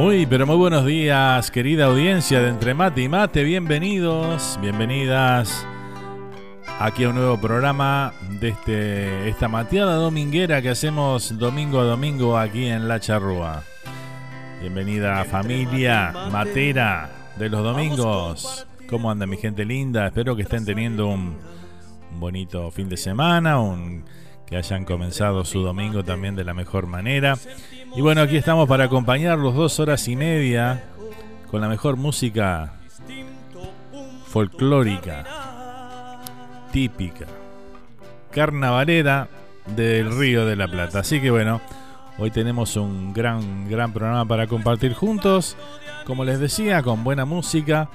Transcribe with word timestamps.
Muy, 0.00 0.24
pero 0.24 0.46
muy 0.46 0.56
buenos 0.56 0.86
días, 0.86 1.50
querida 1.50 1.84
audiencia 1.84 2.40
de 2.40 2.48
Entre 2.48 2.72
Mate 2.72 3.02
y 3.02 3.08
Mate. 3.10 3.44
Bienvenidos, 3.44 4.58
bienvenidas 4.62 5.66
aquí 6.78 7.04
a 7.04 7.10
un 7.10 7.16
nuevo 7.16 7.38
programa 7.38 8.14
de 8.40 8.48
este, 8.48 9.28
esta 9.28 9.48
mateada 9.48 9.96
dominguera 9.96 10.62
que 10.62 10.70
hacemos 10.70 11.36
domingo 11.36 11.80
a 11.80 11.84
domingo 11.84 12.38
aquí 12.38 12.64
en 12.64 12.88
La 12.88 12.98
Charrúa. 12.98 13.62
Bienvenida 14.62 15.22
familia 15.26 16.14
matera 16.32 17.10
de 17.36 17.50
los 17.50 17.62
domingos. 17.62 18.66
¿Cómo 18.88 19.10
anda 19.10 19.26
mi 19.26 19.36
gente 19.36 19.66
linda? 19.66 20.06
Espero 20.06 20.34
que 20.34 20.44
estén 20.44 20.64
teniendo 20.64 21.08
un, 21.08 21.36
un 22.10 22.20
bonito 22.20 22.70
fin 22.70 22.88
de 22.88 22.96
semana, 22.96 23.60
un, 23.60 24.06
que 24.46 24.56
hayan 24.56 24.84
comenzado 24.84 25.44
su 25.44 25.60
domingo 25.60 26.02
también 26.02 26.34
de 26.34 26.44
la 26.44 26.54
mejor 26.54 26.86
manera. 26.86 27.36
Y 27.94 28.02
bueno, 28.02 28.20
aquí 28.20 28.36
estamos 28.36 28.68
para 28.68 28.84
acompañarlos 28.84 29.54
dos 29.54 29.80
horas 29.80 30.06
y 30.06 30.14
media 30.14 30.84
con 31.50 31.60
la 31.60 31.68
mejor 31.68 31.96
música 31.96 32.74
folclórica, 34.28 36.20
típica, 36.72 37.26
carnavalera 38.30 39.28
del 39.74 40.16
Río 40.16 40.46
de 40.46 40.54
la 40.54 40.68
Plata. 40.68 41.00
Así 41.00 41.20
que 41.20 41.32
bueno, 41.32 41.60
hoy 42.16 42.30
tenemos 42.30 42.76
un 42.76 43.12
gran, 43.12 43.68
gran 43.68 43.92
programa 43.92 44.24
para 44.24 44.46
compartir 44.46 44.94
juntos. 44.94 45.56
Como 46.06 46.24
les 46.24 46.38
decía, 46.38 46.84
con 46.84 47.02
buena 47.02 47.24
música. 47.24 47.90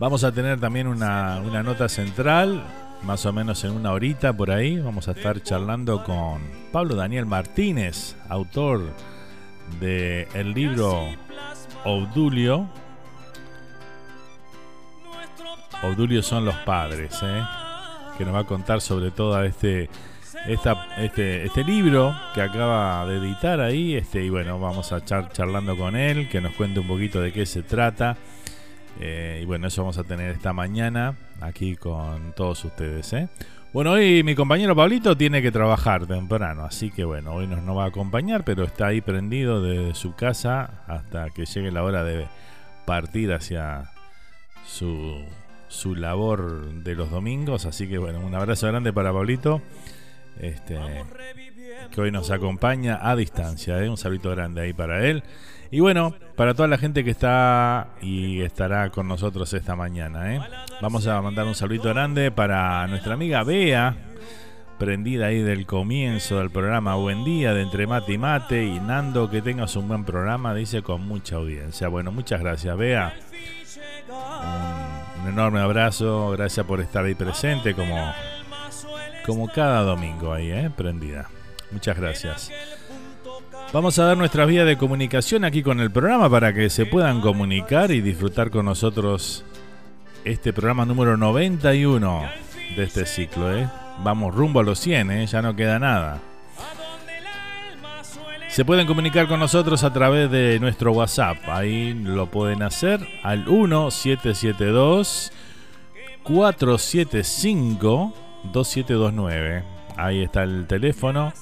Vamos 0.00 0.24
a 0.24 0.32
tener 0.32 0.58
también 0.58 0.88
una, 0.88 1.40
una 1.44 1.62
nota 1.62 1.88
central, 1.88 2.62
más 3.04 3.24
o 3.24 3.32
menos 3.32 3.62
en 3.62 3.70
una 3.70 3.92
horita 3.92 4.32
por 4.32 4.50
ahí. 4.50 4.80
Vamos 4.80 5.06
a 5.06 5.12
estar 5.12 5.40
charlando 5.44 6.02
con 6.02 6.40
Pablo 6.72 6.96
Daniel 6.96 7.26
Martínez, 7.26 8.16
autor 8.28 8.82
del 9.80 10.26
el 10.34 10.52
libro 10.52 11.08
Obdulio. 11.84 12.68
Obdulio 15.82 16.22
son 16.22 16.44
los 16.44 16.56
padres, 16.56 17.18
¿eh? 17.22 17.42
que 18.16 18.24
nos 18.24 18.34
va 18.34 18.40
a 18.40 18.44
contar 18.44 18.80
sobre 18.80 19.12
todo 19.12 19.42
este, 19.44 19.88
este, 20.48 21.44
este 21.44 21.64
libro 21.64 22.14
que 22.34 22.42
acaba 22.42 23.06
de 23.06 23.18
editar 23.18 23.60
ahí. 23.60 23.94
Este, 23.94 24.24
y 24.24 24.28
bueno, 24.30 24.58
vamos 24.58 24.92
a 24.92 24.98
estar 24.98 25.30
charlando 25.30 25.76
con 25.76 25.94
él, 25.94 26.28
que 26.28 26.40
nos 26.40 26.54
cuente 26.54 26.80
un 26.80 26.88
poquito 26.88 27.20
de 27.20 27.32
qué 27.32 27.46
se 27.46 27.62
trata. 27.62 28.16
Eh, 29.00 29.40
y 29.42 29.44
bueno, 29.44 29.68
eso 29.68 29.82
vamos 29.82 29.98
a 29.98 30.04
tener 30.04 30.30
esta 30.32 30.52
mañana 30.52 31.14
aquí 31.40 31.76
con 31.76 32.32
todos 32.32 32.64
ustedes. 32.64 33.12
¿eh? 33.12 33.28
Bueno, 33.70 33.92
hoy 33.92 34.22
mi 34.22 34.34
compañero 34.34 34.74
Pablito 34.74 35.14
tiene 35.14 35.42
que 35.42 35.52
trabajar 35.52 36.06
temprano, 36.06 36.64
así 36.64 36.90
que 36.90 37.04
bueno, 37.04 37.34
hoy 37.34 37.46
nos 37.46 37.62
no 37.62 37.74
va 37.74 37.84
a 37.84 37.88
acompañar, 37.88 38.42
pero 38.42 38.64
está 38.64 38.86
ahí 38.86 39.02
prendido 39.02 39.60
desde 39.60 39.94
su 39.94 40.14
casa 40.14 40.82
hasta 40.86 41.28
que 41.28 41.44
llegue 41.44 41.70
la 41.70 41.84
hora 41.84 42.02
de 42.02 42.26
partir 42.86 43.30
hacia 43.30 43.90
su, 44.66 45.22
su 45.68 45.94
labor 45.94 46.72
de 46.82 46.94
los 46.94 47.10
domingos. 47.10 47.66
Así 47.66 47.86
que 47.86 47.98
bueno, 47.98 48.20
un 48.20 48.34
abrazo 48.34 48.68
grande 48.68 48.90
para 48.90 49.12
Pablito, 49.12 49.60
este, 50.40 50.78
que 51.90 52.00
hoy 52.00 52.10
nos 52.10 52.30
acompaña 52.30 52.98
a 53.02 53.16
distancia. 53.16 53.78
¿eh? 53.84 53.90
Un 53.90 53.98
saludo 53.98 54.30
grande 54.30 54.62
ahí 54.62 54.72
para 54.72 55.06
él. 55.06 55.22
Y 55.70 55.80
bueno, 55.80 56.14
para 56.34 56.54
toda 56.54 56.66
la 56.66 56.78
gente 56.78 57.04
que 57.04 57.10
está 57.10 57.88
y 58.00 58.40
estará 58.40 58.88
con 58.90 59.06
nosotros 59.06 59.52
esta 59.52 59.76
mañana, 59.76 60.34
¿eh? 60.34 60.40
vamos 60.80 61.06
a 61.06 61.20
mandar 61.20 61.46
un 61.46 61.54
saludo 61.54 61.90
grande 61.90 62.30
para 62.30 62.86
nuestra 62.86 63.12
amiga 63.14 63.44
Bea, 63.44 63.94
prendida 64.78 65.26
ahí 65.26 65.42
del 65.42 65.66
comienzo 65.66 66.38
del 66.38 66.50
programa. 66.50 66.94
Buen 66.94 67.22
día 67.22 67.52
de 67.52 67.62
Entre 67.62 67.86
Mate 67.86 68.14
y 68.14 68.18
Mate. 68.18 68.64
Y 68.64 68.80
Nando, 68.80 69.28
que 69.28 69.42
tengas 69.42 69.76
un 69.76 69.88
buen 69.88 70.04
programa, 70.04 70.54
dice 70.54 70.82
con 70.82 71.06
mucha 71.06 71.36
audiencia. 71.36 71.88
Bueno, 71.88 72.12
muchas 72.12 72.40
gracias, 72.40 72.74
Bea. 72.76 73.14
Un, 75.20 75.28
enorme 75.28 75.60
abrazo, 75.60 76.30
gracias 76.30 76.64
por 76.64 76.80
estar 76.80 77.04
ahí 77.04 77.14
presente 77.14 77.74
como, 77.74 78.14
como 79.26 79.48
cada 79.48 79.82
domingo 79.82 80.32
ahí, 80.32 80.50
¿eh? 80.50 80.70
prendida. 80.74 81.28
Muchas 81.70 81.98
gracias. 81.98 82.50
Vamos 83.70 83.98
a 83.98 84.04
dar 84.04 84.16
nuestra 84.16 84.46
vía 84.46 84.64
de 84.64 84.78
comunicación 84.78 85.44
aquí 85.44 85.62
con 85.62 85.80
el 85.80 85.90
programa 85.90 86.30
para 86.30 86.54
que 86.54 86.70
se 86.70 86.86
puedan 86.86 87.20
comunicar 87.20 87.90
y 87.90 88.00
disfrutar 88.00 88.50
con 88.50 88.64
nosotros 88.64 89.44
este 90.24 90.54
programa 90.54 90.86
número 90.86 91.18
91 91.18 92.22
de 92.76 92.82
este 92.82 93.04
ciclo. 93.04 93.54
¿eh? 93.54 93.68
Vamos 94.02 94.34
rumbo 94.34 94.60
a 94.60 94.62
los 94.62 94.78
100, 94.78 95.10
¿eh? 95.10 95.26
ya 95.26 95.42
no 95.42 95.54
queda 95.54 95.78
nada. 95.78 96.18
Se 98.48 98.64
pueden 98.64 98.86
comunicar 98.86 99.28
con 99.28 99.38
nosotros 99.38 99.84
a 99.84 99.92
través 99.92 100.30
de 100.30 100.58
nuestro 100.60 100.92
WhatsApp. 100.92 101.36
Ahí 101.46 101.92
lo 101.92 102.30
pueden 102.30 102.62
hacer 102.62 103.06
al 103.22 103.46
1772 103.46 105.30
475 106.22 108.14
2729. 108.44 109.62
Ahí 109.98 110.22
está 110.22 110.42
el 110.42 110.66
teléfono 110.66 111.34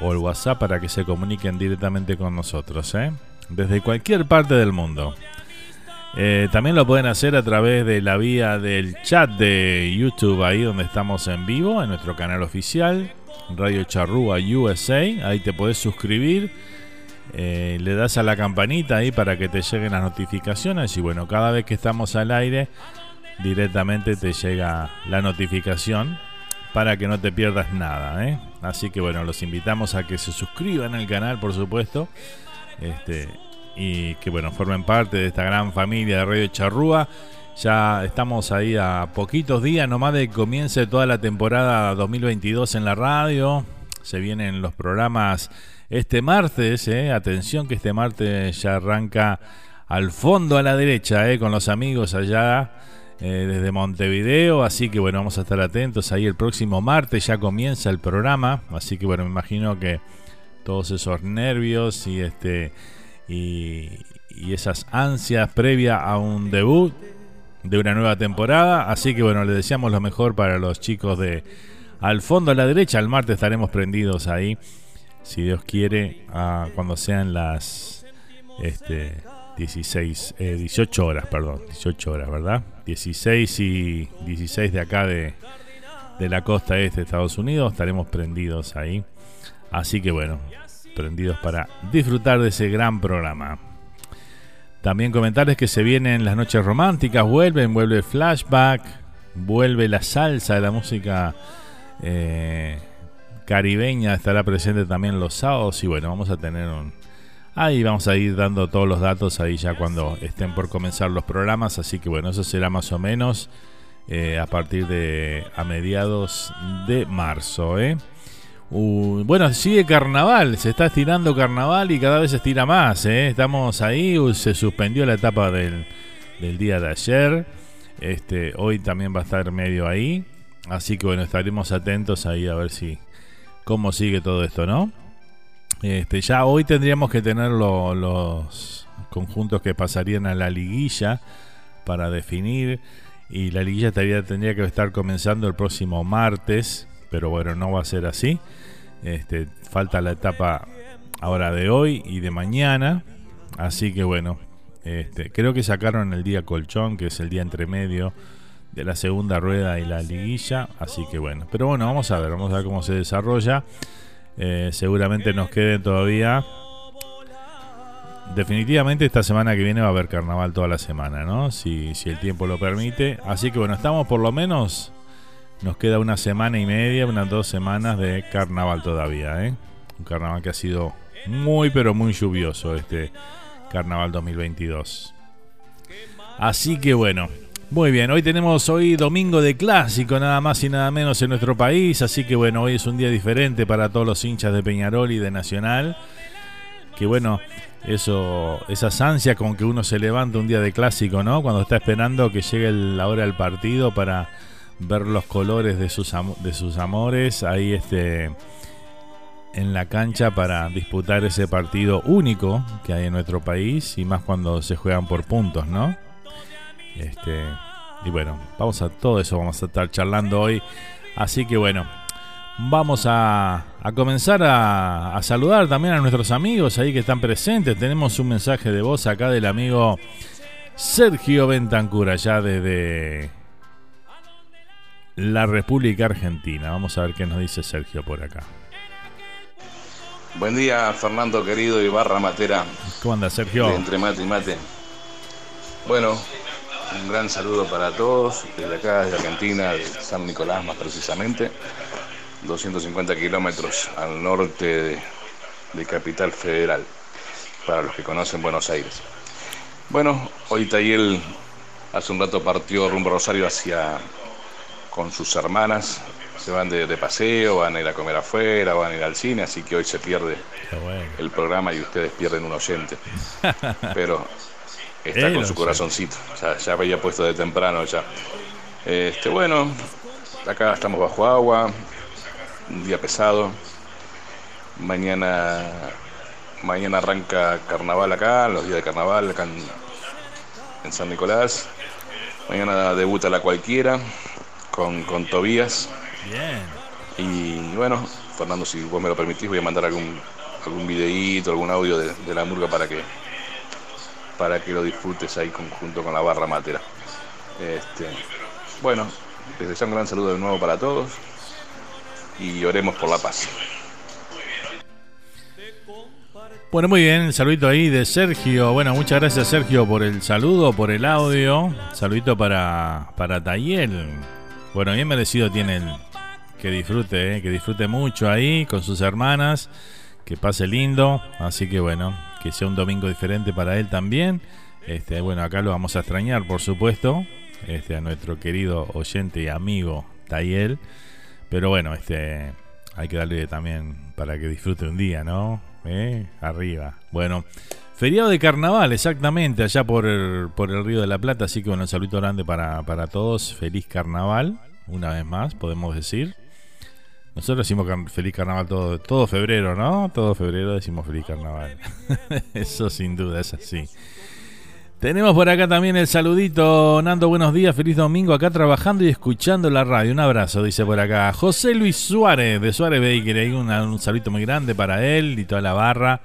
o 0.00 0.12
el 0.12 0.18
WhatsApp 0.18 0.58
para 0.58 0.80
que 0.80 0.88
se 0.88 1.04
comuniquen 1.04 1.58
directamente 1.58 2.16
con 2.16 2.34
nosotros, 2.34 2.94
¿eh? 2.94 3.12
desde 3.48 3.80
cualquier 3.80 4.26
parte 4.26 4.54
del 4.54 4.72
mundo. 4.72 5.14
Eh, 6.16 6.48
también 6.50 6.74
lo 6.74 6.86
pueden 6.86 7.06
hacer 7.06 7.36
a 7.36 7.42
través 7.42 7.84
de 7.84 8.00
la 8.00 8.16
vía 8.16 8.58
del 8.58 8.96
chat 9.02 9.30
de 9.30 9.94
YouTube, 9.96 10.42
ahí 10.42 10.62
donde 10.62 10.84
estamos 10.84 11.28
en 11.28 11.46
vivo, 11.46 11.82
en 11.82 11.90
nuestro 11.90 12.16
canal 12.16 12.42
oficial, 12.42 13.12
Radio 13.56 13.84
Charrúa 13.84 14.38
USA. 14.38 15.00
Ahí 15.00 15.40
te 15.40 15.52
puedes 15.52 15.78
suscribir, 15.78 16.50
eh, 17.34 17.78
le 17.80 17.94
das 17.94 18.16
a 18.16 18.22
la 18.22 18.36
campanita 18.36 18.96
ahí 18.96 19.12
para 19.12 19.36
que 19.36 19.48
te 19.48 19.60
lleguen 19.60 19.92
las 19.92 20.02
notificaciones 20.02 20.96
y 20.96 21.00
bueno, 21.00 21.28
cada 21.28 21.50
vez 21.50 21.64
que 21.64 21.74
estamos 21.74 22.16
al 22.16 22.30
aire, 22.30 22.68
directamente 23.42 24.16
te 24.16 24.32
llega 24.32 24.90
la 25.08 25.20
notificación 25.22 26.18
para 26.78 26.96
que 26.96 27.08
no 27.08 27.18
te 27.18 27.32
pierdas 27.32 27.72
nada. 27.72 28.24
¿eh? 28.24 28.38
Así 28.62 28.90
que 28.90 29.00
bueno, 29.00 29.24
los 29.24 29.42
invitamos 29.42 29.96
a 29.96 30.06
que 30.06 30.16
se 30.16 30.30
suscriban 30.30 30.94
al 30.94 31.08
canal, 31.08 31.40
por 31.40 31.52
supuesto. 31.52 32.06
Este, 32.80 33.28
y 33.74 34.14
que 34.14 34.30
bueno, 34.30 34.52
formen 34.52 34.84
parte 34.84 35.16
de 35.16 35.26
esta 35.26 35.42
gran 35.42 35.72
familia 35.72 36.18
de 36.18 36.24
Radio 36.24 36.46
Charrúa. 36.46 37.08
Ya 37.56 38.04
estamos 38.04 38.52
ahí 38.52 38.76
a 38.76 39.08
poquitos 39.12 39.60
días 39.60 39.88
nomás 39.88 40.12
de 40.12 40.28
que 40.28 40.32
comience 40.32 40.86
toda 40.86 41.04
la 41.04 41.20
temporada 41.20 41.96
2022 41.96 42.76
en 42.76 42.84
la 42.84 42.94
radio. 42.94 43.64
Se 44.02 44.20
vienen 44.20 44.62
los 44.62 44.72
programas 44.72 45.50
este 45.90 46.22
martes. 46.22 46.86
¿eh? 46.86 47.10
Atención 47.10 47.66
que 47.66 47.74
este 47.74 47.92
martes 47.92 48.62
ya 48.62 48.76
arranca 48.76 49.40
al 49.88 50.12
fondo 50.12 50.58
a 50.58 50.62
la 50.62 50.76
derecha 50.76 51.28
¿eh? 51.28 51.40
con 51.40 51.50
los 51.50 51.68
amigos 51.68 52.14
allá 52.14 52.70
eh, 53.20 53.46
desde 53.48 53.72
Montevideo. 53.72 54.62
Así 54.62 54.88
que 54.88 55.00
bueno, 55.00 55.18
vamos 55.18 55.38
a 55.38 55.42
estar 55.42 55.60
atentos. 55.60 56.12
Ahí 56.12 56.26
el 56.26 56.36
próximo 56.36 56.80
martes 56.80 57.26
ya 57.26 57.38
comienza 57.38 57.90
el 57.90 57.98
programa. 57.98 58.62
Así 58.70 58.98
que 58.98 59.06
bueno, 59.06 59.24
me 59.24 59.30
imagino 59.30 59.78
que 59.78 60.00
todos 60.64 60.90
esos 60.90 61.22
nervios 61.22 62.06
y 62.06 62.20
este 62.20 62.72
y, 63.26 64.04
esas 64.52 64.86
ansias 64.92 65.50
previa 65.52 65.98
a 65.98 66.16
un 66.16 66.52
debut 66.52 66.92
de 67.64 67.78
una 67.78 67.94
nueva 67.94 68.16
temporada. 68.16 68.88
Así 68.90 69.14
que 69.14 69.22
bueno, 69.22 69.44
les 69.44 69.56
deseamos 69.56 69.90
lo 69.90 70.00
mejor 70.00 70.36
para 70.36 70.58
los 70.58 70.78
chicos 70.78 71.18
de 71.18 71.42
al 72.00 72.22
fondo 72.22 72.52
a 72.52 72.54
la 72.54 72.66
derecha. 72.66 73.00
El 73.00 73.08
martes 73.08 73.34
estaremos 73.34 73.70
prendidos 73.70 74.28
ahí, 74.28 74.56
si 75.22 75.42
Dios 75.42 75.64
quiere, 75.64 76.24
cuando 76.76 76.96
sean 76.96 77.32
las 77.32 78.06
este, 78.62 79.16
16, 79.58 80.36
18 80.38 81.02
eh, 81.02 81.04
horas, 81.04 81.26
perdón, 81.26 81.62
18 81.66 82.12
horas, 82.12 82.30
¿verdad? 82.30 82.62
16 82.86 83.60
y 83.60 84.08
16 84.24 84.72
de 84.72 84.80
acá 84.80 85.06
de, 85.06 85.34
de 86.18 86.28
la 86.28 86.42
costa 86.42 86.78
este 86.78 86.98
de 86.98 87.04
Estados 87.04 87.36
Unidos, 87.38 87.72
estaremos 87.72 88.06
prendidos 88.06 88.76
ahí. 88.76 89.04
Así 89.70 90.00
que 90.00 90.10
bueno, 90.10 90.38
prendidos 90.94 91.38
para 91.38 91.68
disfrutar 91.92 92.40
de 92.40 92.48
ese 92.48 92.68
gran 92.68 93.00
programa. 93.00 93.58
También 94.80 95.12
comentarles 95.12 95.56
que 95.56 95.66
se 95.66 95.82
vienen 95.82 96.24
las 96.24 96.36
noches 96.36 96.64
románticas, 96.64 97.24
vuelven, 97.26 97.74
vuelve 97.74 98.02
flashback, 98.02 98.82
vuelve 99.34 99.88
la 99.88 100.02
salsa 100.02 100.54
de 100.54 100.60
la 100.60 100.70
música 100.70 101.34
eh, 102.02 102.78
caribeña, 103.44 104.14
estará 104.14 104.44
presente 104.44 104.84
también 104.84 105.18
los 105.18 105.34
sábados 105.34 105.82
y 105.82 105.88
bueno, 105.88 106.08
vamos 106.08 106.30
a 106.30 106.36
tener 106.36 106.68
un, 106.68 106.92
Ahí 107.60 107.82
vamos 107.82 108.06
a 108.06 108.14
ir 108.14 108.36
dando 108.36 108.68
todos 108.68 108.86
los 108.86 109.00
datos 109.00 109.40
ahí 109.40 109.56
ya 109.56 109.74
cuando 109.74 110.16
estén 110.22 110.54
por 110.54 110.68
comenzar 110.68 111.10
los 111.10 111.24
programas. 111.24 111.80
Así 111.80 111.98
que 111.98 112.08
bueno, 112.08 112.30
eso 112.30 112.44
será 112.44 112.70
más 112.70 112.92
o 112.92 113.00
menos 113.00 113.50
eh, 114.06 114.38
a 114.38 114.46
partir 114.46 114.86
de 114.86 115.44
a 115.56 115.64
mediados 115.64 116.52
de 116.86 117.04
marzo. 117.04 117.80
¿eh? 117.80 117.98
bueno, 118.70 119.52
sigue 119.52 119.84
carnaval, 119.84 120.56
se 120.56 120.70
está 120.70 120.86
estirando 120.86 121.34
carnaval 121.34 121.90
y 121.90 121.98
cada 121.98 122.20
vez 122.20 122.30
se 122.30 122.36
estira 122.36 122.64
más. 122.64 123.04
¿eh? 123.06 123.26
Estamos 123.26 123.82
ahí, 123.82 124.16
se 124.34 124.54
suspendió 124.54 125.04
la 125.04 125.14
etapa 125.14 125.50
del, 125.50 125.84
del 126.38 126.58
día 126.58 126.78
de 126.78 126.90
ayer. 126.90 127.46
Este, 128.00 128.52
hoy 128.54 128.78
también 128.78 129.12
va 129.12 129.18
a 129.18 129.24
estar 129.24 129.50
medio 129.50 129.88
ahí. 129.88 130.24
Así 130.68 130.96
que 130.96 131.08
bueno, 131.08 131.22
estaremos 131.22 131.72
atentos 131.72 132.24
ahí 132.24 132.46
a 132.46 132.54
ver 132.54 132.70
si 132.70 133.00
cómo 133.64 133.90
sigue 133.90 134.20
todo 134.20 134.44
esto, 134.44 134.64
¿no? 134.64 134.92
Este, 135.82 136.20
ya 136.20 136.44
hoy 136.44 136.64
tendríamos 136.64 137.10
que 137.10 137.22
tener 137.22 137.50
los 137.50 138.86
conjuntos 139.10 139.62
que 139.62 139.74
pasarían 139.74 140.26
a 140.26 140.34
la 140.34 140.50
liguilla 140.50 141.20
para 141.84 142.10
definir. 142.10 142.80
Y 143.30 143.50
la 143.50 143.62
liguilla 143.62 143.92
tendría, 143.92 144.54
que 144.54 144.64
estar 144.64 144.92
comenzando 144.92 145.46
el 145.46 145.54
próximo 145.54 146.02
martes. 146.04 146.88
Pero 147.10 147.30
bueno, 147.30 147.54
no 147.54 147.72
va 147.72 147.82
a 147.82 147.84
ser 147.84 148.06
así. 148.06 148.38
Este, 149.02 149.46
falta 149.70 150.00
la 150.00 150.12
etapa 150.12 150.66
ahora 151.20 151.52
de 151.52 151.70
hoy 151.70 152.02
y 152.04 152.20
de 152.20 152.30
mañana. 152.30 153.04
Así 153.56 153.92
que 153.92 154.04
bueno, 154.04 154.38
este, 154.84 155.30
creo 155.30 155.54
que 155.54 155.62
sacaron 155.62 156.12
el 156.12 156.24
día 156.24 156.42
colchón, 156.42 156.96
que 156.96 157.06
es 157.06 157.20
el 157.20 157.28
día 157.28 157.42
entre 157.42 157.66
medio 157.66 158.12
de 158.72 158.84
la 158.84 158.96
segunda 158.96 159.40
rueda 159.40 159.78
y 159.78 159.84
la 159.84 160.02
liguilla. 160.02 160.68
Así 160.78 161.04
que 161.10 161.18
bueno, 161.18 161.46
pero 161.50 161.66
bueno, 161.66 161.86
vamos 161.86 162.10
a 162.10 162.18
ver, 162.18 162.30
vamos 162.30 162.52
a 162.52 162.56
ver 162.56 162.64
cómo 162.64 162.82
se 162.82 162.94
desarrolla. 162.94 163.64
Eh, 164.38 164.70
seguramente 164.72 165.32
nos 165.32 165.50
queden 165.50 165.82
todavía 165.82 166.44
definitivamente 168.34 169.04
esta 169.04 169.22
semana 169.22 169.56
que 169.56 169.64
viene 169.64 169.80
va 169.80 169.88
a 169.88 169.90
haber 169.90 170.08
carnaval 170.08 170.52
toda 170.52 170.68
la 170.68 170.78
semana, 170.78 171.24
¿no? 171.24 171.50
Si, 171.50 171.94
si 171.94 172.10
el 172.10 172.18
tiempo 172.20 172.46
lo 172.46 172.58
permite. 172.58 173.18
Así 173.24 173.50
que 173.50 173.58
bueno, 173.58 173.74
estamos 173.74 174.06
por 174.06 174.20
lo 174.20 174.32
menos, 174.32 174.92
nos 175.62 175.76
queda 175.76 175.98
una 175.98 176.16
semana 176.16 176.58
y 176.58 176.66
media, 176.66 177.06
unas 177.06 177.28
dos 177.28 177.46
semanas 177.46 177.98
de 177.98 178.24
carnaval 178.30 178.82
todavía, 178.82 179.44
¿eh? 179.44 179.54
Un 179.98 180.04
carnaval 180.04 180.42
que 180.42 180.50
ha 180.50 180.54
sido 180.54 180.94
muy 181.26 181.70
pero 181.70 181.94
muy 181.94 182.12
lluvioso 182.12 182.76
este 182.76 183.10
carnaval 183.70 184.12
2022. 184.12 185.14
Así 186.38 186.78
que 186.78 186.94
bueno, 186.94 187.28
muy 187.70 187.90
bien, 187.90 188.10
hoy 188.10 188.22
tenemos 188.22 188.68
hoy 188.68 188.96
domingo 188.96 189.42
de 189.42 189.56
clásico, 189.56 190.18
nada 190.18 190.40
más 190.40 190.64
y 190.64 190.70
nada 190.70 190.90
menos 190.90 191.20
en 191.20 191.28
nuestro 191.28 191.56
país, 191.56 192.00
así 192.00 192.24
que 192.24 192.34
bueno, 192.34 192.62
hoy 192.62 192.76
es 192.76 192.86
un 192.86 192.96
día 192.96 193.10
diferente 193.10 193.66
para 193.66 193.90
todos 193.90 194.06
los 194.06 194.24
hinchas 194.24 194.54
de 194.54 194.62
Peñarol 194.62 195.12
y 195.12 195.18
de 195.18 195.30
Nacional. 195.30 195.96
Que 196.96 197.06
bueno, 197.06 197.40
eso, 197.84 198.58
esas 198.68 199.00
ansias 199.00 199.36
con 199.36 199.54
que 199.54 199.64
uno 199.64 199.84
se 199.84 199.98
levanta 199.98 200.38
un 200.38 200.48
día 200.48 200.60
de 200.60 200.72
clásico, 200.72 201.22
¿no? 201.22 201.42
Cuando 201.42 201.62
está 201.62 201.76
esperando 201.76 202.32
que 202.32 202.40
llegue 202.40 202.72
la 202.72 203.06
hora 203.06 203.22
del 203.22 203.36
partido 203.36 203.92
para 203.92 204.30
ver 204.78 205.02
los 205.02 205.24
colores 205.24 205.78
de 205.78 205.88
sus, 205.90 206.12
de 206.42 206.52
sus 206.54 206.78
amores 206.78 207.42
ahí 207.42 207.74
este 207.74 208.30
en 209.54 209.74
la 209.74 209.86
cancha 209.86 210.30
para 210.30 210.68
disputar 210.68 211.24
ese 211.24 211.48
partido 211.48 212.00
único 212.02 212.64
que 212.84 212.92
hay 212.92 213.06
en 213.06 213.12
nuestro 213.12 213.40
país 213.40 213.98
y 213.98 214.04
más 214.04 214.22
cuando 214.22 214.62
se 214.62 214.76
juegan 214.76 215.06
por 215.06 215.24
puntos, 215.24 215.66
¿no? 215.66 216.07
Este, 216.96 217.44
y 218.04 218.10
bueno, 218.10 218.38
vamos 218.58 218.80
a 218.82 218.88
todo 218.88 219.20
eso, 219.20 219.38
vamos 219.38 219.62
a 219.62 219.66
estar 219.66 219.90
charlando 219.90 220.40
hoy. 220.40 220.62
Así 221.16 221.46
que 221.46 221.56
bueno, 221.56 221.86
vamos 222.58 223.04
a, 223.06 223.64
comenzar 223.94 224.42
a, 224.42 225.18
saludar 225.22 225.68
también 225.68 225.94
a 225.94 225.98
nuestros 225.98 226.30
amigos 226.30 226.78
ahí 226.78 226.92
que 226.92 227.00
están 227.00 227.20
presentes. 227.20 227.78
Tenemos 227.78 228.18
un 228.18 228.28
mensaje 228.28 228.70
de 228.70 228.82
voz 228.82 229.06
acá 229.06 229.30
del 229.30 229.46
amigo 229.46 229.98
Sergio 230.74 231.46
Bentancura, 231.46 232.14
allá 232.14 232.40
desde 232.40 233.30
la 235.16 235.46
República 235.46 236.06
Argentina. 236.06 236.70
Vamos 236.70 236.96
a 236.98 237.02
ver 237.02 237.14
qué 237.14 237.26
nos 237.26 237.38
dice 237.38 237.62
Sergio 237.62 238.02
por 238.02 238.22
acá. 238.22 238.40
Buen 240.34 240.54
día, 240.54 240.92
Fernando 240.92 241.44
querido 241.44 241.82
y 241.82 241.88
barra 241.88 242.20
matera. 242.20 242.64
¿Cómo 243.02 243.14
anda, 243.14 243.30
Sergio? 243.30 243.70
entre 243.70 243.98
mate 243.98 244.22
y 244.22 244.26
mate. 244.26 244.56
Bueno, 245.88 246.16
un 246.92 247.08
gran 247.08 247.28
saludo 247.28 247.64
para 247.66 247.90
todos, 247.92 248.44
desde 248.56 248.76
acá, 248.76 249.04
desde 249.04 249.16
Argentina, 249.16 249.72
de 249.72 249.84
San 249.84 250.26
Nicolás 250.26 250.64
más 250.64 250.76
precisamente, 250.76 251.50
250 252.42 253.16
kilómetros 253.16 253.90
al 253.96 254.22
norte 254.22 255.00
de, 255.72 255.86
Capital 255.86 256.32
Federal, 256.32 256.84
para 257.66 257.82
los 257.82 257.94
que 257.94 258.02
conocen 258.02 258.42
Buenos 258.42 258.68
Aires. 258.70 259.00
Bueno, 259.90 260.28
hoy 260.48 260.66
Tayel 260.66 261.20
hace 261.92 262.12
un 262.12 262.20
rato 262.20 262.42
partió 262.42 262.88
rumbo 262.88 263.10
Rosario 263.10 263.46
hacia 263.46 263.98
con 264.90 265.12
sus 265.12 265.36
hermanas, 265.36 266.00
se 266.38 266.50
van 266.50 266.68
de, 266.68 266.96
paseo, 266.96 267.58
van 267.58 267.76
a 267.76 267.80
ir 267.80 267.88
a 267.88 267.94
comer 267.94 268.16
afuera, 268.16 268.74
van 268.74 268.92
a 268.92 268.96
ir 268.96 269.04
al 269.04 269.14
cine, 269.14 269.42
así 269.42 269.62
que 269.62 269.76
hoy 269.76 269.84
se 269.84 269.98
pierde 269.98 270.36
el 271.18 271.30
programa 271.30 271.72
y 271.72 271.80
ustedes 271.80 272.12
pierden 272.12 272.44
un 272.44 272.52
oyente. 272.52 272.96
Pero 273.94 274.26
está 275.10 275.32
con 275.32 275.46
su 275.46 275.54
corazoncito. 275.54 276.16
ya 276.64 276.72
había 276.72 277.00
puesto 277.00 277.24
de 277.24 277.34
temprano 277.34 277.84
ya. 277.84 278.02
Este, 278.84 279.28
bueno, 279.28 279.68
acá 280.46 280.72
estamos 280.72 281.00
bajo 281.00 281.26
agua, 281.26 281.70
un 282.70 282.86
día 282.86 283.00
pesado. 283.00 283.50
Mañana, 284.78 285.64
mañana 286.62 286.98
arranca 286.98 287.58
carnaval 287.68 288.12
acá, 288.12 288.48
los 288.48 288.64
días 288.64 288.76
de 288.76 288.82
carnaval 288.82 289.30
acá 289.30 289.44
en, 290.84 290.92
San 290.92 291.10
Nicolás. 291.10 291.66
Mañana 292.48 292.94
debuta 292.94 293.28
la 293.28 293.40
cualquiera 293.40 293.98
con, 294.70 295.02
con 295.04 295.26
Tobías. 295.26 295.90
Bien. 296.30 296.62
Y 297.18 297.76
bueno, 297.76 298.06
Fernando, 298.38 298.64
si 298.64 298.82
vos 298.84 299.02
me 299.02 299.08
lo 299.08 299.16
permitís, 299.16 299.48
voy 299.48 299.58
a 299.58 299.62
mandar 299.62 299.84
algún, 299.84 300.18
algún 300.64 300.86
videíto, 300.86 301.50
algún 301.50 301.70
audio 301.70 301.98
de, 301.98 302.14
de 302.14 302.34
la 302.34 302.44
murga 302.44 302.68
para 302.68 302.88
que 302.88 303.02
para 304.38 304.62
que 304.62 304.72
lo 304.72 304.82
disfrutes 304.82 305.36
ahí 305.36 305.52
junto 305.80 306.02
con 306.02 306.14
la 306.14 306.20
barra 306.20 306.46
matera. 306.46 306.80
Este, 307.60 308.08
bueno, 308.80 309.06
desde 309.58 309.74
ya 309.74 309.86
un 309.86 309.92
gran 309.92 310.06
saludo 310.06 310.32
de 310.32 310.38
nuevo 310.38 310.58
para 310.58 310.78
todos 310.78 311.10
y 312.38 312.64
oremos 312.64 312.94
por 312.94 313.10
la 313.10 313.18
paz. 313.18 313.48
Bueno, 316.70 316.88
muy 316.88 317.00
bien, 317.00 317.32
saludito 317.32 317.66
ahí 317.66 317.88
de 317.88 318.04
Sergio. 318.04 318.72
Bueno, 318.72 318.94
muchas 318.94 319.20
gracias 319.20 319.48
Sergio 319.48 319.86
por 319.86 320.02
el 320.02 320.22
saludo, 320.22 320.72
por 320.72 320.90
el 320.90 321.04
audio. 321.04 321.74
Saludito 321.92 322.36
para, 322.36 323.12
para 323.16 323.42
Tayel. 323.42 324.06
Bueno, 324.74 324.92
bien 324.92 325.08
merecido 325.08 325.50
tiene 325.50 325.76
el, 325.76 325.90
que 326.60 326.70
disfrute, 326.70 327.36
eh, 327.36 327.42
que 327.42 327.50
disfrute 327.50 327.88
mucho 327.88 328.30
ahí 328.30 328.66
con 328.66 328.82
sus 328.82 329.00
hermanas, 329.00 329.70
que 330.24 330.36
pase 330.36 330.66
lindo. 330.66 331.22
Así 331.38 331.68
que 331.70 331.80
bueno, 331.80 332.14
que 332.42 332.52
sea 332.52 332.68
un 332.68 332.76
domingo 332.76 333.08
diferente 333.08 333.52
para 333.52 333.78
él 333.78 333.88
también. 333.88 334.40
Este, 334.86 335.20
bueno, 335.20 335.42
acá 335.42 335.62
lo 335.62 335.70
vamos 335.70 335.96
a 335.96 336.00
extrañar, 336.00 336.46
por 336.46 336.60
supuesto, 336.60 337.26
este, 337.66 337.96
a 337.96 338.00
nuestro 338.00 338.38
querido 338.40 338.88
oyente 338.94 339.42
y 339.42 339.48
amigo 339.48 340.06
Tayel. 340.28 340.78
Pero 341.50 341.68
bueno, 341.68 341.94
este, 341.94 342.52
hay 342.94 343.08
que 343.08 343.16
darle 343.16 343.46
también 343.46 344.12
para 344.16 344.38
que 344.38 344.48
disfrute 344.48 344.86
un 344.86 344.96
día, 344.96 345.24
¿no? 345.24 345.60
¿Eh? 345.84 346.26
Arriba. 346.40 346.98
Bueno, 347.12 347.44
feriado 347.94 348.28
de 348.28 348.38
carnaval, 348.38 348.92
exactamente, 348.92 349.62
allá 349.62 349.84
por 349.84 350.06
el, 350.06 350.48
por 350.54 350.70
el 350.70 350.84
Río 350.84 351.00
de 351.00 351.06
la 351.06 351.18
Plata. 351.18 351.46
Así 351.46 351.62
que 351.62 351.68
bueno, 351.70 351.84
un 351.84 351.88
saludo 351.88 352.18
grande 352.20 352.44
para, 352.44 352.82
para 352.82 353.06
todos. 353.06 353.54
Feliz 353.54 353.86
carnaval, 353.86 354.58
una 354.86 355.10
vez 355.10 355.24
más, 355.24 355.54
podemos 355.54 355.94
decir. 355.94 356.34
Nosotros 357.38 357.68
decimos 357.68 357.86
feliz 358.10 358.34
carnaval 358.34 358.66
todo, 358.66 358.98
todo 358.98 359.24
febrero, 359.28 359.76
¿no? 359.76 360.10
Todo 360.12 360.34
febrero 360.34 360.74
decimos 360.74 361.06
feliz 361.06 361.24
carnaval. 361.24 361.78
Eso 362.52 362.90
sin 362.90 363.14
duda 363.14 363.38
es 363.38 363.54
así. 363.54 363.84
Tenemos 364.98 365.34
por 365.34 365.48
acá 365.48 365.68
también 365.68 365.96
el 365.96 366.08
saludito. 366.08 367.00
Nando, 367.00 367.28
buenos 367.28 367.54
días, 367.54 367.76
feliz 367.76 367.94
domingo. 367.94 368.34
Acá 368.34 368.50
trabajando 368.50 369.04
y 369.04 369.08
escuchando 369.08 369.70
la 369.70 369.84
radio. 369.84 370.10
Un 370.10 370.18
abrazo, 370.18 370.64
dice 370.64 370.84
por 370.84 370.98
acá. 370.98 371.32
José 371.32 371.76
Luis 371.76 371.96
Suárez, 371.96 372.60
de 372.60 372.72
Suárez 372.72 373.00
Baker. 373.00 373.54
Un, 373.54 373.70
un 373.70 374.00
saludito 374.00 374.32
muy 374.32 374.42
grande 374.44 374.74
para 374.74 375.06
él 375.06 375.38
y 375.38 375.44
toda 375.44 375.60
la 375.60 375.74
barra 375.74 376.20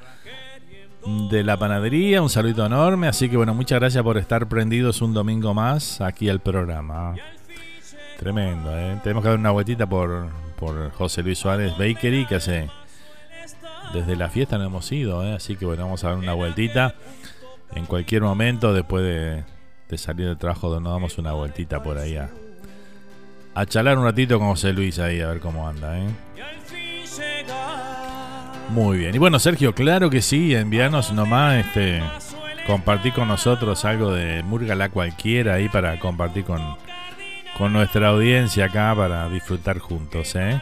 de 1.29 1.43
la 1.43 1.57
panadería. 1.57 2.23
Un 2.23 2.29
saludito 2.31 2.65
enorme. 2.65 3.07
Así 3.07 3.29
que 3.29 3.37
bueno, 3.37 3.53
muchas 3.53 3.79
gracias 3.79 4.03
por 4.03 4.17
estar 4.17 4.49
prendidos 4.49 4.99
un 5.03 5.13
domingo 5.13 5.53
más 5.53 6.01
aquí 6.01 6.27
al 6.27 6.39
programa. 6.39 7.13
Tremendo, 8.17 8.75
¿eh? 8.75 8.99
Tenemos 9.03 9.21
que 9.21 9.29
dar 9.29 9.37
una 9.37 9.51
vueltita 9.51 9.85
por, 9.85 10.27
por 10.63 10.91
José 10.91 11.23
Luis 11.23 11.39
Suárez 11.39 11.77
Bakery, 11.77 12.25
que 12.25 12.35
hace 12.35 12.69
desde 13.93 14.15
la 14.15 14.29
fiesta 14.29 14.57
no 14.57 14.63
hemos 14.63 14.89
ido, 14.93 15.23
¿eh? 15.25 15.33
así 15.33 15.57
que 15.57 15.65
bueno, 15.65 15.83
vamos 15.83 16.03
a 16.03 16.09
dar 16.09 16.17
una 16.17 16.33
vueltita. 16.33 16.95
En 17.75 17.85
cualquier 17.85 18.21
momento, 18.21 18.73
después 18.73 19.03
de, 19.03 19.97
salir 19.97 20.27
del 20.27 20.37
trabajo, 20.37 20.79
nos 20.79 20.93
damos 20.93 21.17
una 21.17 21.33
vueltita 21.33 21.83
por 21.83 21.97
ahí 21.97 22.15
a, 22.15 22.29
a 23.53 23.65
chalar 23.65 23.97
un 23.97 24.05
ratito 24.05 24.39
con 24.39 24.49
José 24.49 24.71
Luis 24.71 24.99
ahí, 24.99 25.19
a 25.19 25.27
ver 25.27 25.39
cómo 25.41 25.67
anda. 25.67 25.99
¿eh? 25.99 26.07
Muy 28.69 28.99
bien. 28.99 29.13
Y 29.13 29.17
bueno, 29.17 29.37
Sergio, 29.39 29.75
claro 29.75 30.09
que 30.09 30.21
sí, 30.21 30.55
envíanos 30.55 31.11
nomás, 31.11 31.65
este, 31.65 32.01
compartir 32.65 33.11
con 33.11 33.27
nosotros 33.27 33.83
algo 33.83 34.13
de 34.13 34.43
Murga 34.43 34.75
la 34.75 34.89
cualquiera 34.89 35.55
ahí 35.55 35.67
para 35.67 35.99
compartir 35.99 36.45
con 36.45 36.77
con 37.57 37.73
nuestra 37.73 38.09
audiencia 38.09 38.65
acá 38.65 38.93
para 38.95 39.29
disfrutar 39.29 39.79
juntos, 39.79 40.35
¿eh? 40.35 40.61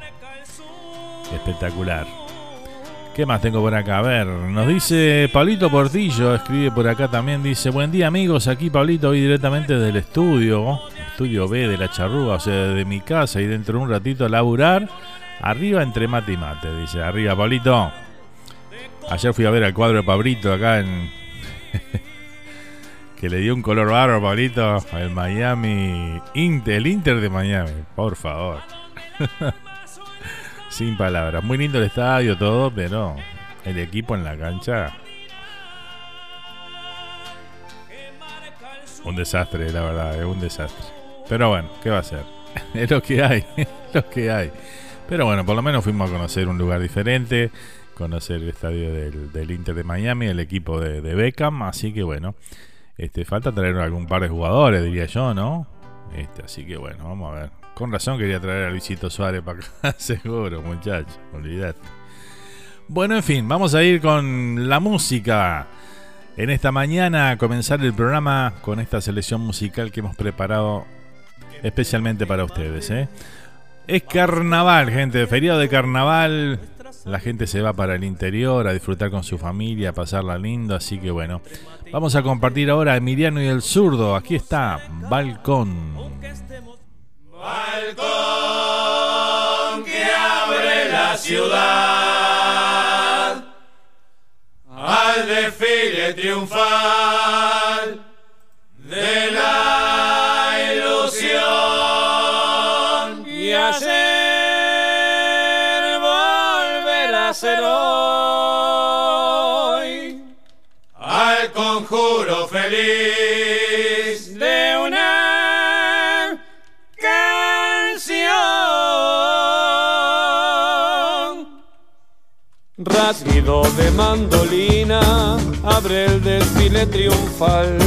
Espectacular. 1.33 2.05
¿Qué 3.15 3.25
más 3.25 3.41
tengo 3.41 3.59
por 3.61 3.75
acá? 3.75 3.99
A 3.99 4.01
ver, 4.01 4.25
nos 4.25 4.67
dice 4.67 5.29
Pablito 5.33 5.69
Portillo, 5.69 6.33
escribe 6.33 6.71
por 6.71 6.87
acá 6.87 7.09
también, 7.09 7.43
dice, 7.43 7.69
buen 7.69 7.91
día 7.91 8.07
amigos, 8.07 8.47
aquí 8.47 8.69
Pablito, 8.69 9.09
hoy 9.09 9.19
directamente 9.19 9.77
del 9.77 9.97
estudio, 9.97 10.79
estudio 11.11 11.47
B 11.49 11.67
de 11.67 11.77
la 11.77 11.91
charrúa, 11.91 12.35
o 12.35 12.39
sea, 12.39 12.53
de 12.53 12.85
mi 12.85 13.01
casa 13.01 13.41
y 13.41 13.47
dentro 13.47 13.77
de 13.77 13.83
un 13.83 13.89
ratito 13.89 14.25
a 14.25 14.29
laburar, 14.29 14.87
arriba 15.41 15.83
entre 15.83 16.07
mate 16.07 16.33
y 16.33 16.37
mate, 16.37 16.73
dice, 16.77 17.03
arriba 17.03 17.35
Pablito. 17.35 17.91
Ayer 19.09 19.33
fui 19.33 19.45
a 19.45 19.49
ver 19.49 19.65
al 19.65 19.73
cuadro 19.73 19.97
de 19.97 20.03
Pablito 20.03 20.53
acá 20.53 20.79
en... 20.79 21.11
que 23.21 23.29
le 23.29 23.37
dio 23.37 23.53
un 23.53 23.61
color 23.61 23.91
barro, 23.91 24.19
Pablito, 24.19 24.83
al 24.91 25.11
Miami 25.11 26.19
Inter, 26.33 26.73
el 26.73 26.87
Inter 26.87 27.21
de 27.21 27.29
Miami, 27.29 27.83
por 27.95 28.15
favor. 28.15 28.61
Sin 30.69 30.97
palabras. 30.97 31.43
Muy 31.43 31.59
lindo 31.59 31.77
el 31.77 31.83
estadio, 31.83 32.35
todo, 32.35 32.73
pero 32.73 33.15
el 33.63 33.77
equipo 33.77 34.15
en 34.15 34.23
la 34.23 34.35
cancha. 34.35 34.97
Un 39.03 39.15
desastre, 39.15 39.71
la 39.71 39.81
verdad, 39.83 40.19
es 40.19 40.25
un 40.25 40.39
desastre. 40.39 40.85
Pero 41.29 41.49
bueno, 41.49 41.69
¿qué 41.83 41.91
va 41.91 41.99
a 41.99 42.03
ser? 42.03 42.23
es 42.73 42.89
lo 42.89 43.03
que 43.03 43.23
hay, 43.23 43.45
es 43.55 43.67
lo 43.93 44.09
que 44.09 44.31
hay. 44.31 44.51
Pero 45.07 45.25
bueno, 45.25 45.45
por 45.45 45.55
lo 45.55 45.61
menos 45.61 45.83
fuimos 45.83 46.09
a 46.09 46.13
conocer 46.13 46.47
un 46.47 46.57
lugar 46.57 46.81
diferente 46.81 47.51
conocer 48.01 48.37
el 48.37 48.49
estadio 48.49 48.91
del, 48.91 49.51
Inter 49.51 49.75
de 49.75 49.83
Miami, 49.83 50.25
el 50.25 50.39
equipo 50.39 50.79
de, 50.79 51.01
Beckham. 51.01 51.61
Así 51.61 51.93
que 51.93 52.01
bueno, 52.01 52.33
este, 53.01 53.25
falta 53.25 53.51
traer 53.51 53.75
algún 53.77 54.05
par 54.05 54.21
de 54.21 54.29
jugadores, 54.29 54.83
diría 54.83 55.07
yo, 55.07 55.33
¿no? 55.33 55.65
Este, 56.15 56.43
así 56.43 56.63
que 56.63 56.77
bueno, 56.77 57.05
vamos 57.05 57.31
a 57.31 57.39
ver. 57.39 57.49
Con 57.73 57.91
razón 57.91 58.19
quería 58.19 58.39
traer 58.39 58.65
a 58.65 58.69
Luisito 58.69 59.09
Suárez 59.09 59.41
para 59.41 59.59
acá, 59.59 59.95
seguro, 59.97 60.61
muchachos, 60.61 61.19
olvidate. 61.33 61.79
Bueno, 62.87 63.15
en 63.15 63.23
fin, 63.23 63.47
vamos 63.47 63.73
a 63.73 63.81
ir 63.81 64.01
con 64.01 64.69
la 64.69 64.79
música. 64.79 65.65
En 66.37 66.51
esta 66.51 66.71
mañana 66.71 67.31
a 67.31 67.37
comenzar 67.37 67.81
el 67.81 67.93
programa 67.93 68.53
con 68.61 68.79
esta 68.79 69.01
selección 69.01 69.41
musical 69.41 69.91
que 69.91 70.01
hemos 70.01 70.15
preparado 70.15 70.85
especialmente 71.63 72.27
para 72.27 72.43
ustedes. 72.43 72.89
¿eh? 72.91 73.09
Es 73.87 74.03
carnaval, 74.03 74.91
gente, 74.91 75.25
feriado 75.25 75.59
de 75.59 75.69
carnaval. 75.69 76.59
La 77.05 77.19
gente 77.19 77.47
se 77.47 77.61
va 77.61 77.73
para 77.73 77.95
el 77.95 78.03
interior 78.03 78.67
a 78.67 78.73
disfrutar 78.73 79.09
con 79.09 79.23
su 79.23 79.39
familia, 79.39 79.89
a 79.89 79.93
pasarla 79.93 80.37
lindo. 80.37 80.75
Así 80.75 80.99
que 80.99 81.09
bueno, 81.09 81.41
vamos 81.91 82.15
a 82.15 82.23
compartir 82.23 82.69
ahora 82.69 82.95
Emiliano 82.95 83.41
y 83.41 83.47
el 83.47 83.61
zurdo. 83.61 84.15
Aquí 84.15 84.35
está, 84.35 84.79
Balcón. 85.09 85.93
Balcón 87.31 88.01
que 89.83 90.03
abre 90.03 90.89
la 90.91 91.17
ciudad 91.17 91.43
al 94.69 95.27
desfile 95.27 96.13
triunfal 96.13 98.05
de 98.77 99.31
la 99.31 100.73
ilusión 100.75 101.41
y 103.27 103.51
hacer 103.53 104.11
ser 107.33 107.63
hoy 107.63 107.90
De 123.69 123.91
mandolina 123.91 125.37
abre 125.63 126.05
el 126.05 126.23
desfile 126.23 126.85
triunfal. 126.87 127.77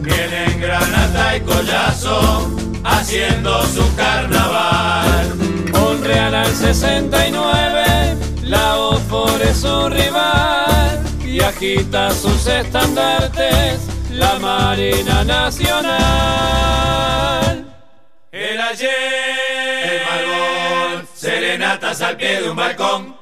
Vienen 0.00 0.60
granata 0.60 1.36
y 1.36 1.40
collazo 1.40 2.50
haciendo 2.84 3.62
su 3.66 3.94
carnaval. 3.96 5.32
Honrean 5.74 6.34
al 6.34 6.54
69 6.54 8.16
la 8.42 8.74
voz 8.76 9.00
por 9.02 9.40
su 9.54 9.88
rival 9.88 11.02
y 11.24 11.40
agita 11.40 12.10
sus 12.10 12.46
estandartes 12.46 13.80
la 14.10 14.38
Marina 14.38 15.24
Nacional. 15.24 16.02
El 18.30 18.60
ayer, 18.60 18.90
el 19.84 20.00
malbón, 20.04 21.08
serenatas 21.14 22.02
al 22.02 22.16
pie 22.16 22.42
de 22.42 22.50
un 22.50 22.56
balcón. 22.56 23.21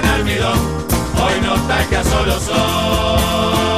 con 0.00 0.06
almidón, 0.10 0.58
hoy 1.20 1.40
nostalgia 1.40 2.04
solo 2.04 2.38
son. 2.40 3.77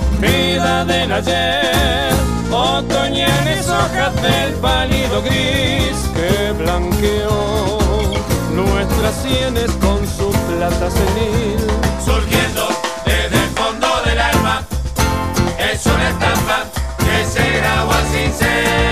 vida 0.61 0.85
del 0.85 1.11
ayer, 1.11 2.13
otoñales 2.51 3.67
hojas 3.67 4.21
del 4.21 4.53
pálido 4.55 5.21
gris 5.23 5.95
que 6.13 6.51
blanqueó 6.51 7.79
nuestras 8.53 9.15
sienes 9.23 9.71
con 9.81 9.99
su 10.07 10.31
plata 10.31 10.89
senil, 10.91 11.59
surgiendo 12.03 12.67
desde 13.05 13.43
el 13.43 13.49
fondo 13.51 13.87
del 14.05 14.19
alma, 14.19 14.63
es 15.71 15.85
una 15.85 16.09
estampa 16.09 16.65
que 16.99 17.25
se 17.25 17.57
grabó 17.57 17.93
sin 18.11 18.33
ser. 18.33 18.90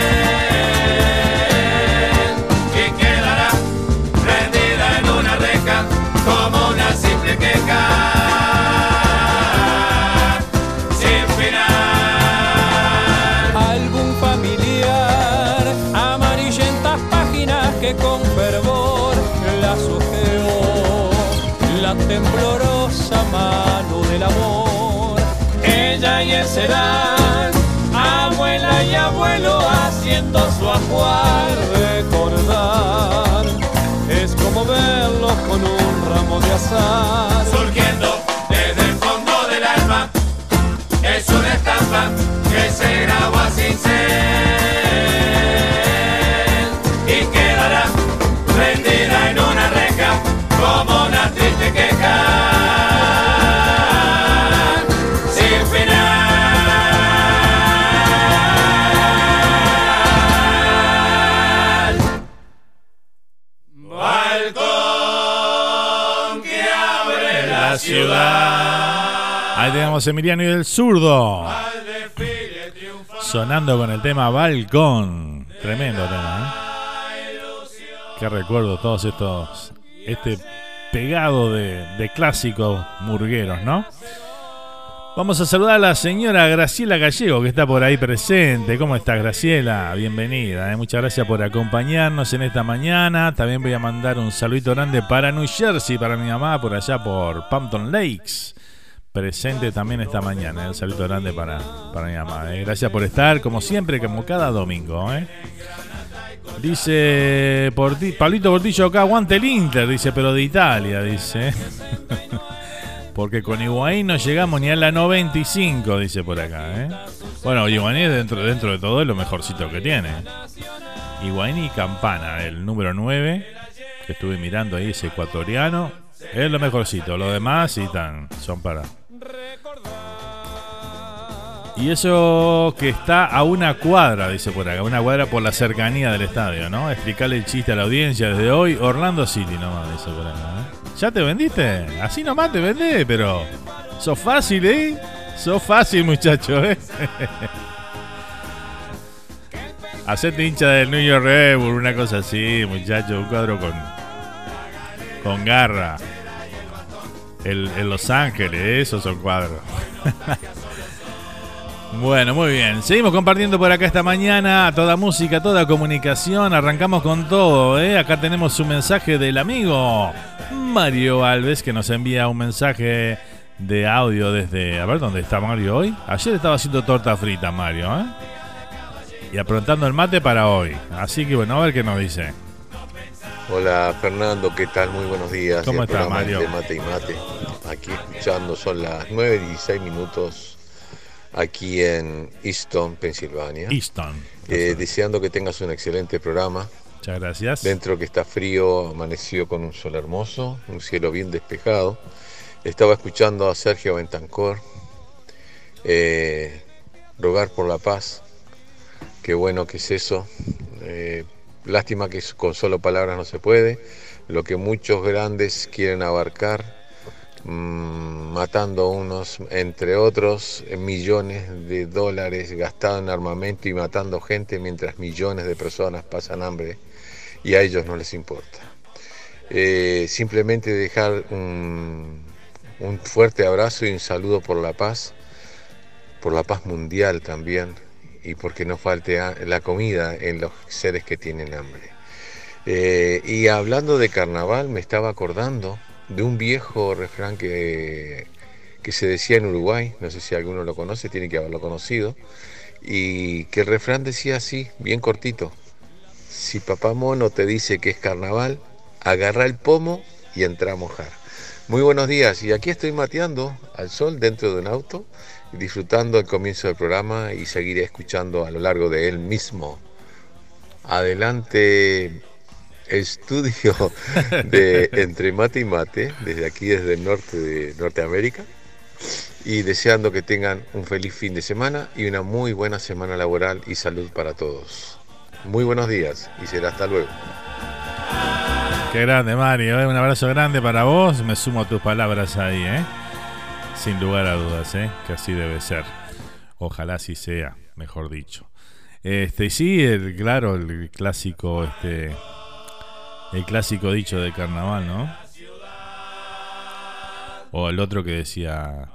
Serán 26.50 27.52
abuela 27.94 28.84
y 28.84 28.96
abuelo 28.96 29.60
haciendo 29.60 30.40
su 30.58 30.70
ajuar 30.70 31.56
recordar 31.80 33.46
es 34.10 34.36
como 34.36 34.66
verlos 34.66 35.34
con 35.48 35.64
un 35.64 36.06
ramo 36.10 36.40
de 36.40 36.52
azar. 36.52 37.46
Surgiendo 37.52 38.20
desde 38.50 38.90
el 38.90 38.96
fondo 38.98 39.32
del 39.52 39.64
alma 39.64 40.10
es 41.04 41.30
una 41.30 41.54
estampa 41.54 42.10
que 42.52 42.72
se 42.72 43.02
graba 43.02 43.50
sin 43.52 43.78
ser 43.78 44.69
Ahí 69.56 69.72
tenemos 69.72 70.08
Emiliano 70.08 70.44
y 70.44 70.48
el 70.48 70.66
zurdo. 70.66 71.48
Sonando 73.22 73.78
con 73.78 73.92
el 73.92 74.02
tema 74.02 74.30
Balcón. 74.30 75.48
Tremendo 75.62 76.04
tema, 76.06 76.54
¿eh? 76.56 77.40
Qué 78.20 78.30
recuerdo 78.30 78.78
todos 78.80 79.06
estos. 79.06 79.74
Este 80.06 80.38
pegado 80.92 81.54
de, 81.54 82.12
clásicos 82.16 82.86
murgueros, 83.02 83.64
¿no? 83.64 83.86
Vamos 85.18 85.42
a 85.42 85.46
saludar 85.46 85.76
a 85.76 85.80
la 85.80 85.96
señora 85.96 86.48
Graciela 86.48 86.98
Gallego, 86.98 87.42
que 87.42 87.50
está 87.50 87.68
por 87.68 87.84
ahí 87.84 87.98
presente. 87.98 88.78
¿Cómo 88.78 88.96
estás, 88.96 89.20
Graciela? 89.20 89.94
Bienvenida. 89.96 90.72
¿eh? 90.72 90.78
Muchas 90.78 91.02
gracias 91.02 91.28
por 91.28 91.44
acompañarnos 91.44 92.32
en 92.34 92.44
esta 92.44 92.64
mañana. 92.64 93.36
También 93.36 93.62
voy 93.62 93.74
a 93.74 93.80
mandar 93.80 94.18
un 94.18 94.32
saludito 94.32 94.74
grande 94.74 95.02
para 95.02 95.32
New 95.32 95.46
Jersey, 95.46 95.98
para 95.98 96.16
mi 96.16 96.30
mamá, 96.30 96.62
por 96.62 96.74
allá 96.74 97.04
por 97.04 97.50
Pampton 97.50 97.92
Lakes. 97.92 98.56
Presente 99.12 99.74
también 99.74 100.00
esta 100.02 100.22
mañana. 100.22 100.66
¿eh? 100.66 100.68
Un 100.70 100.76
saludo 100.76 101.08
grande 101.08 101.34
para, 101.34 101.60
para 101.94 102.08
mi 102.08 102.14
mamá. 102.14 102.56
¿eh? 102.56 102.64
Gracias 102.64 102.90
por 102.90 103.04
estar, 103.04 103.42
como 103.42 103.60
siempre, 103.60 104.00
como 104.00 104.24
cada 104.24 104.52
domingo. 104.52 105.12
Dice 106.62 107.72
Pablito 108.18 108.52
Portillo 108.52 108.86
acá, 108.88 109.02
aguante 109.02 109.38
el 109.38 109.46
Inter, 109.46 109.88
dice, 109.88 110.12
pero 110.12 110.34
de 110.34 110.42
Italia, 110.42 111.02
dice. 111.02 111.54
Porque 113.14 113.42
con 113.42 113.62
Higuaín 113.62 114.08
no 114.08 114.18
llegamos 114.18 114.62
ni 114.62 114.70
a 114.70 114.76
la 114.76 114.92
95, 114.92 116.00
dice 116.00 116.24
por 116.24 116.40
acá. 116.40 116.84
¿eh? 116.84 116.90
Bueno, 117.44 117.68
Higuaín 117.68 117.98
es 117.98 118.12
dentro, 118.12 118.44
dentro 118.44 118.72
de 118.72 118.80
todo 118.80 119.02
es 119.02 119.08
lo 119.08 119.16
mejorcito 119.16 119.70
que 119.70 119.82
tiene. 119.82 120.10
Higuaín 121.26 121.64
y 121.64 121.70
Campana, 121.70 122.44
el 122.46 122.66
número 122.66 122.94
9, 122.94 123.46
que 124.06 124.14
estuve 124.14 124.38
mirando 124.38 124.78
ahí, 124.78 124.92
ese 124.92 125.08
ecuatoriano, 125.08 125.92
es 126.34 126.50
lo 126.50 126.60
mejorcito. 126.60 127.18
Lo 127.18 127.32
demás, 127.32 127.74
sí, 127.74 127.86
tan, 127.92 128.30
son 128.40 128.62
para. 128.62 128.84
Y 131.80 131.92
eso 131.92 132.76
que 132.78 132.90
está 132.90 133.26
a 133.26 133.44
una 133.44 133.76
cuadra, 133.76 134.28
dice 134.28 134.52
por 134.52 134.68
acá, 134.68 134.84
una 134.84 135.02
cuadra 135.02 135.28
por 135.28 135.42
la 135.42 135.54
cercanía 135.54 136.12
del 136.12 136.24
estadio, 136.24 136.70
¿no? 136.70 136.92
Explicarle 136.92 137.38
el 137.38 137.46
chiste 137.46 137.72
a 137.72 137.76
la 137.78 137.84
audiencia 137.84 138.32
desde 138.32 138.52
hoy, 138.52 138.76
Orlando 138.76 139.26
City 139.26 139.54
nomás, 139.54 139.90
dice 139.90 140.10
por 140.12 140.28
acá. 140.28 140.40
¿eh? 140.60 140.90
¿Ya 140.98 141.10
te 141.10 141.22
vendiste? 141.22 141.86
Así 142.02 142.22
nomás 142.22 142.52
te 142.52 142.60
vendés, 142.60 143.06
pero. 143.06 143.44
Sos 143.98 144.20
fácil, 144.20 144.66
¿eh? 144.66 144.98
Sos 145.38 145.64
fácil, 145.64 146.04
muchacho, 146.04 146.66
¿eh? 146.66 146.78
Hacete 150.06 150.44
hincha 150.44 150.68
del 150.68 150.92
New 150.92 151.02
York 151.02 151.24
Red 151.24 151.56
una 151.56 151.96
cosa 151.96 152.18
así, 152.18 152.66
muchacho. 152.68 153.20
Un 153.20 153.26
cuadro 153.26 153.58
con. 153.58 153.74
con 155.24 155.46
garra. 155.46 155.96
En 157.46 157.90
Los 157.90 158.10
Ángeles, 158.10 158.88
esos 158.90 159.02
son 159.02 159.22
cuadros. 159.22 159.62
Bueno, 161.94 162.36
muy 162.36 162.54
bien. 162.54 162.84
Seguimos 162.84 163.12
compartiendo 163.12 163.58
por 163.58 163.72
acá 163.72 163.86
esta 163.86 164.04
mañana 164.04 164.72
toda 164.76 164.96
música, 164.96 165.42
toda 165.42 165.66
comunicación. 165.66 166.54
Arrancamos 166.54 167.02
con 167.02 167.28
todo. 167.28 167.82
¿eh? 167.82 167.98
Acá 167.98 168.22
tenemos 168.22 168.60
un 168.60 168.70
mensaje 168.70 169.18
del 169.18 169.38
amigo 169.38 170.12
Mario 170.52 171.26
Alves 171.26 171.64
que 171.64 171.74
nos 171.74 171.90
envía 171.90 172.28
un 172.28 172.38
mensaje 172.38 173.18
de 173.58 173.88
audio 173.88 174.32
desde... 174.32 174.80
A 174.80 174.86
ver, 174.86 175.00
¿dónde 175.00 175.22
está 175.22 175.40
Mario 175.40 175.78
hoy? 175.78 175.96
Ayer 176.08 176.36
estaba 176.36 176.56
haciendo 176.56 176.84
torta 176.84 177.18
frita 177.18 177.52
Mario. 177.52 178.00
¿eh? 178.00 178.06
Y 179.34 179.38
aprontando 179.38 179.88
el 179.88 179.94
mate 179.94 180.22
para 180.22 180.48
hoy. 180.48 180.78
Así 180.96 181.26
que 181.26 181.36
bueno, 181.36 181.60
a 181.60 181.66
ver 181.66 181.74
qué 181.74 181.84
nos 181.84 182.00
dice. 182.00 182.34
Hola 183.52 183.96
Fernando, 184.00 184.54
¿qué 184.56 184.68
tal? 184.68 184.92
Muy 184.92 185.06
buenos 185.06 185.32
días. 185.32 185.66
¿Cómo 185.66 185.84
está 185.84 186.08
Mario? 186.08 186.40
De 186.40 186.48
mate 186.48 186.76
y 186.76 186.80
mate. 186.80 187.16
Aquí 187.68 187.92
escuchando, 187.92 188.56
son 188.56 188.84
las 188.84 189.08
9 189.10 189.42
y 189.44 189.48
16 189.48 189.82
minutos 189.82 190.59
aquí 191.34 191.84
en 191.84 192.30
Easton, 192.44 192.96
Pensilvania. 192.96 193.70
Easton. 193.70 194.16
Eh, 194.48 194.76
deseando 194.78 195.22
que 195.22 195.30
tengas 195.30 195.62
un 195.62 195.72
excelente 195.72 196.20
programa. 196.20 196.68
Muchas 196.98 197.20
gracias. 197.20 197.64
Dentro 197.64 197.98
que 197.98 198.06
está 198.06 198.26
frío, 198.26 198.90
amaneció 198.90 199.48
con 199.48 199.64
un 199.64 199.74
sol 199.74 199.96
hermoso, 199.96 200.60
un 200.68 200.82
cielo 200.82 201.12
bien 201.12 201.32
despejado. 201.32 201.98
Estaba 202.64 202.94
escuchando 202.94 203.50
a 203.50 203.56
Sergio 203.56 203.96
Bentancor 203.96 204.60
eh, 205.84 206.62
rogar 207.18 207.50
por 207.50 207.68
la 207.68 207.78
paz. 207.78 208.22
Qué 209.22 209.34
bueno 209.34 209.66
que 209.66 209.78
es 209.78 209.92
eso. 209.92 210.28
Eh, 210.82 211.24
lástima 211.66 212.10
que 212.10 212.22
con 212.36 212.54
solo 212.54 212.80
palabras 212.80 213.18
no 213.18 213.26
se 213.26 213.40
puede. 213.40 213.80
Lo 214.28 214.44
que 214.44 214.58
muchos 214.58 215.04
grandes 215.04 215.70
quieren 215.72 216.02
abarcar 216.02 216.79
Mm, 217.44 218.34
matando 218.34 218.90
unos, 218.90 219.40
entre 219.50 219.96
otros, 219.96 220.64
millones 220.78 221.68
de 221.70 221.86
dólares 221.86 222.52
gastados 222.52 223.02
en 223.02 223.10
armamento 223.10 223.70
y 223.70 223.74
matando 223.74 224.20
gente 224.20 224.60
mientras 224.60 225.00
millones 225.00 225.46
de 225.46 225.56
personas 225.56 226.04
pasan 226.04 226.44
hambre 226.44 226.78
y 227.44 227.56
a 227.56 227.62
ellos 227.62 227.86
no 227.86 227.96
les 227.96 228.14
importa. 228.14 228.60
Eh, 229.50 230.06
simplemente 230.10 230.72
dejar 230.72 231.26
un, 231.32 232.24
un 232.80 233.00
fuerte 233.00 233.46
abrazo 233.46 233.86
y 233.86 233.92
un 233.94 234.00
saludo 234.00 234.42
por 234.42 234.58
la 234.58 234.74
paz, 234.74 235.14
por 236.22 236.34
la 236.34 236.44
paz 236.44 236.66
mundial 236.66 237.22
también 237.22 237.76
y 238.24 238.36
porque 238.36 238.66
no 238.66 238.78
falte 238.78 239.20
la 239.46 239.62
comida 239.62 240.14
en 240.16 240.42
los 240.42 240.52
seres 240.68 241.04
que 241.06 241.18
tienen 241.18 241.54
hambre. 241.54 241.90
Eh, 242.66 243.22
y 243.26 243.48
hablando 243.48 243.98
de 243.98 244.10
carnaval, 244.10 244.68
me 244.70 244.82
estaba 244.82 245.10
acordando 245.10 245.80
de 246.10 246.24
un 246.24 246.38
viejo 246.38 246.96
refrán 246.96 247.38
que, 247.38 248.28
que 248.82 248.92
se 248.92 249.08
decía 249.08 249.38
en 249.38 249.46
Uruguay, 249.46 249.94
no 250.00 250.12
sé 250.12 250.20
si 250.20 250.36
alguno 250.36 250.64
lo 250.64 250.76
conoce, 250.76 251.10
tiene 251.10 251.30
que 251.30 251.38
haberlo 251.38 251.62
conocido, 251.62 252.16
y 252.82 253.46
que 253.46 253.62
el 253.62 253.68
refrán 253.68 254.04
decía 254.04 254.38
así, 254.38 254.68
bien 254.80 255.00
cortito, 255.00 255.52
si 256.30 256.60
papá 256.60 256.94
mono 256.94 257.30
te 257.30 257.46
dice 257.46 257.80
que 257.80 257.90
es 257.92 257.98
carnaval, 257.98 258.60
agarra 259.02 259.46
el 259.46 259.56
pomo 259.56 260.04
y 260.36 260.44
entra 260.44 260.74
a 260.74 260.76
mojar. 260.76 261.10
Muy 261.68 261.82
buenos 261.82 262.08
días, 262.08 262.42
y 262.42 262.52
aquí 262.52 262.72
estoy 262.72 262.92
mateando 262.92 263.56
al 263.76 263.90
sol 263.90 264.20
dentro 264.20 264.54
de 264.54 264.62
un 264.62 264.68
auto, 264.68 265.06
disfrutando 265.52 266.18
el 266.18 266.26
comienzo 266.26 266.68
del 266.68 266.76
programa 266.76 267.34
y 267.34 267.46
seguiré 267.46 267.84
escuchando 267.84 268.46
a 268.46 268.52
lo 268.52 268.60
largo 268.60 268.90
de 268.90 269.08
él 269.08 269.20
mismo. 269.20 269.80
Adelante, 270.84 272.22
estudio 272.90 273.92
de 274.46 274.90
Entre 274.94 275.32
Mate 275.32 275.62
y 275.62 275.66
Mate, 275.66 276.14
desde 276.26 276.46
aquí, 276.46 276.68
desde 276.68 276.94
el 276.94 277.04
norte 277.04 277.38
de 277.38 277.74
Norteamérica, 277.78 278.44
y 279.46 279.62
deseando 279.62 280.12
que 280.12 280.22
tengan 280.22 280.64
un 280.74 280.86
feliz 280.86 281.14
fin 281.14 281.34
de 281.34 281.42
semana 281.42 281.90
y 281.96 282.06
una 282.06 282.22
muy 282.22 282.54
buena 282.54 282.80
semana 282.80 283.16
laboral 283.18 283.62
y 283.68 283.76
salud 283.76 284.10
para 284.12 284.34
todos. 284.34 285.00
Muy 285.46 285.64
buenos 285.64 285.88
días 285.88 286.30
y 286.44 286.48
será 286.48 286.70
hasta 286.70 286.88
luego. 286.88 287.08
Qué 288.92 289.02
grande, 289.02 289.36
Mario. 289.36 289.80
¿eh? 289.80 289.88
Un 289.88 289.96
abrazo 289.96 290.28
grande 290.28 290.62
para 290.62 290.84
vos. 290.84 291.24
Me 291.24 291.36
sumo 291.36 291.62
a 291.62 291.70
tus 291.70 291.82
palabras 291.82 292.38
ahí, 292.38 292.64
¿eh? 292.64 292.84
Sin 293.76 294.00
lugar 294.00 294.26
a 294.26 294.34
dudas, 294.34 294.74
¿eh? 294.76 294.90
Que 295.06 295.14
así 295.14 295.32
debe 295.32 295.62
ser. 295.62 295.86
Ojalá 296.58 296.96
así 296.96 297.16
sea, 297.16 297.56
mejor 297.76 298.10
dicho. 298.10 298.50
Este, 299.04 299.50
sí, 299.50 299.82
el, 299.82 300.16
claro, 300.16 300.56
el 300.56 300.90
clásico, 300.90 301.64
este, 301.64 302.16
el 303.34 303.46
clásico 303.46 303.92
dicho 303.92 304.20
de 304.20 304.32
carnaval, 304.32 304.88
¿no? 304.88 305.10
O 307.52 307.70
el 307.70 307.80
otro 307.80 308.04
que 308.04 308.12
decía, 308.12 308.90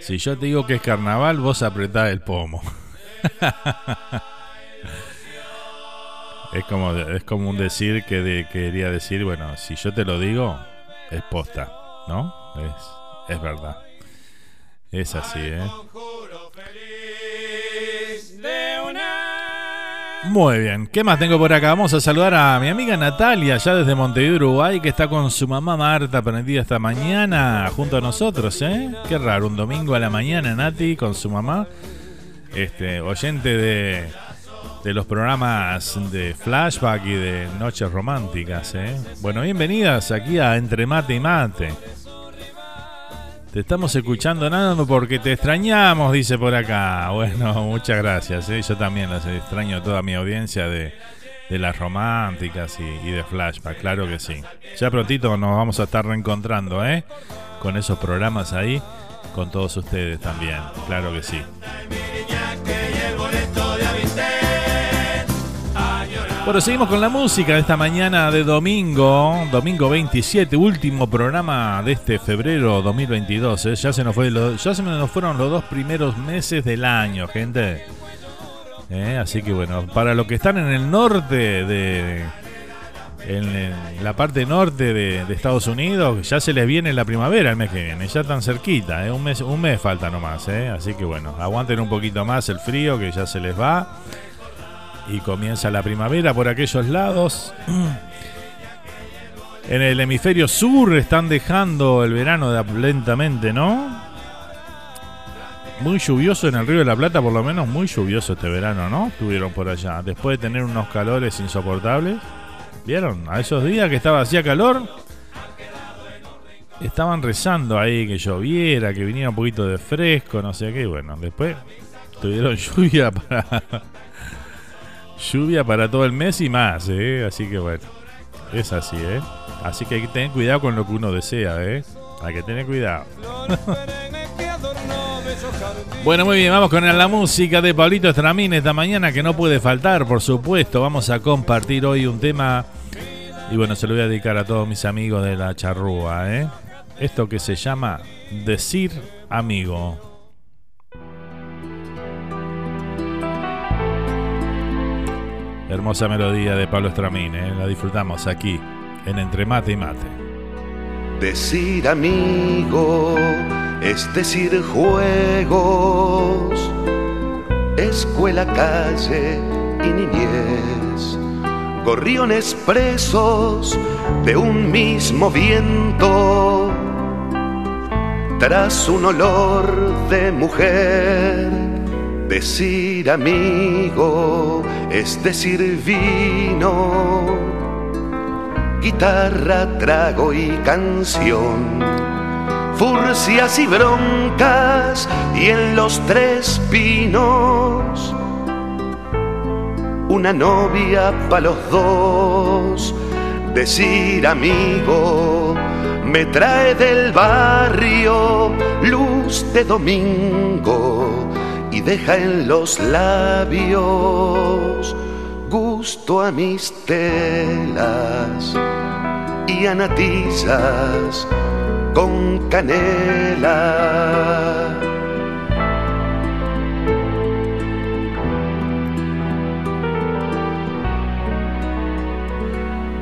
si 0.00 0.18
yo 0.18 0.38
te 0.38 0.46
digo 0.46 0.66
que 0.66 0.74
es 0.76 0.82
carnaval, 0.82 1.38
vos 1.38 1.62
apretás 1.62 2.10
el 2.10 2.20
pomo. 2.20 2.62
es 6.52 6.64
como 6.64 6.92
es 6.92 7.24
como 7.24 7.50
un 7.50 7.58
decir 7.58 8.04
que 8.04 8.46
quería 8.52 8.90
decir, 8.90 9.24
bueno, 9.24 9.56
si 9.56 9.74
yo 9.76 9.92
te 9.92 10.04
lo 10.04 10.18
digo, 10.18 10.58
es 11.10 11.22
posta, 11.22 11.72
¿no? 12.08 12.34
Es, 12.56 12.72
es 13.34 13.40
verdad. 13.40 13.78
Es 14.90 15.14
así, 15.14 15.40
¿eh? 15.40 15.66
Muy 20.24 20.60
bien, 20.60 20.86
¿qué 20.86 21.02
más 21.02 21.18
tengo 21.18 21.36
por 21.36 21.52
acá? 21.52 21.70
Vamos 21.70 21.92
a 21.94 22.00
saludar 22.00 22.32
a 22.34 22.58
mi 22.60 22.68
amiga 22.68 22.96
Natalia, 22.96 23.56
ya 23.56 23.74
desde 23.74 23.94
Montevideo, 23.96 24.36
Uruguay, 24.36 24.78
que 24.80 24.90
está 24.90 25.08
con 25.08 25.30
su 25.32 25.48
mamá 25.48 25.76
Marta 25.76 26.22
prendida 26.22 26.62
esta 26.62 26.78
mañana 26.78 27.68
junto 27.74 27.96
a 27.96 28.00
nosotros, 28.00 28.62
¿eh? 28.62 28.92
Qué 29.08 29.18
raro, 29.18 29.48
un 29.48 29.56
domingo 29.56 29.96
a 29.96 29.98
la 29.98 30.10
mañana, 30.10 30.54
Nati, 30.54 30.94
con 30.94 31.16
su 31.16 31.28
mamá, 31.28 31.66
este, 32.54 33.00
oyente 33.00 33.56
de, 33.56 34.10
de 34.84 34.94
los 34.94 35.06
programas 35.06 35.98
de 36.12 36.34
Flashback 36.34 37.04
y 37.04 37.14
de 37.14 37.48
Noches 37.58 37.90
Románticas, 37.90 38.76
¿eh? 38.76 38.96
Bueno, 39.22 39.42
bienvenidas 39.42 40.12
aquí 40.12 40.38
a 40.38 40.56
Entre 40.56 40.86
Mate 40.86 41.14
y 41.16 41.20
Mate. 41.20 41.74
Te 43.52 43.60
estamos 43.60 43.94
escuchando 43.94 44.48
nada 44.48 44.74
porque 44.86 45.18
te 45.18 45.34
extrañamos, 45.34 46.10
dice 46.14 46.38
por 46.38 46.54
acá. 46.54 47.10
Bueno, 47.10 47.52
muchas 47.64 47.98
gracias. 47.98 48.48
¿eh? 48.48 48.62
Yo 48.62 48.78
también 48.78 49.10
las 49.10 49.26
extraño 49.26 49.76
a 49.76 49.82
toda 49.82 50.00
mi 50.00 50.14
audiencia 50.14 50.68
de, 50.68 50.94
las 51.50 51.78
románticas 51.78 52.78
y, 52.80 53.10
de 53.10 53.22
flashback, 53.24 53.78
claro 53.78 54.06
que 54.06 54.18
sí. 54.18 54.40
Ya 54.78 54.90
prontito 54.90 55.36
nos 55.36 55.54
vamos 55.54 55.80
a 55.80 55.82
estar 55.82 56.06
reencontrando, 56.06 56.82
¿eh? 56.82 57.04
Con 57.60 57.76
esos 57.76 57.98
programas 57.98 58.54
ahí, 58.54 58.80
con 59.34 59.50
todos 59.50 59.76
ustedes 59.76 60.18
también, 60.18 60.56
claro 60.86 61.12
que 61.12 61.22
sí. 61.22 61.42
Bueno, 66.52 66.60
seguimos 66.60 66.88
con 66.90 67.00
la 67.00 67.08
música 67.08 67.54
de 67.54 67.60
esta 67.60 67.78
mañana 67.78 68.30
de 68.30 68.44
domingo, 68.44 69.48
domingo 69.50 69.88
27, 69.88 70.54
último 70.54 71.08
programa 71.08 71.82
de 71.82 71.92
este 71.92 72.18
febrero 72.18 72.82
2022. 72.82 73.64
¿eh? 73.64 73.74
Ya, 73.74 73.90
se 73.94 74.04
nos 74.04 74.14
fueron 75.10 75.38
los 75.38 75.50
dos 75.50 75.64
primeros 75.64 76.18
meses 76.18 76.62
del 76.62 76.84
año, 76.84 77.26
gente. 77.26 77.86
¿Eh? 78.90 79.16
Así 79.18 79.42
que 79.42 79.54
bueno, 79.54 79.86
para 79.94 80.12
los 80.12 80.26
que 80.26 80.34
están 80.34 80.58
en 80.58 80.66
el 80.66 80.90
norte 80.90 81.64
de, 81.64 82.22
en, 83.26 83.74
la 84.02 84.14
parte 84.14 84.44
norte 84.44 84.92
de, 84.92 85.32
Estados 85.32 85.66
Unidos, 85.68 86.28
ya 86.28 86.38
se 86.38 86.52
les 86.52 86.66
viene 86.66 86.92
la 86.92 87.06
primavera 87.06 87.48
el 87.48 87.56
mes 87.56 87.70
que 87.70 87.82
viene, 87.82 88.06
ya 88.08 88.20
están 88.20 88.42
cerquita, 88.42 89.06
¿eh? 89.06 89.10
un, 89.10 89.24
mes, 89.24 89.40
un 89.40 89.58
mes 89.58 89.80
falta 89.80 90.10
nomás, 90.10 90.46
¿eh? 90.48 90.68
así 90.68 90.92
que 90.92 91.06
bueno, 91.06 91.34
aguanten 91.38 91.80
un 91.80 91.88
poquito 91.88 92.26
más 92.26 92.50
el 92.50 92.58
frío 92.58 92.98
que 92.98 93.10
ya 93.10 93.26
se 93.26 93.40
les 93.40 93.58
va 93.58 94.00
y 95.08 95.18
comienza 95.20 95.70
la 95.70 95.82
primavera 95.82 96.32
por 96.34 96.48
aquellos 96.48 96.86
lados. 96.86 97.52
En 99.68 99.80
el 99.80 100.00
hemisferio 100.00 100.48
sur 100.48 100.94
están 100.96 101.28
dejando 101.28 102.04
el 102.04 102.12
verano 102.12 102.64
lentamente, 102.76 103.52
¿no? 103.52 104.02
Muy 105.80 105.98
lluvioso 105.98 106.48
en 106.48 106.54
el 106.56 106.66
Río 106.66 106.78
de 106.80 106.84
la 106.84 106.96
Plata, 106.96 107.20
por 107.20 107.32
lo 107.32 107.42
menos 107.42 107.66
muy 107.66 107.86
lluvioso 107.86 108.34
este 108.34 108.48
verano, 108.48 108.88
¿no? 108.88 109.08
Estuvieron 109.08 109.52
por 109.52 109.68
allá, 109.68 110.02
después 110.02 110.38
de 110.38 110.42
tener 110.48 110.62
unos 110.62 110.88
calores 110.88 111.38
insoportables. 111.40 112.18
¿Vieron? 112.84 113.24
A 113.28 113.40
esos 113.40 113.64
días 113.64 113.88
que 113.88 113.96
estaba 113.96 114.20
hacía 114.20 114.42
calor, 114.42 114.82
estaban 116.80 117.22
rezando 117.22 117.78
ahí 117.78 118.06
que 118.06 118.18
lloviera, 118.18 118.92
que 118.92 119.04
viniera 119.04 119.30
un 119.30 119.36
poquito 119.36 119.66
de 119.66 119.78
fresco, 119.78 120.42
no 120.42 120.52
sé 120.52 120.72
qué. 120.72 120.86
Bueno, 120.86 121.16
después 121.16 121.56
tuvieron 122.20 122.56
lluvia 122.76 123.10
para 123.10 123.62
lluvia 125.30 125.64
para 125.64 125.90
todo 125.90 126.04
el 126.04 126.12
mes 126.12 126.40
y 126.40 126.48
más, 126.48 126.88
¿eh? 126.88 127.24
Así 127.26 127.48
que 127.48 127.58
bueno, 127.58 127.84
es 128.52 128.72
así, 128.72 128.96
¿eh? 128.98 129.20
Así 129.62 129.86
que 129.86 129.96
hay 129.96 130.00
que 130.02 130.08
tener 130.08 130.30
cuidado 130.30 130.60
con 130.60 130.74
lo 130.74 130.86
que 130.86 130.92
uno 130.92 131.12
desea, 131.12 131.62
¿eh? 131.62 131.84
Hay 132.22 132.34
que 132.34 132.42
tener 132.42 132.66
cuidado. 132.66 133.04
bueno, 136.04 136.24
muy 136.24 136.38
bien, 136.38 136.52
vamos 136.52 136.70
con 136.70 136.86
la 136.86 137.08
música 137.08 137.60
de 137.60 137.74
Pablito 137.74 138.08
Estramín 138.08 138.52
esta 138.52 138.72
mañana 138.72 139.12
que 139.12 139.22
no 139.22 139.34
puede 139.34 139.60
faltar, 139.60 140.06
por 140.06 140.20
supuesto. 140.20 140.80
Vamos 140.80 141.10
a 141.10 141.20
compartir 141.20 141.86
hoy 141.86 142.06
un 142.06 142.20
tema 142.20 142.64
y 143.50 143.56
bueno, 143.56 143.76
se 143.76 143.86
lo 143.86 143.94
voy 143.94 144.02
a 144.02 144.08
dedicar 144.08 144.36
a 144.36 144.44
todos 144.44 144.66
mis 144.66 144.84
amigos 144.84 145.24
de 145.24 145.36
la 145.36 145.54
charrúa, 145.54 146.34
¿eh? 146.34 146.48
Esto 146.98 147.28
que 147.28 147.38
se 147.38 147.54
llama 147.54 148.00
Decir 148.44 148.92
Amigo. 149.28 150.11
Hermosa 155.72 156.06
melodía 156.06 156.54
de 156.54 156.66
Pablo 156.66 156.88
Estramín, 156.88 157.34
¿eh? 157.34 157.54
la 157.54 157.66
disfrutamos 157.66 158.26
aquí 158.26 158.60
en 159.06 159.18
Entre 159.18 159.46
Mate 159.46 159.72
y 159.72 159.76
Mate. 159.78 160.06
Decir 161.18 161.88
amigo 161.88 163.16
es 163.80 164.12
decir 164.12 164.62
juegos, 164.62 166.70
escuela, 167.78 168.44
calle 168.52 169.40
y 169.82 169.88
niñez, 169.88 171.18
gorriones 171.86 172.54
presos 172.66 173.78
de 174.26 174.36
un 174.36 174.70
mismo 174.70 175.30
viento, 175.30 176.70
tras 178.38 178.90
un 178.90 179.06
olor 179.06 180.08
de 180.10 180.32
mujer 180.32 181.61
Decir 182.32 183.10
amigo 183.10 184.62
es 184.90 185.22
decir 185.22 185.60
vino, 185.84 187.26
guitarra, 188.80 189.78
trago 189.78 190.32
y 190.32 190.48
canción, 190.64 191.84
furcias 192.76 193.58
y 193.58 193.66
broncas 193.66 195.06
y 195.34 195.50
en 195.50 195.76
los 195.76 196.00
tres 196.06 196.58
pinos 196.70 198.14
una 200.08 200.32
novia 200.32 201.12
para 201.28 201.42
los 201.42 201.70
dos. 201.70 202.94
Decir 203.54 204.26
amigo 204.26 205.54
me 206.06 206.24
trae 206.24 206.74
del 206.76 207.12
barrio 207.12 208.52
luz 208.84 209.44
de 209.52 209.64
domingo 209.64 211.11
deja 211.84 212.16
en 212.16 212.48
los 212.48 212.78
labios 212.80 213.82
gusto 215.50 216.22
a 216.22 216.30
mis 216.30 216.72
telas 216.86 218.54
y 219.46 219.66
a 219.66 219.74
natillas 219.74 221.26
con 221.94 222.48
canela. 222.48 223.68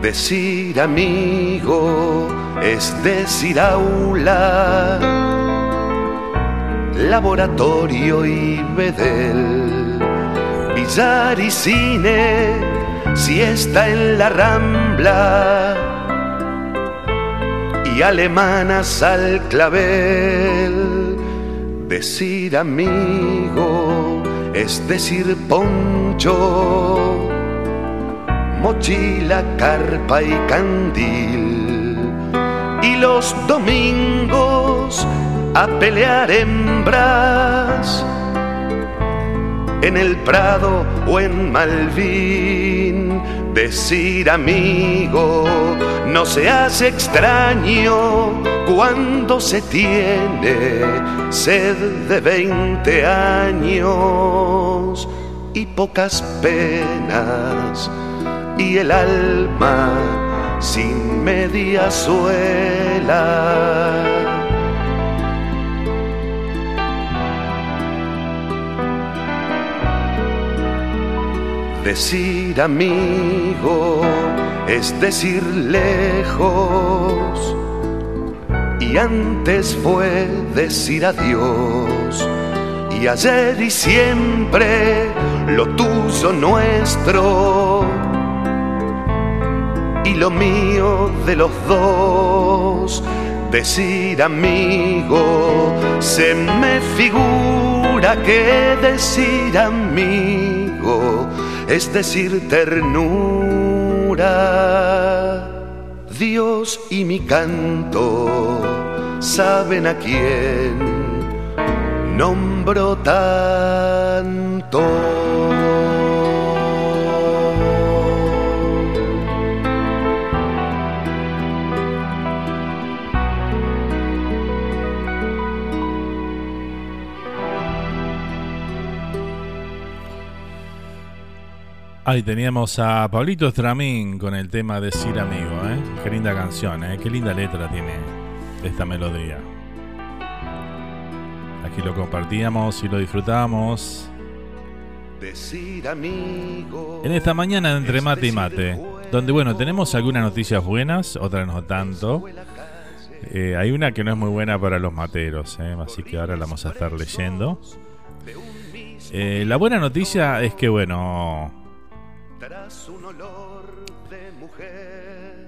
Decir 0.02 0.80
amigo 0.80 2.28
es 2.62 2.94
decir 3.04 3.60
aula 3.60 5.29
laboratorio 7.08 8.26
y 8.26 8.62
bedel, 8.76 9.98
billar 10.74 11.38
y 11.40 11.50
cine, 11.50 12.54
si 13.14 13.40
está 13.40 13.88
en 13.88 14.18
la 14.18 14.28
rambla 14.28 15.76
y 17.94 18.02
alemanas 18.02 19.02
al 19.02 19.40
clavel. 19.48 21.16
Decir 21.88 22.56
amigo 22.56 24.22
es 24.54 24.86
decir 24.88 25.36
poncho, 25.48 27.28
mochila, 28.60 29.44
carpa 29.56 30.22
y 30.22 30.32
candil. 30.48 31.98
Y 32.82 32.96
los 32.96 33.34
domingos 33.46 34.19
a 35.54 35.66
pelear 35.78 36.30
hembras 36.30 38.04
en 39.82 39.96
el 39.96 40.16
Prado 40.18 40.84
o 41.06 41.18
en 41.20 41.52
Malvin. 41.52 43.22
Decir 43.54 44.28
amigo 44.30 45.44
no 46.06 46.24
se 46.24 46.48
hace 46.48 46.86
extraño 46.88 48.42
cuando 48.72 49.40
se 49.40 49.60
tiene 49.62 50.84
sed 51.30 51.76
de 52.08 52.20
20 52.20 53.06
años 53.06 55.08
y 55.52 55.66
pocas 55.66 56.22
penas 56.40 57.90
y 58.56 58.78
el 58.78 58.92
alma 58.92 59.90
sin 60.60 61.24
media 61.24 61.90
suela 61.90 63.40
Decir 71.84 72.60
amigo 72.60 74.02
es 74.68 74.98
decir 75.00 75.42
lejos. 75.42 77.56
Y 78.80 78.98
antes 78.98 79.74
fue 79.82 80.28
decir 80.54 81.06
adiós. 81.06 82.28
Y 83.00 83.08
ayer 83.08 83.60
y 83.62 83.70
siempre 83.70 85.10
lo 85.48 85.66
tuyo 85.74 86.32
nuestro. 86.32 87.86
Y 90.04 90.14
lo 90.14 90.30
mío 90.30 91.10
de 91.24 91.36
los 91.36 91.50
dos. 91.66 93.02
Decir 93.50 94.22
amigo 94.22 95.74
se 95.98 96.34
me 96.34 96.80
figura 96.96 98.16
que 98.22 98.76
decir 98.82 99.58
amigo 99.58 101.26
es 101.70 101.92
decir, 101.92 102.48
ternura. 102.48 102.98
Dios 106.18 106.80
y 106.90 107.04
mi 107.04 107.20
canto 107.20 108.60
saben 109.20 109.86
a 109.86 109.96
quién 109.96 110.76
nombro 112.16 112.96
tanto. 112.98 114.82
Ahí 132.02 132.22
teníamos 132.22 132.78
a 132.78 133.06
Pablito 133.10 133.46
Estramín 133.48 134.18
con 134.18 134.34
el 134.34 134.48
tema 134.48 134.80
de 134.80 134.90
Sir 134.90 135.18
Amigo, 135.18 135.60
¿eh? 135.66 135.78
Qué 136.02 136.08
linda 136.08 136.34
canción, 136.34 136.82
¿eh? 136.82 136.98
Qué 137.00 137.10
linda 137.10 137.34
letra 137.34 137.70
tiene 137.70 137.92
esta 138.64 138.86
melodía. 138.86 139.38
Aquí 141.62 141.82
lo 141.82 141.94
compartíamos 141.94 142.82
y 142.82 142.88
lo 142.88 142.98
disfrutábamos. 142.98 144.08
Decir 145.20 145.86
amigo. 145.86 147.02
En 147.04 147.12
esta 147.12 147.34
mañana 147.34 147.76
entre 147.76 148.00
mate 148.00 148.28
y 148.28 148.32
mate, 148.32 148.80
donde 149.12 149.30
bueno, 149.30 149.54
tenemos 149.54 149.94
algunas 149.94 150.22
noticias 150.22 150.64
buenas, 150.64 151.16
otras 151.16 151.46
no 151.46 151.64
tanto. 151.64 152.24
Eh, 153.30 153.56
hay 153.58 153.72
una 153.72 153.92
que 153.92 154.02
no 154.04 154.12
es 154.12 154.16
muy 154.16 154.30
buena 154.30 154.58
para 154.58 154.78
los 154.78 154.94
materos, 154.94 155.58
¿eh? 155.60 155.76
así 155.78 156.02
que 156.02 156.18
ahora 156.18 156.34
la 156.36 156.46
vamos 156.46 156.64
a 156.64 156.70
estar 156.70 156.92
leyendo. 156.92 157.60
Eh, 159.12 159.44
la 159.46 159.56
buena 159.56 159.78
noticia 159.78 160.42
es 160.42 160.54
que 160.54 160.70
bueno, 160.70 161.59
tras 162.40 162.88
un 162.88 163.04
olor 163.04 163.66
de 164.08 164.32
mujer. 164.40 165.46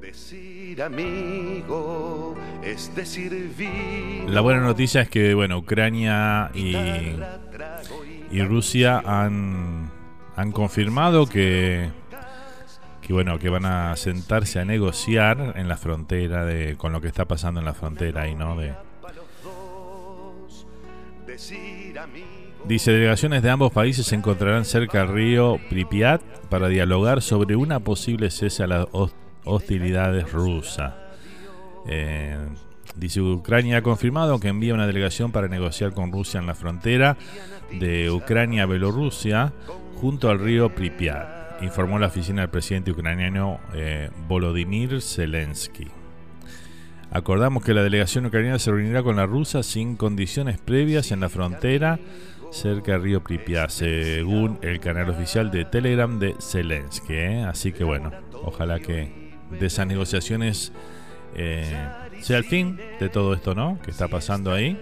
Decir 0.00 0.82
amigo 0.82 2.34
es 2.62 2.94
decir 2.94 3.32
La 4.26 4.40
buena 4.40 4.60
noticia 4.60 5.02
es 5.02 5.08
que, 5.08 5.32
bueno, 5.32 5.58
Ucrania 5.58 6.50
y, 6.54 6.76
y 8.30 8.42
Rusia 8.42 9.00
han, 9.04 9.92
han 10.34 10.52
confirmado 10.52 11.26
que, 11.26 11.88
que, 13.00 13.12
bueno, 13.12 13.38
que 13.38 13.48
van 13.48 13.64
a 13.64 13.96
sentarse 13.96 14.58
a 14.58 14.64
negociar 14.64 15.54
en 15.56 15.68
la 15.68 15.76
frontera 15.76 16.44
de, 16.44 16.76
con 16.76 16.92
lo 16.92 17.00
que 17.00 17.06
está 17.06 17.24
pasando 17.26 17.60
en 17.60 17.66
la 17.66 17.74
frontera 17.74 18.22
ahí, 18.22 18.34
¿no? 18.34 18.56
De, 18.56 18.74
Dice, 22.66 22.92
delegaciones 22.92 23.42
de 23.42 23.50
ambos 23.50 23.72
países 23.72 24.06
se 24.06 24.14
encontrarán 24.14 24.64
cerca 24.64 24.98
del 24.98 25.08
río 25.08 25.58
Pripyat 25.68 26.22
para 26.48 26.68
dialogar 26.68 27.20
sobre 27.20 27.56
una 27.56 27.80
posible 27.80 28.30
cese 28.30 28.62
a 28.62 28.66
las 28.68 28.86
hostilidades 29.44 30.30
rusas. 30.32 30.94
Eh, 31.88 32.38
dice, 32.94 33.20
Ucrania 33.20 33.78
ha 33.78 33.82
confirmado 33.82 34.38
que 34.38 34.48
envía 34.48 34.74
una 34.74 34.86
delegación 34.86 35.32
para 35.32 35.48
negociar 35.48 35.92
con 35.92 36.12
Rusia 36.12 36.38
en 36.38 36.46
la 36.46 36.54
frontera 36.54 37.16
de 37.72 38.10
Ucrania-Bielorrusia 38.12 39.52
junto 39.96 40.30
al 40.30 40.38
río 40.38 40.72
Pripyat, 40.72 41.62
informó 41.62 41.98
la 41.98 42.06
oficina 42.06 42.42
del 42.42 42.50
presidente 42.50 42.92
ucraniano 42.92 43.58
eh, 43.74 44.08
Volodymyr 44.28 45.02
Zelensky. 45.02 45.88
Acordamos 47.10 47.64
que 47.64 47.74
la 47.74 47.82
delegación 47.82 48.24
ucraniana 48.24 48.58
se 48.58 48.70
reunirá 48.70 49.02
con 49.02 49.16
la 49.16 49.26
rusa 49.26 49.64
sin 49.64 49.96
condiciones 49.96 50.58
previas 50.58 51.10
en 51.10 51.20
la 51.20 51.28
frontera 51.28 51.98
cerca 52.52 52.98
río 52.98 53.24
Pripyat, 53.24 53.70
según 53.70 54.58
el 54.62 54.78
canal 54.78 55.08
oficial 55.10 55.50
de 55.50 55.64
Telegram 55.64 56.18
de 56.18 56.36
Zelensky. 56.40 57.14
¿eh? 57.14 57.44
Así 57.44 57.72
que 57.72 57.82
bueno, 57.82 58.12
ojalá 58.44 58.78
que 58.78 59.32
de 59.50 59.66
esas 59.66 59.86
negociaciones 59.86 60.72
eh, 61.34 61.74
sea 62.20 62.38
el 62.38 62.44
fin 62.44 62.78
de 63.00 63.08
todo 63.08 63.34
esto, 63.34 63.54
¿no? 63.54 63.80
Que 63.82 63.90
está 63.90 64.06
pasando 64.08 64.52
ahí. 64.52 64.78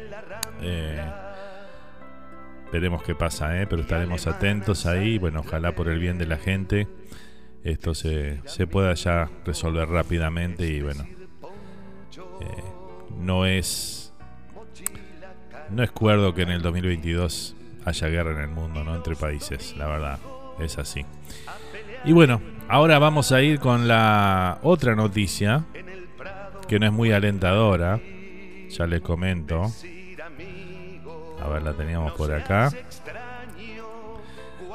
Eh, 0.61 1.01
veremos 2.73 3.03
qué 3.03 3.15
pasa, 3.15 3.61
¿eh? 3.61 3.67
pero 3.69 3.83
estaremos 3.83 4.27
atentos 4.27 4.85
ahí. 4.87 5.19
Bueno, 5.19 5.41
ojalá 5.41 5.75
por 5.75 5.89
el 5.89 6.01
bien 6.01 6.19
de 6.19 6.27
la 6.27 6.37
gente 6.37 6.89
esto 7.63 7.95
se, 7.95 8.41
se 8.47 8.67
pueda 8.67 8.95
ya 8.95 9.31
resolver 9.45 9.89
rápidamente 9.89 10.67
y 10.67 10.81
bueno, 10.81 11.07
no 13.19 13.45
es 13.45 14.15
no 15.71 15.83
es 15.83 15.91
cuerdo 15.91 16.35
que 16.35 16.43
en 16.43 16.51
el 16.51 16.63
2022 16.63 17.55
haya 17.85 18.09
guerra 18.09 18.33
en 18.33 18.41
el 18.41 18.49
mundo, 18.49 18.85
¿no? 18.85 18.95
Entre 18.95 19.17
países, 19.17 19.75
la 19.77 19.87
verdad, 19.87 20.19
es 20.61 20.79
así. 20.79 21.05
Y 22.05 22.13
bueno, 22.13 22.41
ahora 22.69 22.99
vamos 22.99 23.33
a 23.33 23.43
ir 23.43 23.59
con 23.59 23.89
la 23.89 24.59
otra 24.63 24.95
noticia, 24.95 25.65
que 26.69 26.79
no 26.79 26.87
es 26.87 26.93
muy 26.93 27.13
alentadora, 27.13 28.01
ya 28.69 28.87
les 28.87 29.01
comento. 29.01 29.71
A 31.43 31.49
ver, 31.49 31.63
la 31.63 31.73
teníamos 31.73 32.13
por 32.13 32.33
acá. 32.33 32.71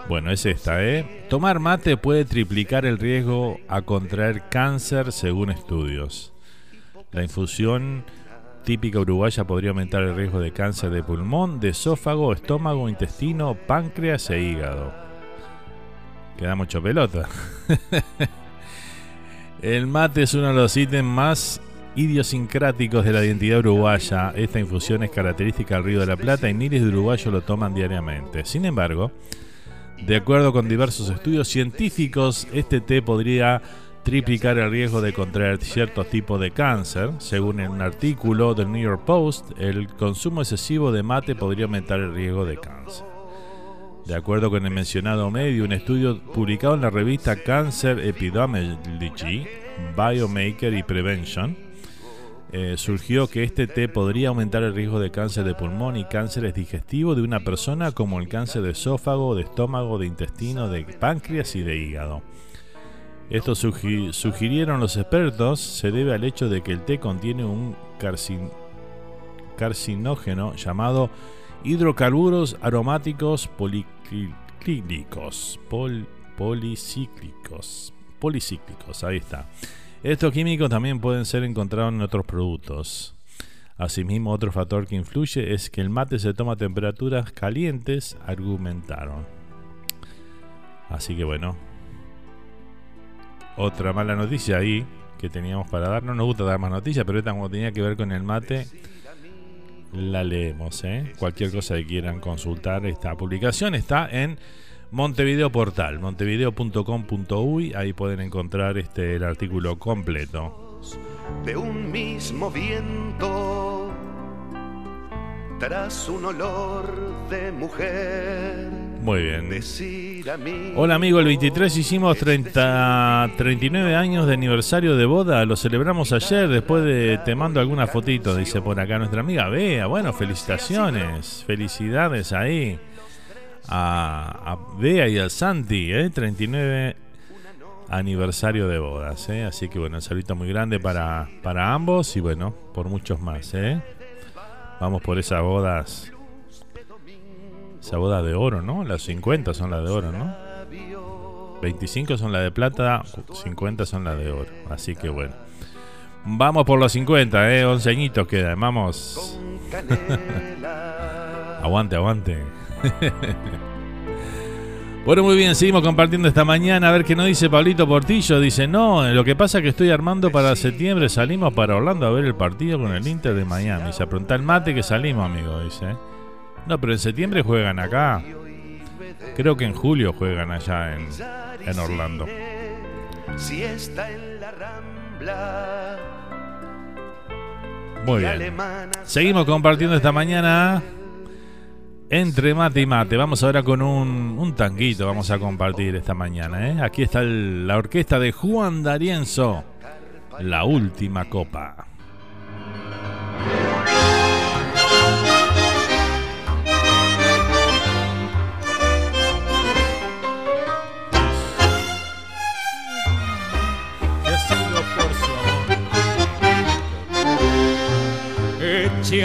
Bueno, 0.08 0.30
es 0.32 0.46
esta, 0.46 0.84
¿eh? 0.84 1.26
Tomar 1.30 1.60
mate 1.60 1.98
puede 1.98 2.26
triplicar 2.26 2.86
el 2.86 3.00
riesgo 3.00 3.60
a 3.68 3.82
contraer 3.82 4.44
cáncer 4.50 5.12
según 5.12 5.50
estudios. 5.50 6.32
La 7.12 7.24
infusión 7.24 8.04
típica 8.66 9.00
uruguaya 9.00 9.46
podría 9.46 9.70
aumentar 9.70 10.04
el 10.04 10.16
riesgo 10.16 10.40
de 10.40 10.52
cáncer 10.52 10.90
de 10.90 11.04
pulmón, 11.04 11.60
de 11.60 11.70
esófago, 11.70 12.34
estómago, 12.34 12.90
intestino, 12.90 13.56
páncreas 13.56 14.30
e 14.32 14.42
hígado. 14.42 14.92
Queda 16.38 16.56
mucho 16.56 16.82
pelota. 16.82 17.30
el 19.62 19.88
mate 19.88 20.24
es 20.24 20.34
uno 20.34 20.48
de 20.48 20.54
los 20.56 20.76
ítems 20.76 21.08
más 21.08 21.62
idiosincráticos 21.96 23.06
de 23.06 23.14
la 23.14 23.24
identidad 23.24 23.60
uruguaya. 23.60 24.34
Esta 24.36 24.60
infusión 24.60 25.04
es 25.04 25.12
característica 25.12 25.76
del 25.76 25.84
Río 25.86 26.00
de 26.02 26.08
la 26.08 26.18
Plata 26.18 26.50
y 26.50 26.54
miles 26.54 26.82
de 26.82 26.90
uruguayos 26.90 27.32
lo 27.32 27.42
toman 27.42 27.74
diariamente. 27.74 28.44
Sin 28.46 28.66
embargo, 28.66 29.12
de 30.06 30.16
acuerdo 30.16 30.52
con 30.52 30.68
diversos 30.68 31.10
estudios 31.10 31.48
científicos, 31.48 32.48
este 32.52 32.82
té 32.82 33.02
podría 33.02 33.62
triplicar 34.06 34.60
el 34.60 34.70
riesgo 34.70 35.02
de 35.02 35.14
contraer 35.14 35.58
ciertos 35.64 36.08
tipos 36.10 36.40
de 36.40 36.52
cáncer. 36.52 37.10
Según 37.18 37.60
un 37.60 37.82
artículo 37.82 38.54
del 38.54 38.72
New 38.72 38.84
York 38.84 39.02
Post, 39.04 39.60
el 39.60 39.88
consumo 39.88 40.42
excesivo 40.42 40.92
de 40.92 41.02
mate 41.02 41.34
podría 41.34 41.66
aumentar 41.66 42.00
el 42.00 42.14
riesgo 42.14 42.46
de 42.46 42.58
cáncer. 42.58 43.04
De 44.06 44.14
acuerdo 44.14 44.52
con 44.52 44.64
el 44.64 44.72
mencionado 44.72 45.32
medio, 45.32 45.66
un 45.66 45.72
estudio 45.72 46.22
publicado 46.22 46.76
en 46.76 46.82
la 46.82 46.92
revista 46.92 47.36
Cancer 47.42 48.00
Epidemiology, 48.00 49.48
Biomaker 49.98 50.76
y 50.76 50.84
Prevention, 50.84 51.58
eh, 52.52 52.76
surgió 52.78 53.28
que 53.28 53.44
este 53.44 53.66
té 53.66 53.90
podría 53.90 54.30
aumentar 54.30 54.62
el 54.62 54.76
riesgo 54.76 55.00
de 55.00 55.10
cáncer 55.10 55.46
de 55.46 55.56
pulmón 55.56 55.98
y 55.98 56.06
cánceres 56.06 56.54
digestivos 56.54 57.18
de 57.18 57.24
una 57.24 57.40
persona 57.40 57.92
como 57.92 58.20
el 58.20 58.28
cáncer 58.28 58.62
de 58.62 58.72
esófago, 58.72 59.34
de 59.34 59.42
estómago, 59.42 59.98
de 59.98 60.06
intestino, 60.06 60.70
de 60.70 60.84
páncreas 60.84 61.56
y 61.56 61.64
de 61.64 61.76
hígado. 61.76 62.22
Esto 63.30 63.56
sugirieron 63.56 64.80
los 64.80 64.98
expertos 64.98 65.60
se 65.60 65.92
debe 65.92 66.14
al 66.14 66.24
hecho 66.24 66.48
de 66.48 66.62
que 66.62 66.72
el 66.72 66.86
té 66.86 67.00
contiene 67.00 67.44
un 67.44 67.76
carcinógeno 69.58 70.56
llamado 70.56 71.10
hidrocarburos 71.64 72.56
aromáticos 72.62 73.48
policíclicos. 73.48 75.60
policíclicos. 76.38 77.94
Policíclicos, 78.20 79.04
ahí 79.04 79.18
está. 79.18 79.50
Estos 80.04 80.32
químicos 80.32 80.70
también 80.70 81.00
pueden 81.00 81.26
ser 81.26 81.44
encontrados 81.44 81.94
en 81.94 82.02
otros 82.02 82.28
productos. 82.28 83.16
Asimismo, 83.78 84.32
otro 84.32 84.52
factor 84.52 84.86
que 84.86 84.96
influye 84.96 85.54
es 85.54 85.72
que 85.72 85.82
el 85.82 85.90
mate 85.90 86.20
se 86.20 86.36
toma 86.36 86.54
a 86.54 86.58
temperaturas 86.58 87.32
calientes, 87.32 88.16
argumentaron. 88.26 89.26
Así 90.90 91.16
que 91.16 91.24
bueno, 91.24 91.56
otra 93.58 93.94
mala 93.94 94.16
noticia 94.16 94.58
ahí 94.58 94.86
que 95.18 95.30
teníamos 95.30 95.70
para 95.70 95.90
dar. 95.90 96.04
No 96.04 96.16
nos 96.16 96.26
gusta 96.26 96.44
dar 96.44 96.60
más 96.60 96.72
noticias, 96.72 97.06
pero 97.06 97.20
esta 97.20 97.32
como 97.32 97.50
tenía 97.50 97.72
que 97.72 97.82
ver 97.82 97.96
con 97.96 98.12
el 98.12 98.24
mate, 98.24 98.68
la 99.94 100.24
leemos. 100.24 100.84
¿eh? 100.84 101.14
Cualquier 101.18 101.52
cosa 101.52 101.76
que 101.76 101.86
quieran 101.86 102.20
consultar, 102.20 102.86
esta 102.86 103.16
publicación 103.16 103.76
está 103.76 104.10
en 104.10 104.38
Montevideo 104.92 105.52
Portal, 105.52 106.00
montevideo.com.uy. 106.00 107.74
Ahí 107.74 107.94
pueden 107.94 108.20
encontrar 108.22 108.78
este, 108.78 109.16
el 109.16 109.24
artículo 109.24 109.78
completo. 109.80 110.82
De 111.44 111.58
un 111.58 111.92
mismo 111.92 112.52
viento, 112.52 113.92
tras 115.60 116.08
un 116.08 116.26
olor 116.26 117.30
de 117.30 117.52
mujer 117.52 118.85
muy 119.06 119.22
bien. 119.22 120.74
Hola 120.76 120.96
amigo, 120.96 121.20
el 121.20 121.26
23 121.26 121.78
hicimos 121.78 122.18
30, 122.18 123.34
39 123.38 123.96
años 123.96 124.26
de 124.26 124.34
aniversario 124.34 124.98
de 124.98 125.06
boda, 125.06 125.46
lo 125.46 125.56
celebramos 125.56 126.12
ayer, 126.12 126.50
después 126.50 126.84
de 126.84 127.20
te 127.24 127.36
mando 127.36 127.60
alguna 127.60 127.86
fotito, 127.86 128.36
dice 128.36 128.62
por 128.62 128.80
acá 128.80 128.98
nuestra 128.98 129.20
amiga 129.22 129.48
Bea. 129.48 129.86
Bueno, 129.86 130.12
felicitaciones, 130.12 131.44
felicidades 131.46 132.34
ahí 132.34 132.80
a, 133.68 134.58
Bea 134.80 135.08
y 135.08 135.20
al 135.20 135.30
Santi, 135.30 135.94
¿eh? 135.94 136.10
39 136.10 136.96
aniversario 137.88 138.68
de 138.68 138.80
bodas, 138.80 139.30
¿eh? 139.30 139.44
así 139.44 139.70
que 139.70 139.78
bueno, 139.78 139.98
un 139.98 140.02
saludo 140.02 140.36
muy 140.36 140.48
grande 140.48 140.80
para, 140.80 141.30
para 141.44 141.74
ambos 141.74 142.18
y 142.18 142.22
bueno, 142.22 142.56
por 142.74 142.90
muchos 142.90 143.22
más. 143.22 143.54
¿eh? 143.54 143.80
Vamos 144.82 145.04
por 145.04 145.20
esas 145.20 145.44
bodas 145.44 146.12
esa 147.86 147.98
boda 147.98 148.24
de 148.24 148.34
oro, 148.34 148.64
¿no? 148.64 148.84
Las 148.84 149.04
50 149.04 149.54
son 149.54 149.70
las 149.70 149.84
de 149.84 149.92
oro, 149.92 150.12
¿no? 150.12 150.34
25 151.62 152.18
son 152.18 152.32
las 152.32 152.42
de 152.42 152.52
plata, 152.52 153.04
50 153.32 153.86
son 153.86 154.04
las 154.04 154.18
de 154.18 154.32
oro. 154.32 154.50
Así 154.72 154.96
que 154.96 155.10
bueno. 155.10 155.36
Vamos 156.26 156.66
por 156.66 156.80
los 156.80 156.92
50, 156.92 157.56
¿eh? 157.56 157.66
11 157.66 157.90
añitos 157.92 158.28
quedan, 158.28 158.60
vamos. 158.60 159.40
aguante, 161.62 161.96
aguante. 161.96 162.44
Bueno, 165.06 165.22
muy 165.22 165.38
bien, 165.38 165.54
seguimos 165.54 165.84
compartiendo 165.84 166.28
esta 166.28 166.44
mañana. 166.44 166.90
A 166.90 166.92
ver 166.92 167.06
qué 167.06 167.16
nos 167.16 167.28
dice 167.28 167.48
Pablito 167.48 167.88
Portillo. 167.88 168.40
Dice, 168.40 168.68
no, 168.68 169.08
lo 169.08 169.24
que 169.24 169.36
pasa 169.36 169.60
es 169.60 169.62
que 169.62 169.70
estoy 169.70 169.92
armando 169.92 170.32
para 170.32 170.56
septiembre. 170.56 171.10
Salimos 171.10 171.54
para 171.54 171.76
Orlando 171.76 172.08
a 172.08 172.10
ver 172.10 172.26
el 172.26 172.34
partido 172.34 172.80
con 172.80 172.92
el 172.92 173.06
Inter 173.06 173.36
de 173.36 173.46
Miami. 173.46 173.94
Se 173.94 174.08
pregunta 174.08 174.34
el 174.34 174.42
mate 174.42 174.74
que 174.74 174.82
salimos, 174.82 175.26
amigo, 175.26 175.60
dice. 175.60 175.96
No, 176.68 176.80
pero 176.80 176.94
en 176.94 177.00
septiembre 177.00 177.42
juegan 177.42 177.80
acá. 177.80 178.24
Creo 179.36 179.56
que 179.56 179.66
en 179.66 179.74
julio 179.74 180.14
juegan 180.14 180.52
allá 180.52 180.96
en, 180.96 181.08
en 181.66 181.80
Orlando. 181.80 182.26
Si 183.38 183.64
está 183.64 184.12
en 184.12 184.40
la 184.40 184.52
rambla. 184.52 185.98
Muy 188.06 188.22
bien. 188.22 188.56
Seguimos 189.04 189.46
compartiendo 189.46 189.96
esta 189.96 190.12
mañana 190.12 190.82
entre 192.10 192.54
mate 192.54 192.82
y 192.82 192.86
mate. 192.86 193.18
Vamos 193.18 193.44
ahora 193.44 193.64
con 193.64 193.82
un, 193.82 194.38
un 194.38 194.56
tanguito. 194.56 195.08
Vamos 195.08 195.32
a 195.32 195.40
compartir 195.40 195.96
esta 195.96 196.14
mañana. 196.14 196.70
¿eh? 196.70 196.82
Aquí 196.82 197.04
está 197.04 197.22
la 197.24 197.78
orquesta 197.78 198.20
de 198.20 198.32
Juan 198.32 198.84
D'Arienzo. 198.84 199.64
La 200.40 200.66
última 200.66 201.26
copa. 201.26 201.88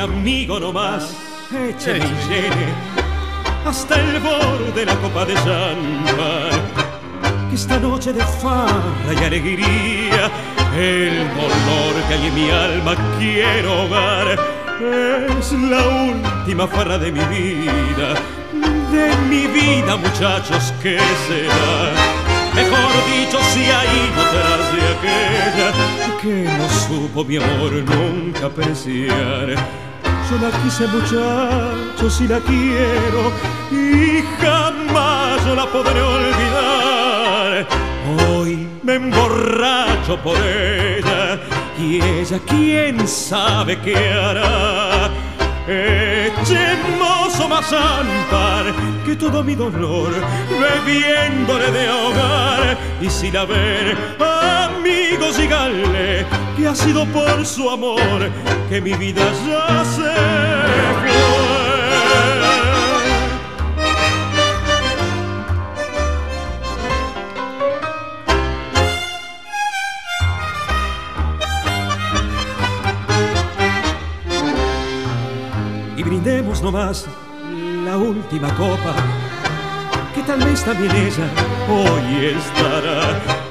Amigo 0.00 0.58
nomás 0.58 1.14
Eche 1.52 1.98
y 1.98 2.28
llene 2.28 3.00
hasta 3.64 3.96
el 3.96 4.20
borde 4.20 4.86
la 4.86 4.94
copa 4.96 5.24
de 5.24 5.34
champán. 5.34 6.60
Que 7.48 7.56
esta 7.56 7.78
noche 7.78 8.12
de 8.12 8.24
farra 8.24 9.12
y 9.12 9.24
alegría, 9.24 10.30
el 10.76 11.28
dolor 11.34 11.94
que 12.06 12.14
hay 12.14 12.26
en 12.28 12.34
mi 12.34 12.50
alma 12.50 12.94
quiero 13.18 13.72
ahogar. 13.72 14.38
Es 15.38 15.52
la 15.52 15.82
última 16.12 16.68
farra 16.68 16.98
de 16.98 17.10
mi 17.10 17.24
vida, 17.24 18.14
de 18.92 19.16
mi 19.28 19.46
vida, 19.48 19.96
muchachos, 19.96 20.72
¿qué 20.80 20.98
será? 21.26 21.92
Mejor 22.54 22.92
dicho, 23.12 23.38
si 23.52 23.64
hay 23.64 24.10
detrás 24.16 24.72
de 24.74 24.82
aquella 24.94 26.18
que 26.22 26.44
no 26.56 26.68
supo 26.68 27.24
mi 27.24 27.36
amor 27.36 27.72
nunca 27.72 28.46
apreciar 28.46 29.89
yo 30.30 30.38
la 30.38 30.50
quise 30.62 30.86
muchachos 30.86 32.20
y 32.20 32.28
la 32.28 32.38
quiero 32.40 33.32
y 33.70 34.22
jamás 34.40 35.44
yo 35.44 35.54
la 35.56 35.66
podré 35.66 36.00
olvidar. 36.00 37.66
Hoy 38.28 38.68
me 38.84 38.94
emborracho 38.94 40.16
por 40.22 40.36
ella 40.36 41.40
y 41.78 42.00
ella 42.00 42.38
quién 42.46 43.08
sabe 43.08 43.78
qué 43.80 43.96
hará. 43.96 45.10
Echemos 45.66 47.48
más 47.48 47.72
ampar 47.72 48.72
que 49.04 49.16
todo 49.16 49.42
mi 49.42 49.54
dolor 49.54 50.12
bebiéndole 50.48 51.70
de 51.70 51.90
hogar 51.90 52.78
y 53.00 53.10
si 53.10 53.30
la 53.30 53.44
ven 53.44 53.96
amigos 54.20 55.36
díganle 55.36 56.26
que 56.60 56.68
ha 56.68 56.74
sido 56.74 57.06
por 57.06 57.46
su 57.46 57.70
amor 57.70 58.30
que 58.68 58.80
mi 58.82 58.92
vida 58.92 59.22
ya 59.46 59.84
se 59.84 60.12
fue. 61.00 61.10
Y 75.96 76.02
brindemos 76.02 76.62
nomás 76.62 77.06
la 77.84 77.96
última 77.96 78.54
copa, 78.54 78.94
que 80.14 80.22
tal 80.24 80.40
vez 80.40 80.62
también 80.62 80.94
ella 80.94 81.28
hoy 81.68 82.26
estará 82.36 83.49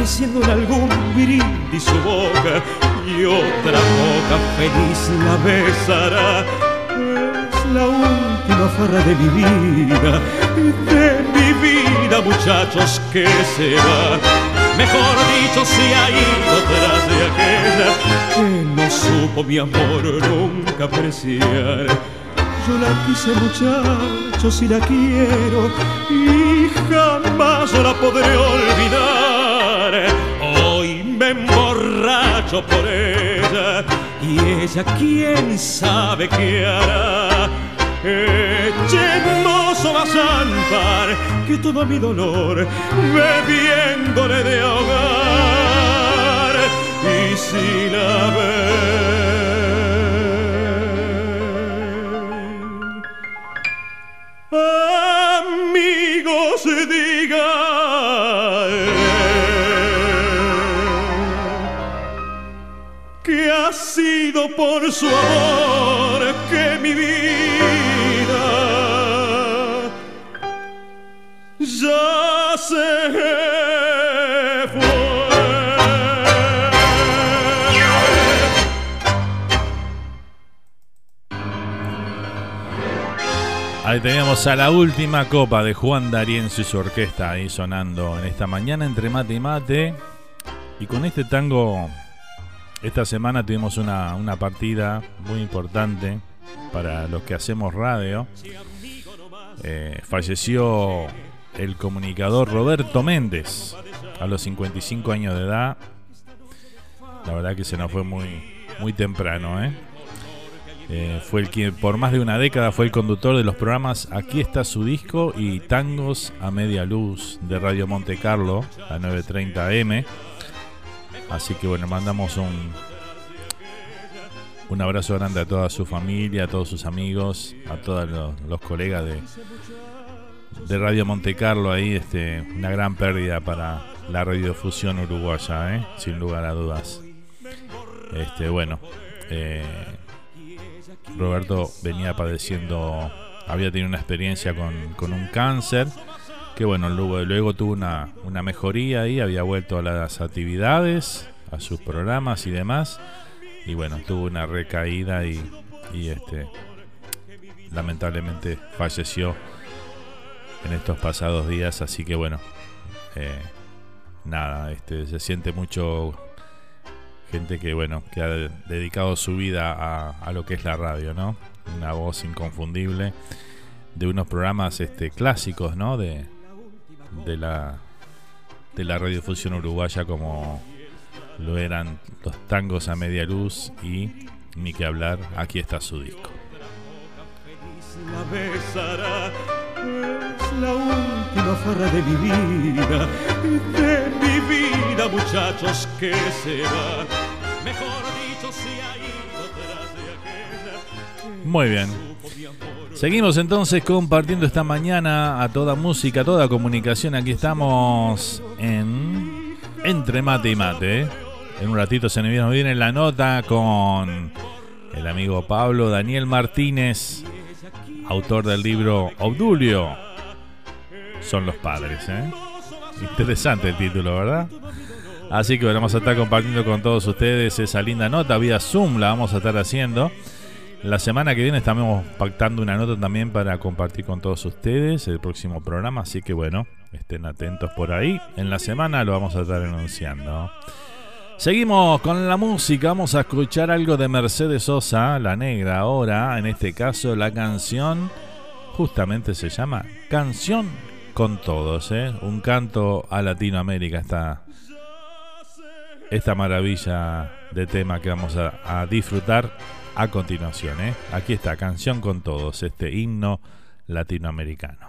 ofreciéndole 0.00 0.50
algún 0.52 0.88
brindis 1.14 1.84
su 1.84 1.98
boca 2.02 2.62
y 3.06 3.24
otra 3.24 3.78
boca 4.00 4.36
feliz 4.56 5.10
la 5.24 5.36
besará. 5.44 6.40
Es 6.40 7.74
la 7.74 7.86
última 7.86 8.68
farra 8.78 9.00
de 9.04 9.14
mi 9.14 9.28
vida, 9.44 10.20
de 10.90 11.22
mi 11.34 11.52
vida, 11.60 12.20
muchachos, 12.22 13.00
que 13.12 13.26
se 13.56 13.74
va. 13.74 14.18
Mejor 14.78 15.16
dicho, 15.34 15.66
si 15.66 15.82
hay 15.82 16.14
detrás 16.54 17.02
de 17.10 17.18
aquella 17.28 17.90
que 18.34 18.48
no 18.74 18.90
supo 18.90 19.44
mi 19.44 19.58
amor 19.58 20.02
nunca 20.30 20.84
apreciar. 20.84 21.86
Yo 22.66 22.78
la 22.78 23.06
quise 23.06 23.32
muchachos 23.34 24.62
y 24.62 24.68
la 24.68 24.78
quiero 24.80 25.70
y 26.08 26.70
jamás 26.88 27.72
la 27.72 27.92
podré 27.94 28.34
olvidar. 28.36 29.19
Hoy 30.64 31.02
me 31.02 31.30
emborracho 31.30 32.62
por 32.64 32.86
ella. 32.86 33.84
Y 34.22 34.38
ella 34.62 34.84
quién 34.98 35.58
sabe 35.58 36.28
qué 36.28 36.64
hará. 36.66 37.48
Echemos 38.04 39.84
a 39.84 40.06
zampar 40.06 41.08
que 41.46 41.58
todo 41.58 41.84
mi 41.84 41.98
dolor 41.98 42.66
bebiéndole 43.12 44.42
de 44.42 44.60
ahogar 44.60 45.90
y 47.04 47.36
si 47.36 47.90
la 47.90 48.30
amigos 55.40 56.64
digan 56.88 57.59
por 64.48 64.90
su 64.92 65.06
amor 65.06 66.34
que 66.50 66.78
mi 66.80 66.94
vida 66.94 68.42
ya 71.58 72.56
se 72.56 73.20
Ahí 83.90 83.98
teníamos 83.98 84.46
a 84.46 84.54
la 84.54 84.70
última 84.70 85.28
copa 85.28 85.64
de 85.64 85.74
Juan 85.74 86.12
D'Arienzo 86.12 86.60
y 86.60 86.64
su 86.64 86.78
orquesta 86.78 87.32
ahí 87.32 87.48
sonando 87.48 88.20
en 88.20 88.26
esta 88.26 88.46
mañana 88.46 88.84
entre 88.86 89.10
mate 89.10 89.34
y 89.34 89.40
mate. 89.40 89.94
Y 90.78 90.86
con 90.86 91.04
este 91.04 91.24
tango, 91.24 91.90
esta 92.82 93.04
semana 93.04 93.44
tuvimos 93.44 93.76
una, 93.76 94.14
una 94.14 94.36
partida 94.36 95.02
muy 95.26 95.40
importante 95.40 96.20
para 96.72 97.08
los 97.08 97.22
que 97.22 97.34
hacemos 97.34 97.74
radio. 97.74 98.26
Eh, 99.62 100.00
falleció 100.02 101.06
el 101.58 101.76
comunicador 101.76 102.48
Roberto 102.50 103.02
Méndez 103.02 103.76
a 104.20 104.26
los 104.26 104.42
55 104.42 105.12
años 105.12 105.34
de 105.34 105.42
edad. 105.42 105.76
La 107.26 107.34
verdad 107.34 107.56
que 107.56 107.64
se 107.64 107.76
nos 107.76 107.92
fue 107.92 108.02
muy, 108.02 108.28
muy 108.78 108.92
temprano, 108.92 109.62
¿eh? 109.62 109.72
Eh, 110.92 111.20
fue 111.22 111.42
el 111.42 111.50
que 111.50 111.70
por 111.70 111.98
más 111.98 112.10
de 112.10 112.18
una 112.18 112.36
década 112.36 112.72
fue 112.72 112.84
el 112.86 112.90
conductor 112.90 113.36
de 113.36 113.44
los 113.44 113.54
programas 113.54 114.08
Aquí 114.10 114.40
está 114.40 114.64
su 114.64 114.82
disco 114.82 115.32
y 115.36 115.60
Tangos 115.60 116.32
a 116.40 116.50
media 116.50 116.84
luz 116.84 117.38
de 117.42 117.60
Radio 117.60 117.86
Monte 117.86 118.16
Carlo 118.16 118.64
a 118.88 118.98
9.30 118.98 119.72
M. 119.72 120.04
Así 121.30 121.54
que 121.54 121.66
bueno, 121.66 121.86
mandamos 121.86 122.36
un, 122.36 122.72
un 124.68 124.80
abrazo 124.80 125.14
grande 125.14 125.40
a 125.40 125.46
toda 125.46 125.70
su 125.70 125.86
familia, 125.86 126.44
a 126.44 126.48
todos 126.48 126.68
sus 126.68 126.84
amigos, 126.84 127.54
a 127.68 127.76
todos 127.76 128.08
los, 128.46 128.60
colegas 128.60 129.04
de, 129.04 129.20
de 130.66 130.78
Radio 130.78 131.06
Monte 131.06 131.34
Carlo 131.34 131.72
ahí, 131.72 131.94
este, 131.94 132.40
una 132.40 132.70
gran 132.70 132.94
pérdida 132.96 133.40
para 133.40 133.82
la 134.10 134.24
radiofusión 134.24 134.98
uruguaya, 134.98 135.76
¿eh? 135.76 135.86
sin 135.96 136.18
lugar 136.18 136.44
a 136.44 136.52
dudas. 136.52 137.00
Este, 138.12 138.48
bueno, 138.48 138.80
eh, 139.30 139.62
Roberto 141.16 141.70
venía 141.82 142.14
padeciendo, 142.14 143.10
había 143.46 143.70
tenido 143.70 143.88
una 143.88 143.98
experiencia 143.98 144.54
con, 144.54 145.12
un 145.12 145.28
cáncer, 145.28 145.88
que 146.60 146.66
bueno, 146.66 146.90
luego, 146.90 147.54
tuvo 147.54 147.72
una, 147.72 148.10
una 148.22 148.42
mejoría 148.42 149.00
ahí, 149.00 149.18
había 149.18 149.42
vuelto 149.42 149.78
a 149.78 149.82
las 149.82 150.20
actividades, 150.20 151.26
a 151.50 151.58
sus 151.58 151.80
programas 151.80 152.46
y 152.46 152.50
demás, 152.50 153.00
y 153.64 153.72
bueno, 153.72 153.98
tuvo 154.06 154.24
una 154.24 154.44
recaída 154.44 155.24
y, 155.24 155.42
y 155.94 156.10
este 156.10 156.46
lamentablemente 157.72 158.58
falleció 158.76 159.34
en 160.66 160.74
estos 160.74 160.98
pasados 160.98 161.48
días, 161.48 161.80
así 161.80 162.04
que 162.04 162.14
bueno, 162.14 162.38
eh, 163.16 163.40
nada, 164.26 164.70
este, 164.70 165.06
se 165.06 165.18
siente 165.18 165.54
mucho 165.54 166.12
gente 167.30 167.58
que 167.58 167.72
bueno, 167.72 168.02
que 168.12 168.20
ha 168.20 168.28
dedicado 168.68 169.16
su 169.16 169.34
vida 169.34 169.72
a, 169.72 170.10
a, 170.10 170.32
lo 170.34 170.44
que 170.44 170.52
es 170.52 170.64
la 170.64 170.76
radio, 170.76 171.14
¿no? 171.14 171.36
Una 171.78 171.94
voz 171.94 172.22
inconfundible 172.22 173.14
de 173.94 174.06
unos 174.06 174.26
programas 174.26 174.78
este, 174.80 175.10
clásicos, 175.10 175.74
¿no? 175.74 175.96
De, 175.96 176.26
de 177.24 177.36
la 177.36 177.78
de 178.74 178.84
la 178.84 178.98
radiofusión 178.98 179.54
uruguaya 179.54 180.04
como 180.04 180.62
lo 181.38 181.58
eran 181.58 181.98
los 182.24 182.36
tangos 182.46 182.88
a 182.88 182.96
media 182.96 183.24
luz 183.24 183.72
y 183.82 184.28
ni 184.56 184.72
que 184.72 184.84
hablar, 184.84 185.18
aquí 185.36 185.58
está 185.58 185.80
su 185.80 186.02
disco. 186.02 186.30
La 188.12 188.22
besará, 188.30 189.26
es 189.28 190.52
la 190.60 190.74
última 190.74 191.54
farra 191.56 191.90
de 191.90 192.02
mi 192.02 192.16
vida, 192.16 193.06
de 193.78 194.10
mi 194.20 194.40
vida, 194.48 195.08
muchachos, 195.08 195.88
que 195.98 196.12
se 196.42 196.62
va. 196.62 197.06
Mejor 197.64 198.02
dicho, 198.16 198.52
si 198.52 198.68
ha 198.68 198.96
ido 198.96 199.42
tras 199.54 199.94
de 199.94 200.04
aquella. 200.16 201.44
Muy 201.44 201.68
bien. 201.68 202.09
Seguimos 203.00 203.38
entonces 203.38 203.82
compartiendo 203.82 204.44
esta 204.44 204.62
mañana 204.62 205.42
a 205.42 205.48
toda 205.48 205.74
música, 205.74 206.20
a 206.20 206.24
toda 206.24 206.48
comunicación. 206.48 207.14
Aquí 207.14 207.30
estamos 207.30 208.42
en 208.58 209.56
Entre 209.84 210.20
Mate 210.20 210.50
y 210.50 210.54
Mate. 210.54 211.08
En 211.62 211.70
un 211.70 211.78
ratito 211.78 212.10
se 212.10 212.22
nos 212.22 212.52
viene 212.52 212.74
la 212.74 212.92
nota 212.92 213.42
con 213.48 214.30
el 214.92 215.06
amigo 215.06 215.46
Pablo 215.46 215.88
Daniel 215.88 216.26
Martínez, 216.26 217.24
autor 218.06 218.44
del 218.44 218.62
libro 218.62 219.12
Obdulio. 219.18 219.96
Son 221.22 221.46
los 221.46 221.54
padres, 221.54 222.06
¿eh? 222.06 222.30
Interesante 223.00 223.70
el 223.70 223.78
título, 223.78 224.14
¿verdad? 224.14 224.46
Así 225.30 225.58
que 225.58 225.64
vamos 225.64 225.94
a 225.94 225.98
estar 225.98 226.14
compartiendo 226.16 226.66
con 226.66 226.82
todos 226.82 227.06
ustedes 227.06 227.58
esa 227.60 227.80
linda 227.80 228.10
nota 228.10 228.36
vía 228.36 228.60
Zoom, 228.60 228.98
la 228.98 229.08
vamos 229.08 229.32
a 229.32 229.38
estar 229.38 229.56
haciendo. 229.56 230.12
La 230.82 230.98
semana 230.98 231.34
que 231.34 231.42
viene 231.42 231.58
estamos 231.58 232.02
pactando 232.16 232.62
una 232.62 232.76
nota 232.76 232.98
también 232.98 233.30
para 233.30 233.58
compartir 233.58 234.06
con 234.06 234.22
todos 234.22 234.46
ustedes 234.46 235.08
el 235.08 235.20
próximo 235.20 235.62
programa, 235.62 236.00
así 236.00 236.22
que 236.22 236.32
bueno, 236.32 236.66
estén 236.92 237.26
atentos 237.26 237.70
por 237.76 237.92
ahí. 237.92 238.18
En 238.38 238.48
la 238.48 238.58
semana 238.58 239.04
lo 239.04 239.12
vamos 239.12 239.36
a 239.36 239.42
estar 239.42 239.62
anunciando. 239.62 240.50
Seguimos 241.36 242.00
con 242.00 242.26
la 242.26 242.38
música, 242.38 242.88
vamos 242.88 243.14
a 243.14 243.20
escuchar 243.20 243.70
algo 243.70 243.98
de 243.98 244.08
Mercedes 244.08 244.62
Sosa, 244.62 245.18
la 245.18 245.36
negra 245.36 245.80
ahora, 245.80 246.38
en 246.38 246.46
este 246.46 246.72
caso 246.72 247.14
la 247.14 247.30
canción 247.30 248.10
justamente 248.74 249.34
se 249.34 249.50
llama 249.50 249.84
Canción 250.08 250.66
con 251.12 251.36
Todos, 251.42 251.92
¿eh? 251.92 252.14
un 252.22 252.40
canto 252.40 253.06
a 253.10 253.20
Latinoamérica, 253.20 253.98
esta, 253.98 254.42
esta 256.10 256.34
maravilla 256.34 257.32
de 257.50 257.66
tema 257.66 258.00
que 258.00 258.08
vamos 258.08 258.34
a 258.36 258.86
disfrutar 258.86 259.50
a 260.00 260.10
continuación. 260.10 260.80
¿eh? 260.80 260.94
Aquí 261.12 261.34
está, 261.34 261.56
Canción 261.56 262.00
con 262.00 262.22
Todos, 262.22 262.62
este 262.62 262.90
himno 262.90 263.40
latinoamericano. 263.86 264.88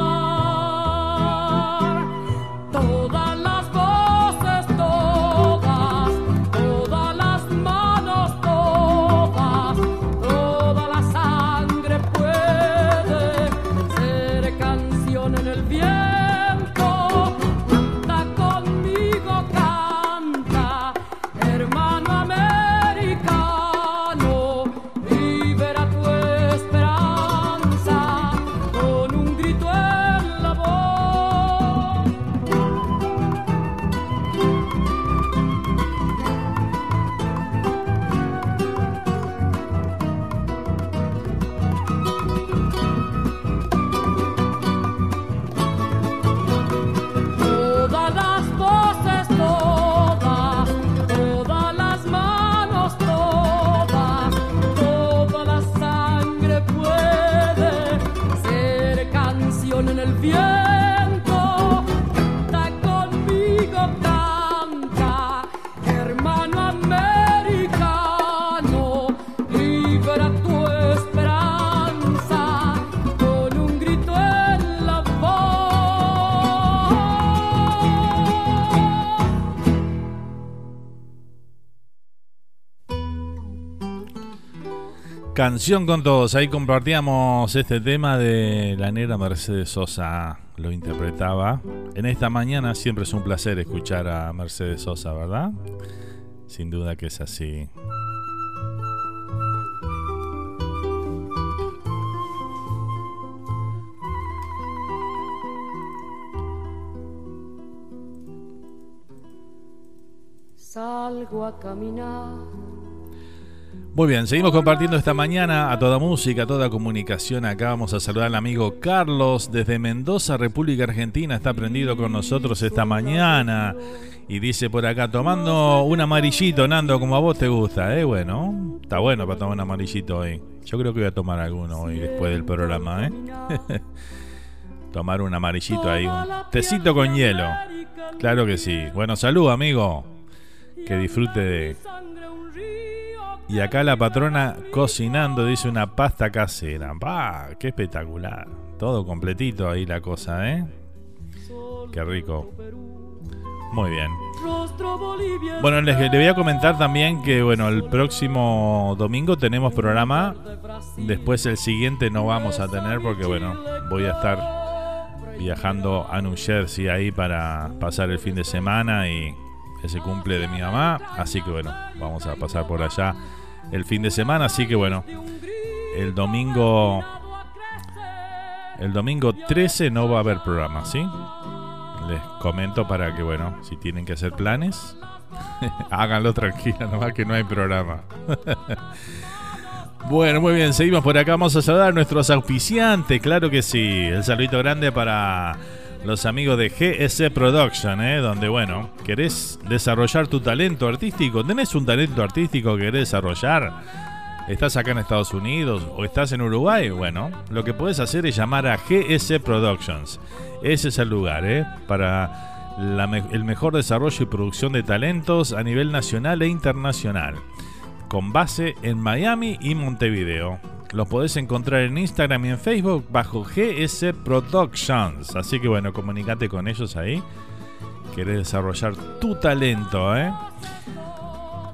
Canción 85.41 85.87
con 85.87 86.03
todos, 86.03 86.35
ahí 86.35 86.49
compartíamos 86.49 87.55
este 87.55 87.81
tema 87.81 88.15
de 88.15 88.75
la 88.77 88.91
negra 88.91 89.17
Mercedes 89.17 89.69
Sosa, 89.69 90.37
lo 90.57 90.71
interpretaba. 90.71 91.59
En 91.95 92.05
esta 92.05 92.29
mañana 92.29 92.75
siempre 92.75 93.05
es 93.05 93.13
un 93.15 93.23
placer 93.23 93.57
escuchar 93.57 94.07
a 94.07 94.31
Mercedes 94.33 94.83
Sosa, 94.83 95.13
¿verdad? 95.13 95.51
Sin 96.45 96.69
duda 96.69 96.95
que 96.95 97.07
es 97.07 97.19
así. 97.21 97.67
Salgo 110.55 111.43
a 111.43 111.57
caminar. 111.57 112.70
Muy 113.93 114.07
bien, 114.07 114.25
seguimos 114.25 114.53
compartiendo 114.53 114.95
esta 114.95 115.13
mañana 115.13 115.69
a 115.69 115.77
toda 115.77 115.99
música, 115.99 116.43
a 116.43 116.47
toda 116.47 116.69
comunicación. 116.69 117.43
Acá 117.43 117.71
vamos 117.71 117.93
a 117.93 117.99
saludar 117.99 118.27
al 118.27 118.35
amigo 118.35 118.79
Carlos 118.79 119.51
desde 119.51 119.79
Mendoza, 119.79 120.37
República 120.37 120.85
Argentina. 120.85 121.35
Está 121.35 121.53
prendido 121.53 121.97
con 121.97 122.13
nosotros 122.13 122.61
esta 122.61 122.85
mañana. 122.85 123.75
Y 124.29 124.39
dice 124.39 124.69
por 124.69 124.85
acá, 124.85 125.11
tomando 125.11 125.83
un 125.83 125.99
amarillito, 125.99 126.69
Nando, 126.69 127.01
como 127.01 127.17
a 127.17 127.19
vos 127.19 127.37
te 127.37 127.49
gusta. 127.49 127.99
¿eh? 127.99 128.05
Bueno, 128.05 128.79
está 128.81 128.99
bueno 128.99 129.27
para 129.27 129.39
tomar 129.39 129.55
un 129.55 129.59
amarillito 129.59 130.19
hoy. 130.19 130.41
Yo 130.63 130.79
creo 130.79 130.93
que 130.93 131.01
voy 131.01 131.07
a 131.09 131.13
tomar 131.13 131.39
alguno 131.39 131.81
hoy 131.81 131.99
después 131.99 132.31
del 132.31 132.45
programa. 132.45 133.07
¿eh? 133.07 133.11
tomar 134.93 135.21
un 135.21 135.33
amarillito 135.33 135.91
ahí, 135.91 136.07
un 136.07 136.27
tecito 136.49 136.93
con 136.93 137.13
hielo. 137.13 137.49
Claro 138.19 138.45
que 138.45 138.57
sí. 138.57 138.85
Bueno, 138.93 139.17
salud, 139.17 139.51
amigo. 139.51 140.05
Que 140.87 140.97
disfrute 140.97 141.41
de... 141.41 141.75
Y 143.51 143.59
acá 143.59 143.83
la 143.83 143.97
patrona 143.97 144.55
cocinando, 144.71 145.45
dice 145.45 145.67
una 145.67 145.93
pasta 145.93 146.31
casera. 146.31 146.93
¡Bah! 146.95 147.49
¡Qué 147.59 147.67
espectacular! 147.67 148.47
Todo 148.79 149.05
completito 149.05 149.69
ahí 149.69 149.85
la 149.85 149.99
cosa, 149.99 150.49
¿eh? 150.49 150.65
Qué 151.91 152.01
rico. 152.01 152.49
Muy 153.73 153.89
bien. 153.89 154.09
Bueno, 155.61 155.81
les, 155.81 155.97
voy 155.97 156.27
a 156.27 156.33
comentar 156.33 156.77
también 156.77 157.21
que, 157.23 157.43
bueno, 157.43 157.67
el 157.67 157.83
próximo 157.83 158.95
domingo 158.97 159.37
tenemos 159.37 159.73
programa. 159.73 160.33
Después 160.95 161.45
el 161.45 161.57
siguiente 161.57 162.09
no 162.09 162.25
vamos 162.27 162.61
a 162.61 162.69
tener 162.69 163.01
porque, 163.01 163.25
bueno, 163.25 163.53
voy 163.89 164.05
a 164.05 164.11
estar 164.11 165.37
viajando 165.37 166.07
a 166.09 166.21
New 166.21 166.35
Jersey 166.37 166.87
ahí 166.87 167.11
para 167.11 167.69
pasar 167.81 168.09
el 168.11 168.19
fin 168.19 168.35
de 168.35 168.45
semana 168.45 169.09
y 169.09 169.35
ese 169.83 169.99
cumple 169.99 170.39
de 170.39 170.47
mi 170.47 170.61
mamá. 170.61 171.01
Así 171.17 171.41
que 171.41 171.51
bueno, 171.51 171.73
vamos 171.99 172.25
a 172.27 172.35
pasar 172.37 172.65
por 172.65 172.81
allá 172.81 173.13
el 173.71 173.85
fin 173.85 174.01
de 174.01 174.11
semana. 174.11 174.45
Así 174.45 174.67
que 174.67 174.75
bueno, 174.75 175.03
el 175.95 176.13
domingo. 176.13 177.03
El 178.79 178.93
domingo 178.93 179.33
13 179.33 179.91
no 179.91 180.09
va 180.09 180.17
a 180.17 180.19
haber 180.21 180.39
programa, 180.39 180.85
¿sí? 180.85 181.05
Les 182.07 182.19
comento 182.39 182.87
para 182.87 183.15
que, 183.15 183.21
bueno, 183.21 183.55
si 183.61 183.77
tienen 183.77 184.05
que 184.05 184.13
hacer 184.13 184.31
planes, 184.31 184.97
háganlo 185.91 186.33
tranquila, 186.33 186.87
nomás 186.91 187.13
que 187.13 187.23
no 187.23 187.35
hay 187.35 187.43
programa. 187.43 188.01
bueno, 190.09 190.41
muy 190.41 190.55
bien, 190.55 190.73
seguimos 190.73 191.03
por 191.03 191.15
acá. 191.15 191.33
Vamos 191.33 191.55
a 191.55 191.61
saludar 191.61 191.89
a 191.89 191.91
nuestros 191.91 192.31
auspiciantes, 192.31 193.21
claro 193.21 193.51
que 193.51 193.61
sí. 193.61 194.07
El 194.07 194.23
saludito 194.23 194.57
grande 194.57 194.91
para 194.91 195.57
los 196.05 196.25
amigos 196.25 196.57
de 196.57 196.69
GS 196.69 197.29
Production, 197.31 198.01
¿eh? 198.01 198.17
donde, 198.17 198.49
bueno, 198.49 198.89
querés 199.05 199.59
desarrollar 199.69 200.27
tu 200.27 200.39
talento 200.39 200.87
artístico, 200.87 201.43
tenés 201.43 201.75
un 201.75 201.85
talento 201.85 202.23
artístico 202.23 202.75
que 202.75 202.83
querés 202.83 203.09
desarrollar, 203.09 203.71
estás 204.47 204.77
acá 204.77 204.91
en 204.91 204.97
Estados 204.97 205.33
Unidos 205.33 205.83
o 205.95 206.03
estás 206.03 206.31
en 206.31 206.41
Uruguay, 206.41 206.89
bueno, 206.89 207.29
lo 207.49 207.63
que 207.63 207.73
puedes 207.73 207.99
hacer 207.99 208.25
es 208.25 208.35
llamar 208.35 208.67
a 208.67 208.77
GS 208.77 209.39
Productions. 209.39 210.19
Ese 210.63 210.89
es 210.89 210.97
el 210.97 211.09
lugar, 211.09 211.45
¿eh? 211.45 211.65
Para 211.87 212.51
el 213.31 213.43
mejor 213.43 213.75
desarrollo 213.75 214.23
y 214.23 214.27
producción 214.27 214.73
de 214.73 214.83
talentos 214.83 215.53
a 215.53 215.63
nivel 215.63 215.91
nacional 215.91 216.41
e 216.41 216.47
internacional, 216.47 217.35
con 218.07 218.33
base 218.33 218.75
en 218.81 218.99
Miami 218.99 219.57
y 219.61 219.75
Montevideo. 219.75 220.59
Los 220.93 221.07
podés 221.07 221.37
encontrar 221.37 221.81
en 221.81 221.97
Instagram 221.97 222.45
y 222.45 222.49
en 222.49 222.59
Facebook 222.59 223.05
bajo 223.09 223.43
GS 223.43 224.13
Productions. 224.25 225.35
Así 225.35 225.59
que 225.59 225.69
bueno, 225.69 225.93
comunícate 225.93 226.49
con 226.49 226.67
ellos 226.67 226.97
ahí. 226.97 227.23
Querés 228.13 228.39
desarrollar 228.39 228.95
tu 229.19 229.35
talento, 229.35 230.17
¿eh? 230.17 230.31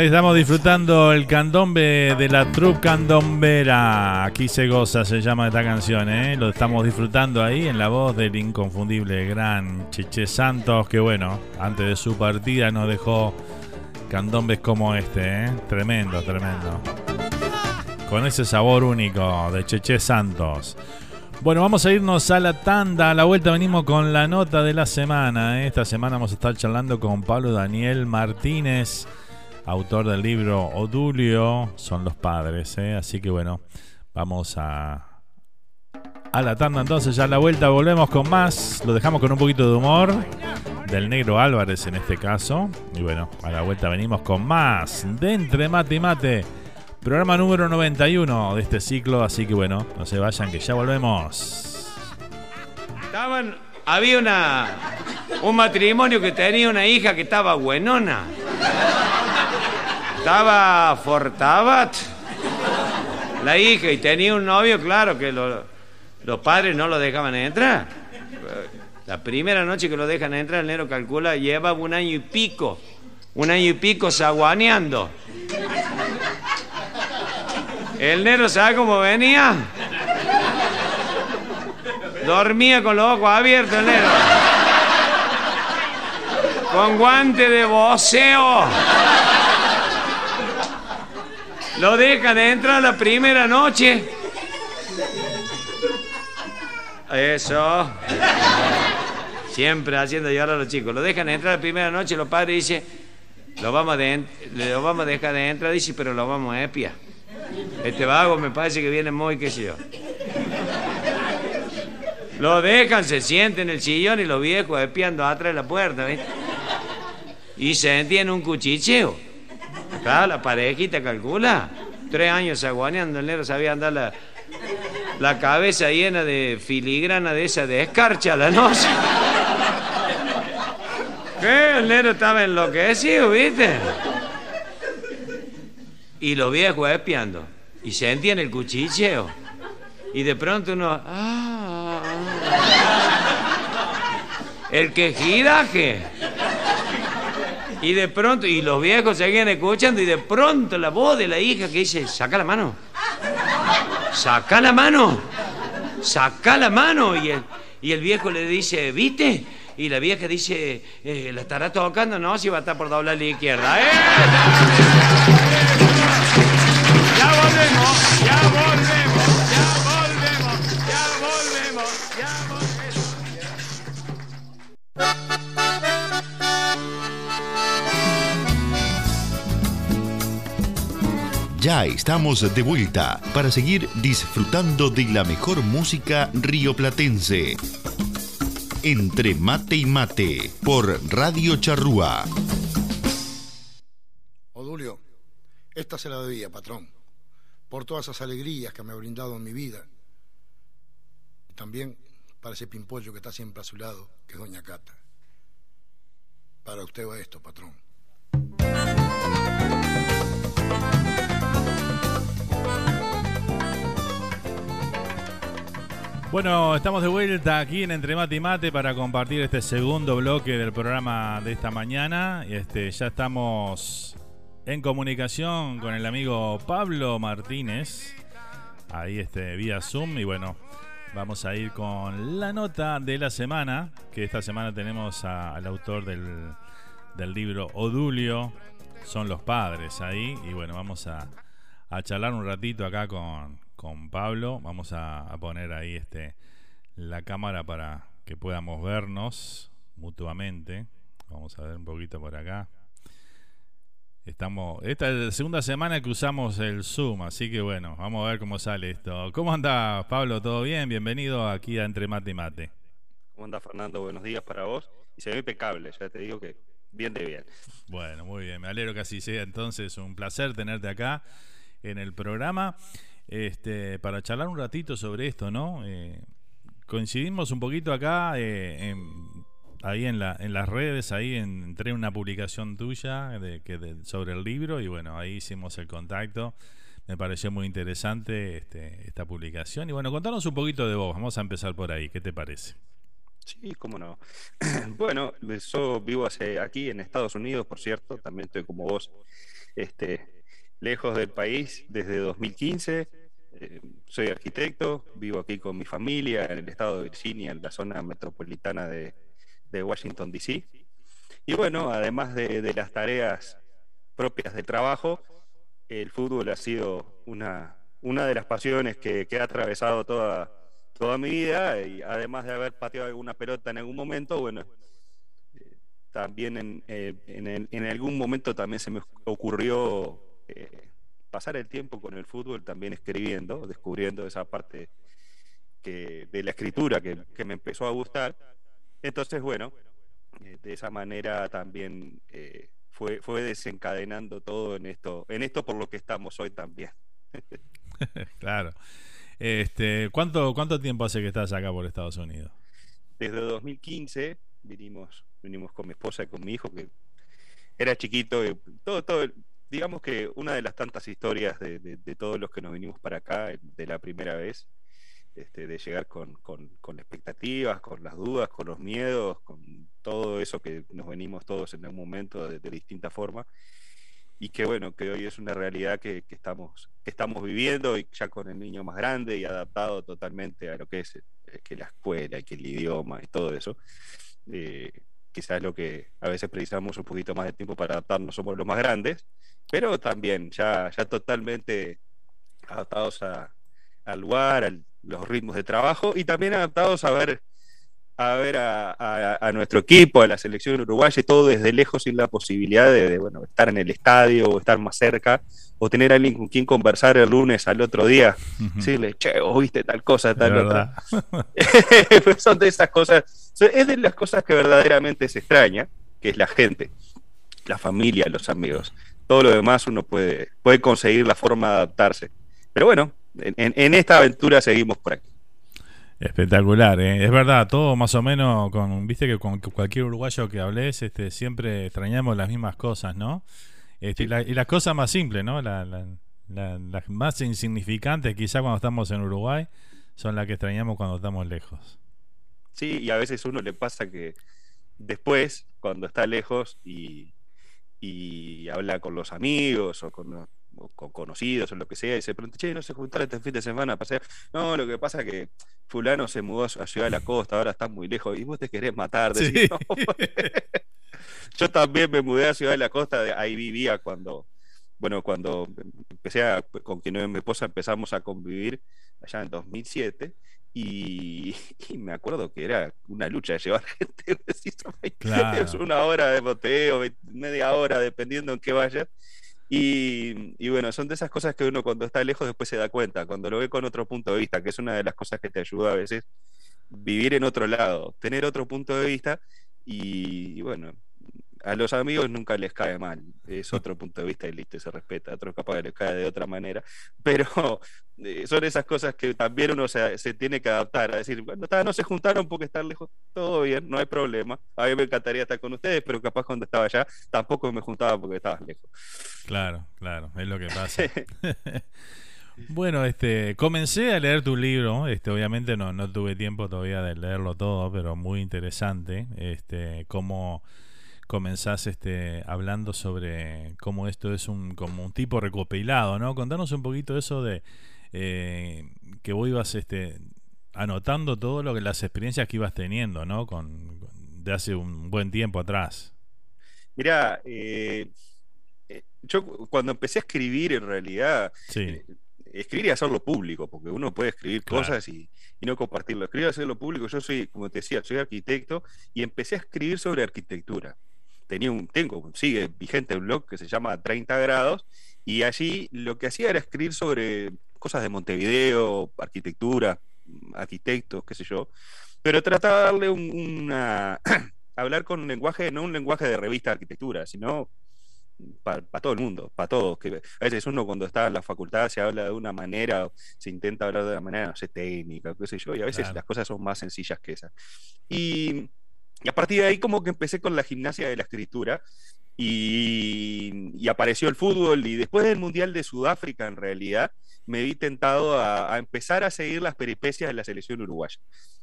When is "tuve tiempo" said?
516.10-516.68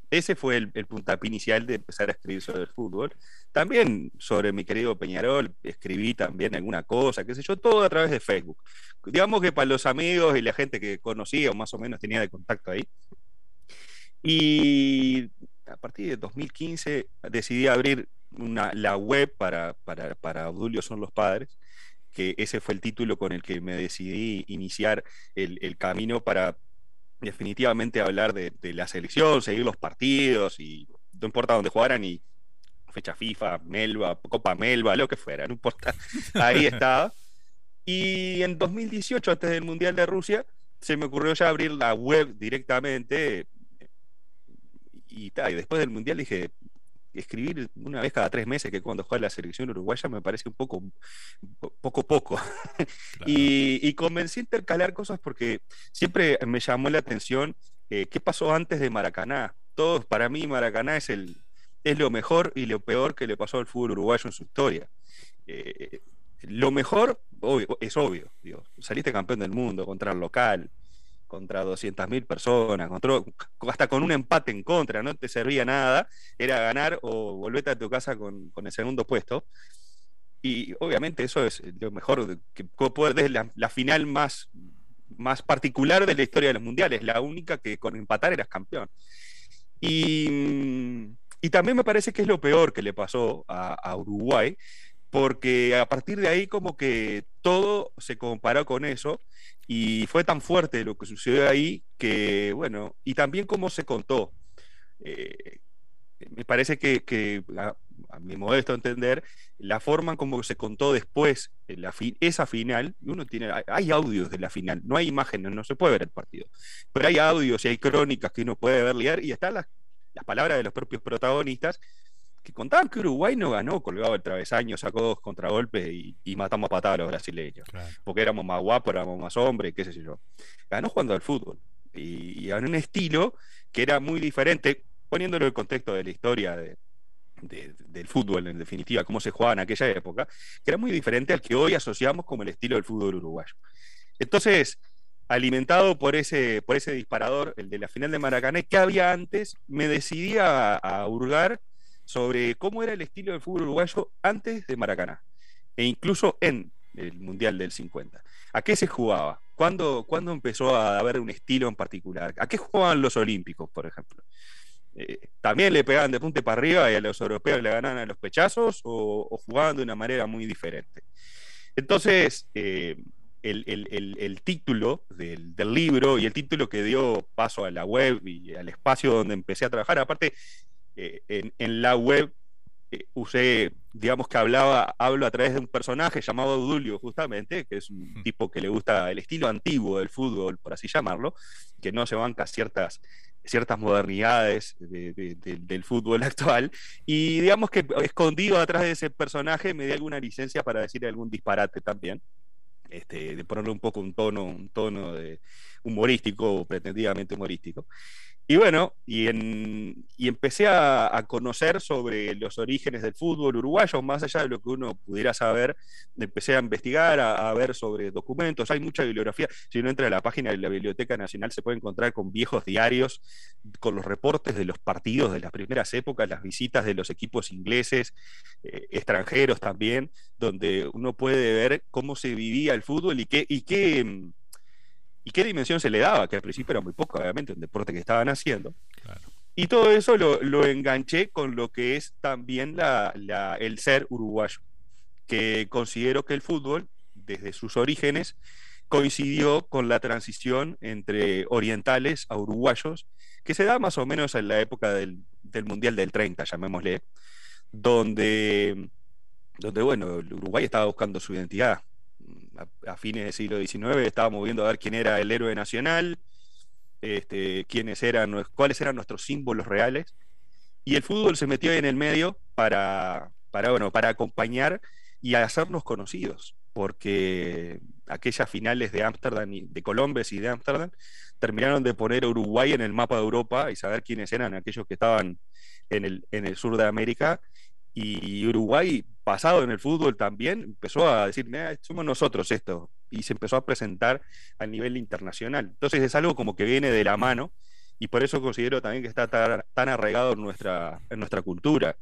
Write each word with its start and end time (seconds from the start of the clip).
ese 0.10 0.36
fue 0.36 0.58
el, 0.58 0.72
el 0.74 0.86
puntapié 0.88 1.30
inicial 1.30 1.66
de 1.66 1.76
empezar 1.76 2.10
a 2.10 2.14
escribir 2.14 2.41
sobre 2.41 2.62
el 2.62 2.68
fútbol. 2.68 3.14
También 3.51 4.12
sobre 4.18 4.51
mi 4.51 4.66
querido 4.66 4.97
Peñarol, 4.97 5.56
escribí 5.64 6.14
también 6.14 6.56
alguna 6.56 6.84
cosa, 6.84 7.24
qué 7.26 7.36
sé 7.36 7.41
yo, 7.43 7.58
todo 7.58 7.84
a 7.84 7.89
través 7.89 8.12
de 8.12 8.20
Facebook. 8.20 8.58
Digamos 9.06 9.41
que 9.41 9.51
para 9.51 9.66
los 9.68 9.86
amigos 9.86 10.38
y 10.38 10.41
la 10.41 10.53
gente 10.53 10.80
que 10.80 10.99
conocía 10.99 11.51
o 11.51 11.53
más 11.53 11.74
o 11.74 11.78
menos 11.80 11.99
tenía 11.99 12.20
de 12.20 12.30
contacto 12.30 12.72
ahí. 12.72 12.84
Y 14.24 15.30
a 15.68 15.78
partir 15.78 16.07
de 16.09 16.18
2015 16.18 17.07
decidí 17.30 17.68
abrir 17.68 18.07
una, 18.32 18.72
la 18.74 18.97
web 18.97 19.34
para, 19.38 19.74
para, 19.86 20.16
para 20.16 20.49
Obdulio 20.49 20.82
son 20.82 20.99
los 20.99 21.11
padres, 21.11 21.57
que 22.11 22.36
ese 22.38 22.61
fue 22.61 22.74
el 22.74 22.82
título 22.82 23.18
con 23.18 23.32
el 23.32 23.41
que 23.41 23.61
me 23.61 23.76
decidí 23.76 24.45
iniciar 24.47 25.03
el, 25.36 25.59
el 25.61 25.78
camino 25.78 26.22
para 26.22 26.57
definitivamente 27.22 28.01
hablar 28.01 28.34
de, 28.34 28.51
de, 28.61 28.74
la 28.74 28.88
selección, 28.88 29.41
seguir 29.41 29.66
los 29.66 29.78
partidos 29.78 30.59
y 30.59 30.88
no 31.20 31.28
importa 31.28 31.53
dónde 31.53 31.70
jugaran 31.70 32.03
y 32.03 32.22
fecha 32.91 33.13
FIFA, 33.13 33.59
Melba, 33.66 34.18
Copa 34.22 34.55
Melba, 34.55 34.95
lo 34.95 35.07
que 35.07 35.18
fuera, 35.18 35.45
no 35.47 35.53
importa, 35.53 35.93
ahí 36.36 36.66
estaba. 36.66 37.13
Y 37.84 38.41
en 38.41 38.57
2018, 38.57 39.32
antes 39.32 39.49
del 39.49 39.63
Mundial 39.63 39.95
de 39.95 40.05
Rusia, 40.05 40.45
se 40.80 40.97
me 40.97 41.05
ocurrió 41.05 41.34
ya 41.34 41.49
abrir 41.49 41.72
la 41.72 41.93
web 41.93 42.38
directamente 42.38 43.47
y, 45.10 45.28
y 45.36 45.53
después 45.53 45.80
del 45.80 45.89
Mundial 45.89 46.18
dije, 46.18 46.51
escribir 47.14 47.70
una 47.76 48.01
vez 48.01 48.12
cada 48.12 48.30
tres 48.30 48.45
meses, 48.45 48.72
que 48.72 48.82
cuando 48.82 49.03
juega 49.03 49.24
la 49.24 49.30
selección 49.30 49.70
uruguaya 49.70 50.10
me 50.10 50.22
parece 50.22 50.49
un 50.49 50.56
poco, 50.56 50.84
poco, 51.82 52.03
poco. 52.03 52.39
Claro. 53.18 53.32
y, 53.32 53.80
y, 53.88 53.93
comencé 53.93 54.39
a 54.39 54.43
intercalar 54.43 54.93
cosas 54.93 55.20
porque 55.20 55.62
siempre 55.91 56.38
me 56.45 56.60
llamó 56.60 56.89
la 56.89 56.99
atención 56.99 57.56
eh, 57.89 58.08
qué 58.08 58.20
pasó 58.20 58.53
antes 58.53 58.80
de 58.80 58.89
Maracaná. 58.89 59.56
Todos, 59.76 60.06
para 60.06 60.30
mí, 60.30 60.47
Maracaná 60.47 60.97
es, 60.97 61.10
el, 61.10 61.38
es 61.84 61.97
lo 61.97 62.10
mejor 62.10 62.51
y 62.56 62.66
lo 62.66 62.80
peor 62.80 63.16
que 63.16 63.28
le 63.28 63.38
pasó 63.38 63.58
al 63.60 63.68
fútbol 63.68 63.91
uruguayo 63.91 64.28
en 64.28 64.34
su 64.34 64.43
historia. 64.43 64.88
Eh, 65.47 66.01
lo 66.41 66.72
mejor 66.72 67.20
obvio, 67.39 67.78
es 67.80 67.95
obvio, 67.97 68.32
digo, 68.41 68.64
saliste 68.80 69.12
campeón 69.12 69.39
del 69.39 69.51
mundo 69.51 69.86
contra 69.86 70.12
el 70.12 70.20
local, 70.20 70.70
contra 71.28 71.63
200.000 71.63 72.26
personas, 72.26 72.89
contra, 72.89 73.21
hasta 73.67 73.88
con 73.88 74.03
un 74.03 74.11
empate 74.11 74.51
en 74.51 74.63
contra, 74.63 75.03
no 75.03 75.15
te 75.15 75.28
servía 75.28 75.65
nada, 75.65 76.07
era 76.38 76.59
ganar 76.59 76.99
o 77.01 77.36
volverte 77.36 77.71
a 77.71 77.78
tu 77.78 77.89
casa 77.89 78.15
con, 78.15 78.49
con 78.49 78.65
el 78.65 78.71
segundo 78.71 79.05
puesto. 79.05 79.45
Y 80.41 80.73
obviamente 80.80 81.23
eso 81.23 81.45
es 81.45 81.61
lo 81.80 81.91
mejor 81.91 82.39
que 82.53 82.63
puedo 82.65 82.93
poder, 82.93 83.32
la, 83.32 83.51
la, 83.55 83.69
final 83.69 84.05
más, 84.05 84.49
más 85.17 85.41
particular 85.41 86.05
de 86.05 86.13
la 86.13 86.23
historia 86.23 86.49
de 86.49 86.53
los 86.53 86.63
mundiales, 86.63 87.01
la 87.01 87.19
única 87.19 87.57
que 87.57 87.78
con 87.80 87.95
empatar 87.95 88.32
eras 88.32 88.47
campeón. 88.47 88.89
Y, 89.82 91.09
y 91.41 91.49
también 91.49 91.78
me 91.78 91.84
parece 91.84 92.13
que 92.13 92.21
es 92.21 92.28
lo 92.28 92.39
peor 92.39 92.73
que 92.73 92.82
le 92.82 92.93
pasó 92.93 93.43
a, 93.47 93.73
a 93.73 93.95
Uruguay, 93.95 94.55
porque 95.16 95.78
a 95.78 95.88
partir 95.88 96.20
de 96.20 96.28
ahí 96.28 96.45
como 96.45 96.76
que 96.76 97.24
todo 97.39 97.93
se 97.97 98.18
comparó 98.18 98.66
con 98.66 98.84
eso 98.84 99.22
y 99.66 100.07
fue 100.07 100.26
tan 100.26 100.41
fuerte 100.41 100.84
lo 100.84 100.97
que 100.97 101.05
sucedió 101.05 101.47
ahí 101.47 101.86
que, 101.97 102.51
bueno, 102.51 102.97
y 103.05 103.13
también 103.13 103.45
cómo 103.45 103.70
se 103.70 103.86
contó. 103.86 104.34
Eh, 104.99 105.59
me 106.32 106.43
parece 106.43 106.78
que, 106.78 107.45
a, 107.57 108.20
mi 108.20 108.36
modesto 108.36 108.74
entender, 108.74 109.24
la 109.57 109.80
forma 109.80 110.11
en 110.11 110.18
como 110.18 110.43
se 110.43 110.57
contó 110.57 110.91
después 110.91 111.53
la 111.66 111.93
fi 111.93 112.18
esa 112.20 112.45
final, 112.45 112.93
uno 113.01 113.26
tiene, 113.26 113.49
hay 113.68 113.91
audios 113.91 114.30
de 114.30 114.39
la 114.39 114.49
final, 114.49 114.82
no 114.84 114.97
hay 114.97 115.07
imágenes, 115.07 115.49
no 115.53 115.63
se 115.63 115.78
puede 115.78 115.93
ver 115.93 116.03
el 116.03 116.09
partido, 116.09 116.47
pero 116.91 117.07
hay 117.07 117.20
audios 117.20 117.63
y 117.63 117.70
hay 117.70 117.78
crónicas 117.78 118.34
que 118.34 118.41
uno 118.41 118.57
puede 118.57 118.84
ver, 118.84 118.95
leer 118.95 119.24
y 119.24 119.32
están 119.32 119.53
las, 119.53 119.68
las 120.13 120.26
palabras 120.26 120.57
de 120.57 120.63
los 120.63 120.74
propios 120.74 121.01
protagonistas 121.01 121.80
que 122.46 122.54
contaban 122.54 122.88
que 122.89 123.00
Uruguay 123.00 123.36
no 123.36 123.50
ganó 123.50 123.82
colgado 123.82 124.14
el 124.14 124.22
travesaño, 124.22 124.78
sacó 124.78 125.02
dos 125.02 125.20
contragolpes 125.20 125.88
y, 125.88 126.16
y 126.24 126.36
matamos 126.36 126.68
a 126.68 126.70
patadas 126.70 127.00
a 127.00 127.02
los 127.02 127.08
brasileños. 127.08 127.68
Claro. 127.68 127.89
Porque 128.04 128.22
éramos 128.22 128.46
más 128.46 128.62
guapos, 128.62 128.93
éramos 128.93 129.20
más 129.20 129.36
hombres, 129.36 129.74
qué 129.74 129.84
sé 129.84 129.91
yo. 129.93 130.20
Ganó 130.70 130.89
jugando 130.89 131.16
al 131.16 131.22
fútbol. 131.22 131.58
Y, 131.91 132.46
y 132.46 132.52
en 132.52 132.66
un 132.66 132.76
estilo 132.76 133.34
que 133.72 133.82
era 133.82 134.00
muy 134.00 134.20
diferente, 134.20 134.84
poniéndolo 135.10 135.46
en 135.46 135.48
el 135.48 135.54
contexto 135.54 135.96
de 135.96 136.04
la 136.04 136.10
historia 136.12 136.56
de, 136.56 136.78
de, 137.41 137.74
del 137.88 138.08
fútbol, 138.08 138.46
en 138.46 138.60
definitiva, 138.60 139.04
cómo 139.04 139.20
se 139.20 139.32
jugaba 139.32 139.54
en 139.54 139.60
aquella 139.60 139.89
época, 139.89 140.28
que 140.64 140.70
era 140.70 140.78
muy 140.78 140.91
diferente 140.91 141.34
al 141.34 141.41
que 141.41 141.56
hoy 141.56 141.74
asociamos 141.74 142.26
como 142.26 142.43
el 142.43 142.50
estilo 142.50 142.76
del 142.76 142.84
fútbol 142.84 143.16
uruguayo. 143.16 143.56
Entonces, 144.20 144.78
alimentado 145.28 145.98
por 145.98 146.16
ese, 146.16 146.62
por 146.62 146.76
ese 146.76 146.91
disparador, 146.91 147.56
el 147.58 147.72
de 147.72 147.80
la 147.80 147.88
final 147.88 148.12
de 148.12 148.20
Maracaná, 148.20 148.62
que 148.62 148.78
había 148.78 149.12
antes, 149.12 149.58
me 149.68 149.88
decidí 149.88 150.38
a, 150.38 150.76
a 150.76 151.08
hurgar 151.08 151.60
sobre 152.06 152.56
cómo 152.56 152.84
era 152.84 152.93
el 152.93 153.01
estilo 153.01 153.32
del 153.32 153.41
fútbol 153.41 153.64
uruguayo 153.64 154.12
antes 154.22 154.66
de 154.68 154.78
Maracaná 154.78 155.22
e 155.76 155.84
incluso 155.84 156.38
en 156.39 156.72
el 156.95 157.14
Mundial 157.14 157.58
del 157.58 157.72
50. 157.72 158.24
¿A 158.53 158.62
qué 158.62 158.76
se 158.76 158.88
jugaba? 158.88 159.41
¿Cuándo, 159.56 160.06
¿Cuándo 160.08 160.32
empezó 160.32 160.76
a 160.76 160.99
haber 160.99 161.20
un 161.20 161.30
estilo 161.30 161.68
en 161.68 161.76
particular? 161.76 162.34
¿A 162.38 162.47
qué 162.47 162.58
jugaban 162.58 163.01
los 163.01 163.18
olímpicos, 163.18 163.70
por 163.70 163.86
ejemplo? 163.86 164.24
Eh, 164.95 165.20
¿También 165.41 165.74
le 165.74 165.84
pegaban 165.84 166.12
de 166.12 166.20
punte 166.20 166.41
para 166.41 166.60
arriba 166.60 166.91
y 166.91 166.95
a 166.95 167.01
los 167.01 167.20
europeos 167.20 167.62
le 167.62 167.70
ganaban 167.70 167.97
a 167.97 168.06
los 168.06 168.18
pechazos 168.18 168.80
o, 168.84 169.28
o 169.30 169.38
jugaban 169.38 169.76
de 169.76 169.84
una 169.84 169.95
manera 169.95 170.26
muy 170.26 170.45
diferente? 170.45 171.03
Entonces, 171.76 172.47
eh, 172.53 172.95
el, 173.43 173.64
el, 173.68 173.88
el, 173.91 174.18
el, 174.20 174.41
título 174.41 175.03
del, 175.10 175.56
del, 175.56 175.74
libro 175.74 176.18
y 176.18 176.26
el 176.26 176.34
título 176.34 176.70
que 176.70 176.84
dio 176.84 177.28
paso 177.36 177.66
a 177.66 177.72
la 177.72 177.86
web 177.86 178.26
y 178.26 178.56
al 178.56 178.70
espacio 178.70 179.12
donde 179.12 179.34
empecé 179.34 179.66
a 179.66 179.70
trabajar, 179.70 179.99
aparte, 179.99 180.34
eh, 180.96 181.22
en, 181.28 181.54
en, 181.58 181.82
la 181.82 181.96
web 181.96 182.34
eh, 182.91 183.06
usé, 183.14 183.74
digamos 183.93 184.28
que 184.28 184.38
hablaba, 184.38 184.96
hablo 184.98 185.26
a 185.26 185.32
través 185.32 185.54
de 185.54 185.59
un 185.59 185.67
personaje 185.67 186.22
llamado 186.22 186.58
Dulio, 186.58 187.00
justamente, 187.00 187.66
que 187.66 187.78
es 187.78 187.89
un 187.89 188.24
tipo 188.24 188.50
que 188.50 188.62
le 188.62 188.70
gusta 188.70 189.12
el 189.12 189.20
estilo 189.20 189.47
antiguo 189.47 190.00
del 190.00 190.09
fútbol, 190.09 190.58
por 190.58 190.74
así 190.74 190.88
llamarlo, 190.88 191.34
que 191.82 191.92
no 191.92 192.05
se 192.05 192.16
banca 192.16 192.47
ciertas, 192.47 193.01
ciertas 193.43 193.80
modernidades 193.80 194.76
de, 194.80 195.13
de, 195.13 195.36
de, 195.36 195.58
del 195.58 195.84
fútbol 195.84 196.24
actual. 196.24 196.72
Y 197.05 197.42
digamos 197.42 197.70
que 197.70 197.86
escondido 198.04 198.59
atrás 198.59 198.84
de 198.84 198.92
ese 198.92 199.09
personaje 199.09 199.74
me 199.74 199.86
di 199.88 199.92
alguna 199.92 200.20
licencia 200.20 200.63
para 200.63 200.82
decir 200.82 201.05
algún 201.05 201.30
disparate 201.30 201.82
también. 201.82 202.22
Este, 202.89 203.36
de 203.36 203.43
ponerle 203.43 203.72
un 203.72 203.80
poco 203.80 204.00
un 204.00 204.13
tono, 204.13 204.46
un 204.46 204.70
tono 204.70 205.13
de 205.13 205.42
humorístico, 205.84 206.66
pretendidamente 206.66 207.36
humorístico. 207.36 207.88
Y 208.47 208.58
bueno, 208.58 208.93
y, 209.08 209.28
en, 209.28 210.05
y 210.17 210.28
empecé 210.28 210.67
a, 210.67 211.26
conocer 211.28 211.82
sobre 211.82 212.36
los 212.36 212.59
orígenes 212.59 213.01
del 213.01 213.16
fútbol 213.16 213.55
uruguayo, 213.55 214.04
más 214.04 214.22
allá 214.22 214.42
de 214.42 214.50
lo 214.50 214.62
que 214.62 214.70
uno 214.70 214.93
pudiera 215.04 215.34
saber, 215.34 215.76
empecé 216.16 216.55
a 216.55 216.59
investigar, 216.59 217.20
a, 217.20 217.50
a, 217.50 217.54
ver 217.55 217.74
sobre 217.74 218.12
documentos, 218.12 218.70
hay 218.70 218.80
mucha 218.80 219.04
bibliografía, 219.04 219.47
si 219.70 219.80
uno 219.80 219.89
entra 219.89 220.05
a 220.05 220.12
la 220.12 220.22
página 220.22 220.51
de 220.51 220.58
la 220.58 220.70
Biblioteca 220.70 221.17
Nacional 221.17 221.51
se 221.51 221.63
puede 221.63 221.78
encontrar 221.78 222.13
con 222.13 222.32
viejos 222.32 222.63
diarios, 222.66 223.22
con 223.80 223.96
los 223.96 224.05
reportes 224.05 224.55
de 224.55 224.66
los 224.66 224.78
partidos 224.78 225.34
de 225.34 225.39
las 225.39 225.51
primeras 225.51 225.92
épocas, 225.96 226.30
las 226.30 226.43
visitas 226.43 226.86
de 226.86 226.93
los 226.93 227.09
equipos 227.09 227.51
ingleses, 227.51 228.13
eh, 228.63 228.86
extranjeros 228.92 229.59
también, 229.59 230.12
donde 230.38 230.88
uno 230.93 231.13
puede 231.13 231.54
ver 231.54 231.84
cómo 231.89 232.16
se 232.16 232.36
vivía 232.36 232.76
el 232.76 232.84
fútbol 232.84 233.20
y 233.20 233.26
qué... 233.26 233.46
Y 233.47 233.62
qué 233.62 234.05
y 235.26 235.32
qué 235.32 235.43
dimensión 235.43 235.80
se 235.80 235.89
le 235.89 236.00
daba, 236.00 236.28
que 236.30 236.38
al 236.38 236.42
principio 236.43 236.74
era 236.74 236.82
muy 236.82 236.93
poco, 236.93 237.18
obviamente, 237.18 237.52
un 237.52 237.60
deporte 237.60 237.92
que 237.92 238.00
estaban 238.00 238.30
haciendo. 238.30 238.74
Claro. 239.02 239.22
Y 239.56 239.68
todo 239.68 239.92
eso 239.92 240.18
lo, 240.18 240.42
lo, 240.42 240.66
enganché 240.66 241.30
con 241.30 241.56
lo 241.56 241.72
que 241.72 241.96
es 241.96 242.14
también 242.22 242.76
la, 242.76 243.12
la, 243.16 243.56
el 243.56 243.80
ser 243.80 244.06
uruguayo, 244.10 244.60
que 245.26 245.66
considero 245.68 246.24
que 246.24 246.36
el 246.36 246.42
fútbol, 246.42 246.88
desde 247.16 247.54
sus 247.54 247.76
orígenes, 247.76 248.36
coincidió 248.88 249.66
con 249.68 249.89
la 249.89 250.00
transición 250.00 250.78
entre 250.80 251.46
orientales 251.50 252.28
a 252.30 252.38
uruguayos, 252.38 253.08
que 253.43 253.56
se 253.56 253.64
da 253.64 253.80
más 253.80 253.97
o 253.97 254.06
menos 254.06 254.36
en 254.36 254.47
la 254.47 254.60
época 254.60 254.93
del, 254.93 255.24
del 255.42 255.66
Mundial 255.66 255.96
del 255.96 256.12
30, 256.12 256.43
llamémosle, 256.43 257.02
donde, 257.72 258.89
donde, 259.58 259.82
bueno, 259.82 260.18
Uruguay 260.18 260.66
estaba 260.66 260.86
buscando 260.86 261.20
su 261.20 261.34
identidad, 261.34 261.82
a, 262.87 262.97
fines 262.97 263.23
del 263.23 263.33
siglo 263.33 263.57
XIX 263.59 263.97
estábamos 264.05 264.43
viendo 264.43 264.63
a 264.63 264.67
ver 264.67 264.79
quién 264.79 264.93
era 264.93 265.19
el 265.19 265.32
héroe 265.32 265.55
nacional, 265.55 266.17
este, 267.01 267.65
quiénes 267.65 268.01
eran, 268.03 268.45
cuáles 268.55 268.79
eran 268.82 268.95
nuestros 268.95 269.23
símbolos 269.23 269.67
reales. 269.67 270.15
Y 270.83 270.95
el 270.95 271.03
fútbol 271.03 271.36
se 271.36 271.47
metió 271.47 271.73
en 271.73 271.86
el 271.86 271.95
medio 271.95 272.37
para, 272.53 273.32
para, 273.51 273.71
bueno, 273.71 273.91
para 273.91 274.09
acompañar 274.09 274.82
y 275.21 275.33
hacernos 275.36 275.83
conocidos, 275.83 276.55
porque 276.73 277.79
aquellas 278.07 278.49
finales 278.49 278.91
de 278.91 279.03
Ámsterdam, 279.03 279.49
de 279.49 279.82
Colombes 279.82 280.32
y 280.32 280.39
de 280.39 280.49
Ámsterdam, 280.49 280.91
terminaron 281.39 281.83
de 281.83 281.93
poner 281.93 282.23
a 282.23 282.27
Uruguay 282.27 282.73
en 282.73 282.82
el 282.82 282.93
mapa 282.93 283.15
de 283.15 283.23
Europa 283.23 283.71
y 283.71 283.75
saber 283.75 284.03
quiénes 284.03 284.32
eran 284.32 284.53
aquellos 284.53 284.86
que 284.86 284.93
estaban 284.93 285.39
en 285.89 286.05
el, 286.05 286.27
en 286.32 286.45
el 286.45 286.55
sur 286.55 286.77
de 286.77 286.86
América 286.86 287.41
y 287.96 288.46
Uruguay, 288.46 289.05
pasado 289.24 289.63
en 289.63 289.72
el 289.72 289.80
fútbol 289.80 290.16
también, 290.16 290.62
empezó 290.62 291.09
a 291.09 291.28
decir, 291.28 291.47
somos 291.82 292.05
nosotros 292.05 292.51
esto, 292.51 292.92
y 293.09 293.24
se 293.24 293.34
empezó 293.34 293.55
a 293.55 293.66
presentar 293.66 294.22
a 294.59 294.66
nivel 294.66 294.97
internacional. 294.97 295.66
Entonces 295.66 296.01
es 296.01 296.16
algo 296.16 296.36
como 296.36 296.55
que 296.55 296.63
viene 296.63 296.92
de 296.92 297.04
la 297.04 297.17
mano 297.17 297.51
y 298.00 298.08
por 298.08 298.24
eso 298.24 298.42
considero 298.42 298.82
también 298.82 299.04
que 299.04 299.09
está 299.09 299.28
tan, 299.28 299.89
arraigado 299.89 300.34
en 300.34 300.42
nuestra, 300.42 301.00
nuestra 301.16 301.42
cultura 301.42 301.97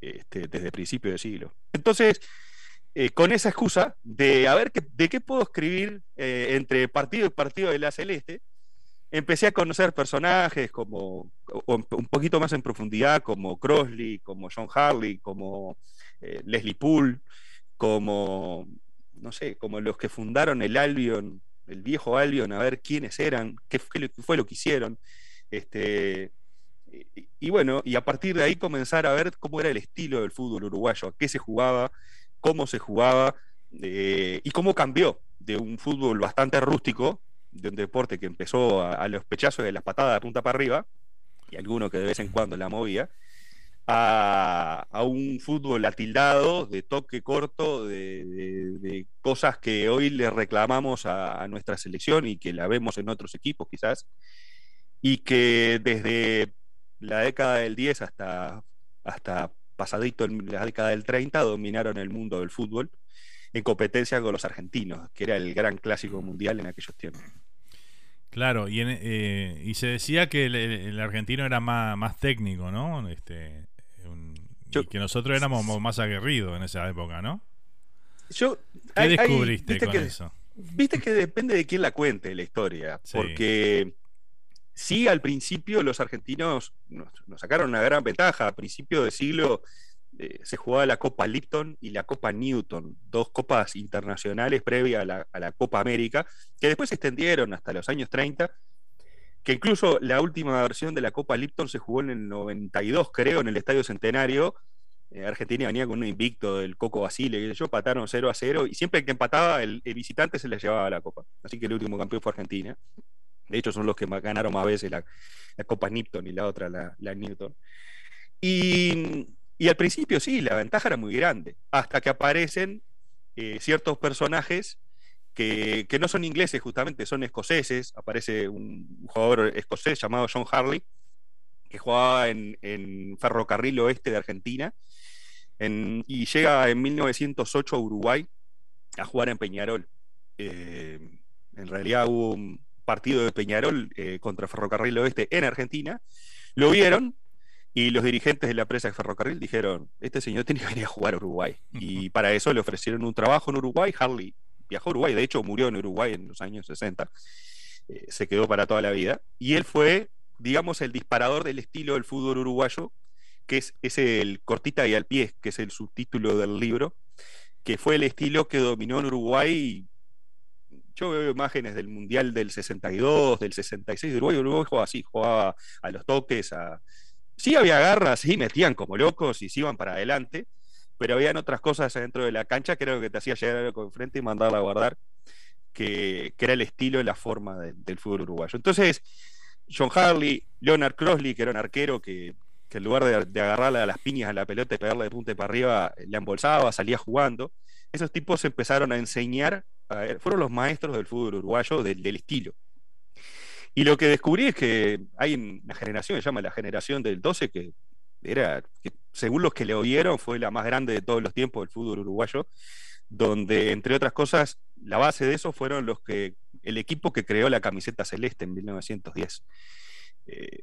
este, 0.00 0.48
desde 0.48 0.72
principio 0.72 1.10
del 1.10 1.18
siglo. 1.18 1.54
Entonces, 1.72 2.20
eh, 2.94 3.10
con 3.10 3.32
esa 3.32 3.50
excusa 3.50 3.96
de 4.02 4.48
a 4.48 4.54
ver 4.54 4.72
qué, 4.72 4.80
de 4.94 5.08
qué 5.08 5.20
puedo 5.20 5.42
escribir 5.42 6.02
eh, 6.16 6.48
entre 6.50 6.88
partido 6.88 7.26
y 7.26 7.30
partido 7.30 7.70
de 7.70 7.78
la 7.78 7.92
Celeste, 7.92 8.40
empecé 9.10 9.48
a 9.48 9.52
conocer 9.52 9.92
personajes 9.92 10.70
como 10.70 11.30
un 11.66 12.06
poquito 12.10 12.40
más 12.40 12.52
en 12.52 12.62
profundidad, 12.62 13.22
como 13.22 13.58
Crossley, 13.58 14.18
como 14.20 14.48
John 14.54 14.68
Harley, 14.74 15.18
como 15.18 15.76
eh, 16.20 16.42
Leslie 16.44 16.74
Poole, 16.74 17.20
como 17.76 18.66
no 19.14 19.32
sé, 19.32 19.56
como 19.56 19.80
los 19.80 19.96
que 19.96 20.08
fundaron 20.08 20.62
el 20.62 20.76
Albion, 20.76 21.40
el 21.66 21.82
viejo 21.82 22.18
Albion, 22.18 22.52
a 22.52 22.58
ver 22.58 22.80
quiénes 22.80 23.18
eran, 23.18 23.56
qué 23.68 23.78
fue 23.78 24.36
lo 24.36 24.46
que 24.46 24.54
hicieron. 24.54 24.98
Este, 25.50 26.32
y, 27.40 27.50
bueno, 27.50 27.82
y 27.84 27.96
a 27.96 28.04
partir 28.04 28.36
de 28.36 28.44
ahí 28.44 28.56
comenzar 28.56 29.06
a 29.06 29.12
ver 29.12 29.32
cómo 29.38 29.60
era 29.60 29.70
el 29.70 29.76
estilo 29.76 30.20
del 30.20 30.30
fútbol 30.30 30.64
uruguayo, 30.64 31.08
a 31.08 31.12
qué 31.16 31.28
se 31.28 31.38
jugaba, 31.38 31.92
cómo 32.40 32.66
se 32.66 32.78
jugaba 32.78 33.34
eh, 33.82 34.40
y 34.44 34.50
cómo 34.50 34.74
cambió 34.74 35.20
de 35.38 35.56
un 35.56 35.78
fútbol 35.78 36.18
bastante 36.18 36.60
rústico, 36.60 37.20
de 37.60 37.68
un 37.68 37.76
deporte 37.76 38.18
que 38.18 38.26
empezó 38.26 38.82
a, 38.82 39.08
los 39.08 39.24
pechazos 39.24 39.64
de 39.64 39.72
las 39.72 39.82
patadas 39.82 40.14
de 40.14 40.20
punta 40.20 40.42
para 40.42 40.56
arriba, 40.56 40.86
y 41.50 41.56
alguno 41.56 41.90
que 41.90 41.98
de 41.98 42.06
vez 42.06 42.18
en 42.20 42.28
cuando 42.28 42.56
la 42.56 42.68
movía, 42.68 43.08
a, 43.86 44.86
un 45.04 45.40
fútbol 45.40 45.84
atildado, 45.84 46.66
de 46.66 46.82
toque 46.82 47.22
corto, 47.22 47.86
de, 47.86 49.06
cosas 49.20 49.58
que 49.58 49.88
hoy 49.88 50.10
le 50.10 50.30
reclamamos 50.30 51.06
a, 51.06 51.46
nuestra 51.48 51.76
selección 51.76 52.26
y 52.26 52.38
que 52.38 52.52
la 52.52 52.68
vemos 52.68 52.98
en 52.98 53.08
otros 53.08 53.34
equipos 53.34 53.68
quizás, 53.70 54.06
y 55.00 55.18
que 55.18 55.80
desde 55.82 56.54
la 57.00 57.20
década 57.20 57.56
del 57.56 57.76
10 57.76 58.02
hasta, 58.02 58.64
hasta 59.04 59.52
pasadito 59.76 60.24
en 60.24 60.46
la 60.46 60.64
década 60.64 60.90
del 60.90 61.04
30 61.04 61.40
dominaron 61.42 61.98
el 61.98 62.10
mundo 62.10 62.40
del 62.40 62.50
fútbol 62.50 62.90
en 63.52 63.62
competencia 63.62 64.20
con 64.20 64.32
los 64.32 64.44
argentinos, 64.44 65.10
que 65.14 65.24
era 65.24 65.36
el 65.36 65.54
gran 65.54 65.78
clásico 65.78 66.20
mundial 66.20 66.60
en 66.60 66.66
aquellos 66.66 66.94
tiempos. 66.96 67.22
Claro, 68.36 68.68
y, 68.68 68.82
eh, 68.82 69.62
y 69.64 69.72
se 69.76 69.86
decía 69.86 70.28
que 70.28 70.44
el, 70.44 71.00
argentino 71.00 71.46
era 71.46 71.58
más, 71.58 71.96
más 71.96 72.20
técnico, 72.20 72.70
¿no? 72.70 73.08
Este, 73.08 73.64
y 74.70 74.84
que 74.84 74.98
nosotros 74.98 75.34
éramos 75.34 75.64
más 75.80 75.98
aguerridos 75.98 76.54
en 76.54 76.62
esa 76.62 76.86
época, 76.86 77.22
¿no? 77.22 77.40
Yo, 78.28 78.58
¿Qué 78.94 79.08
descubriste 79.08 79.78
con 79.78 79.96
eso? 79.96 80.34
Viste 80.54 81.00
que 81.00 81.14
depende 81.14 81.54
de 81.54 81.64
quién 81.64 81.80
la 81.80 81.92
cuente 81.92 82.34
la 82.34 82.42
historia, 82.42 83.00
porque 83.10 83.94
sí, 84.74 85.08
al 85.08 85.22
principio 85.22 85.82
los 85.82 85.98
argentinos 86.00 86.74
nos, 86.90 87.08
sacaron 87.38 87.70
una 87.70 87.80
gran 87.80 88.04
ventaja. 88.04 88.48
A 88.48 88.54
principio 88.54 89.02
de 89.02 89.12
siglo 89.12 89.62
eh, 90.18 90.40
se 90.42 90.56
jugaba 90.56 90.86
la 90.86 90.96
Copa 90.96 91.26
Lipton 91.26 91.76
y 91.80 91.90
la 91.90 92.04
Copa 92.04 92.32
Newton, 92.32 92.96
dos 93.10 93.30
copas 93.30 93.76
internacionales 93.76 94.62
previas 94.62 95.02
a 95.02 95.04
la, 95.04 95.28
la 95.32 95.52
Copa 95.52 95.80
América, 95.80 96.26
que 96.60 96.68
después 96.68 96.88
se 96.88 96.94
extendieron 96.96 97.52
hasta 97.54 97.72
los 97.72 97.88
años 97.88 98.08
30 98.10 98.50
que 99.46 99.52
incluso 99.52 100.00
la 100.00 100.20
última 100.20 100.60
versión 100.60 100.92
de 100.92 101.00
la 101.00 101.12
Copa 101.12 101.36
Lipton 101.36 101.68
se 101.68 101.78
jugó 101.78 102.00
en 102.00 102.10
el 102.10 102.28
92, 102.28 103.12
creo, 103.12 103.40
en 103.40 103.46
el 103.46 103.56
Estadio 103.56 103.84
Centenario. 103.84 104.56
Eh, 105.12 105.24
Argentina 105.24 105.68
venía 105.68 105.86
con 105.86 106.00
un 106.00 106.04
invicto 106.04 106.58
del 106.58 106.76
Coco 106.76 107.02
Basile, 107.02 107.38
que 107.38 107.54
yo 107.54 107.68
pataron 107.68 108.08
0 108.08 108.28
a 108.28 108.34
0, 108.34 108.66
y 108.66 108.74
siempre 108.74 109.04
que 109.04 109.12
empataba, 109.12 109.62
el, 109.62 109.82
visitante 109.82 110.40
se 110.40 110.48
le 110.48 110.58
llevaba 110.58 110.90
la 110.90 111.00
Copa. 111.00 111.22
Así 111.44 111.60
que 111.60 111.66
el 111.66 111.74
último 111.74 111.96
campeón 111.96 112.20
fue 112.20 112.30
Argentina. 112.30 112.76
De 113.48 113.58
hecho, 113.58 113.70
son 113.70 113.86
los 113.86 113.94
que 113.94 114.06
ganaron 114.06 114.52
más 114.52 114.66
veces 114.66 114.90
la, 114.90 115.04
Copa 115.64 115.88
Nipton 115.90 116.26
y 116.26 116.32
la 116.32 116.44
otra, 116.44 116.68
la, 116.68 117.14
Newton. 117.14 117.54
Y, 118.40 119.28
al 119.68 119.76
principio 119.76 120.20
sí, 120.20 120.40
la 120.40 120.54
ventaja 120.54 120.88
era 120.88 120.96
muy 120.96 121.14
grande, 121.14 121.56
hasta 121.70 122.00
que 122.00 122.10
aparecen 122.10 122.82
eh, 123.36 123.58
ciertos 123.60 123.98
personajes 123.98 124.78
que, 125.34 125.86
no 126.00 126.08
son 126.08 126.24
ingleses 126.24 126.60
justamente, 126.60 127.04
son 127.04 127.22
escoceses. 127.22 127.92
Aparece 127.96 128.48
un 128.48 129.06
jugador 129.06 129.52
escocés 129.54 130.00
llamado 130.00 130.26
John 130.32 130.46
Harley, 130.50 130.82
que 131.68 131.78
jugaba 131.78 132.28
en, 132.28 133.18
Ferrocarril 133.20 133.78
Oeste 133.80 134.10
de 134.10 134.16
Argentina, 134.16 134.74
y 135.58 136.26
llega 136.26 136.68
en 136.70 136.82
1908 136.82 137.76
a 137.76 137.78
Uruguay 137.78 138.26
a 138.96 139.04
jugar 139.04 139.28
en 139.28 139.38
Peñarol. 139.38 139.88
Eh, 140.38 141.18
en 141.56 141.66
realidad 141.66 142.06
hubo 142.08 142.34
un 142.34 142.60
partido 142.84 143.24
de 143.24 143.32
Peñarol 143.32 143.90
eh, 143.96 144.18
contra 144.20 144.48
Ferrocarril 144.48 144.96
Oeste 144.98 145.28
en 145.30 145.44
Argentina, 145.44 146.00
lo 146.54 146.70
vieron 146.70 147.14
y 147.76 147.90
los 147.90 148.02
dirigentes 148.02 148.48
de 148.48 148.54
la 148.54 148.62
empresa 148.62 148.88
de 148.88 148.94
Ferrocarril 148.94 149.38
dijeron, 149.38 149.90
este 150.00 150.22
señor 150.22 150.44
tiene 150.44 150.62
que 150.62 150.66
venir 150.66 150.84
a 150.86 150.88
jugar 150.88 151.12
a 151.12 151.18
Uruguay. 151.18 151.58
Y 151.74 152.08
para 152.08 152.32
eso 152.32 152.54
le 152.54 152.60
ofrecieron 152.60 153.04
un 153.04 153.12
trabajo 153.12 153.50
en 153.50 153.58
Uruguay. 153.58 153.92
Harley 153.98 154.34
viajó 154.66 154.88
a 154.88 154.92
Uruguay, 154.92 155.12
de 155.12 155.22
hecho 155.22 155.42
murió 155.42 155.68
en 155.68 155.76
Uruguay 155.76 156.14
en 156.14 156.26
los 156.26 156.40
años 156.40 156.64
60, 156.64 157.10
eh, 157.88 158.06
se 158.08 158.26
quedó 158.28 158.48
para 158.48 158.66
toda 158.66 158.80
la 158.80 158.92
vida, 158.92 159.20
y 159.38 159.56
él 159.56 159.64
fue, 159.64 160.08
digamos, 160.38 160.80
el 160.80 160.90
disparador 160.90 161.44
del 161.44 161.58
estilo 161.58 161.94
del 161.94 162.04
fútbol 162.04 162.38
uruguayo, 162.38 162.92
que 163.44 163.58
es, 163.58 163.74
es 163.82 163.98
el 163.98 164.40
cortita 164.40 164.86
y 164.86 164.94
al 164.94 165.04
pie, 165.04 165.34
que 165.42 165.50
es 165.50 165.58
el 165.58 165.70
subtítulo 165.70 166.38
del 166.38 166.58
libro, 166.58 166.94
que 167.62 167.76
fue 167.76 167.96
el 167.96 168.04
estilo 168.04 168.48
que 168.48 168.56
dominó 168.56 169.00
en 169.00 169.04
Uruguay. 169.04 169.86
Yo 170.94 171.10
veo 171.10 171.30
imágenes 171.30 171.74
del 171.74 171.88
Mundial 171.88 172.32
del 172.32 172.50
62, 172.50 173.38
del 173.38 173.52
66 173.52 174.14
de 174.14 174.16
Uruguay. 174.16 174.38
Uruguay 174.38 174.64
jugaba 174.66 174.84
así, 174.84 175.02
jugaba 175.02 175.54
a 175.82 175.90
los 175.90 176.06
toques, 176.06 176.54
a... 176.54 176.80
Sí 177.36 177.54
había 177.54 177.78
garras, 177.78 178.20
sí 178.20 178.36
metían 178.36 178.74
como 178.74 178.96
locos 178.96 179.42
y 179.42 179.48
se 179.48 179.60
iban 179.60 179.76
para 179.76 179.92
adelante, 179.92 180.46
pero 180.98 181.14
habían 181.14 181.36
otras 181.36 181.60
cosas 181.60 181.92
dentro 181.94 182.24
de 182.24 182.32
la 182.32 182.44
cancha 182.44 182.76
que 182.76 182.84
era 182.84 182.94
lo 182.94 183.00
que 183.00 183.10
te 183.10 183.18
hacía 183.18 183.34
llegar 183.34 183.56
algo 183.56 183.84
enfrente 183.84 184.18
y 184.18 184.22
mandarla 184.22 184.58
a 184.58 184.62
guardar, 184.62 184.96
que, 185.72 186.34
era 186.38 186.52
el 186.54 186.62
estilo 186.62 187.00
y 187.00 187.04
la 187.04 187.14
forma 187.14 187.58
del 187.58 187.98
fútbol 187.98 188.22
uruguayo. 188.22 188.56
Entonces, 188.56 189.02
John 189.70 189.90
Harley, 189.94 190.44
Leonard 190.60 190.94
Crossley, 190.94 191.34
que 191.34 191.42
era 191.42 191.50
un 191.50 191.56
arquero 191.58 192.00
que, 192.00 192.34
en 192.70 192.84
lugar 192.84 193.26
de, 193.26 193.40
agarrarle 193.40 193.78
a 193.78 193.86
las 193.86 193.98
piñas 193.98 194.28
a 194.28 194.32
la 194.34 194.44
pelota 194.44 194.74
y 194.74 194.78
pegarle 194.78 195.04
de 195.04 195.10
punta 195.10 195.34
para 195.34 195.48
arriba, 195.48 195.94
le 196.06 196.16
embolsaba, 196.16 196.70
salía 196.72 196.98
jugando. 196.98 197.52
Esos 197.92 198.12
tipos 198.12 198.44
empezaron 198.44 198.92
a 198.92 198.96
enseñar, 198.96 199.64
fueron 200.20 200.40
los 200.40 200.50
maestros 200.50 200.96
del 200.96 201.06
fútbol 201.06 201.36
uruguayo 201.36 201.82
del, 201.82 202.02
del 202.02 202.16
estilo. 202.16 202.54
Y 203.76 203.84
lo 203.84 203.98
que 203.98 204.08
descubrí 204.08 204.46
es 204.46 204.54
que 204.54 205.00
hay 205.18 205.34
una 205.34 205.74
generación 205.74 206.16
que 206.16 206.22
se 206.22 206.26
llama 206.26 206.40
la 206.40 206.50
generación 206.50 207.02
del 207.02 207.20
12 207.20 207.50
que 207.50 207.72
era, 208.22 208.62
que 208.82 208.90
según 209.12 209.42
los 209.42 209.52
que 209.52 209.66
le 209.66 209.74
oyeron, 209.74 210.18
fue 210.18 210.38
la 210.38 210.50
más 210.50 210.64
grande 210.64 210.94
de 210.94 211.02
todos 211.02 211.22
los 211.22 211.34
tiempos 211.34 211.60
del 211.60 211.68
fútbol 211.68 211.98
uruguayo, 211.98 212.46
donde, 213.10 213.72
entre 213.72 213.94
otras 213.94 214.14
cosas, 214.14 214.58
la 214.82 214.96
base 214.96 215.26
de 215.26 215.34
eso 215.34 215.52
fueron 215.52 215.84
los 215.84 216.00
que, 216.00 216.36
el 216.62 216.78
equipo 216.78 217.12
que 217.12 217.26
creó 217.26 217.50
la 217.50 217.60
camiseta 217.60 218.06
celeste 218.06 218.46
en 218.46 218.54
1910, 218.54 219.44
eh, 220.28 220.62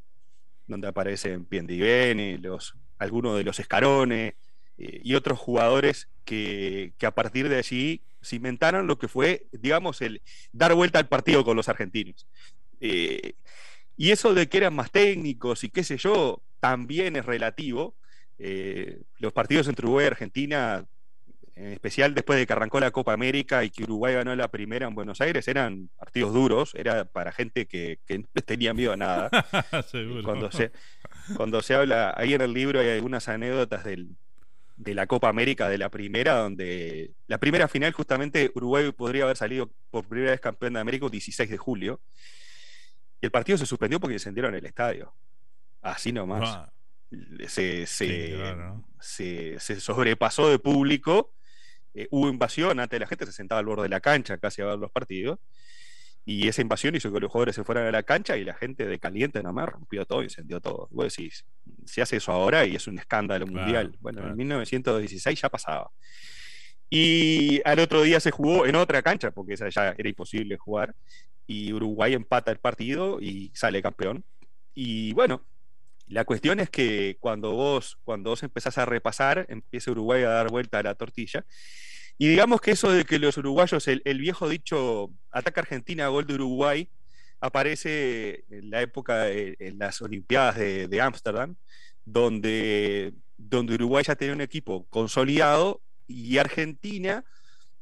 donde 0.66 0.88
aparecen 0.88 1.46
Piendiveni, 1.46 2.40
los, 2.40 2.76
algunos 2.98 3.38
de 3.38 3.44
los 3.44 3.60
Escarones 3.60 4.34
eh, 4.80 5.02
y 5.04 5.14
otros 5.14 5.38
jugadores 5.38 6.10
que, 6.26 6.94
a 7.06 7.12
partir 7.12 7.48
de 7.48 7.58
allí 7.58 8.02
cimentaron 8.24 8.88
lo 8.88 8.98
que 8.98 9.08
fue, 9.08 9.46
digamos, 9.52 10.02
el 10.02 10.24
dar 10.52 10.74
vuelta 10.74 10.98
al 10.98 11.08
partido 11.08 11.46
con 11.46 11.56
los 11.56 11.70
argentinos. 11.70 12.28
Eh, 12.86 13.36
y 13.96 14.12
eso 14.12 14.34
de 14.34 14.50
que 14.50 14.58
eran 14.58 14.76
más 14.76 14.92
técnicos 14.92 15.64
y 15.64 15.70
qué 15.70 15.84
sé 15.84 15.98
yo, 15.98 16.42
también 16.60 17.16
es 17.16 17.26
relativo. 17.26 17.96
Eh, 18.38 19.02
los 19.20 19.32
partidos 19.32 19.70
entre 19.70 19.86
Uruguay 19.86 20.06
y 20.06 20.08
Argentina, 20.08 20.86
en 21.56 21.68
especial 21.68 22.14
después 22.14 22.38
de 22.38 22.46
que 22.46 22.52
arrancó 22.52 22.82
la 22.82 22.92
Copa 22.92 23.14
América 23.14 23.64
y 23.64 23.70
que 23.70 23.84
Uruguay 23.84 24.16
ganó 24.16 24.36
la 24.36 24.50
primera 24.50 24.88
en 24.88 24.96
Buenos 24.96 25.22
Aires, 25.22 25.48
eran 25.48 25.90
partidos 25.98 26.34
duros, 26.34 26.76
era 26.76 27.06
para 27.06 27.32
gente 27.32 27.68
que, 27.68 28.00
no 28.10 28.42
tenía 28.42 28.74
miedo 28.74 28.92
a 28.92 28.98
nada. 28.98 29.30
cuando, 30.26 30.52
se, 30.52 30.72
cuando 31.38 31.62
se 31.62 31.76
habla, 31.76 32.14
ahí 32.18 32.34
en 32.34 32.42
el 32.42 32.54
libro 32.54 32.82
hay 32.82 32.90
algunas 32.90 33.30
anécdotas 33.30 33.86
de 33.86 34.94
la 34.94 35.08
Copa 35.08 35.30
América 35.30 35.70
de 35.70 35.78
la 35.78 35.88
primera, 35.88 36.34
donde 36.34 37.12
la 37.28 37.38
primera 37.38 37.70
final 37.70 37.94
justamente 37.94 38.52
Uruguay 38.56 38.92
podría 38.92 39.24
haber 39.24 39.38
salido 39.38 39.72
por 39.90 40.06
primera 40.06 40.32
vez 40.32 40.42
campeón 40.42 40.74
de 40.74 40.82
América 40.82 41.06
el 41.06 41.12
16 41.12 41.50
de 41.50 41.58
julio. 41.58 42.02
Y 43.24 43.26
el 43.26 43.32
partido 43.32 43.58
se 43.58 43.66
suspendió 43.66 44.02
porque 44.02 44.16
incendiaron 44.16 44.54
el 44.54 44.66
estadio. 44.66 45.14
Así 45.82 46.12
nomás. 46.12 46.68
Se, 47.48 47.88
se, 47.88 49.80
sobrepasó 49.80 50.50
de 50.50 50.60
público. 50.60 51.32
Eh, 51.94 52.10
hubo 52.12 52.28
invasión, 52.28 52.82
antes 52.82 53.00
la 53.00 53.08
gente 53.08 53.26
se 53.26 53.32
sentaba 53.32 53.60
al 53.60 53.66
borde 53.66 53.84
de 53.84 53.90
la 53.90 54.02
cancha 54.02 54.38
casi 54.40 54.62
a 54.62 54.66
ver 54.66 54.78
los 54.78 54.92
partidos. 54.92 55.40
Y 56.26 56.50
esa 56.50 56.62
invasión 56.62 56.96
hizo 56.96 57.14
que 57.14 57.22
los 57.22 57.32
jugadores 57.32 57.56
se 57.56 57.64
fueran 57.64 57.88
a 57.88 57.92
la 57.92 58.04
cancha 58.04 58.36
y 58.36 58.44
la 58.44 58.56
gente 58.56 58.86
de 58.86 59.00
caliente 59.00 59.42
nomás 59.42 59.70
rompió 59.70 60.06
todo, 60.06 60.22
incendió 60.22 60.60
todo. 60.60 60.90
Vos 60.92 61.16
decís, 61.16 61.46
se 61.86 62.02
hace 62.02 62.18
eso 62.18 62.34
ahora 62.34 62.66
y 62.66 62.76
es 62.76 62.88
un 62.88 63.00
escándalo 63.00 63.48
mundial. 63.48 63.96
Bueno, 64.02 64.28
en 64.28 64.36
1916 64.36 65.40
ya 65.40 65.48
pasaba. 65.48 65.92
Y 66.96 67.60
al 67.66 67.80
otro 67.80 68.04
día 68.04 68.20
se 68.20 68.30
jugó 68.30 68.68
en 68.68 68.76
otra 68.76 69.02
cancha, 69.02 69.32
porque 69.32 69.56
esa 69.56 69.68
ya 69.68 69.96
era 69.98 70.10
imposible 70.10 70.58
jugar 70.58 70.94
y 71.48 71.74
Uruguay 71.74 72.14
empata 72.14 72.52
el 72.52 72.60
partido 72.60 73.20
y 73.20 73.52
sale 73.56 73.82
campeón. 73.82 74.24
y 74.76 75.12
bueno, 75.14 75.44
la 76.08 76.24
cuestión 76.24 76.60
es 76.60 76.70
que 76.70 77.18
cuando 77.20 77.54
vos, 77.54 77.98
cuando 78.04 78.30
vos 78.30 78.44
empezás 78.44 78.78
a 78.78 78.86
repasar, 78.86 79.48
empieza 79.50 79.90
Uruguay 79.90 80.22
a 80.22 80.30
dar 80.30 80.52
vuelta 80.52 80.78
a 80.78 80.84
la 80.84 80.94
tortilla. 80.94 81.44
Y 82.20 82.28
digamos 82.28 82.62
que 82.62 82.72
eso 82.72 82.92
de 82.92 83.06
que 83.06 83.18
los 83.18 83.38
uruguayos, 83.40 83.88
el, 83.88 84.20
viejo 84.20 84.48
dicho 84.48 85.10
ataca 85.32 85.62
Argentina, 85.62 86.10
gol 86.10 86.28
de 86.28 86.36
Uruguay, 86.36 86.92
aparece 87.40 88.46
en 88.52 88.70
la 88.70 88.84
época 88.84 89.24
de 89.24 89.56
en 89.60 89.80
las 89.80 90.00
Olimpiadas 90.04 90.58
de 90.58 91.02
Ámsterdam, 91.02 91.56
donde, 92.06 93.14
donde 93.38 93.74
Uruguay 93.74 94.04
ya 94.08 94.16
tenía 94.16 94.36
un 94.36 94.42
equipo 94.42 94.86
consolidado 94.92 95.82
y 96.08 96.38
Argentina, 96.38 97.24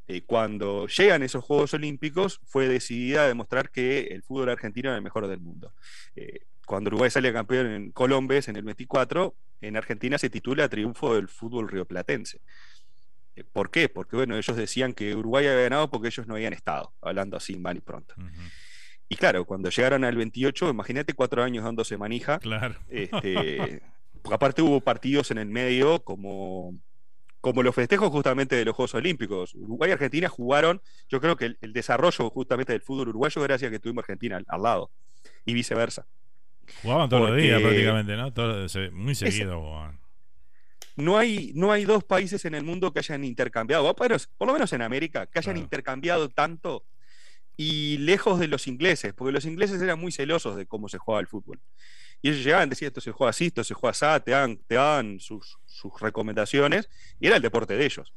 eh, 0.08 0.22
cuando 0.24 0.88
llegan 0.88 1.24
esos 1.24 1.44
Juegos 1.44 1.74
Olímpicos, 1.74 2.40
fue 2.46 2.68
decidida 2.68 3.24
a 3.24 3.28
demostrar 3.28 3.70
que 3.70 4.08
el 4.12 4.24
fútbol 4.24 4.50
argentino 4.50 4.90
era 4.90 4.98
el 4.98 5.04
mejor 5.04 5.28
del 5.28 5.40
mundo. 5.40 5.74
Eh, 6.16 6.42
cuando 6.66 6.90
Uruguay 6.90 7.10
sale 7.10 7.34
campeón 7.34 7.68
en 7.68 7.92
Colombes 7.92 8.48
en 8.48 8.56
el 8.56 8.64
24, 8.64 9.36
en 9.62 9.78
Argentina 9.78 10.18
se 10.18 10.30
titula 10.30 10.70
Triunfo 10.70 11.16
del 11.16 11.28
fútbol 11.28 11.70
rioplatense. 11.70 12.42
Eh, 13.36 13.44
¿Por 13.44 13.72
qué? 13.72 13.90
Porque 13.90 14.16
bueno, 14.16 14.36
ellos 14.38 14.58
decían 14.58 14.94
que 14.94 15.16
Uruguay 15.16 15.48
había 15.48 15.64
ganado 15.64 15.90
porque 15.90 16.08
ellos 16.08 16.28
no 16.28 16.36
habían 16.36 16.54
estado, 16.54 16.94
hablando 17.02 17.38
así 17.38 17.58
mal 17.58 17.78
y 17.78 17.82
pronto. 17.82 18.16
Y 19.08 19.16
claro, 19.16 19.46
cuando 19.46 19.70
llegaron 19.70 20.04
al 20.04 20.16
28, 20.16 20.70
imagínate 20.70 21.14
cuatro 21.14 21.44
años 21.44 21.64
dándose 21.64 21.98
manija. 21.98 22.40
Claro. 22.40 22.76
Este, 22.90 23.82
porque 24.22 24.36
aparte 24.36 24.62
hubo 24.62 24.82
partidos 24.82 25.32
en 25.32 25.38
el 25.38 25.48
medio 25.48 26.04
como, 26.04 26.80
como 27.42 27.64
los 27.64 27.74
festejos 27.74 28.10
justamente 28.10 28.56
de 28.56 28.64
los 28.64 28.76
Juegos 28.76 28.94
Olímpicos. 28.94 29.56
Uruguay 29.56 29.90
y 29.90 29.94
Argentina 29.94 30.30
jugaron, 30.30 30.82
yo 31.10 31.20
creo 31.20 31.36
que 31.36 31.56
el, 31.60 31.74
desarrollo 31.74 32.30
justamente 32.30 32.72
del 32.72 32.82
fútbol 32.82 33.10
uruguayo 33.10 33.42
gracias 33.42 33.70
a 33.70 33.72
que 33.72 33.80
tuvimos 33.80 34.04
Argentina 34.04 34.40
al, 34.48 34.62
lado 34.62 34.92
y 35.44 35.54
viceversa. 35.54 36.06
Jugaban 36.84 37.10
todos 37.10 37.30
los 37.30 37.38
días 37.42 37.60
prácticamente, 37.60 38.16
¿no? 38.16 38.32
muy 38.94 39.16
seguido 39.16 39.92
No 40.96 41.18
hay, 41.18 41.52
no 41.56 41.72
hay 41.72 41.84
dos 41.84 42.04
países 42.04 42.46
en 42.46 42.54
el 42.54 42.64
mundo 42.64 42.94
que 42.94 43.00
hayan 43.00 43.24
intercambiado, 43.24 43.94
pero 43.96 44.16
por 44.38 44.48
lo 44.48 44.54
menos 44.54 44.72
en 44.74 44.84
América, 44.84 45.26
que 45.26 45.40
hayan 45.40 45.58
intercambiado 45.58 46.30
tanto 46.30 46.86
y 47.58 47.98
lejos 47.98 48.40
de 48.40 48.48
los 48.48 48.68
ingleses, 48.68 49.14
porque 49.14 49.32
los 49.32 49.46
ingleses 49.46 49.82
eran 49.82 50.00
muy 50.00 50.12
celosos 50.12 50.56
de 50.56 50.68
cómo 50.68 50.90
se 50.90 51.00
jugaba 51.00 51.22
el 51.22 51.28
fútbol. 51.28 51.60
Y 52.22 52.30
ellos 52.30 52.44
llegaban, 52.44 52.70
decían, 52.70 52.88
esto 52.88 53.02
se 53.02 53.12
juega 53.12 53.30
así, 53.32 53.48
esto 53.48 53.64
se 53.64 53.74
juega 53.74 53.92
así, 53.92 54.24
te 54.24 54.32
dan, 54.32 54.58
te 54.68 54.76
dan 54.76 55.20
sus, 55.20 55.58
recomendaciones, 56.00 56.90
y 57.20 57.28
era 57.28 57.38
el 57.38 57.42
deporte 57.42 57.76
de 57.76 57.86
ellos. 57.86 58.14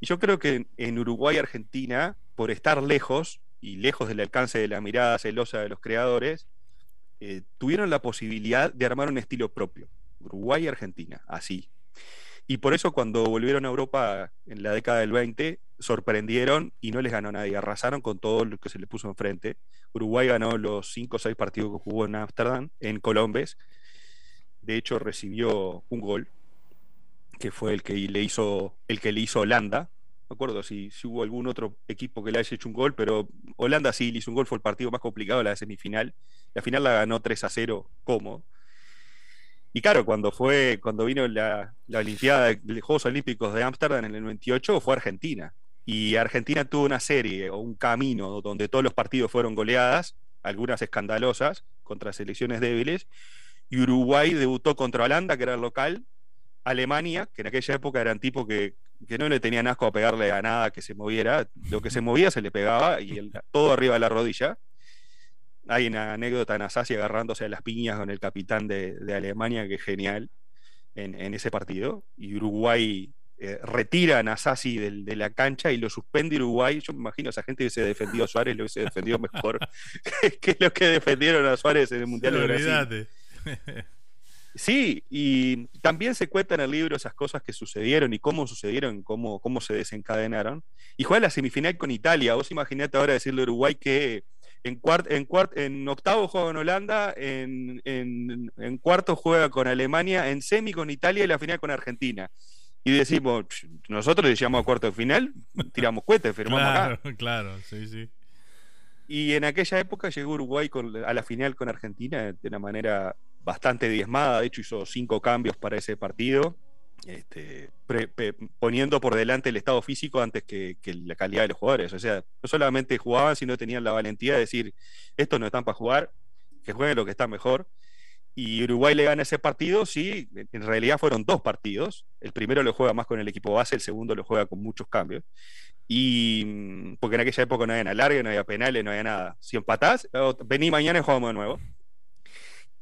Y 0.00 0.06
yo 0.06 0.18
creo 0.18 0.38
que 0.38 0.66
en 0.76 0.98
Uruguay 0.98 1.36
y 1.36 1.38
Argentina, 1.38 2.16
por 2.34 2.50
estar 2.50 2.82
lejos, 2.82 3.40
y 3.60 3.76
lejos 3.76 4.08
del 4.08 4.20
alcance 4.20 4.58
de 4.58 4.68
la 4.68 4.80
mirada 4.80 5.18
celosa 5.18 5.60
de 5.60 5.68
los 5.68 5.80
creadores, 5.80 6.48
eh, 7.20 7.42
tuvieron 7.58 7.90
la 7.90 8.00
posibilidad 8.00 8.72
de 8.72 8.86
armar 8.86 9.08
un 9.08 9.18
estilo 9.18 9.52
propio. 9.52 9.88
Uruguay 10.20 10.64
y 10.64 10.68
Argentina, 10.68 11.22
así. 11.26 11.68
Y 12.50 12.58
por 12.58 12.74
eso 12.74 12.90
cuando 12.90 13.22
volvieron 13.22 13.64
a 13.64 13.68
Europa 13.68 14.32
en 14.44 14.64
la 14.64 14.72
década 14.72 14.98
del 14.98 15.12
20, 15.12 15.60
sorprendieron 15.78 16.72
y 16.80 16.90
no 16.90 17.00
les 17.00 17.12
ganó 17.12 17.30
nadie. 17.30 17.56
Arrasaron 17.56 18.00
con 18.00 18.18
todo 18.18 18.44
lo 18.44 18.58
que 18.58 18.68
se 18.68 18.80
les 18.80 18.88
puso 18.88 19.06
enfrente. 19.06 19.56
Uruguay 19.92 20.26
ganó 20.26 20.58
los 20.58 20.92
5 20.92 21.14
o 21.14 21.18
6 21.20 21.36
partidos 21.36 21.70
que 21.70 21.78
jugó 21.78 22.06
en 22.06 22.16
Ámsterdam, 22.16 22.70
en 22.80 22.98
Colombes. 22.98 23.56
De 24.62 24.74
hecho, 24.74 24.98
recibió 24.98 25.84
un 25.90 26.00
gol, 26.00 26.26
que 27.38 27.52
fue 27.52 27.72
el 27.72 27.84
que 27.84 27.92
le 27.92 28.20
hizo, 28.20 28.74
el 28.88 28.98
que 28.98 29.12
le 29.12 29.20
hizo 29.20 29.42
Holanda. 29.42 29.88
No 30.28 30.34
acuerdo 30.34 30.64
si, 30.64 30.90
hubo 31.04 31.22
algún 31.22 31.46
otro 31.46 31.76
equipo 31.86 32.24
que 32.24 32.32
le 32.32 32.40
haya 32.40 32.52
hecho 32.52 32.68
un 32.68 32.74
gol, 32.74 32.96
pero 32.96 33.28
Holanda 33.58 33.92
sí 33.92 34.10
le 34.10 34.18
hizo 34.18 34.32
un 34.32 34.34
gol, 34.34 34.48
fue 34.48 34.56
el 34.56 34.62
partido 34.62 34.90
más 34.90 35.00
complicado, 35.00 35.44
la 35.44 35.54
semifinal. 35.54 36.14
La 36.54 36.62
final 36.62 36.82
la 36.82 36.94
ganó 36.94 37.22
3 37.22 37.44
a 37.44 37.48
0 37.48 37.88
cómodo. 38.02 38.42
Y 39.72 39.80
claro, 39.82 40.04
cuando 40.04 40.32
fue, 40.32 40.80
cuando 40.82 41.04
vino 41.04 41.26
la, 41.28 41.74
la 41.86 41.98
Olimpiada 42.00 42.46
de 42.46 42.60
los 42.64 42.82
Juegos 42.82 43.06
Olímpicos 43.06 43.54
de 43.54 43.62
Ámsterdam 43.62 44.04
en 44.04 44.14
el 44.16 44.22
98, 44.22 44.80
fue 44.80 44.94
Argentina. 44.94 45.54
Y 45.84 46.16
Argentina 46.16 46.64
tuvo 46.64 46.84
una 46.84 47.00
serie 47.00 47.50
o 47.50 47.58
un 47.58 47.74
camino 47.74 48.40
donde 48.40 48.68
todos 48.68 48.82
los 48.82 48.94
partidos 48.94 49.30
fueron 49.30 49.54
goleadas, 49.54 50.16
algunas 50.42 50.82
escandalosas, 50.82 51.64
contra 51.82 52.12
selecciones 52.12 52.60
débiles. 52.60 53.06
Y 53.68 53.80
Uruguay 53.80 54.34
debutó 54.34 54.74
contra 54.74 55.04
Holanda, 55.04 55.36
que 55.36 55.44
era 55.44 55.54
el 55.54 55.60
local, 55.60 56.04
Alemania, 56.64 57.28
que 57.32 57.42
en 57.42 57.48
aquella 57.48 57.74
época 57.74 58.00
eran 58.00 58.18
tipos 58.18 58.46
que, 58.46 58.74
que, 59.06 59.18
no 59.18 59.28
le 59.28 59.40
tenían 59.40 59.68
asco 59.68 59.86
a 59.86 59.92
pegarle 59.92 60.32
a 60.32 60.42
nada 60.42 60.70
que 60.70 60.82
se 60.82 60.94
moviera, 60.94 61.48
lo 61.70 61.80
que 61.80 61.90
se 61.90 62.00
movía 62.00 62.30
se 62.30 62.42
le 62.42 62.50
pegaba 62.50 63.00
y 63.00 63.30
todo 63.50 63.72
arriba 63.72 63.94
de 63.94 64.00
la 64.00 64.08
rodilla 64.08 64.58
hay 65.68 65.86
una 65.86 66.14
anécdota 66.14 66.54
en 66.54 66.62
Asasi 66.62 66.94
agarrándose 66.94 67.44
a 67.44 67.48
las 67.48 67.62
piñas 67.62 67.98
con 67.98 68.10
el 68.10 68.18
capitán 68.18 68.66
de, 68.66 68.96
Alemania, 69.14 69.68
que 69.68 69.74
es 69.74 69.82
genial, 69.82 70.30
en, 70.94 71.34
ese 71.34 71.50
partido. 71.50 72.04
Y 72.16 72.36
Uruguay 72.36 73.12
eh, 73.38 73.58
retira 73.62 74.18
a 74.18 74.22
Nasasi 74.22 74.78
de 74.78 75.16
la 75.16 75.30
cancha 75.30 75.72
y 75.72 75.76
lo 75.76 75.88
suspende 75.88 76.36
Uruguay. 76.36 76.80
Yo 76.80 76.92
me 76.92 77.00
imagino 77.00 77.30
esa 77.30 77.42
gente 77.42 77.64
hubiese 77.64 77.82
defendido 77.82 78.24
a 78.24 78.28
Suárez, 78.28 78.56
lo 78.56 78.64
hubiese 78.64 78.80
defendido 78.80 79.18
mejor 79.18 79.58
que 80.40 80.56
lo 80.58 80.72
que 80.72 80.86
defendieron 80.86 81.46
a 81.46 81.56
Suárez 81.56 81.92
en 81.92 82.00
el 82.00 82.06
Mundial 82.06 82.34
de 82.34 82.46
Brasil. 82.46 83.08
Sí, 84.54 85.04
y 85.08 85.68
también 85.80 86.14
se 86.14 86.28
cuenta 86.28 86.56
en 86.56 86.62
el 86.62 86.70
libro 86.72 86.96
esas 86.96 87.14
cosas 87.14 87.42
que 87.42 87.52
sucedieron 87.52 88.12
y 88.12 88.18
cómo 88.18 88.46
sucedieron, 88.46 89.02
cómo, 89.02 89.38
cómo 89.38 89.60
se 89.60 89.74
desencadenaron. 89.74 90.64
Y 90.96 91.04
juega 91.04 91.20
la 91.20 91.30
semifinal 91.30 91.76
con 91.76 91.90
Italia. 91.90 92.34
Vos 92.34 92.50
imaginate 92.50 92.98
ahora 92.98 93.12
decirle 93.12 93.42
a 93.42 93.44
Uruguay 93.44 93.76
que 93.76 94.24
en, 94.64 94.76
cuart, 94.76 95.10
en, 95.10 95.24
cuart, 95.24 95.56
en 95.56 95.86
octavo 95.88 96.28
juega 96.28 96.48
con 96.48 96.56
Holanda, 96.56 97.14
en, 97.16 97.80
en, 97.84 98.78
cuarto 98.78 99.16
juega 99.16 99.48
con 99.48 99.66
Alemania, 99.66 100.30
en 100.30 100.42
semi 100.42 100.72
con 100.72 100.90
Italia 100.90 101.24
y 101.24 101.26
la 101.26 101.38
final 101.38 101.60
con 101.60 101.70
Argentina. 101.70 102.30
Y 102.84 102.92
decimos, 102.92 103.44
nosotros 103.88 104.28
le 104.28 104.36
llamamos 104.36 104.62
a 104.62 104.64
cuarto 104.64 104.86
de 104.86 104.92
final, 104.92 105.32
tiramos 105.72 106.04
cohetes, 106.04 106.34
firmamos 106.34 106.62
acá. 106.62 107.14
Claro, 107.16 107.58
sí, 107.64 107.86
sí. 107.86 108.10
Y 109.06 109.32
en 109.32 109.44
aquella 109.44 109.80
época 109.80 110.08
llegó 110.08 110.34
Uruguay 110.34 110.70
a 111.04 111.12
la 111.12 111.22
final 111.22 111.56
con 111.56 111.68
Argentina 111.68 112.32
de 112.32 112.48
una 112.48 112.58
manera 112.58 113.16
bastante 113.42 113.88
diezmada. 113.88 114.40
De 114.40 114.46
hecho, 114.46 114.60
hizo 114.60 114.86
cinco 114.86 115.20
cambios 115.20 115.56
para 115.56 115.76
ese 115.76 115.96
partido 115.96 116.56
este, 117.06 117.70
poniendo 118.58 119.00
por 119.00 119.14
delante 119.14 119.48
el 119.48 119.56
estado 119.56 119.80
físico 119.82 120.20
antes 120.20 120.42
que, 120.42 120.76
la 120.84 121.14
calidad 121.14 121.42
de 121.42 121.48
los 121.48 121.56
jugadores. 121.56 121.92
O 121.92 121.98
sea, 121.98 122.24
no 122.42 122.48
solamente 122.48 122.98
jugaban, 122.98 123.36
sino 123.36 123.56
tenían 123.56 123.84
la 123.84 123.92
valentía 123.92 124.34
de 124.34 124.40
decir, 124.40 124.74
estos 125.16 125.40
no 125.40 125.46
están 125.46 125.64
para 125.64 125.76
jugar, 125.76 126.12
que 126.64 126.72
jueguen 126.72 126.96
lo 126.96 127.04
que 127.04 127.10
está 127.10 127.26
mejor. 127.26 127.66
Y 128.34 128.62
Uruguay 128.62 128.94
le 128.94 129.04
gana 129.04 129.22
ese 129.22 129.38
partido, 129.38 129.84
sí, 129.86 130.28
en 130.52 130.62
realidad 130.62 130.98
fueron 130.98 131.24
dos 131.24 131.40
partidos. 131.40 132.06
El 132.20 132.32
primero 132.32 132.62
lo 132.62 132.72
juega 132.72 132.94
más 132.94 133.06
con 133.06 133.18
el 133.18 133.28
equipo 133.28 133.52
base, 133.52 133.74
el 133.74 133.80
segundo 133.80 134.14
lo 134.14 134.24
juega 134.24 134.46
con 134.46 134.62
muchos 134.62 134.86
cambios. 134.88 135.24
Y 135.88 136.44
mm, 136.46 136.96
porque 137.00 137.16
en 137.16 137.22
aquella 137.22 137.42
época 137.42 137.66
no 137.66 137.72
había 137.72 137.90
alargue, 137.90 138.22
no 138.22 138.28
había 138.28 138.44
penales, 138.44 138.84
no 138.84 138.90
había 138.90 139.02
nada. 139.02 139.36
Si 139.40 139.56
empatás, 139.56 140.08
vení 140.46 140.70
mañana 140.70 141.00
y 141.00 141.02
jugamos 141.02 141.30
de 141.30 141.34
nuevo. 141.34 141.60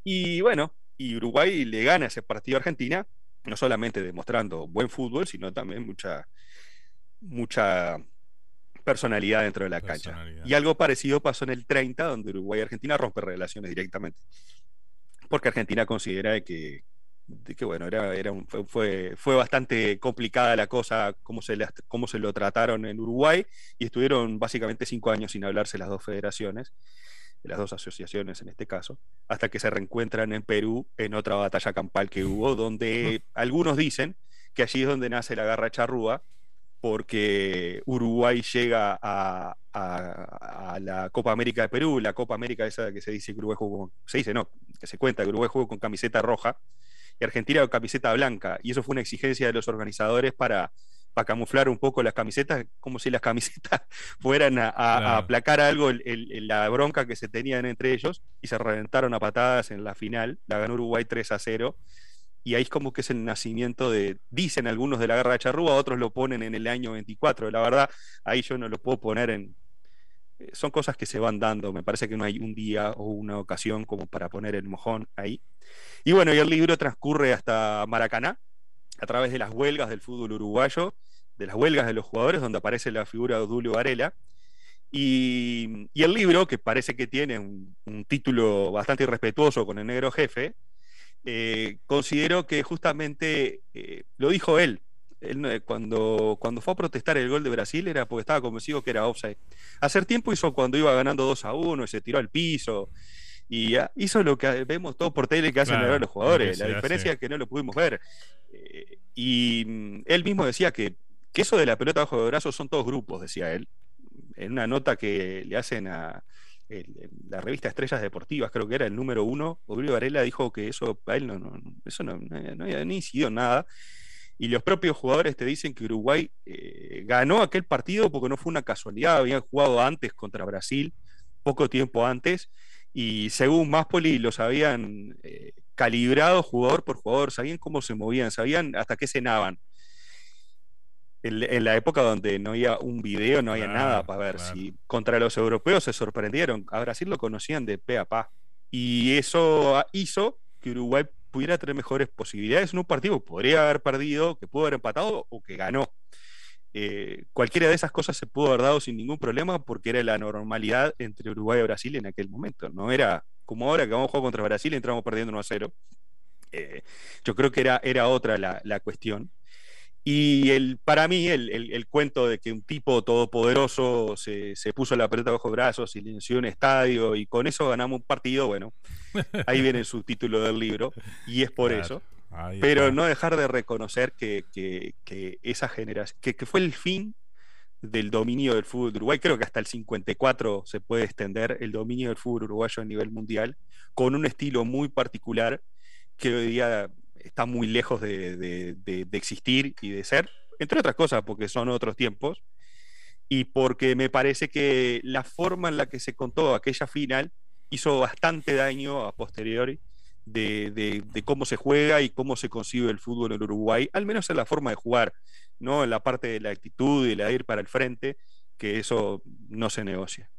Y 0.05 0.41
bueno, 0.43 0.73
y 0.99 1.17
Uruguay 1.17 1.65
le 1.65 1.85
gana 1.85 2.07
ese 2.07 2.23
partido 2.23 2.57
a 2.57 2.59
Argentina 2.59 3.07
no 3.49 3.57
solamente 3.57 4.03
demostrando 4.03 4.67
buen 4.67 4.89
fútbol, 4.89 5.27
sino 5.27 5.53
también 5.53 5.87
mucha, 5.87 6.27
mucha 7.21 7.99
personalidad 8.85 9.43
dentro 9.43 9.65
de 9.65 9.71
la 9.71 9.81
cancha. 9.81 10.17
Y 10.45 10.55
algo 10.55 10.77
parecido 10.77 11.21
pasó 11.21 11.45
en 11.45 11.51
el 11.51 11.67
30, 11.67 12.05
donde 12.05 12.31
Uruguay 12.31 12.61
y 12.61 12.63
Argentina 12.63 12.97
rompen 12.97 13.25
relaciones 13.25 13.69
directamente. 13.69 14.21
Porque 15.29 15.49
Argentina 15.49 15.85
considera 15.85 16.41
que, 16.41 16.85
que 17.57 17.65
bueno, 17.65 17.87
era, 17.87 18.15
era 18.15 18.33
fue, 18.67 19.15
fue 19.17 19.35
bastante 19.35 19.99
complicada 19.99 20.57
la 20.57 20.67
cosa, 20.67 21.15
cómo 21.23 21.43
se, 21.43 21.59
cómo 21.87 22.07
se 22.07 22.19
lo 22.19 22.33
trataron 22.33 22.87
en 22.87 22.99
Uruguay, 22.99 23.45
y 23.79 23.85
estuvieron 23.85 24.39
básicamente 24.39 24.87
cinco 24.87 25.11
años 25.11 25.33
sin 25.33 25.45
hablarse 25.45 25.77
las 25.77 25.89
dos 25.89 26.03
federaciones 26.03 26.73
de 26.73 27.18
las 27.43 27.59
dos 27.59 27.73
asociaciones 27.73 28.41
en 28.43 28.49
este 28.49 28.67
caso, 28.67 28.99
hasta 29.29 29.49
que 29.49 29.59
se 29.59 29.71
reencuentran 29.71 30.33
en 30.33 30.43
Perú 30.43 30.87
en 30.97 31.15
otra 31.15 31.37
batalla 31.37 31.73
campal 31.73 32.11
que 32.11 32.25
hubo, 32.25 32.55
donde 32.57 33.23
algunos 33.35 33.77
dicen 33.77 34.17
que 34.55 34.63
allí 34.63 34.83
es 34.83 34.89
donde 34.89 35.09
nace 35.09 35.37
la 35.37 35.45
garra 35.45 35.71
charrúa, 35.71 36.23
porque 36.81 37.83
Uruguay 37.87 38.43
llega 38.43 38.99
a, 39.01 39.57
la 40.81 41.11
Copa 41.11 41.33
América 41.33 41.63
de 41.63 41.69
Perú, 41.69 42.01
la 42.01 42.13
Copa 42.13 42.35
América 42.35 42.67
esa 42.67 42.93
que 42.93 43.01
se 43.01 43.13
dice 43.13 43.33
que 43.33 43.39
Uruguay 43.39 43.57
jugó, 43.57 43.93
se 44.07 44.19
dice 44.19 44.35
no, 44.35 44.51
que 44.79 44.87
se 44.87 44.99
cuenta 44.99 45.23
que 45.23 45.29
Uruguay 45.29 45.49
jugó 45.53 45.69
con 45.69 45.79
camiseta 45.79 46.21
roja 46.23 46.59
y 47.19 47.25
Argentina 47.25 47.61
con 47.61 47.69
camiseta 47.69 48.13
blanca, 48.13 48.59
y 48.63 48.73
eso 48.73 48.83
fue 48.83 48.95
una 48.95 49.01
exigencia 49.01 49.47
de 49.47 49.53
los 49.53 49.69
organizadores 49.69 50.33
para 50.33 50.73
para 51.19 51.25
camuflar 51.25 51.69
un 51.69 51.79
poco 51.79 52.01
las 52.05 52.15
camisetas, 52.15 52.65
como 52.79 53.01
si 53.01 53.11
las 53.11 53.21
camisetas 53.21 53.83
fueran 54.21 54.57
a, 54.57 55.17
aplacar 55.17 55.61
algo 55.61 55.91
la 55.93 56.69
bronca 56.69 57.09
que 57.09 57.17
se 57.17 57.27
tenían 57.27 57.67
entre 57.67 57.93
ellos, 57.93 58.23
y 58.41 58.47
se 58.47 58.57
reventaron 58.57 59.13
a 59.15 59.19
patadas 59.19 59.73
en 59.73 59.83
la 59.83 59.97
final, 59.97 60.39
la 60.47 60.59
ganó 60.59 60.75
Uruguay 60.75 61.05
3 61.05 61.33
a 61.33 61.41
0, 61.41 61.77
y 62.45 62.55
ahí 62.55 62.63
es 62.63 62.69
como 62.69 62.93
que 62.93 63.01
es 63.01 63.11
el 63.11 63.25
nacimiento 63.25 63.91
de, 63.91 64.21
dicen 64.31 64.69
algunos 64.69 65.01
de 65.01 65.09
la 65.09 65.17
guerra 65.17 65.33
de 65.33 65.41
Charrúa, 65.41 65.75
otros 65.75 65.99
lo 65.99 66.11
ponen 66.11 66.45
en 66.45 66.55
el 66.55 66.69
año 66.69 66.93
24, 66.93 67.51
la 67.51 67.63
verdad, 67.63 67.91
ahí 68.23 68.43
yo 68.43 68.57
no 68.57 68.69
lo 68.69 68.79
puedo 68.79 69.01
poner 69.01 69.31
en, 69.31 69.57
eh, 70.39 70.51
son 70.53 70.71
cosas 70.71 70.97
que 70.97 71.05
se 71.05 71.19
van 71.19 71.41
dando. 71.41 71.73
Me 71.73 71.83
parece 71.83 72.09
que 72.09 72.17
no 72.17 72.23
hay 72.23 72.39
un 72.39 72.55
día 72.55 72.93
o 72.93 73.07
una 73.07 73.39
ocasión 73.39 73.85
como 73.85 74.07
para 74.07 74.29
poner 74.29 74.55
el 74.55 74.69
mojón 74.69 75.09
ahí. 75.17 75.43
Y 76.05 76.13
bueno, 76.13 76.33
y 76.33 76.39
el 76.39 76.49
libro 76.49 76.79
transcurre 76.79 77.33
hasta 77.33 77.85
Maracaná, 77.89 78.39
a 78.99 79.07
través 79.07 79.33
de 79.33 79.39
las 79.39 79.51
huelgas 79.51 79.89
del 79.89 80.01
fútbol 80.01 80.33
uruguayo, 80.33 80.95
de 81.39 81.47
las 81.47 81.55
huelgas 81.57 81.87
de 81.87 81.93
los 81.95 82.05
jugadores, 82.05 82.41
donde 82.41 82.59
aparece 82.59 82.91
la 82.91 83.07
figura 83.07 83.39
de 83.39 83.47
Dulio 83.47 83.73
Varela. 83.73 84.15
Y, 84.91 85.89
y 85.93 86.03
el 86.03 86.13
libro, 86.15 86.47
que 86.47 86.59
parece 86.59 86.97
que 86.97 87.07
tiene 87.07 87.39
un, 87.39 87.77
un 87.85 88.05
título 88.05 88.73
bastante 88.73 89.05
irrespetuoso 89.05 89.67
con 89.67 89.79
el 89.79 89.87
negro 89.87 90.11
jefe, 90.11 90.55
eh, 91.25 91.79
considero 91.87 92.47
que 92.47 92.63
justamente 92.63 93.61
eh, 93.75 94.05
lo 94.17 94.31
dijo 94.31 94.59
él. 94.59 94.81
él 95.21 95.41
no- 95.43 95.61
cuando, 95.65 96.39
cuando 96.41 96.61
fue 96.63 96.73
a 96.73 96.77
protestar 96.77 97.19
el 97.19 97.29
gol 97.29 97.43
de 97.45 97.51
Brasil 97.51 97.87
era 97.89 98.07
porque 98.07 98.21
estaba 98.23 98.41
convencido 98.41 98.83
que 98.83 98.91
era 98.91 99.07
offside. 99.07 99.37
Hacer 99.81 100.07
tiempo 100.07 100.33
hizo 100.33 100.55
cuando 100.55 100.79
iba 100.79 100.95
ganando 100.95 101.25
2 101.25 101.45
a 101.45 101.53
1 101.53 101.85
y 101.85 101.89
se 101.89 102.01
tiró 102.01 102.19
al 102.19 102.31
piso. 102.31 102.89
Y 103.51 103.77
ah, 103.77 103.91
hizo 103.97 104.23
lo 104.23 104.37
que 104.39 104.65
vemos 104.65 104.97
todos 104.97 105.13
por 105.13 105.27
tele 105.27 105.53
que 105.53 105.61
hacen 105.61 105.75
Claro, 105.75 105.87
ahora 105.87 105.99
los 105.99 106.09
lo 106.09 106.13
jugadores. 106.13 106.59
La 106.59 106.67
diferencia 106.77 107.11
hace. 107.11 107.15
es 107.15 107.19
que 107.19 107.29
no 107.29 107.37
lo 107.39 107.47
pudimos 107.47 107.75
ver. 107.77 108.01
Eh, 108.53 108.99
y 109.15 109.65
mm, 109.67 110.03
él 110.07 110.25
mismo 110.25 110.47
decía 110.47 110.71
que, 110.71 110.95
que 111.33 111.43
eso 111.43 111.57
de 111.57 111.67
la 111.67 111.77
pelota 111.79 112.01
bajo 112.01 112.21
de 112.23 112.27
brazos 112.29 112.57
son 112.57 112.69
todos 112.69 112.85
grupos, 112.87 113.21
decía 113.23 113.53
él. 113.53 113.69
En 114.37 114.53
una 114.53 114.67
nota 114.67 114.97
que 114.97 115.45
le 115.47 115.57
hacen 115.57 115.89
a 115.89 116.23
el- 116.69 116.87
el- 117.01 117.11
la 117.31 117.41
revista 117.41 117.69
Estrellas 117.69 118.03
Deportivas, 118.03 118.51
creo 118.51 118.69
que 118.69 118.75
era 118.75 118.87
el 118.87 118.95
número 118.95 119.25
uno, 119.25 119.61
Julio 119.67 119.93
Varela 119.95 120.23
dijo 120.23 120.53
que 120.53 120.69
eso 120.69 121.01
a 121.07 121.17
él 121.17 121.27
no, 121.27 121.39
no- 121.39 121.61
eso 121.85 122.03
no, 122.05 122.19
nada. 123.31 123.67
Y 124.39 124.49
los 124.49 124.63
propios 124.63 124.97
jugadores 124.97 125.37
te 125.37 125.45
dicen 125.45 125.75
que 125.75 125.85
Uruguay 125.85 126.31
eh, 126.47 127.03
ganó 127.07 127.43
aquel 127.43 127.65
partido 127.65 128.11
porque 128.11 128.29
no 128.29 128.37
fue 128.37 128.51
una 128.51 128.63
casualidad, 128.63 129.17
habían 129.19 129.41
jugado 129.41 129.81
antes 129.81 130.13
contra 130.13 130.45
Brasil, 130.45 130.95
poco 131.43 131.69
tiempo 131.69 132.07
antes, 132.07 132.51
y 132.93 133.31
según 133.31 133.71
Máspoli 133.71 134.19
los 134.19 134.39
habían 134.41 135.17
eh, 135.23 135.53
calibrado 135.75 136.43
jugador 136.43 136.85
por 136.85 136.97
jugador, 136.97 137.33
sabían 137.33 137.59
cómo 137.59 137.83
se 137.83 137.95
movían, 137.95 138.31
sabían 138.31 138.77
hasta 138.77 138.97
qué 138.97 139.07
cenaban. 139.07 139.59
En, 141.29 141.43
en 141.43 141.65
la 141.65 141.77
época 141.77 142.03
donde 142.03 142.39
no 142.39 142.51
había 142.51 142.79
un 142.79 143.03
video, 143.03 143.43
no 143.43 143.53
había 143.53 143.65
Claro, 143.67 143.79
nada 143.79 144.03
para 144.07 144.19
ver. 144.19 144.37
claro. 144.37 144.55
Si 144.55 144.75
contra 144.87 145.19
los 145.19 145.37
europeos 145.37 145.85
se 145.85 145.93
sorprendieron, 145.93 146.65
a 146.71 146.81
Brasil 146.81 147.09
lo 147.09 147.19
conocían 147.19 147.65
de 147.67 147.79
pe 147.79 147.99
a 147.99 148.05
pa. 148.05 148.31
Y 148.71 149.17
eso 149.17 149.85
hizo 149.93 150.39
que 150.61 150.71
Uruguay 150.71 151.05
pudiera 151.31 151.59
tener 151.59 151.75
mejores 151.75 152.09
posibilidades 152.09 152.73
en 152.73 152.79
un 152.81 152.85
partido 152.85 153.21
que 153.21 153.27
podría 153.27 153.63
haber 153.65 153.81
perdido, 153.83 154.37
que 154.39 154.47
pudo 154.49 154.63
haber 154.65 154.75
empatado 154.75 155.27
o 155.29 155.43
que 155.43 155.57
ganó. 155.57 155.93
Eh, 156.75 157.25
cualquiera 157.33 157.69
de 157.69 157.75
esas 157.75 157.91
cosas 157.91 158.17
se 158.17 158.27
pudo 158.27 158.49
haber 158.49 158.63
dado 158.63 158.81
sin 158.81 158.97
ningún 158.97 159.19
problema 159.19 159.65
porque 159.65 159.91
era 159.91 160.03
la 160.03 160.19
normalidad 160.19 160.95
entre 160.99 161.31
Uruguay 161.31 161.61
y 161.61 161.63
Brasil 161.63 161.97
en 161.97 162.07
aquel 162.07 162.29
momento. 162.29 162.69
No 162.69 162.93
era 162.93 163.25
como 163.45 163.69
ahora 163.71 163.87
que 163.87 163.93
vamos 163.93 164.09
a 164.09 164.11
jugar 164.11 164.23
contra 164.25 164.43
Brasil 164.43 164.73
y 164.73 164.77
entramos 164.77 165.03
perdiendo 165.03 165.31
1 165.31 165.39
a 165.41 165.43
0. 165.43 165.73
Eh, 166.53 166.83
yo 167.25 167.35
creo 167.35 167.51
que 167.51 167.61
era, 167.61 167.81
era 167.83 168.09
otra 168.09 168.37
la, 168.39 168.61
la 168.65 168.81
cuestión. 168.81 169.31
Y 170.05 170.51
el, 170.53 170.79
para 170.85 171.07
mí, 171.09 171.29
el, 171.29 171.51
el- 171.51 171.73
el 171.73 171.87
cuento 171.87 172.27
de 172.29 172.39
que 172.39 172.51
un 172.53 172.63
tipo 172.63 173.03
todopoderoso 173.03 174.17
se, 174.17 174.57
se 174.57 174.73
puso 174.73 174.97
la 174.97 175.09
pelota 175.09 175.33
bajo 175.33 175.51
brazos, 175.51 175.91
silenció 175.91 176.39
un 176.39 176.47
estadio 176.47 177.15
y 177.15 177.27
con 177.27 177.47
eso 177.47 177.69
ganamos 177.69 178.01
un 178.01 178.07
partido, 178.07 178.47
bueno, 178.47 178.73
ahí 179.47 179.61
viene 179.61 179.81
el 179.81 179.85
subtítulo 179.85 180.41
del 180.43 180.59
libro 180.59 180.93
y 181.27 181.43
es 181.43 181.51
por 181.51 181.71
Claro, 181.73 181.85
eso. 181.85 182.03
ahí 182.31 182.59
Pero 182.61 182.85
está. 182.85 182.95
no 182.95 183.05
dejar 183.05 183.37
de 183.37 183.49
reconocer 183.49 184.13
que, 184.13 184.45
que- 184.53 184.95
que 185.05 185.39
esa 185.43 185.69
generación, 185.69 186.19
que, 186.23 186.35
que 186.35 186.47
fue 186.47 186.61
el 186.61 186.73
fin 186.73 187.15
del 187.83 188.11
dominio 188.11 188.55
del 188.55 188.65
fútbol 188.65 188.93
de 188.93 188.97
Uruguay. 188.99 189.19
Creo 189.19 189.39
que 189.39 189.45
hasta 189.45 189.61
el 189.61 189.67
54 189.67 190.63
se 190.67 190.81
puede 190.81 191.05
extender 191.05 191.59
el 191.61 191.71
dominio 191.71 192.09
del 192.09 192.17
fútbol 192.17 192.45
uruguayo 192.45 192.83
a 192.83 192.87
nivel 192.87 193.11
mundial, 193.11 193.57
con 193.95 194.15
un 194.15 194.25
estilo 194.27 194.65
muy 194.65 194.89
particular 194.89 195.61
que 196.17 196.35
hoy 196.35 196.47
día 196.49 196.89
está 197.29 197.47
muy 197.47 197.67
lejos 197.67 198.01
de, 198.01 198.77
existir 199.13 199.75
y 199.81 199.91
de 199.91 200.05
ser, 200.05 200.31
entre 200.59 200.81
otras 200.81 200.95
cosas 200.95 201.23
porque 201.23 201.49
son 201.49 201.69
otros 201.69 201.97
tiempos, 201.97 202.43
y 203.29 203.45
porque 203.45 203.95
me 203.95 204.09
parece 204.09 204.49
que 204.49 205.01
la 205.05 205.23
forma 205.23 205.69
en 205.69 205.77
la 205.77 205.87
que 205.87 206.01
se 206.01 206.15
contó 206.15 206.55
aquella 206.55 206.87
final 206.87 207.31
hizo 207.71 208.01
bastante 208.01 208.55
daño 208.55 209.07
a 209.07 209.13
posteriori 209.13 209.79
de 210.25 211.23
cómo 211.25 211.45
se 211.45 211.57
juega 211.57 212.01
y 212.01 212.11
cómo 212.11 212.37
se 212.37 212.49
concibe 212.49 212.91
el 212.91 212.99
fútbol 212.99 213.33
en 213.33 213.43
Uruguay, 213.43 213.89
al 213.93 214.07
menos 214.07 214.29
en 214.31 214.37
la 214.37 214.47
forma 214.47 214.71
de 214.71 214.77
jugar, 214.77 215.13
no 215.59 215.85
en 215.85 215.91
la 215.91 216.03
parte 216.03 216.29
de 216.29 216.41
la 216.41 216.51
actitud 216.51 217.07
y 217.07 217.15
la 217.15 217.27
de 217.27 217.35
ir 217.35 217.45
para 217.45 217.61
el 217.61 217.69
frente, 217.69 218.17
que 218.57 218.79
eso 218.79 219.23
no 219.49 219.71
se 219.71 219.85
negocia. 219.85 220.31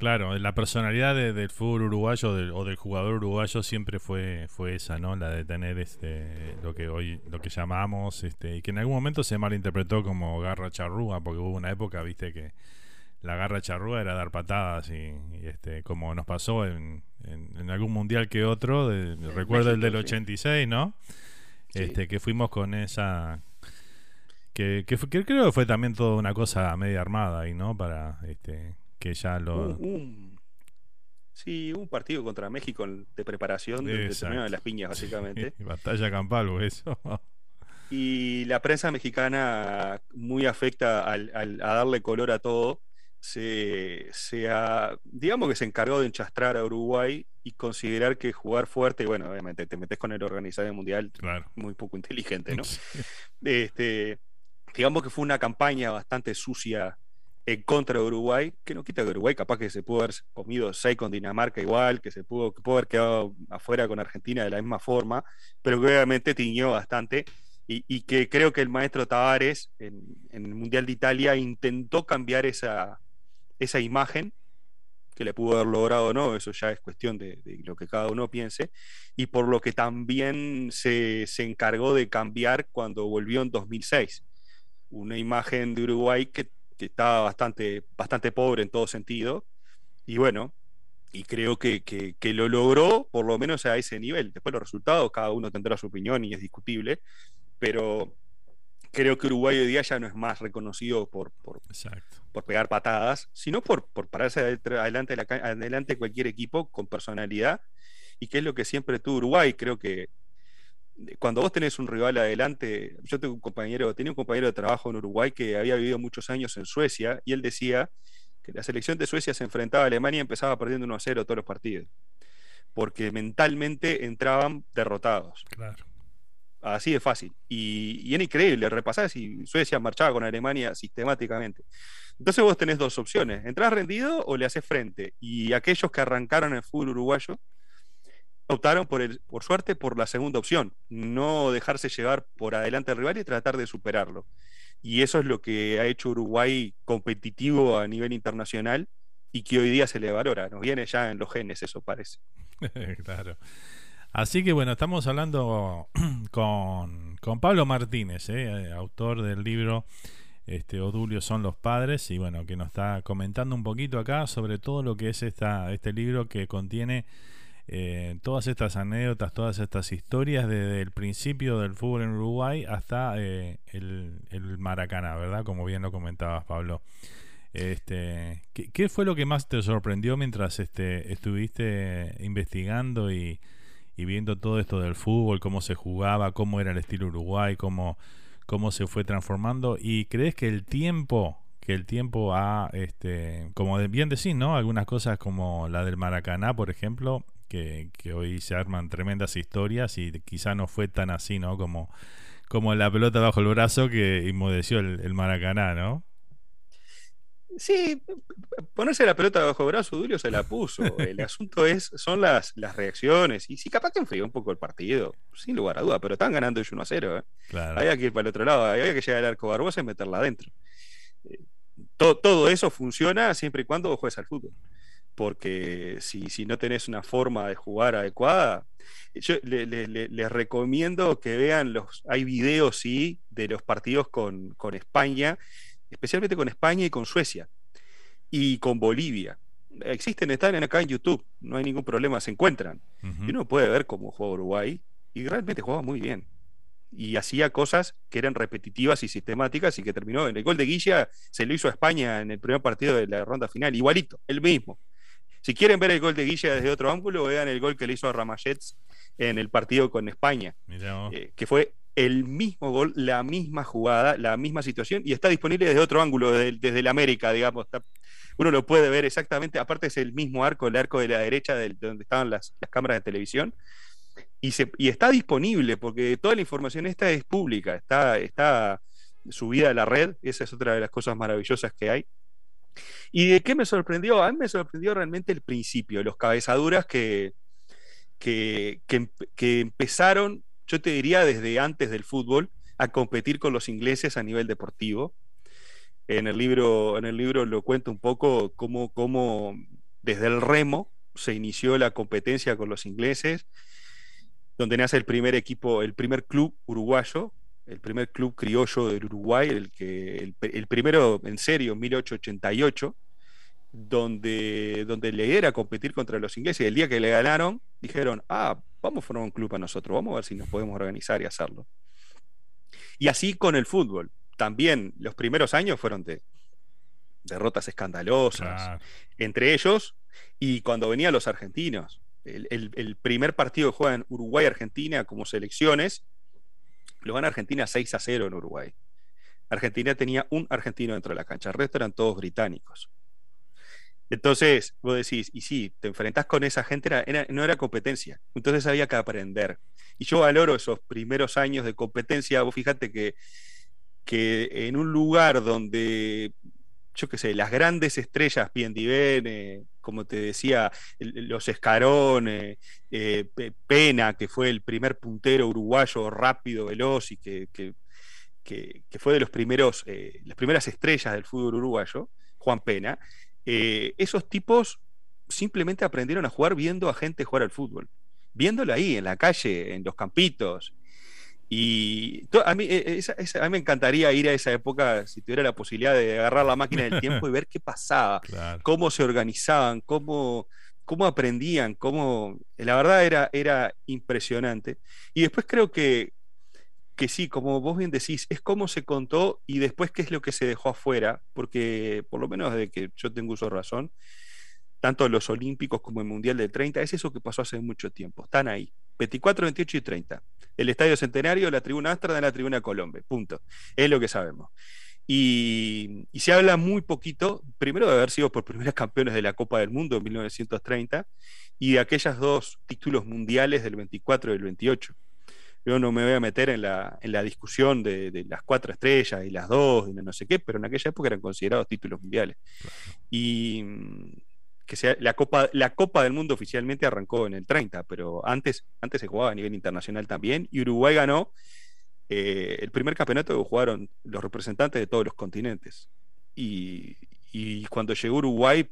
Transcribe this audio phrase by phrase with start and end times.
[0.00, 4.74] Claro, la personalidad de- del fútbol uruguayo del- o del jugador uruguayo siempre fue, fue
[4.74, 5.14] esa, ¿no?
[5.14, 8.94] La de tener este lo que hoy lo que llamamos este y que en algún
[8.94, 12.52] momento se malinterpretó como garra charrúa, porque hubo una época, viste que
[13.20, 14.94] la garra charrúa era dar patadas y,
[15.36, 19.80] y, este como nos pasó en, en- en algún mundial que otro, de- recuerdo el
[19.82, 19.98] del sí.
[19.98, 20.94] 86, ¿no?
[21.68, 21.82] Sí.
[21.82, 23.40] Este que fuimos con esa
[24.54, 27.76] que, que, fue- que creo que fue también toda una cosa media armada ahí, ¿no?
[27.76, 30.40] Para este que ya lo Un- un-
[31.32, 34.20] sí, un partido contra México de preparación Exacto.
[34.20, 35.54] terminaron en las piñas, básicamente.
[35.58, 36.98] Batalla campal, o eso.
[37.90, 42.82] Y la prensa mexicana, muy afecta al, al- a darle color a todo,
[43.18, 48.66] se, se ha- digamos que se encargó de enchastrar a Uruguay y considerar que jugar
[48.66, 51.10] fuerte, bueno, obviamente te metes con el organizador mundial,
[51.54, 52.62] muy poco inteligente, ¿no?
[53.42, 54.20] Este,
[54.74, 56.96] digamos que fue una campaña bastante sucia
[57.52, 60.72] en contra de Uruguay, que no quita que Uruguay capaz que se pudo haber comido
[60.72, 64.78] 6 con Dinamarca igual, que se pudo, haber quedado afuera con Argentina de la misma
[64.78, 65.24] forma,
[65.62, 67.24] pero obviamente tiñó bastante
[67.66, 72.44] y, que creo que el maestro Tavares en, en el Mundial de Italia intentó cambiar
[72.44, 72.98] esa,
[73.60, 74.32] esa imagen,
[75.14, 77.86] que le pudo haber logrado o no, eso ya es cuestión de, de lo que
[77.86, 78.72] cada uno piense,
[79.14, 84.24] y por lo que también se, se encargó de cambiar cuando volvió en 2006
[84.90, 86.50] una imagen de Uruguay que,
[86.80, 89.44] que estaba bastante, bastante pobre en todo sentido.
[90.06, 90.54] Y bueno,
[91.12, 94.32] y creo que, que- que lo logró por lo menos a ese nivel.
[94.32, 97.00] Después los resultados, cada uno tendrá su opinión y es discutible,
[97.58, 98.14] pero
[98.92, 101.60] creo que Uruguay hoy día ya no es más reconocido por, por,
[102.32, 106.70] por pegar patadas, sino por, por pararse adelante, de la ca- adelante de cualquier equipo
[106.70, 107.60] con personalidad,
[108.18, 109.52] y que es lo que siempre tuvo Uruguay.
[109.52, 110.08] Creo que
[111.18, 114.90] cuando vos tenés un rival adelante, yo tengo un compañero, tenía un compañero de trabajo
[114.90, 117.90] en Uruguay que había vivido muchos años en Suecia y él decía
[118.42, 121.24] que la selección de Suecia se enfrentaba a Alemania y empezaba perdiendo 1 a 0
[121.24, 121.86] todos los partidos,
[122.72, 125.44] porque mentalmente entraban derrotados.
[125.48, 125.84] Claro.
[126.62, 127.32] Así de fácil.
[127.48, 131.64] Y, y era increíble, repasar si Suecia marchaba con Alemania sistemáticamente.
[132.18, 135.14] Entonces vos tenés dos opciones, ¿entrás rendido o le haces frente?
[135.20, 137.40] Y aquellos que arrancaron el fútbol uruguayo
[138.50, 142.98] optaron por, el, por suerte por la segunda opción, no dejarse llevar por adelante al
[142.98, 144.26] rival y tratar de superarlo.
[144.82, 148.88] Y eso es lo que ha hecho Uruguay competitivo a nivel internacional
[149.32, 150.48] y que hoy día se le valora.
[150.48, 152.18] Nos viene ya en los genes, eso parece.
[153.04, 153.36] claro.
[154.12, 155.88] Así que bueno, estamos hablando
[156.30, 158.72] con, con Pablo Martínez, ¿eh?
[158.72, 159.84] autor del libro
[160.46, 164.58] este, Odulio son los padres, y bueno, que nos está comentando un poquito acá sobre
[164.58, 167.04] todo lo que es esta, este libro que contiene
[167.72, 173.14] eh, todas estas anécdotas, todas estas historias desde el principio del fútbol en Uruguay hasta
[173.16, 175.44] eh, el, el, Maracaná, ¿verdad?
[175.44, 176.82] Como bien lo comentabas, Pablo.
[177.52, 183.38] Este, ¿qué, ¿qué, fue lo que más te sorprendió mientras este, estuviste investigando y,
[183.96, 187.96] y viendo todo esto del fútbol, cómo se jugaba, cómo era el estilo Uruguay, cómo
[188.50, 193.78] cómo se fue transformando y crees que el tiempo que el tiempo ha este como
[193.88, 198.88] bien decís no algunas cosas como la del Maracaná por ejemplo que, hoy se arman
[198.88, 201.92] tremendas historias y quizá no fue tan así no como
[202.48, 206.04] como la pelota bajo el brazo que inmudeció el, el Maracaná no
[207.58, 208.00] Sí,
[208.74, 210.82] ponerse la pelota bajo brazo, Dulio se la puso.
[210.98, 213.50] El asunto es, son las, las reacciones.
[213.50, 216.32] Y si capaz que enfrió un poco el partido, sin lugar a duda, pero están
[216.32, 217.18] ganando ellos 1 a 0.
[217.18, 217.58] ¿eh?
[217.58, 220.18] Había que ir para el otro lado, había que llegar al arco Barbosa y meterla
[220.18, 220.50] adentro.
[221.24, 221.40] Eh,
[221.96, 224.52] todo, todo, eso funciona siempre y cuando juegues al fútbol.
[225.20, 228.66] Porque si, si no tenés una forma de jugar adecuada,
[229.14, 232.02] yo les recomiendo que vean los.
[232.08, 235.38] Hay videos, sí, de los partidos con, con España
[235.90, 237.48] especialmente con España y con Suecia
[238.30, 239.38] y con Bolivia.
[239.82, 242.80] Existen, están acá en YouTube, no hay ningún problema, se encuentran.
[243.02, 244.80] Y uno puede ver cómo juega Uruguay
[245.14, 246.26] y realmente juega muy bien.
[246.92, 250.66] Y hacía cosas que eran repetitivas y sistemáticas y que terminó en el gol de
[250.66, 254.20] Guilla, se lo hizo a España en el primer partido de la ronda final, igualito,
[254.26, 254.78] el mismo.
[255.40, 257.94] Si quieren ver el gol de Guilla desde otro ángulo, vean el gol que le
[257.94, 258.76] hizo a Ramallets
[259.18, 260.54] en el partido con España,
[261.12, 265.66] eh, que fue el mismo gol, la misma jugada, la misma situación, y está disponible
[265.66, 267.66] desde otro ángulo, desde, el América, digamos.
[268.38, 271.54] uno lo puede ver exactamente, aparte es el mismo arco, el arco de la derecha
[271.54, 273.54] de, donde estaban las, cámaras de televisión,
[274.40, 278.80] y, se, y está disponible, porque toda la información esta es pública, está, está
[279.28, 282.06] subida a la red, esa es otra de las cosas maravillosas que hay.
[283.12, 284.22] ¿Y de qué me sorprendió?
[284.22, 287.34] A mí me sorprendió realmente el principio, los cabezaduras que,
[288.18, 292.48] que, que empezaron yo te diría desde antes del fútbol,
[292.78, 295.12] a competir con los ingleses a nivel deportivo.
[296.06, 299.56] En el libro, en el libro lo cuento un poco cómo, cómo
[300.02, 303.46] desde el remo se inició la competencia con los ingleses,
[304.58, 307.32] donde nace el primer equipo, el primer club uruguayo,
[307.70, 312.96] el primer club criollo del Uruguay, el, que, el, el primero en serio, en 1888
[313.72, 316.64] donde, donde le era competir contra los ingleses.
[316.64, 319.94] Y el día que le ganaron, dijeron, ah, vamos a formar un club a nosotros,
[319.94, 321.66] vamos a ver si nos podemos organizar y hacerlo.
[322.98, 324.10] Y así con el fútbol.
[324.36, 326.22] También los primeros años fueron de
[327.24, 328.80] derrotas escandalosas
[329.18, 329.94] entre ellos
[330.38, 332.00] y cuando venían los argentinos.
[332.24, 336.04] El, primer partido que juegan Uruguay-Argentina como selecciones,
[337.02, 338.74] lo van a Argentina 6 a 0 en Uruguay.
[339.48, 342.88] Argentina tenía un argentino dentro de la cancha, el resto eran todos británicos.
[344.08, 346.90] Entonces, vos decís, y sí, te enfrentás con esa gente,
[347.28, 349.58] no era competencia, entonces había que aprender.
[349.98, 353.14] Y yo valoro esos primeros años de competencia, vos fíjate que
[354.06, 356.32] en un lugar donde,
[356.94, 362.58] yo qué sé, las grandes estrellas, Piendivene, como te decía, los Escarones,
[362.90, 363.28] eh,
[363.66, 367.74] Pena, que fue el primer puntero uruguayo rápido, veloz y que, que,
[368.98, 372.98] fue de los primeros, eh, las primeras estrellas del fútbol uruguayo, Juan Pena,
[373.46, 374.80] eh, esos tipos
[375.28, 377.88] simplemente aprendieron a jugar viendo a gente jugar al fútbol,
[378.32, 380.72] viéndolo ahí, en la calle, en los campitos.
[381.52, 383.00] Y a mí, eh,
[383.40, 386.54] a mí me encantaría ir a esa época, si tuviera la posibilidad de agarrar la
[386.54, 388.22] máquina del tiempo y ver qué pasaba,
[388.62, 390.46] cómo se organizaban, cómo,
[390.84, 392.38] cómo aprendían, cómo...
[392.56, 394.78] La verdad era, era impresionante.
[395.12, 396.12] Y después creo que,
[396.94, 400.22] que sí, como vos bien decís, es cómo se contó y después qué es lo
[400.22, 403.90] que se dejó afuera, porque por lo menos desde que yo tengo uso de razón,
[404.78, 408.22] tanto los Olímpicos como el Mundial de 30, es eso que pasó hace mucho tiempo,
[408.22, 410.22] están ahí, 24, 28 y 30.
[410.56, 413.40] El Estadio Centenario, la Tribuna Astra de la Tribuna Colombia, punto.
[413.74, 414.50] Es lo que sabemos.
[415.06, 419.32] Y, y, se habla muy poquito, primero de haber sido por primeras campeones de la
[419.32, 421.06] Copa del Mundo en 1930
[421.58, 424.94] y de aquellas dos títulos mundiales del 24 y del 28
[425.64, 429.24] yo no me voy a meter en la, en la discusión de, las cuatro estrellas
[429.26, 432.36] y las dos y no sé qué, pero en aquella época eran considerados títulos mundiales.
[433.10, 433.62] Y
[434.70, 438.64] que sea la Copa, la Copa del Mundo oficialmente arrancó en el 30, pero antes,
[438.80, 441.32] antes se jugaba a nivel internacional también, y Uruguay ganó
[442.08, 445.88] eh, el primer campeonato que jugaron los representantes de todos los continentes.
[446.36, 446.98] Y,
[447.32, 448.70] y cuando llegó Uruguay,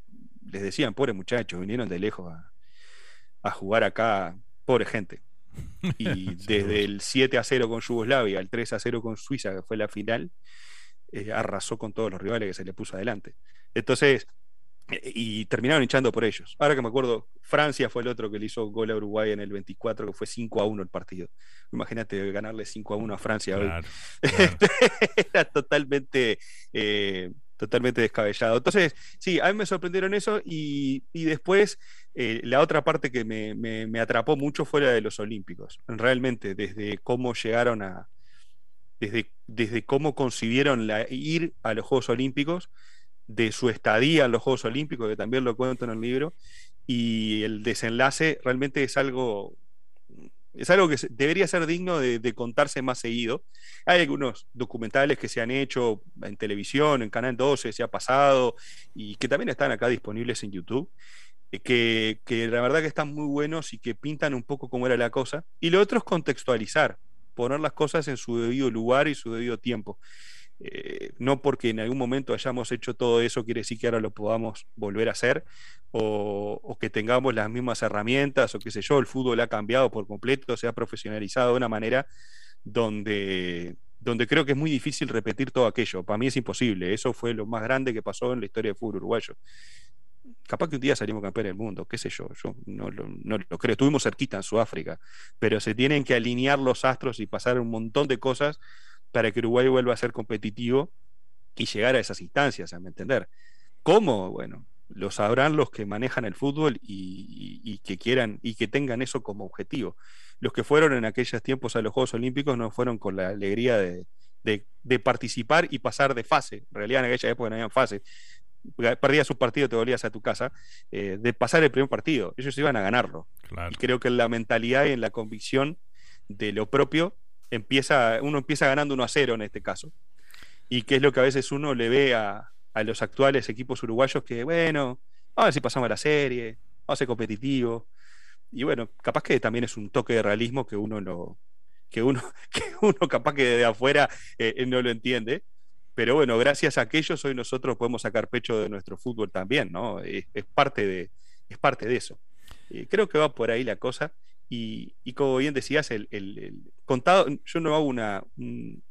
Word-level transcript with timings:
les 0.49 0.63
decían, 0.63 0.95
pobre 0.95 1.15
muchachos, 1.15 1.59
vinieron 1.59 1.89
de 1.89 1.99
lejos 1.99 2.33
a, 2.33 2.53
a 3.43 3.51
jugar 3.51 3.83
acá, 3.83 4.39
pobre 4.65 4.85
gente. 4.85 5.21
Y 5.99 6.37
desde 6.47 6.85
el 6.85 7.01
7 7.01 7.39
a 7.39 7.43
0 7.43 7.69
con 7.69 7.81
Yugoslavia, 7.81 8.39
al 8.39 8.49
3 8.49 8.73
a 8.75 8.79
0 8.79 9.03
con 9.03 9.17
Suiza, 9.17 9.53
que 9.53 9.63
fue 9.63 9.77
la 9.77 9.89
final, 9.89 10.31
eh, 11.11 11.33
arrasó 11.33 11.77
con 11.77 11.93
todos 11.93 12.13
los 12.13 12.23
rivales 12.23 12.51
que 12.51 12.55
se 12.55 12.65
le 12.65 12.73
puso 12.73 12.95
adelante. 12.95 13.35
Entonces, 13.75 14.29
y 14.91 15.45
terminaron 15.47 15.83
hinchando 15.83 16.11
por 16.11 16.25
ellos. 16.25 16.57
Ahora 16.59 16.75
que 16.75 16.83
me 16.83 16.89
acuerdo, 16.89 17.29
Francia 17.43 17.91
fue 17.91 18.03
el 18.03 18.09
otro 18.09 18.31
que 18.31 18.39
le 18.39 18.47
hizo 18.47 18.67
gol 18.67 18.91
a 18.91 18.97
Uruguay 18.97 19.33
en 19.33 19.41
el 19.41 19.53
24, 19.53 20.07
que 20.07 20.13
fue 20.13 20.27
5 20.27 20.61
a 20.61 20.65
1 20.65 20.83
el 20.83 20.89
partido. 20.89 21.29
Imagínate 21.73 22.33
ganarle 22.33 22.65
5 22.65 22.95
a 22.95 22.97
1 22.97 23.15
a 23.15 23.19
Francia 23.19 23.59
hoy. 23.59 23.71
Era 25.17 25.45
totalmente, 25.45 26.39
eh, 26.73 27.33
totalmente 27.57 28.01
descabellado. 28.01 28.57
Entonces, 28.57 28.95
sí, 29.19 29.41
a 29.41 29.49
mí 29.49 29.59
me 29.59 29.67
sorprendieron 29.67 30.15
eso 30.15 30.41
y, 30.45 31.05
y 31.13 31.25
después 31.25 31.79
eh, 32.15 32.41
la 32.45 32.61
otra 32.61 32.83
parte 32.83 33.13
que 33.13 33.25
me, 33.25 33.55
me, 33.55 33.87
me, 33.87 34.01
atrapó 34.01 34.37
mucho 34.37 34.65
fue 34.65 34.81
la 34.81 34.91
de 34.91 35.03
los 35.03 35.21
Olímpicos. 35.21 35.81
Realmente, 35.87 36.55
desde 36.55 36.99
cómo 36.99 37.35
llegaron 37.35 37.83
a... 37.83 38.09
Desde, 39.01 39.31
desde 39.47 39.85
cómo 39.85 40.17
concibieron 40.17 40.89
la, 40.89 41.07
ir 41.09 41.55
a 41.63 41.73
los 41.73 41.87
Juegos 41.87 42.09
Olímpicos 42.09 42.69
de 43.29 43.53
su 43.53 43.69
estadía 43.69 44.25
en 44.25 44.33
los 44.33 44.43
Juegos 44.43 44.65
Olímpicos, 44.65 45.09
que 45.09 45.17
también 45.17 45.45
lo 45.45 45.57
cuento 45.57 45.85
en 45.85 45.93
el 45.93 46.01
libro, 46.01 46.35
y 46.87 47.45
el 47.45 47.63
desenlace 47.63 48.41
realmente 48.43 48.83
es 48.83 48.97
algo, 48.97 49.55
es 50.55 50.71
algo 50.71 50.89
que 50.89 50.97
debería 51.11 51.47
ser 51.47 51.67
digno 51.67 51.99
de, 52.01 52.33
contarse 52.35 52.81
más 52.83 52.99
seguido. 52.99 53.45
Hay 53.85 54.01
algunos 54.01 54.49
documentales 54.55 55.19
que 55.19 55.29
se 55.29 55.43
han 55.43 55.51
hecho 55.51 56.03
en 56.23 56.37
televisión, 56.37 57.03
en 57.03 57.11
Canal 57.11 57.37
12, 57.37 57.73
se 57.73 57.83
ha 57.83 57.89
pasado, 57.89 58.57
y 58.95 59.17
que 59.17 59.29
también 59.29 59.51
están 59.51 59.71
acá 59.71 59.89
disponibles 59.89 60.43
en 60.43 60.51
YouTube. 60.51 60.91
Eh, 61.51 61.61
que, 61.61 62.21
que 62.27 62.47
la 62.49 62.61
verdad 62.61 62.81
que 62.81 62.89
están 62.89 63.15
muy 63.15 63.27
buenos 63.27 63.73
y 63.73 63.79
que 63.79 63.95
pintan 63.95 64.35
un 64.35 64.43
poco 64.43 64.69
cómo 64.71 64.87
era 64.87 64.97
la 64.97 65.11
cosa. 65.11 65.45
Y 65.61 65.71
lo 65.71 65.81
otro 65.81 65.99
es 65.99 66.05
contextualizar, 66.05 66.99
poner 67.35 67.61
las 67.61 67.73
cosas 67.73 68.09
en 68.09 68.17
su 68.17 68.39
debido 68.39 68.71
lugar 68.71 69.09
y 69.09 69.15
su 69.15 69.33
debido 69.33 69.59
tiempo. 69.59 69.99
Eh, 70.61 71.13
no 71.19 71.41
porque 71.41 71.71
en 71.71 71.79
algún 71.79 71.99
momento 71.99 72.35
hayamos 72.35 72.73
hecho 72.73 72.95
todo 72.95 73.21
eso 73.21 73.45
quiere 73.45 73.61
decir 73.61 73.79
que 73.79 73.87
ahora 73.87 74.01
lo 74.01 74.11
podamos 74.11 74.67
volver 74.75 75.09
a 75.09 75.13
hacer 75.13 75.45
o, 75.93 76.77
que 76.81 76.91
tengamos 76.91 77.33
las 77.33 77.49
mismas 77.49 77.81
herramientas 77.83 78.55
o 78.55 78.59
qué 78.59 78.73
sé 78.73 78.83
yo, 78.83 78.99
el 78.99 79.07
fútbol 79.07 79.39
ha 79.41 79.47
cambiado 79.47 79.91
por 79.91 80.07
completo, 80.09 80.57
se 80.57 80.67
ha 80.67 80.73
profesionalizado 80.73 81.51
de 81.53 81.57
una 81.59 81.69
manera 81.69 82.07
donde, 82.65 83.77
donde 84.01 84.27
creo 84.27 84.45
que 84.45 84.53
es 84.53 84.59
muy 84.59 84.71
difícil 84.71 85.09
repetir 85.09 85.53
todo 85.53 85.67
aquello. 85.67 86.03
Para 86.03 86.19
mí 86.19 86.27
es 86.27 86.37
imposible, 86.37 86.93
eso 86.93 87.13
fue 87.13 87.35
lo 87.35 87.47
más 87.47 87.63
grande 87.63 87.95
que 87.95 88.03
pasó 88.03 88.33
en 88.33 88.41
la 88.41 88.47
historia 88.47 88.71
del 88.71 88.77
fútbol 88.77 88.97
uruguayo. 88.97 89.37
Capaz 90.47 90.69
que 90.69 90.77
un 90.77 90.81
día 90.81 90.97
salimos 90.97 91.23
campeones 91.23 91.51
del 91.51 91.57
mundo, 91.57 91.85
qué 91.87 91.99
sé 91.99 92.09
yo, 92.11 92.29
yo 92.43 92.55
no 92.67 92.91
no 92.91 93.39
lo 93.39 93.59
creo. 93.59 93.73
Estuvimos 93.73 94.03
cerquita 94.03 94.39
en 94.39 94.43
Sudáfrica, 94.43 94.99
pero 95.39 95.61
se 95.61 95.75
tienen 95.75 96.05
que 96.05 96.15
alinear 96.15 96.59
los 96.59 96.85
astros 96.85 97.21
y 97.21 97.27
pasar 97.27 97.61
un 97.61 97.71
montón 97.71 98.09
de 98.09 98.19
cosas 98.19 98.59
para 99.13 99.31
que 99.31 99.41
Uruguay 99.41 99.69
vuelva 99.69 99.95
a 99.95 99.97
ser 99.97 100.13
competitivo 100.13 100.91
y 101.57 101.67
llegar 101.67 101.97
a 101.97 102.01
esas 102.01 102.21
instancias, 102.21 102.73
a 102.73 102.81
me 102.81 102.89
entender. 102.89 103.29
¿Cómo? 103.83 104.31
Bueno, 104.31 104.67
lo 104.89 105.11
sabrán 105.11 105.57
los 105.57 105.71
que 105.71 105.87
manejan 105.87 106.25
el 106.25 106.35
fútbol 106.35 106.79
y, 106.83 107.61
y, 107.63 107.73
y, 107.73 107.79
que 107.79 107.99
quieran 107.99 108.39
y 108.43 108.55
que 108.55 108.69
tengan 108.69 109.03
eso 109.03 109.23
como 109.23 109.45
objetivo. 109.45 109.97
Los 110.41 110.53
que 110.53 110.65
fueron 110.65 110.93
en 110.95 111.05
aquellos 111.05 111.43
tiempos 111.43 111.77
a 111.77 111.83
los 111.83 111.93
Juegos 111.93 112.15
Olímpicos 112.15 112.57
no 112.57 112.71
fueron 112.71 112.99
con 112.99 113.17
la 113.17 113.29
alegría 113.29 113.77
de, 113.77 114.07
de, 114.45 114.67
de 114.83 114.99
participar 114.99 115.69
y 115.71 115.81
pasar 115.81 116.15
de 116.15 116.25
fase. 116.25 116.57
En 116.57 116.75
realidad 116.75 117.05
en 117.05 117.13
aquella 117.13 117.31
época 117.31 117.51
no 117.51 117.57
había 117.57 117.71
fase. 117.71 118.03
Perdías 119.01 119.31
un 119.31 119.37
partido, 119.37 119.69
te 119.69 119.77
volvías 119.77 120.05
a 120.05 120.11
tu 120.11 120.21
casa, 120.21 120.53
eh, 120.91 121.17
de 121.21 121.33
pasar 121.33 121.63
el 121.63 121.71
primer 121.71 121.89
partido. 121.89 122.35
Ellos 122.37 122.57
iban 122.59 122.77
a 122.77 122.81
ganarlo. 122.81 123.29
Claro. 123.43 123.71
Y 123.73 123.77
creo 123.77 124.01
que 124.01 124.09
en 124.09 124.17
la 124.17 124.29
mentalidad 124.29 124.87
y 124.87 124.91
en 124.91 125.01
la 125.01 125.11
convicción 125.11 125.79
de 126.29 126.53
lo 126.53 126.69
propio 126.69 127.17
empieza, 127.51 128.19
uno 128.23 128.39
empieza 128.39 128.67
ganando 128.67 128.95
1 128.95 129.03
a 129.05 129.09
0 129.09 129.35
en 129.35 129.43
este 129.43 129.63
caso. 129.63 129.93
Y 130.69 130.83
que 130.83 130.97
es 130.97 131.03
lo 131.03 131.13
que 131.13 131.21
a 131.21 131.25
veces 131.25 131.51
uno 131.53 131.75
le 131.75 131.89
ve 131.89 132.15
a, 132.15 132.53
a 132.75 132.83
los 132.85 133.03
actuales 133.03 133.49
equipos 133.49 133.83
uruguayos 133.83 134.23
que, 134.25 134.45
bueno, 134.45 135.01
a 135.37 135.45
ver 135.45 135.53
si 135.53 135.61
pasamos 135.61 135.87
a 135.87 135.91
la 135.91 135.97
serie, 135.97 136.59
vamos 136.87 136.97
a 136.97 136.97
ser 136.97 137.07
competitivos. 137.07 137.85
Y 138.53 138.65
bueno, 138.65 138.91
capaz 139.03 139.23
que 139.23 139.41
también 139.41 139.65
es 139.65 139.77
un 139.77 139.91
toque 139.91 140.15
de 140.15 140.23
realismo 140.23 140.67
que 140.67 140.77
uno 140.77 141.01
no, 141.01 141.39
que 141.91 142.03
uno, 142.03 142.23
que 142.51 142.63
uno 142.81 143.09
capaz 143.09 143.35
que 143.35 143.45
de 143.45 143.65
afuera 143.65 144.09
eh, 144.39 144.65
no 144.67 144.83
lo 144.83 144.91
entiende. 144.91 145.43
Pero 145.95 146.15
bueno, 146.15 146.39
gracias 146.39 146.79
a 146.79 146.83
aquellos 146.83 147.25
hoy 147.25 147.35
nosotros 147.35 147.77
podemos 147.77 148.03
sacar 148.03 148.29
pecho 148.29 148.61
de 148.61 148.69
nuestro 148.69 148.97
fútbol 148.97 149.33
también, 149.33 149.73
¿no? 149.73 150.01
Es, 150.01 150.27
parte, 150.55 150.87
de, 150.87 151.11
es 151.49 151.59
parte 151.59 151.87
de 151.87 151.97
eso. 151.97 152.21
Eh, 152.71 152.87
creo 152.89 153.09
que 153.09 153.19
va 153.19 153.35
por 153.35 153.51
ahí 153.51 153.65
la 153.65 153.77
cosa. 153.77 154.13
Y, 154.49 154.95
y 155.03 155.15
como 155.15 155.37
bien 155.39 155.55
decías, 155.55 155.91
el, 155.91 156.07
contado, 156.89 157.27
yo 157.45 157.61
no 157.61 157.75
hago 157.77 157.85
una, 157.85 158.25
un, 158.37 158.83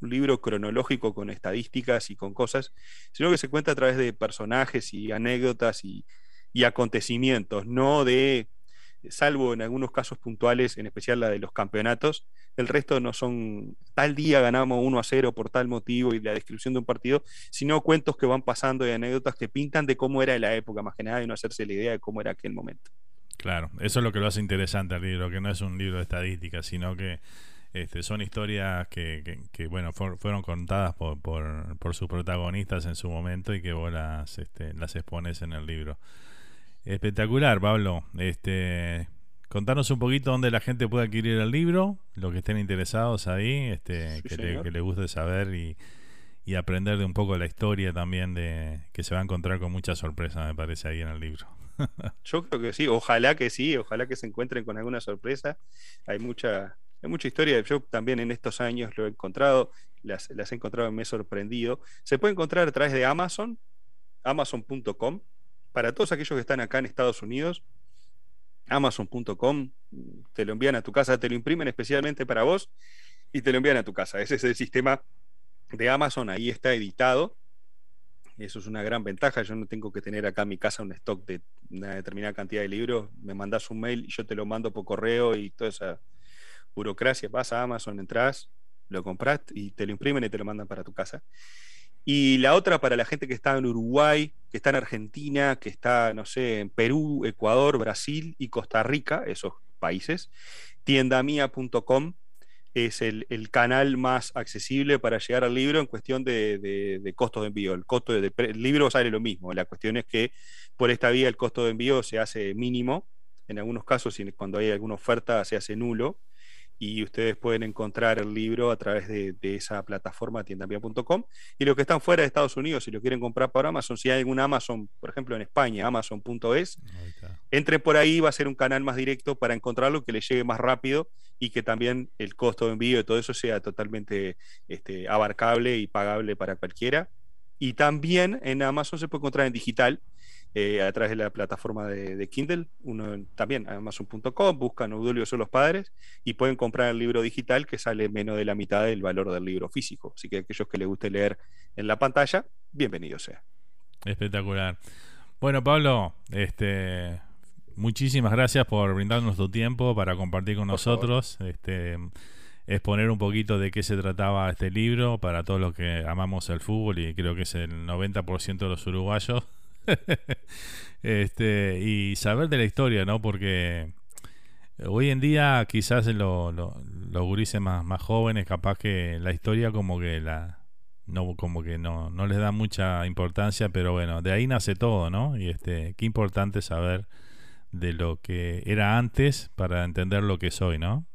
libro 0.00 0.40
cronológico 0.40 1.14
con 1.14 1.28
estadísticas 1.28 2.08
y 2.08 2.16
con 2.16 2.32
cosas, 2.32 2.72
sino 3.12 3.30
que 3.30 3.36
se 3.36 3.48
cuenta 3.48 3.72
a 3.72 3.74
través 3.74 3.98
de 3.98 4.14
personajes 4.14 4.94
y 4.94 5.12
anécdotas 5.12 5.84
y, 5.84 6.06
y 6.54 6.64
acontecimientos, 6.64 7.66
no 7.66 8.06
de, 8.06 8.48
salvo 9.08 9.54
en 9.54 9.62
algunos 9.62 9.90
casos 9.90 10.18
puntuales, 10.18 10.76
en 10.76 10.86
especial 10.86 11.20
la 11.20 11.30
de 11.30 11.38
los 11.38 11.52
campeonatos, 11.52 12.26
el 12.56 12.68
resto 12.68 13.00
no 13.00 13.12
son 13.12 13.76
tal 13.94 14.14
día 14.14 14.40
ganamos 14.40 14.84
1 14.84 14.98
a 14.98 15.02
0 15.02 15.34
por 15.34 15.50
tal 15.50 15.68
motivo 15.68 16.14
y 16.14 16.20
la 16.20 16.32
descripción 16.32 16.74
de 16.74 16.80
un 16.80 16.84
partido, 16.84 17.22
sino 17.50 17.80
cuentos 17.82 18.16
que 18.16 18.26
van 18.26 18.42
pasando 18.42 18.86
y 18.86 18.90
anécdotas 18.90 19.34
que 19.34 19.48
pintan 19.48 19.86
de 19.86 19.96
cómo 19.96 20.22
era 20.22 20.38
la 20.38 20.54
época, 20.54 20.82
más 20.82 20.94
que 20.94 21.02
nada, 21.02 21.22
y 21.22 21.26
no 21.26 21.34
hacerse 21.34 21.66
la 21.66 21.72
idea 21.72 21.92
de 21.92 21.98
cómo 21.98 22.20
era 22.20 22.32
aquel 22.32 22.52
momento. 22.52 22.90
Claro, 23.40 23.70
eso 23.80 24.00
es 24.00 24.04
lo 24.04 24.12
que 24.12 24.20
lo 24.20 24.26
hace 24.26 24.38
interesante 24.38 24.94
al 24.94 25.02
libro, 25.02 25.30
que 25.30 25.40
no 25.40 25.50
es 25.50 25.62
un 25.62 25.78
libro 25.78 25.96
de 25.96 26.02
estadísticas, 26.02 26.66
sino 26.66 26.94
que 26.94 27.20
este, 27.72 28.02
son 28.02 28.20
historias 28.20 28.86
que, 28.88 29.22
que, 29.24 29.40
que 29.50 29.66
bueno, 29.66 29.94
for, 29.94 30.18
fueron 30.18 30.42
contadas 30.42 30.94
por, 30.94 31.18
por, 31.18 31.78
por, 31.78 31.94
sus 31.94 32.06
protagonistas 32.06 32.84
en 32.84 32.96
su 32.96 33.08
momento 33.08 33.54
y 33.54 33.62
que 33.62 33.72
vos 33.72 33.90
las, 33.90 34.38
este, 34.38 34.74
las 34.74 34.94
expones 34.94 35.40
en 35.40 35.54
el 35.54 35.64
libro. 35.64 35.98
Espectacular, 36.84 37.60
Pablo. 37.62 38.04
Este, 38.18 39.08
contanos 39.48 39.90
un 39.90 40.00
poquito 40.00 40.32
dónde 40.32 40.50
la 40.50 40.60
gente 40.60 40.86
puede 40.86 41.06
adquirir 41.06 41.38
el 41.38 41.50
libro, 41.50 41.96
los 42.16 42.32
que 42.32 42.38
estén 42.38 42.58
interesados 42.58 43.26
ahí, 43.26 43.70
este, 43.70 44.16
sí, 44.16 44.22
que, 44.22 44.36
le, 44.36 44.62
que 44.62 44.80
guste 44.80 45.08
saber 45.08 45.54
y, 45.54 45.78
y 46.44 46.56
aprender 46.56 46.98
de 46.98 47.06
un 47.06 47.14
poco 47.14 47.38
la 47.38 47.46
historia 47.46 47.94
también 47.94 48.34
de 48.34 48.80
que 48.92 49.02
se 49.02 49.14
va 49.14 49.22
a 49.22 49.24
encontrar 49.24 49.60
con 49.60 49.72
mucha 49.72 49.96
sorpresa, 49.96 50.44
me 50.44 50.54
parece, 50.54 50.88
ahí 50.88 51.00
en 51.00 51.08
el 51.08 51.20
libro. 51.20 51.59
Yo 52.24 52.48
creo 52.48 52.60
que 52.60 52.72
sí, 52.72 52.88
ojalá 52.88 53.34
que 53.34 53.50
sí, 53.50 53.76
ojalá 53.76 54.06
que 54.06 54.16
se 54.16 54.26
encuentren 54.26 54.64
con 54.64 54.76
alguna 54.76 55.00
sorpresa. 55.00 55.58
Hay 56.06 56.18
mucha, 56.18 56.76
hay 57.02 57.08
mucha 57.08 57.28
historia. 57.28 57.60
Yo 57.60 57.80
también 57.80 58.20
en 58.20 58.30
estos 58.30 58.60
años 58.60 58.96
lo 58.96 59.06
he 59.06 59.08
encontrado, 59.08 59.70
las, 60.02 60.30
las 60.30 60.52
he 60.52 60.56
encontrado 60.56 60.90
me 60.92 61.02
he 61.02 61.04
sorprendido. 61.04 61.80
Se 62.02 62.18
puede 62.18 62.32
encontrar 62.32 62.68
a 62.68 62.72
través 62.72 62.92
de 62.92 63.04
Amazon, 63.04 63.58
amazon.com. 64.22 65.20
Para 65.72 65.94
todos 65.94 66.12
aquellos 66.12 66.36
que 66.36 66.40
están 66.40 66.60
acá 66.60 66.78
en 66.78 66.86
Estados 66.86 67.22
Unidos, 67.22 67.62
amazon.com, 68.68 69.70
te 70.32 70.44
lo 70.44 70.52
envían 70.52 70.74
a 70.74 70.82
tu 70.82 70.92
casa, 70.92 71.18
te 71.18 71.28
lo 71.28 71.34
imprimen 71.34 71.68
especialmente 71.68 72.26
para 72.26 72.42
vos 72.42 72.70
y 73.32 73.42
te 73.42 73.52
lo 73.52 73.58
envían 73.58 73.76
a 73.76 73.84
tu 73.84 73.92
casa. 73.92 74.20
Ese 74.20 74.34
es 74.34 74.44
el 74.44 74.56
sistema 74.56 75.02
de 75.70 75.88
Amazon, 75.88 76.28
ahí 76.28 76.50
está 76.50 76.74
editado 76.74 77.36
eso 78.44 78.58
es 78.58 78.66
una 78.66 78.82
gran 78.82 79.04
ventaja. 79.04 79.42
Yo 79.42 79.54
no 79.54 79.66
tengo 79.66 79.92
que 79.92 80.00
tener 80.00 80.26
acá 80.26 80.42
en 80.42 80.48
mi 80.48 80.58
casa 80.58 80.82
un 80.82 80.92
stock 80.92 81.24
de 81.26 81.42
una 81.70 81.94
determinada 81.94 82.32
cantidad 82.32 82.62
de 82.62 82.68
libros. 82.68 83.10
Me 83.22 83.34
mandas 83.34 83.70
un 83.70 83.80
mail 83.80 84.04
y 84.04 84.08
yo 84.08 84.26
te 84.26 84.34
lo 84.34 84.46
mando 84.46 84.72
por 84.72 84.84
correo 84.84 85.36
y 85.36 85.50
toda 85.50 85.70
esa 85.70 86.00
burocracia. 86.74 87.28
Vas 87.28 87.52
a 87.52 87.62
Amazon, 87.62 88.00
entras, 88.00 88.50
lo 88.88 89.02
compras 89.02 89.40
y 89.50 89.72
te 89.72 89.86
lo 89.86 89.92
imprimen 89.92 90.24
y 90.24 90.30
te 90.30 90.38
lo 90.38 90.44
mandan 90.44 90.66
para 90.66 90.84
tu 90.84 90.92
casa. 90.92 91.22
Y 92.04 92.38
la 92.38 92.54
otra 92.54 92.80
para 92.80 92.96
la 92.96 93.04
gente 93.04 93.28
que 93.28 93.34
está 93.34 93.56
en 93.56 93.66
Uruguay, 93.66 94.34
que 94.50 94.56
está 94.56 94.70
en 94.70 94.76
Argentina, 94.76 95.56
que 95.56 95.68
está, 95.68 96.14
no 96.14 96.24
sé, 96.24 96.60
en 96.60 96.70
Perú, 96.70 97.24
Ecuador, 97.26 97.78
Brasil 97.78 98.34
y 98.38 98.48
Costa 98.48 98.82
Rica, 98.82 99.22
esos 99.26 99.52
países, 99.78 100.30
tiendamia.com 100.84 102.14
es 102.74 103.02
el, 103.02 103.26
el, 103.30 103.50
canal 103.50 103.96
más 103.96 104.32
accesible 104.34 104.98
para 104.98 105.18
llegar 105.18 105.44
al 105.44 105.54
libro 105.54 105.80
en 105.80 105.86
cuestión 105.86 106.22
de, 106.22 106.58
de, 106.58 107.00
de 107.00 107.14
costos 107.14 107.42
de 107.42 107.48
envío. 107.48 107.74
El 107.74 107.84
costo 107.84 108.12
del 108.12 108.32
de, 108.36 108.54
libro 108.54 108.90
sale 108.90 109.10
lo 109.10 109.20
mismo. 109.20 109.52
La 109.52 109.64
cuestión 109.64 109.96
es 109.96 110.04
que 110.04 110.32
por 110.76 110.90
esta 110.90 111.10
vía 111.10 111.28
el 111.28 111.36
costo 111.36 111.64
de 111.64 111.70
envío 111.70 112.02
se 112.02 112.18
hace 112.18 112.54
mínimo. 112.54 113.08
En 113.48 113.58
algunos 113.58 113.84
casos, 113.84 114.16
cuando 114.36 114.58
hay 114.58 114.70
alguna 114.70 114.94
oferta, 114.94 115.44
se 115.44 115.56
hace 115.56 115.74
nulo. 115.74 116.20
y 116.82 117.02
ustedes 117.02 117.36
pueden 117.36 117.62
encontrar 117.62 118.18
el 118.18 118.32
libro 118.32 118.70
a 118.70 118.76
través 118.76 119.06
de, 119.06 119.36
esa 119.42 119.82
plataforma 119.82 120.44
tiendavia.com. 120.44 121.24
Y 121.58 121.66
los 121.66 121.76
que 121.76 121.82
están 121.82 122.00
fuera 122.00 122.22
de 122.22 122.28
Estados 122.28 122.56
Unidos, 122.56 122.84
si 122.84 122.90
lo 122.90 123.02
quieren 123.02 123.20
comprar 123.20 123.50
por 123.52 123.66
Amazon, 123.66 123.98
si 123.98 124.08
hay 124.08 124.20
algún 124.20 124.40
Amazon, 124.40 124.88
por 124.98 125.10
ejemplo 125.10 125.36
en 125.36 125.42
España, 125.42 125.86
amazon.es, 125.86 126.78
entren 127.50 127.82
por 127.82 127.98
ahí, 127.98 128.20
va 128.20 128.30
a 128.30 128.32
ser 128.32 128.48
un 128.48 128.54
canal 128.54 128.82
más 128.82 128.96
directo 128.96 129.34
para 129.34 129.52
encontrarlo, 129.52 130.04
que 130.04 130.12
le 130.12 130.22
llegue 130.22 130.42
más 130.42 130.58
rápido 130.58 131.10
y 131.40 131.50
que 131.50 131.64
también 131.64 132.10
el 132.18 132.36
costo 132.36 132.66
de 132.66 132.74
envío 132.74 133.00
y 133.00 133.04
todo 133.04 133.18
eso 133.18 133.34
sea 133.34 133.60
totalmente 133.60 134.36
este, 134.68 135.08
abarcable 135.08 135.78
y 135.78 135.88
pagable 135.88 136.36
para 136.36 136.54
cualquiera. 136.54 137.08
Y 137.58 137.72
también 137.72 138.38
en 138.44 138.62
Amazon 138.62 138.98
se 138.98 139.08
puede 139.08 139.20
encontrar 139.20 139.46
en 139.46 139.52
digital 139.52 140.00
eh, 140.54 140.82
a 140.82 140.92
través 140.92 141.10
de 141.10 141.16
la 141.16 141.30
plataforma 141.30 141.86
de, 141.86 142.28
Kindle, 142.28 142.66
uno 142.82 143.24
también 143.36 143.68
amazon.com, 143.68 144.58
buscan 144.58 144.92
Eudolio 144.92 145.24
son 145.24 145.38
los 145.38 145.48
padres 145.48 145.92
y 146.24 146.34
pueden 146.34 146.56
comprar 146.56 146.90
el 146.90 146.98
libro 146.98 147.22
digital 147.22 147.66
que 147.66 147.78
sale 147.78 148.08
menos 148.08 148.36
de 148.36 148.44
la 148.44 148.54
mitad 148.54 148.84
del 148.84 149.00
valor 149.00 149.30
del 149.30 149.44
libro 149.44 149.68
físico. 149.68 150.12
Así 150.16 150.28
que 150.28 150.38
aquellos 150.38 150.68
que 150.68 150.78
les 150.78 150.88
guste 150.88 151.08
leer 151.08 151.38
en 151.76 151.86
la 151.86 151.98
pantalla, 151.98 152.44
bienvenido 152.72 153.18
sea. 153.18 153.42
Espectacular. 154.04 154.76
Bueno, 155.40 155.62
Pablo, 155.64 156.14
este 156.30 157.20
muchísimas 157.76 158.32
gracias 158.32 158.66
por 158.66 158.94
brindarnos 158.94 159.36
tu 159.36 159.48
tiempo 159.48 159.94
para 159.94 160.16
compartir 160.16 160.56
con 160.56 160.68
nosotros, 160.68 161.38
este 161.40 161.96
exponer 162.66 163.10
un 163.10 163.18
poquito 163.18 163.58
de 163.58 163.70
qué 163.70 163.82
se 163.82 163.96
trataba 163.96 164.48
este 164.48 164.70
libro 164.70 165.18
para 165.18 165.42
todos 165.42 165.60
los 165.60 165.74
que 165.74 166.04
amamos 166.06 166.48
el 166.50 166.60
fútbol 166.60 167.00
y 167.00 167.14
creo 167.14 167.34
que 167.34 167.42
es 167.42 167.54
el 167.56 167.86
90% 167.86 168.58
de 168.58 168.68
los 168.68 168.86
uruguayos. 168.86 169.42
este, 171.02 171.80
y 171.80 172.14
saber 172.16 172.48
de 172.48 172.58
la 172.58 172.64
historia, 172.64 173.04
¿no? 173.04 173.20
Porque 173.20 173.92
hoy 174.86 175.10
en 175.10 175.18
día 175.18 175.66
quizás 175.68 176.06
lo, 176.06 176.52
los 176.52 177.22
gurises 177.24 177.60
más, 177.60 177.84
más 177.84 178.00
jóvenes, 178.00 178.46
capaz 178.46 178.78
que 178.78 179.18
la 179.20 179.32
historia 179.32 179.72
como 179.72 179.98
que 179.98 180.20
la 180.20 180.60
no 181.06 181.34
como 181.34 181.64
que 181.64 181.76
no, 181.76 182.08
no 182.10 182.26
les 182.28 182.38
da 182.38 182.52
mucha 182.52 183.04
importancia, 183.04 183.68
pero 183.70 183.92
bueno, 183.92 184.22
de 184.22 184.30
ahí 184.30 184.46
nace 184.46 184.76
todo, 184.76 185.10
¿no? 185.10 185.36
Y 185.36 185.48
este, 185.48 185.94
qué 185.96 186.06
importante 186.06 186.62
saber 186.62 187.06
de 187.72 187.92
lo 187.92 188.20
que 188.20 188.62
era 188.66 188.98
antes 188.98 189.50
para 189.54 189.84
entender 189.84 190.22
lo 190.22 190.38
que 190.38 190.48
es 190.48 190.60
hoy, 190.62 190.78
¿no? 190.78 191.06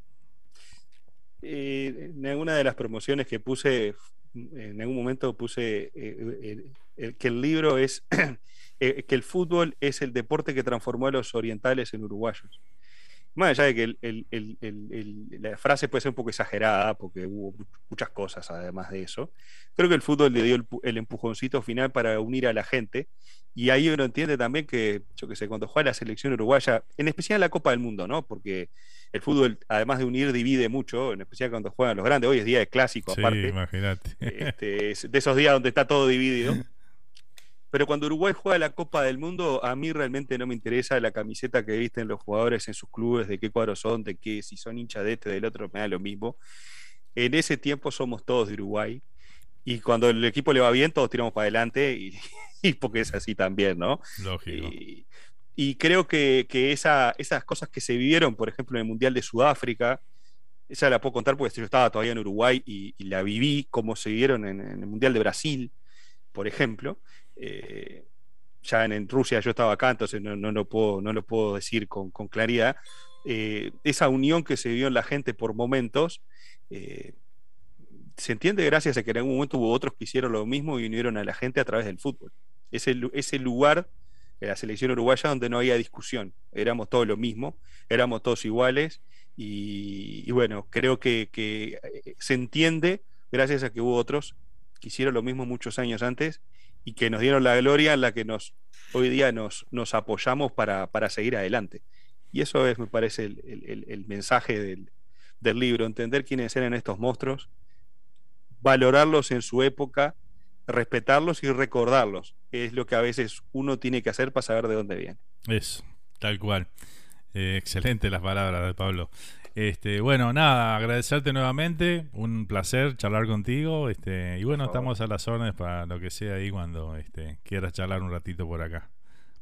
En 1.41 2.25
alguna 2.25 2.55
de 2.55 2.63
las 2.63 2.75
promociones 2.75 3.27
que 3.27 3.39
puse, 3.39 3.93
en 4.33 4.81
algún 4.81 4.95
momento 4.95 5.37
puse 5.37 5.91
eh, 5.93 7.13
que 7.19 7.27
el 7.27 7.41
libro 7.41 7.77
es 7.77 8.03
Eh, 8.79 9.03
que 9.03 9.15
el 9.15 9.23
fútbol 9.23 9.77
es 9.79 10.01
el 10.01 10.11
deporte 10.11 10.53
que 10.53 10.63
transformó 10.63 11.07
a 11.07 11.11
los 11.11 11.33
orientales 11.33 11.93
en 11.93 12.03
uruguayos. 12.03 12.59
Más 13.35 13.49
allá 13.49 13.65
de 13.65 13.75
que 13.75 15.37
la 15.39 15.57
frase 15.57 15.89
puede 15.89 16.01
ser 16.01 16.09
un 16.09 16.15
poco 16.15 16.29
exagerada, 16.29 16.93
porque 16.93 17.27
hubo 17.27 17.53
muchas 17.89 18.09
cosas 18.09 18.49
además 18.49 18.89
de 18.89 19.03
eso, 19.03 19.31
creo 19.75 19.89
que 19.89 19.95
el 19.95 20.01
fútbol 20.01 20.31
le 20.33 20.41
dio 20.41 20.65
el, 20.83 20.97
empujoncito 20.97 21.61
final 21.61 21.91
para 21.91 22.19
unir 22.21 22.47
a 22.47 22.53
la 22.53 22.63
gente. 22.63 23.09
Y 23.53 23.69
ahí 23.69 23.87
uno 23.89 24.03
entiende 24.03 24.37
también 24.37 24.65
que, 24.65 25.03
yo 25.15 25.27
que 25.27 25.35
sé, 25.35 25.47
cuando 25.47 25.67
juega 25.67 25.89
la 25.89 25.93
selección 25.93 26.33
uruguaya, 26.33 26.83
en 26.97 27.07
especial 27.07 27.39
la 27.39 27.49
Copa 27.49 27.71
del 27.71 27.79
Mundo, 27.79 28.05
¿no? 28.07 28.25
Porque 28.25 28.69
el 29.13 29.21
fútbol, 29.21 29.59
además 29.69 29.99
de 29.99 30.05
unir, 30.05 30.33
divide 30.33 30.67
mucho, 30.67 31.13
en 31.13 31.21
especial 31.21 31.51
cuando 31.51 31.71
juegan 31.71 31.95
los 31.95 32.05
grandes. 32.05 32.29
Hoy 32.29 32.39
es 32.39 32.45
día 32.45 32.59
de 32.59 32.67
clásico, 32.67 33.15
sí, 33.15 33.21
aparte. 33.21 33.47
Imagínate. 33.47 34.15
Este, 34.19 35.07
de 35.07 35.17
esos 35.17 35.37
días 35.37 35.53
donde 35.53 35.69
está 35.69 35.87
todo 35.87 36.07
dividido. 36.07 36.53
Pero 37.71 37.87
cuando 37.87 38.05
Uruguay 38.05 38.33
juega 38.33 38.57
la 38.57 38.69
Copa 38.69 39.03
del 39.03 39.17
Mundo, 39.17 39.63
a 39.63 39.75
mí 39.75 39.91
realmente 39.91 40.37
no 40.37 40.47
me 40.47 40.53
interesa 40.53 40.99
la 40.99 41.11
camiseta 41.11 41.65
que 41.65 41.77
visten 41.77 42.07
los 42.07 42.21
jugadores 42.21 42.67
en 42.67 42.73
sus 42.73 42.89
clubes, 42.89 43.27
de 43.27 43.39
qué 43.39 43.49
cuadros 43.49 43.79
son, 43.79 44.03
de 44.03 44.15
qué, 44.15 44.41
si 44.41 44.55
son 44.55 44.77
hinchas 44.77 45.03
de 45.03 45.13
este, 45.13 45.29
del 45.29 45.45
otro, 45.45 45.69
me 45.73 45.81
da 45.81 45.87
lo 45.87 45.99
mismo. 45.99 46.37
En 47.15 47.33
ese 47.33 47.57
tiempo 47.57 47.91
somos 47.91 48.23
todos 48.23 48.47
de 48.47 48.53
Uruguay. 48.55 49.01
Y 49.63 49.79
cuando 49.79 50.09
el 50.09 50.23
equipo 50.23 50.53
le 50.53 50.59
va 50.59 50.69
bien, 50.69 50.91
todos 50.91 51.09
tiramos 51.09 51.33
para 51.33 51.43
adelante, 51.43 51.97
y, 52.61 52.73
porque 52.79 53.01
es 53.01 53.13
así 53.13 53.33
también, 53.33 53.79
¿no? 53.79 53.99
Lógico. 54.19 54.69
Y, 55.57 55.75
creo 55.75 56.07
que, 56.07 56.45
esas 56.51 57.43
cosas 57.45 57.69
que 57.69 57.81
se 57.81 57.97
vivieron, 57.97 58.35
por 58.35 58.47
ejemplo, 58.47 58.77
en 58.77 58.81
el 58.81 58.87
Mundial 58.87 59.13
de 59.13 59.21
Sudáfrica, 59.21 60.01
esa 60.67 60.89
la 60.89 60.99
puedo 60.99 61.13
contar 61.13 61.37
porque 61.37 61.55
yo 61.55 61.63
estaba 61.63 61.89
todavía 61.89 62.11
en 62.11 62.19
Uruguay 62.19 62.61
y, 62.65 62.93
la 63.03 63.23
viví 63.23 63.67
como 63.71 63.95
se 63.95 64.09
vivieron 64.09 64.47
en, 64.47 64.61
el 64.61 64.85
Mundial 64.85 65.13
de 65.13 65.19
Brasil, 65.19 65.71
por 66.31 66.47
ejemplo. 66.47 66.99
Eh, 67.35 68.05
ya 68.63 68.85
en, 68.85 69.07
Rusia 69.07 69.39
yo 69.39 69.51
estaba 69.51 69.73
acá, 69.73 69.91
entonces 69.91 70.21
no, 70.21 70.35
lo, 70.35 70.65
puedo, 70.67 71.01
no 71.01 71.13
lo 71.13 71.23
puedo 71.23 71.55
decir 71.55 71.87
con, 71.87 72.09
claridad, 72.29 72.77
eh, 73.25 73.71
esa 73.83 74.09
unión 74.09 74.43
que 74.43 74.57
se 74.57 74.69
vio 74.69 74.87
en 74.87 74.93
la 74.93 75.03
gente 75.03 75.33
por 75.33 75.53
momentos, 75.53 76.21
eh, 76.69 77.13
se 78.17 78.31
entiende 78.31 78.65
gracias 78.65 78.97
a 78.97 79.03
que 79.03 79.11
en 79.11 79.17
algún 79.17 79.35
momento 79.35 79.57
hubo 79.57 79.71
otros 79.71 79.93
que 79.93 80.05
hicieron 80.05 80.31
lo 80.31 80.45
mismo 80.45 80.79
y 80.79 80.85
unieron 80.85 81.17
a 81.17 81.23
la 81.23 81.33
gente 81.33 81.59
a 81.59 81.65
través 81.65 81.85
del 81.85 81.99
fútbol. 81.99 82.31
Es 82.71 82.87
el, 82.87 83.11
ese 83.13 83.39
lugar 83.39 83.89
la 84.39 84.55
selección 84.55 84.91
uruguaya 84.91 85.29
donde 85.29 85.49
no 85.49 85.57
había 85.57 85.75
discusión, 85.75 86.33
éramos 86.51 86.89
todos 86.89 87.07
lo 87.07 87.17
mismo, 87.17 87.57
éramos 87.89 88.21
todos 88.21 88.45
iguales 88.45 89.01
y, 89.37 90.29
bueno, 90.31 90.67
creo 90.69 90.99
que 90.99 91.79
se 92.19 92.33
entiende 92.35 93.01
gracias 93.31 93.63
a 93.63 93.71
que 93.71 93.81
hubo 93.81 93.95
otros 93.95 94.35
que 94.79 94.89
hicieron 94.89 95.13
lo 95.13 95.23
mismo 95.23 95.45
muchos 95.45 95.79
años 95.79 96.03
antes 96.03 96.41
y 96.85 96.93
que 96.93 97.09
nos 97.09 97.19
dieron 97.19 97.43
la 97.43 97.57
gloria 97.57 97.93
en 97.93 98.01
la 98.01 98.13
que 98.13 98.23
nos, 98.23 98.53
hoy 98.93 99.09
día 99.09 99.31
nos, 99.31 99.65
nos 99.71 99.93
apoyamos 99.93 100.51
para, 100.51 101.09
seguir 101.09 101.35
adelante. 101.35 101.81
Y 102.31 102.41
eso 102.41 102.67
es, 102.67 102.77
me 102.77 102.87
parece, 102.87 103.25
el, 103.25 104.05
mensaje 104.07 104.59
del, 104.59 105.59
libro, 105.59 105.85
entender 105.85 106.23
quiénes 106.23 106.55
eran 106.55 106.73
estos 106.73 106.99
monstruos, 106.99 107.49
valorarlos 108.61 109.31
en 109.31 109.41
su 109.41 109.63
época, 109.63 110.15
respetarlos 110.67 111.43
y 111.43 111.51
recordarlos, 111.51 112.35
es 112.51 112.73
lo 112.73 112.85
que 112.85 112.95
a 112.95 113.01
veces 113.01 113.41
uno 113.51 113.79
tiene 113.79 114.01
que 114.01 114.09
hacer 114.09 114.31
para 114.31 114.43
saber 114.43 114.67
de 114.67 114.75
dónde 114.75 114.95
viene. 114.95 115.17
Eso, 115.47 115.83
tal 116.19 116.39
cual. 116.39 116.67
Eh, 117.33 117.57
excelente 117.57 118.09
las 118.09 118.21
palabras 118.21 118.65
de 118.65 118.73
Pablo. 118.73 119.09
Este, 119.55 120.01
bueno, 120.01 120.33
nada, 120.33 120.75
agradecerte 120.75 121.31
nuevamente, 121.31 122.07
un 122.11 122.45
placer 122.45 122.97
charlar 122.97 123.25
contigo, 123.25 123.89
este, 123.89 124.37
y 124.37 124.43
bueno, 124.43 124.65
estamos 124.65 124.99
a 124.99 125.07
las 125.07 125.25
órdenes 125.29 125.53
para 125.53 125.85
lo 125.85 125.97
que 125.97 126.09
sea 126.09 126.35
ahí 126.35 126.51
cuando 126.51 126.97
este, 126.97 127.39
quieras 127.43 127.71
charlar 127.71 128.01
un 128.01 128.11
ratito 128.11 128.45
por 128.45 128.61
acá. 128.61 128.89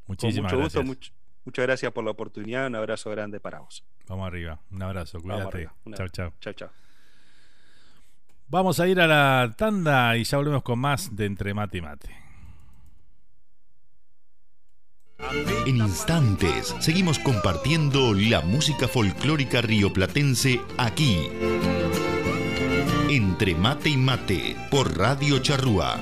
Muchísimas 0.05 0.53
mucho 0.53 0.61
gracias. 0.61 0.85
Gusto, 0.85 1.13
muchas 1.45 1.65
gracias 1.65 1.91
por 1.91 2.03
la 2.03 2.11
oportunidad, 2.11 2.67
un 2.67 2.75
abrazo 2.75 3.09
grande 3.09 3.39
para 3.39 3.61
vos. 3.61 3.83
Vamos 4.07 4.27
arriba, 4.27 4.59
un 4.69 4.83
abrazo, 4.83 5.19
cuídate. 5.19 5.67
Chao, 5.95 6.07
chao. 6.09 6.33
Chao, 6.39 6.53
chao. 6.53 6.69
Vamos 8.49 8.79
a 8.79 8.87
ir 8.87 9.01
a 9.01 9.07
la 9.07 9.55
tanda 9.57 10.15
y 10.15 10.25
ya 10.25 10.37
volvemos 10.37 10.61
con 10.61 10.77
más 10.77 11.15
de 11.15 11.25
Entre 11.25 11.55
Mate 11.55 11.79
y 11.79 11.81
Mate. 11.81 12.22
En 15.65 15.77
instantes 15.77 16.75
seguimos 16.79 17.19
compartiendo 17.19 18.13
la 18.13 18.41
música 18.41 18.87
folclórica 18.87 19.61
rioplatense 19.61 20.61
aquí. 20.77 21.29
Entre 23.09 23.55
mate 23.55 23.89
y 23.89 23.97
mate 23.97 24.55
por 24.69 24.97
Radio 24.97 25.39
Charrúa. 25.39 25.99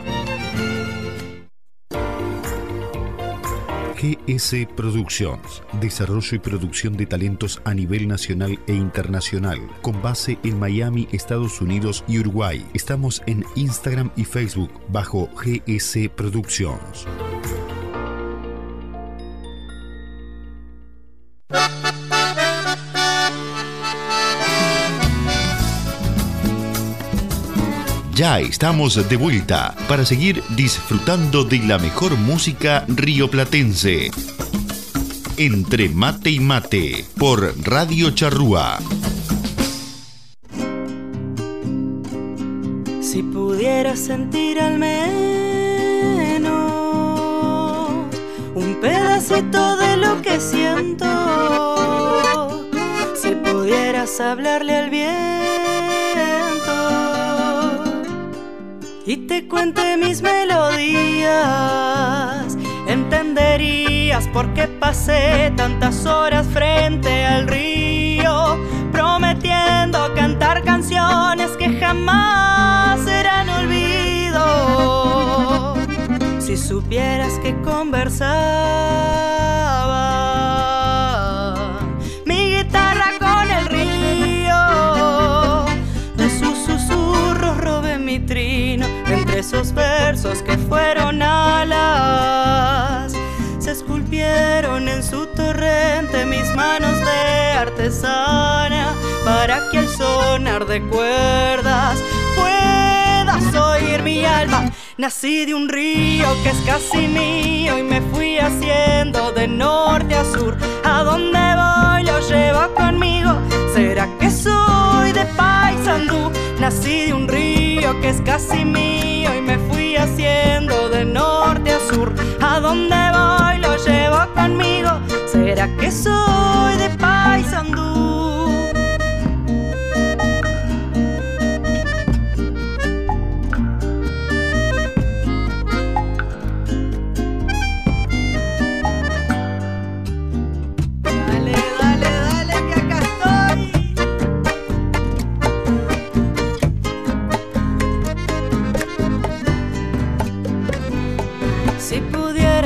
GS 4.01 4.65
Productions, 4.75 5.61
desarrollo 5.79 6.35
y 6.35 6.39
producción 6.39 6.97
de 6.97 7.05
talentos 7.05 7.61
a 7.65 7.75
nivel 7.75 8.07
nacional 8.07 8.57
e 8.65 8.73
internacional, 8.73 9.59
con 9.83 10.01
base 10.01 10.39
en 10.43 10.57
Miami, 10.57 11.07
Estados 11.11 11.61
Unidos 11.61 12.03
y 12.07 12.17
Uruguay. 12.17 12.65
Estamos 12.73 13.21
en 13.27 13.45
Instagram 13.55 14.09
y 14.15 14.25
Facebook 14.25 14.71
bajo 14.89 15.29
GS 15.35 16.09
Productions. 16.15 17.05
Ya 28.21 28.39
estamos 28.39 29.09
de 29.09 29.17
vuelta 29.17 29.73
para 29.87 30.05
seguir 30.05 30.43
disfrutando 30.55 31.43
de 31.43 31.57
la 31.57 31.79
mejor 31.79 32.15
música 32.17 32.85
rioplatense. 32.87 34.11
Entre 35.37 35.89
mate 35.89 36.29
y 36.29 36.39
mate 36.39 37.03
por 37.17 37.55
Radio 37.63 38.11
Charrúa. 38.11 38.77
Si 43.01 43.23
pudiera 43.23 43.95
sentir 43.95 44.59
al 44.59 44.77
menos 44.77 45.50
un 48.61 48.79
pedacito 48.79 49.75
de 49.77 49.97
lo 49.97 50.21
que 50.21 50.39
siento, 50.39 51.07
si 53.15 53.35
pudieras 53.35 54.19
hablarle 54.19 54.75
al 54.75 54.89
bien 54.89 55.41
y 59.05 59.17
te 59.27 59.47
cuente 59.47 59.97
mis 59.97 60.21
melodías, 60.21 61.35
entenderías 62.87 64.27
por 64.27 64.53
qué 64.53 64.67
pasé 64.67 65.51
tantas 65.57 66.05
horas 66.05 66.47
frente 66.47 67.25
al 67.25 67.47
río. 67.47 68.57
Prometiendo 68.91 70.13
cantar 70.15 70.63
canciones 70.63 71.51
que 71.57 71.79
jamás 71.79 72.99
serán 73.01 73.49
olvido. 73.49 73.80
Si 76.51 76.57
supieras 76.57 77.39
que 77.39 77.55
conversaba 77.61 78.27
mi 82.25 82.57
guitarra 82.57 83.11
con 83.19 83.49
el 83.49 83.67
río, 83.67 85.63
de 86.17 86.29
sus 86.29 86.57
susurros 86.65 87.57
robé 87.57 87.97
mi 87.99 88.19
trino 88.19 88.85
entre 89.07 89.39
esos 89.39 89.73
versos 89.73 90.41
que 90.41 90.57
fueron 90.57 91.21
alas. 91.21 93.13
Se 93.59 93.71
esculpieron 93.71 94.89
en 94.89 95.03
su 95.03 95.27
torrente 95.27 96.25
mis 96.25 96.53
manos 96.53 96.99
de 96.99 97.53
artesana 97.59 98.93
para 99.23 99.69
que 99.69 99.77
al 99.77 99.87
sonar 99.87 100.65
de 100.65 100.85
cuerdas 100.85 101.97
puedas 102.35 103.55
oír 103.55 104.03
mi 104.03 104.25
alma. 104.25 104.69
Nací 105.01 105.45
de 105.45 105.55
un 105.55 105.67
río 105.67 106.27
que 106.43 106.49
es 106.49 106.61
casi 106.63 107.07
mío 107.07 107.75
y 107.75 107.81
me 107.81 108.01
fui 108.13 108.37
haciendo 108.37 109.31
de 109.31 109.47
norte 109.47 110.13
a 110.13 110.23
sur. 110.23 110.55
A 110.83 111.01
donde 111.01 111.39
voy 111.39 112.03
lo 112.03 112.19
llevo 112.29 112.71
conmigo. 112.75 113.31
¿Será 113.73 114.07
que 114.19 114.29
soy 114.29 115.11
de 115.11 115.25
Paysandú? 115.35 116.31
Nací 116.59 117.07
de 117.07 117.13
un 117.15 117.27
río 117.27 117.99
que 117.99 118.09
es 118.09 118.21
casi 118.21 118.63
mío 118.63 119.35
y 119.35 119.41
me 119.41 119.57
fui 119.57 119.95
haciendo 119.95 120.89
de 120.89 121.03
norte 121.03 121.71
a 121.71 121.79
sur. 121.91 122.13
A 122.39 122.59
donde 122.59 123.01
voy 123.11 123.57
lo 123.57 123.83
llevo 123.83 124.31
conmigo. 124.35 125.01
¿Será 125.25 125.67
que 125.77 125.89
soy 125.89 126.77
de 126.77 126.89
Paysandú? 126.99 128.30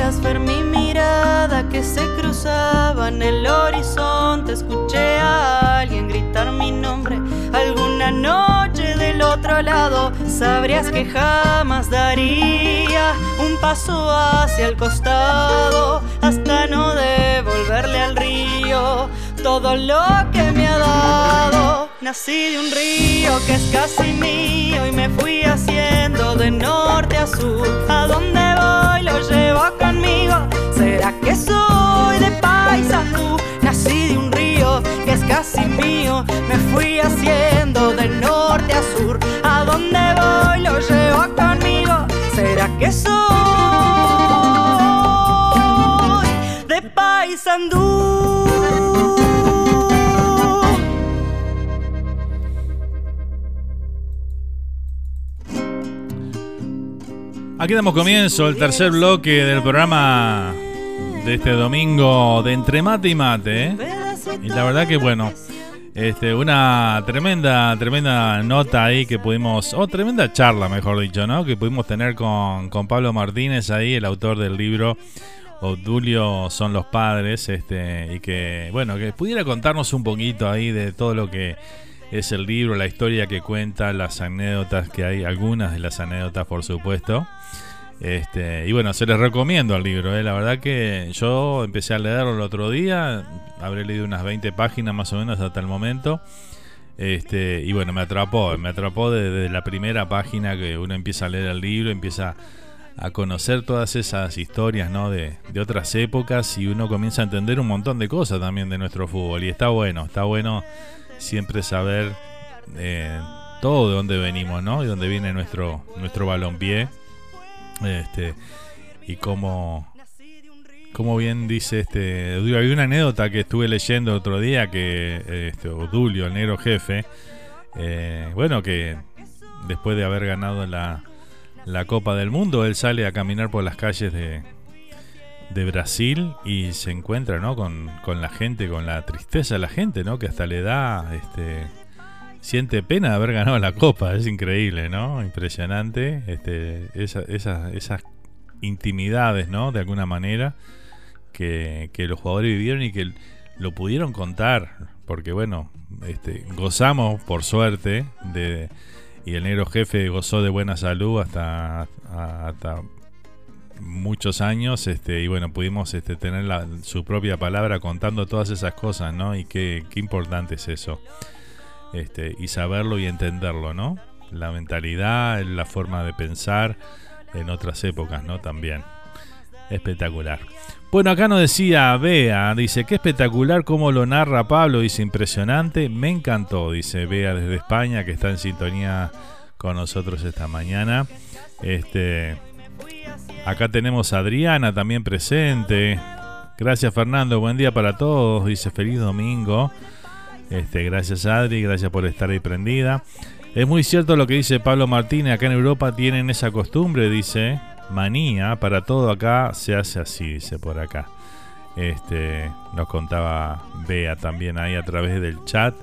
Pudieras 0.06 0.20
ver 0.20 0.38
mi 0.38 0.62
mirada 0.62 1.68
que 1.68 1.82
se 1.82 2.00
cruzaba 2.16 3.08
en 3.08 3.22
el 3.22 3.46
horizonte, 3.46 4.52
escuché 4.52 5.18
a 5.18 5.80
alguien 5.80 6.08
gritar 6.08 6.52
mi 6.52 6.70
nombre 6.70 7.18
alguna 7.52 8.10
noche 8.12 8.94
del 8.96 9.20
otro 9.22 9.62
lado, 9.62 10.12
sabrías 10.28 10.90
que 10.90 11.06
jamás 11.06 11.90
daría 11.90 13.14
un 13.38 13.56
paso 13.60 14.10
hacia 14.10 14.68
el 14.68 14.76
costado 14.76 16.02
hasta 16.20 16.66
no 16.68 16.94
devolverle 16.94 17.98
al 17.98 18.16
río 18.16 19.08
todo 19.42 19.76
lo 19.76 20.02
que 20.32 20.42
me 20.52 20.68
ha 20.68 20.78
dado. 20.78 21.88
Nací 22.00 22.52
de 22.52 22.58
un 22.60 22.70
río 22.70 23.32
que 23.46 23.54
es 23.54 23.70
casi 23.72 24.12
mío 24.12 24.86
y 24.86 24.92
me 24.92 25.08
fui 25.08 25.42
haciendo 25.42 26.36
de 26.36 26.50
norte 26.50 27.16
a 27.16 27.26
sur. 27.26 27.66
A 27.88 28.06
donde 28.06 28.35
casi 35.36 35.66
mío. 35.66 36.24
Me 36.48 36.56
fui 36.72 36.98
haciendo 36.98 37.92
de 37.92 38.08
norte 38.08 38.72
a 38.72 38.82
sur. 38.96 39.18
A 39.42 39.64
donde 39.64 39.98
voy 40.20 40.60
lo 40.62 40.78
llevo 40.88 41.22
conmigo. 41.36 41.94
¿Será 42.34 42.70
que 42.78 42.90
soy 42.90 43.16
de 46.68 46.80
Paysandú? 46.94 48.46
Aquí 57.58 57.74
damos 57.74 57.94
comienzo 57.94 58.48
el 58.48 58.56
tercer 58.56 58.90
bloque 58.90 59.44
del 59.44 59.62
programa 59.62 60.54
de 61.24 61.34
este 61.34 61.50
domingo 61.50 62.42
de 62.42 62.52
Entre 62.52 62.80
Mate 62.80 63.08
y 63.08 63.14
Mate. 63.14 63.64
¿eh? 63.64 64.05
Y 64.42 64.48
la 64.48 64.64
verdad 64.64 64.86
que 64.86 64.96
bueno, 64.96 65.32
este, 65.94 66.34
una 66.34 67.02
tremenda, 67.06 67.74
tremenda 67.78 68.42
nota 68.42 68.84
ahí 68.84 69.06
que 69.06 69.18
pudimos, 69.18 69.72
o 69.74 69.86
tremenda 69.88 70.32
charla 70.32 70.68
mejor 70.68 71.00
dicho, 71.00 71.26
¿no? 71.26 71.44
Que 71.44 71.56
pudimos 71.56 71.86
tener 71.86 72.14
con, 72.14 72.68
con 72.68 72.86
Pablo 72.86 73.12
Martínez 73.12 73.70
ahí, 73.70 73.94
el 73.94 74.04
autor 74.04 74.38
del 74.38 74.56
libro 74.56 74.96
Obdulio 75.60 76.50
son 76.50 76.72
los 76.72 76.86
padres, 76.86 77.48
este, 77.48 78.14
y 78.14 78.20
que, 78.20 78.68
bueno, 78.72 78.96
que 78.98 79.12
pudiera 79.12 79.44
contarnos 79.44 79.92
un 79.94 80.04
poquito 80.04 80.50
ahí 80.50 80.70
de 80.70 80.92
todo 80.92 81.14
lo 81.14 81.30
que 81.30 81.56
es 82.10 82.30
el 82.30 82.44
libro, 82.44 82.74
la 82.74 82.86
historia 82.86 83.26
que 83.26 83.40
cuenta, 83.40 83.92
las 83.92 84.20
anécdotas 84.20 84.90
que 84.90 85.04
hay, 85.04 85.24
algunas 85.24 85.72
de 85.72 85.78
las 85.78 85.98
anécdotas 85.98 86.46
por 86.46 86.62
supuesto. 86.62 87.26
Este, 88.00 88.66
y 88.66 88.72
bueno, 88.72 88.92
se 88.92 89.06
les 89.06 89.18
recomiendo 89.18 89.74
el 89.74 89.82
libro, 89.82 90.16
¿eh? 90.16 90.22
la 90.22 90.34
verdad 90.34 90.58
que 90.58 91.08
yo 91.12 91.64
empecé 91.64 91.94
a 91.94 91.98
leerlo 91.98 92.34
el 92.34 92.42
otro 92.42 92.68
día, 92.70 93.24
habré 93.58 93.86
leído 93.86 94.04
unas 94.04 94.22
20 94.22 94.52
páginas 94.52 94.94
más 94.94 95.12
o 95.12 95.16
menos 95.16 95.40
hasta 95.40 95.60
el 95.60 95.66
momento. 95.66 96.20
Este, 96.98 97.62
y 97.64 97.72
bueno, 97.72 97.92
me 97.92 98.02
atrapó, 98.02 98.56
me 98.58 98.70
atrapó 98.70 99.10
desde 99.10 99.50
la 99.50 99.62
primera 99.64 100.08
página 100.08 100.56
que 100.56 100.78
uno 100.78 100.94
empieza 100.94 101.26
a 101.26 101.28
leer 101.28 101.46
el 101.46 101.60
libro, 101.60 101.90
empieza 101.90 102.36
a 102.98 103.10
conocer 103.10 103.62
todas 103.62 103.94
esas 103.96 104.38
historias 104.38 104.90
de 105.10 105.60
otras 105.60 105.94
épocas 105.94 106.56
y 106.56 106.66
uno 106.66 106.88
comienza 106.88 107.20
a 107.20 107.24
entender 107.24 107.60
un 107.60 107.66
montón 107.66 107.98
de 107.98 108.08
cosas 108.08 108.40
también 108.40 108.70
de 108.70 108.78
nuestro 108.78 109.06
fútbol. 109.06 109.44
Y 109.44 109.48
está 109.50 109.68
bueno, 109.68 110.06
está 110.06 110.24
bueno 110.24 110.64
siempre 111.18 111.62
saber 111.62 112.12
eh, 112.76 113.20
todo 113.60 113.90
de 113.90 113.96
dónde 113.96 114.18
venimos, 114.18 114.62
¿no? 114.62 114.82
Y 114.82 114.86
dónde 114.86 115.08
viene 115.08 115.32
nuestro, 115.32 115.82
nuestro 115.98 116.26
balompié. 116.26 116.88
Este, 117.84 118.34
y 119.06 119.16
como 119.16 119.86
bien 121.18 121.46
dice 121.46 121.80
este 121.80 122.36
Hay 122.36 122.70
una 122.70 122.84
anécdota 122.84 123.28
que 123.28 123.40
estuve 123.40 123.68
leyendo 123.68 124.14
otro 124.14 124.40
día 124.40 124.70
que 124.70 125.50
este, 125.52 125.68
Odulio, 125.68 126.26
el 126.26 126.34
negro 126.34 126.56
jefe, 126.56 127.04
eh, 127.76 128.30
bueno, 128.34 128.62
que 128.62 128.96
después 129.68 129.96
de 129.96 130.04
haber 130.04 130.26
ganado 130.26 130.66
la, 130.66 131.02
la 131.66 131.84
Copa 131.84 132.14
del 132.14 132.30
Mundo, 132.30 132.64
él 132.64 132.74
sale 132.74 133.06
a 133.06 133.12
caminar 133.12 133.50
por 133.50 133.62
las 133.62 133.76
calles 133.76 134.12
de, 134.12 134.42
de 135.50 135.64
Brasil 135.64 136.32
y 136.44 136.72
se 136.72 136.90
encuentra 136.90 137.38
¿no? 137.38 137.56
con, 137.56 137.90
con 138.02 138.20
la 138.20 138.28
gente, 138.28 138.68
con 138.68 138.86
la 138.86 139.04
tristeza 139.04 139.56
de 139.56 139.58
la 139.60 139.68
gente, 139.68 140.04
¿no? 140.04 140.18
que 140.18 140.26
hasta 140.26 140.46
le 140.46 140.62
da, 140.62 141.14
este, 141.14 141.66
siente 142.46 142.80
pena 142.82 143.08
de 143.10 143.14
haber 143.16 143.32
ganado 143.32 143.58
la 143.58 143.72
copa, 143.72 144.14
es 144.14 144.26
increíble, 144.28 144.88
¿no? 144.88 145.20
Impresionante, 145.20 146.22
este, 146.28 146.88
esa, 146.94 147.22
esa- 147.22 147.72
esas 147.72 148.04
intimidades, 148.60 149.48
¿no? 149.48 149.72
De 149.72 149.80
alguna 149.80 150.06
manera 150.06 150.54
que, 151.32 151.90
los 152.08 152.20
jugadores 152.20 152.52
vivieron 152.56 152.82
y 152.82 152.92
que 152.92 153.12
lo 153.58 153.72
pudieron 153.72 154.12
contar, 154.12 154.90
porque 155.06 155.32
bueno, 155.32 155.72
este, 156.06 156.44
gozamos 156.56 157.20
por 157.22 157.42
suerte 157.42 158.04
de 158.32 158.68
y 159.24 159.34
el 159.34 159.42
negro 159.42 159.66
jefe 159.66 160.08
gozó 160.08 160.40
de 160.40 160.50
buena 160.50 160.76
salud 160.76 161.20
hasta, 161.20 161.88
muchos 163.80 164.40
años 164.40 164.86
este 164.86 165.20
y 165.20 165.26
bueno 165.28 165.52
pudimos 165.52 165.92
este 165.94 166.16
tener 166.16 166.44
la- 166.44 166.66
su 166.82 167.04
propia 167.04 167.36
palabra 167.36 167.78
contando 167.80 168.24
todas 168.26 168.48
esas 168.50 168.72
cosas 168.74 169.12
no 169.12 169.34
y 169.36 169.44
qué 169.44 169.84
importante 169.96 170.54
es 170.54 170.68
eso 170.68 170.98
este 171.96 172.34
y 172.38 172.48
saberlo 172.48 172.98
y 172.98 173.06
entenderlo 173.06 173.74
no 173.74 173.96
la 174.30 174.50
mentalidad 174.50 175.42
la 175.42 175.64
forma 175.64 176.04
de 176.04 176.12
pensar 176.12 176.76
en 177.34 177.50
otras 177.50 177.82
épocas 177.84 178.24
no 178.24 178.40
también 178.40 178.82
espectacular 179.70 180.40
bueno 180.92 181.10
acá 181.10 181.28
nos 181.28 181.40
decía 181.40 181.96
Bea 181.96 182.54
dice 182.54 182.84
qué 182.84 182.96
espectacular 182.96 183.64
cómo 183.64 183.92
lo 183.92 184.06
narra 184.06 184.48
Pablo 184.48 184.80
dice 184.80 185.02
impresionante 185.02 185.88
me 185.88 186.10
encantó 186.10 186.70
dice 186.70 187.06
Bea 187.06 187.34
desde 187.34 187.56
España 187.56 188.04
que 188.04 188.12
está 188.12 188.30
en 188.30 188.38
sintonía 188.38 189.10
con 189.56 189.76
nosotros 189.76 190.22
esta 190.24 190.48
mañana 190.48 191.06
este 191.62 192.36
Acá 193.46 193.68
tenemos 193.68 194.12
a 194.12 194.18
Adriana 194.18 194.74
también 194.74 195.04
presente. 195.04 196.00
Gracias 196.58 196.92
Fernando, 196.92 197.38
buen 197.38 197.56
día 197.56 197.72
para 197.72 197.96
todos. 197.96 198.44
Dice 198.44 198.72
feliz 198.72 198.98
domingo. 198.98 199.70
Este, 200.50 200.84
gracias 200.84 201.26
Adri, 201.26 201.62
gracias 201.62 201.90
por 201.90 202.06
estar 202.06 202.30
ahí 202.30 202.40
prendida. 202.40 203.02
Es 203.54 203.66
muy 203.66 203.82
cierto 203.82 204.16
lo 204.16 204.26
que 204.26 204.34
dice 204.34 204.60
Pablo 204.60 204.86
Martínez. 204.86 205.34
Acá 205.34 205.46
en 205.46 205.52
Europa 205.52 205.96
tienen 205.96 206.30
esa 206.30 206.50
costumbre, 206.50 207.10
dice 207.10 207.60
manía. 207.90 208.56
Para 208.56 208.82
todo 208.82 209.10
acá 209.10 209.52
se 209.54 209.74
hace 209.74 210.00
así, 210.00 210.34
dice 210.34 210.58
por 210.58 210.78
acá. 210.78 211.06
Este, 211.76 212.50
nos 212.74 212.88
contaba 212.88 213.62
Bea 213.86 214.16
también 214.16 214.58
ahí 214.58 214.74
a 214.74 214.82
través 214.82 215.20
del 215.20 215.44
chat. 215.44 215.74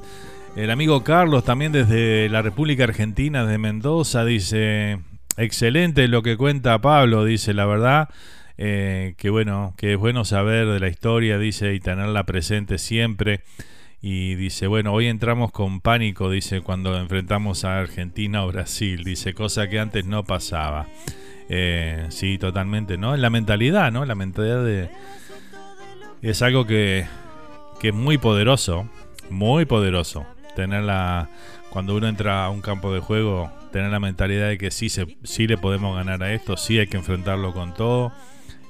El 0.55 0.69
amigo 0.69 1.03
Carlos 1.03 1.43
también 1.43 1.71
desde 1.71 2.29
la 2.29 2.41
República 2.41 2.83
Argentina, 2.83 3.45
de 3.45 3.57
Mendoza, 3.57 4.23
dice, 4.23 4.99
excelente 5.35 6.07
lo 6.07 6.21
que 6.21 6.37
cuenta 6.37 6.79
Pablo, 6.79 7.25
dice, 7.25 7.55
la 7.55 7.65
verdad, 7.65 8.09
eh, 8.57 9.15
que 9.17 9.31
bueno, 9.31 9.73
que 9.77 9.93
es 9.93 9.99
bueno 9.99 10.25
saber 10.25 10.67
de 10.67 10.79
la 10.79 10.89
historia, 10.89 11.39
dice, 11.39 11.73
y 11.73 11.79
tenerla 11.79 12.23
presente 12.25 12.77
siempre. 12.77 13.41
Y 14.05 14.35
dice, 14.35 14.67
bueno, 14.67 14.91
hoy 14.91 15.07
entramos 15.07 15.53
con 15.53 15.79
pánico, 15.79 16.29
dice, 16.29 16.59
cuando 16.59 16.97
enfrentamos 16.97 17.63
a 17.63 17.79
Argentina 17.79 18.43
o 18.43 18.49
Brasil, 18.49 19.01
dice, 19.05 19.33
cosa 19.33 19.69
que 19.69 19.79
antes 19.79 20.05
no 20.05 20.25
pasaba. 20.25 20.87
Eh, 21.47 22.07
sí, 22.09 22.37
totalmente, 22.37 22.97
¿no? 22.97 23.15
La 23.15 23.29
mentalidad, 23.29 23.93
¿no? 23.93 24.03
La 24.03 24.13
mentalidad 24.13 24.61
de... 24.65 24.89
Es 26.21 26.41
algo 26.41 26.65
que, 26.67 27.05
que 27.79 27.87
es 27.87 27.93
muy 27.93 28.17
poderoso, 28.17 28.89
muy 29.29 29.63
poderoso. 29.63 30.25
Tenerla, 30.53 31.29
cuando 31.69 31.95
uno 31.95 32.09
entra 32.09 32.43
a 32.43 32.49
un 32.49 32.59
campo 32.59 32.93
de 32.93 32.99
juego, 32.99 33.53
tener 33.71 33.89
la 33.89 34.01
mentalidad 34.01 34.49
de 34.49 34.57
que 34.57 34.69
sí, 34.69 34.89
se, 34.89 35.15
sí 35.23 35.47
le 35.47 35.57
podemos 35.57 35.95
ganar 35.95 36.21
a 36.23 36.33
esto, 36.33 36.57
sí 36.57 36.77
hay 36.77 36.87
que 36.87 36.97
enfrentarlo 36.97 37.53
con 37.53 37.73
todo. 37.73 38.11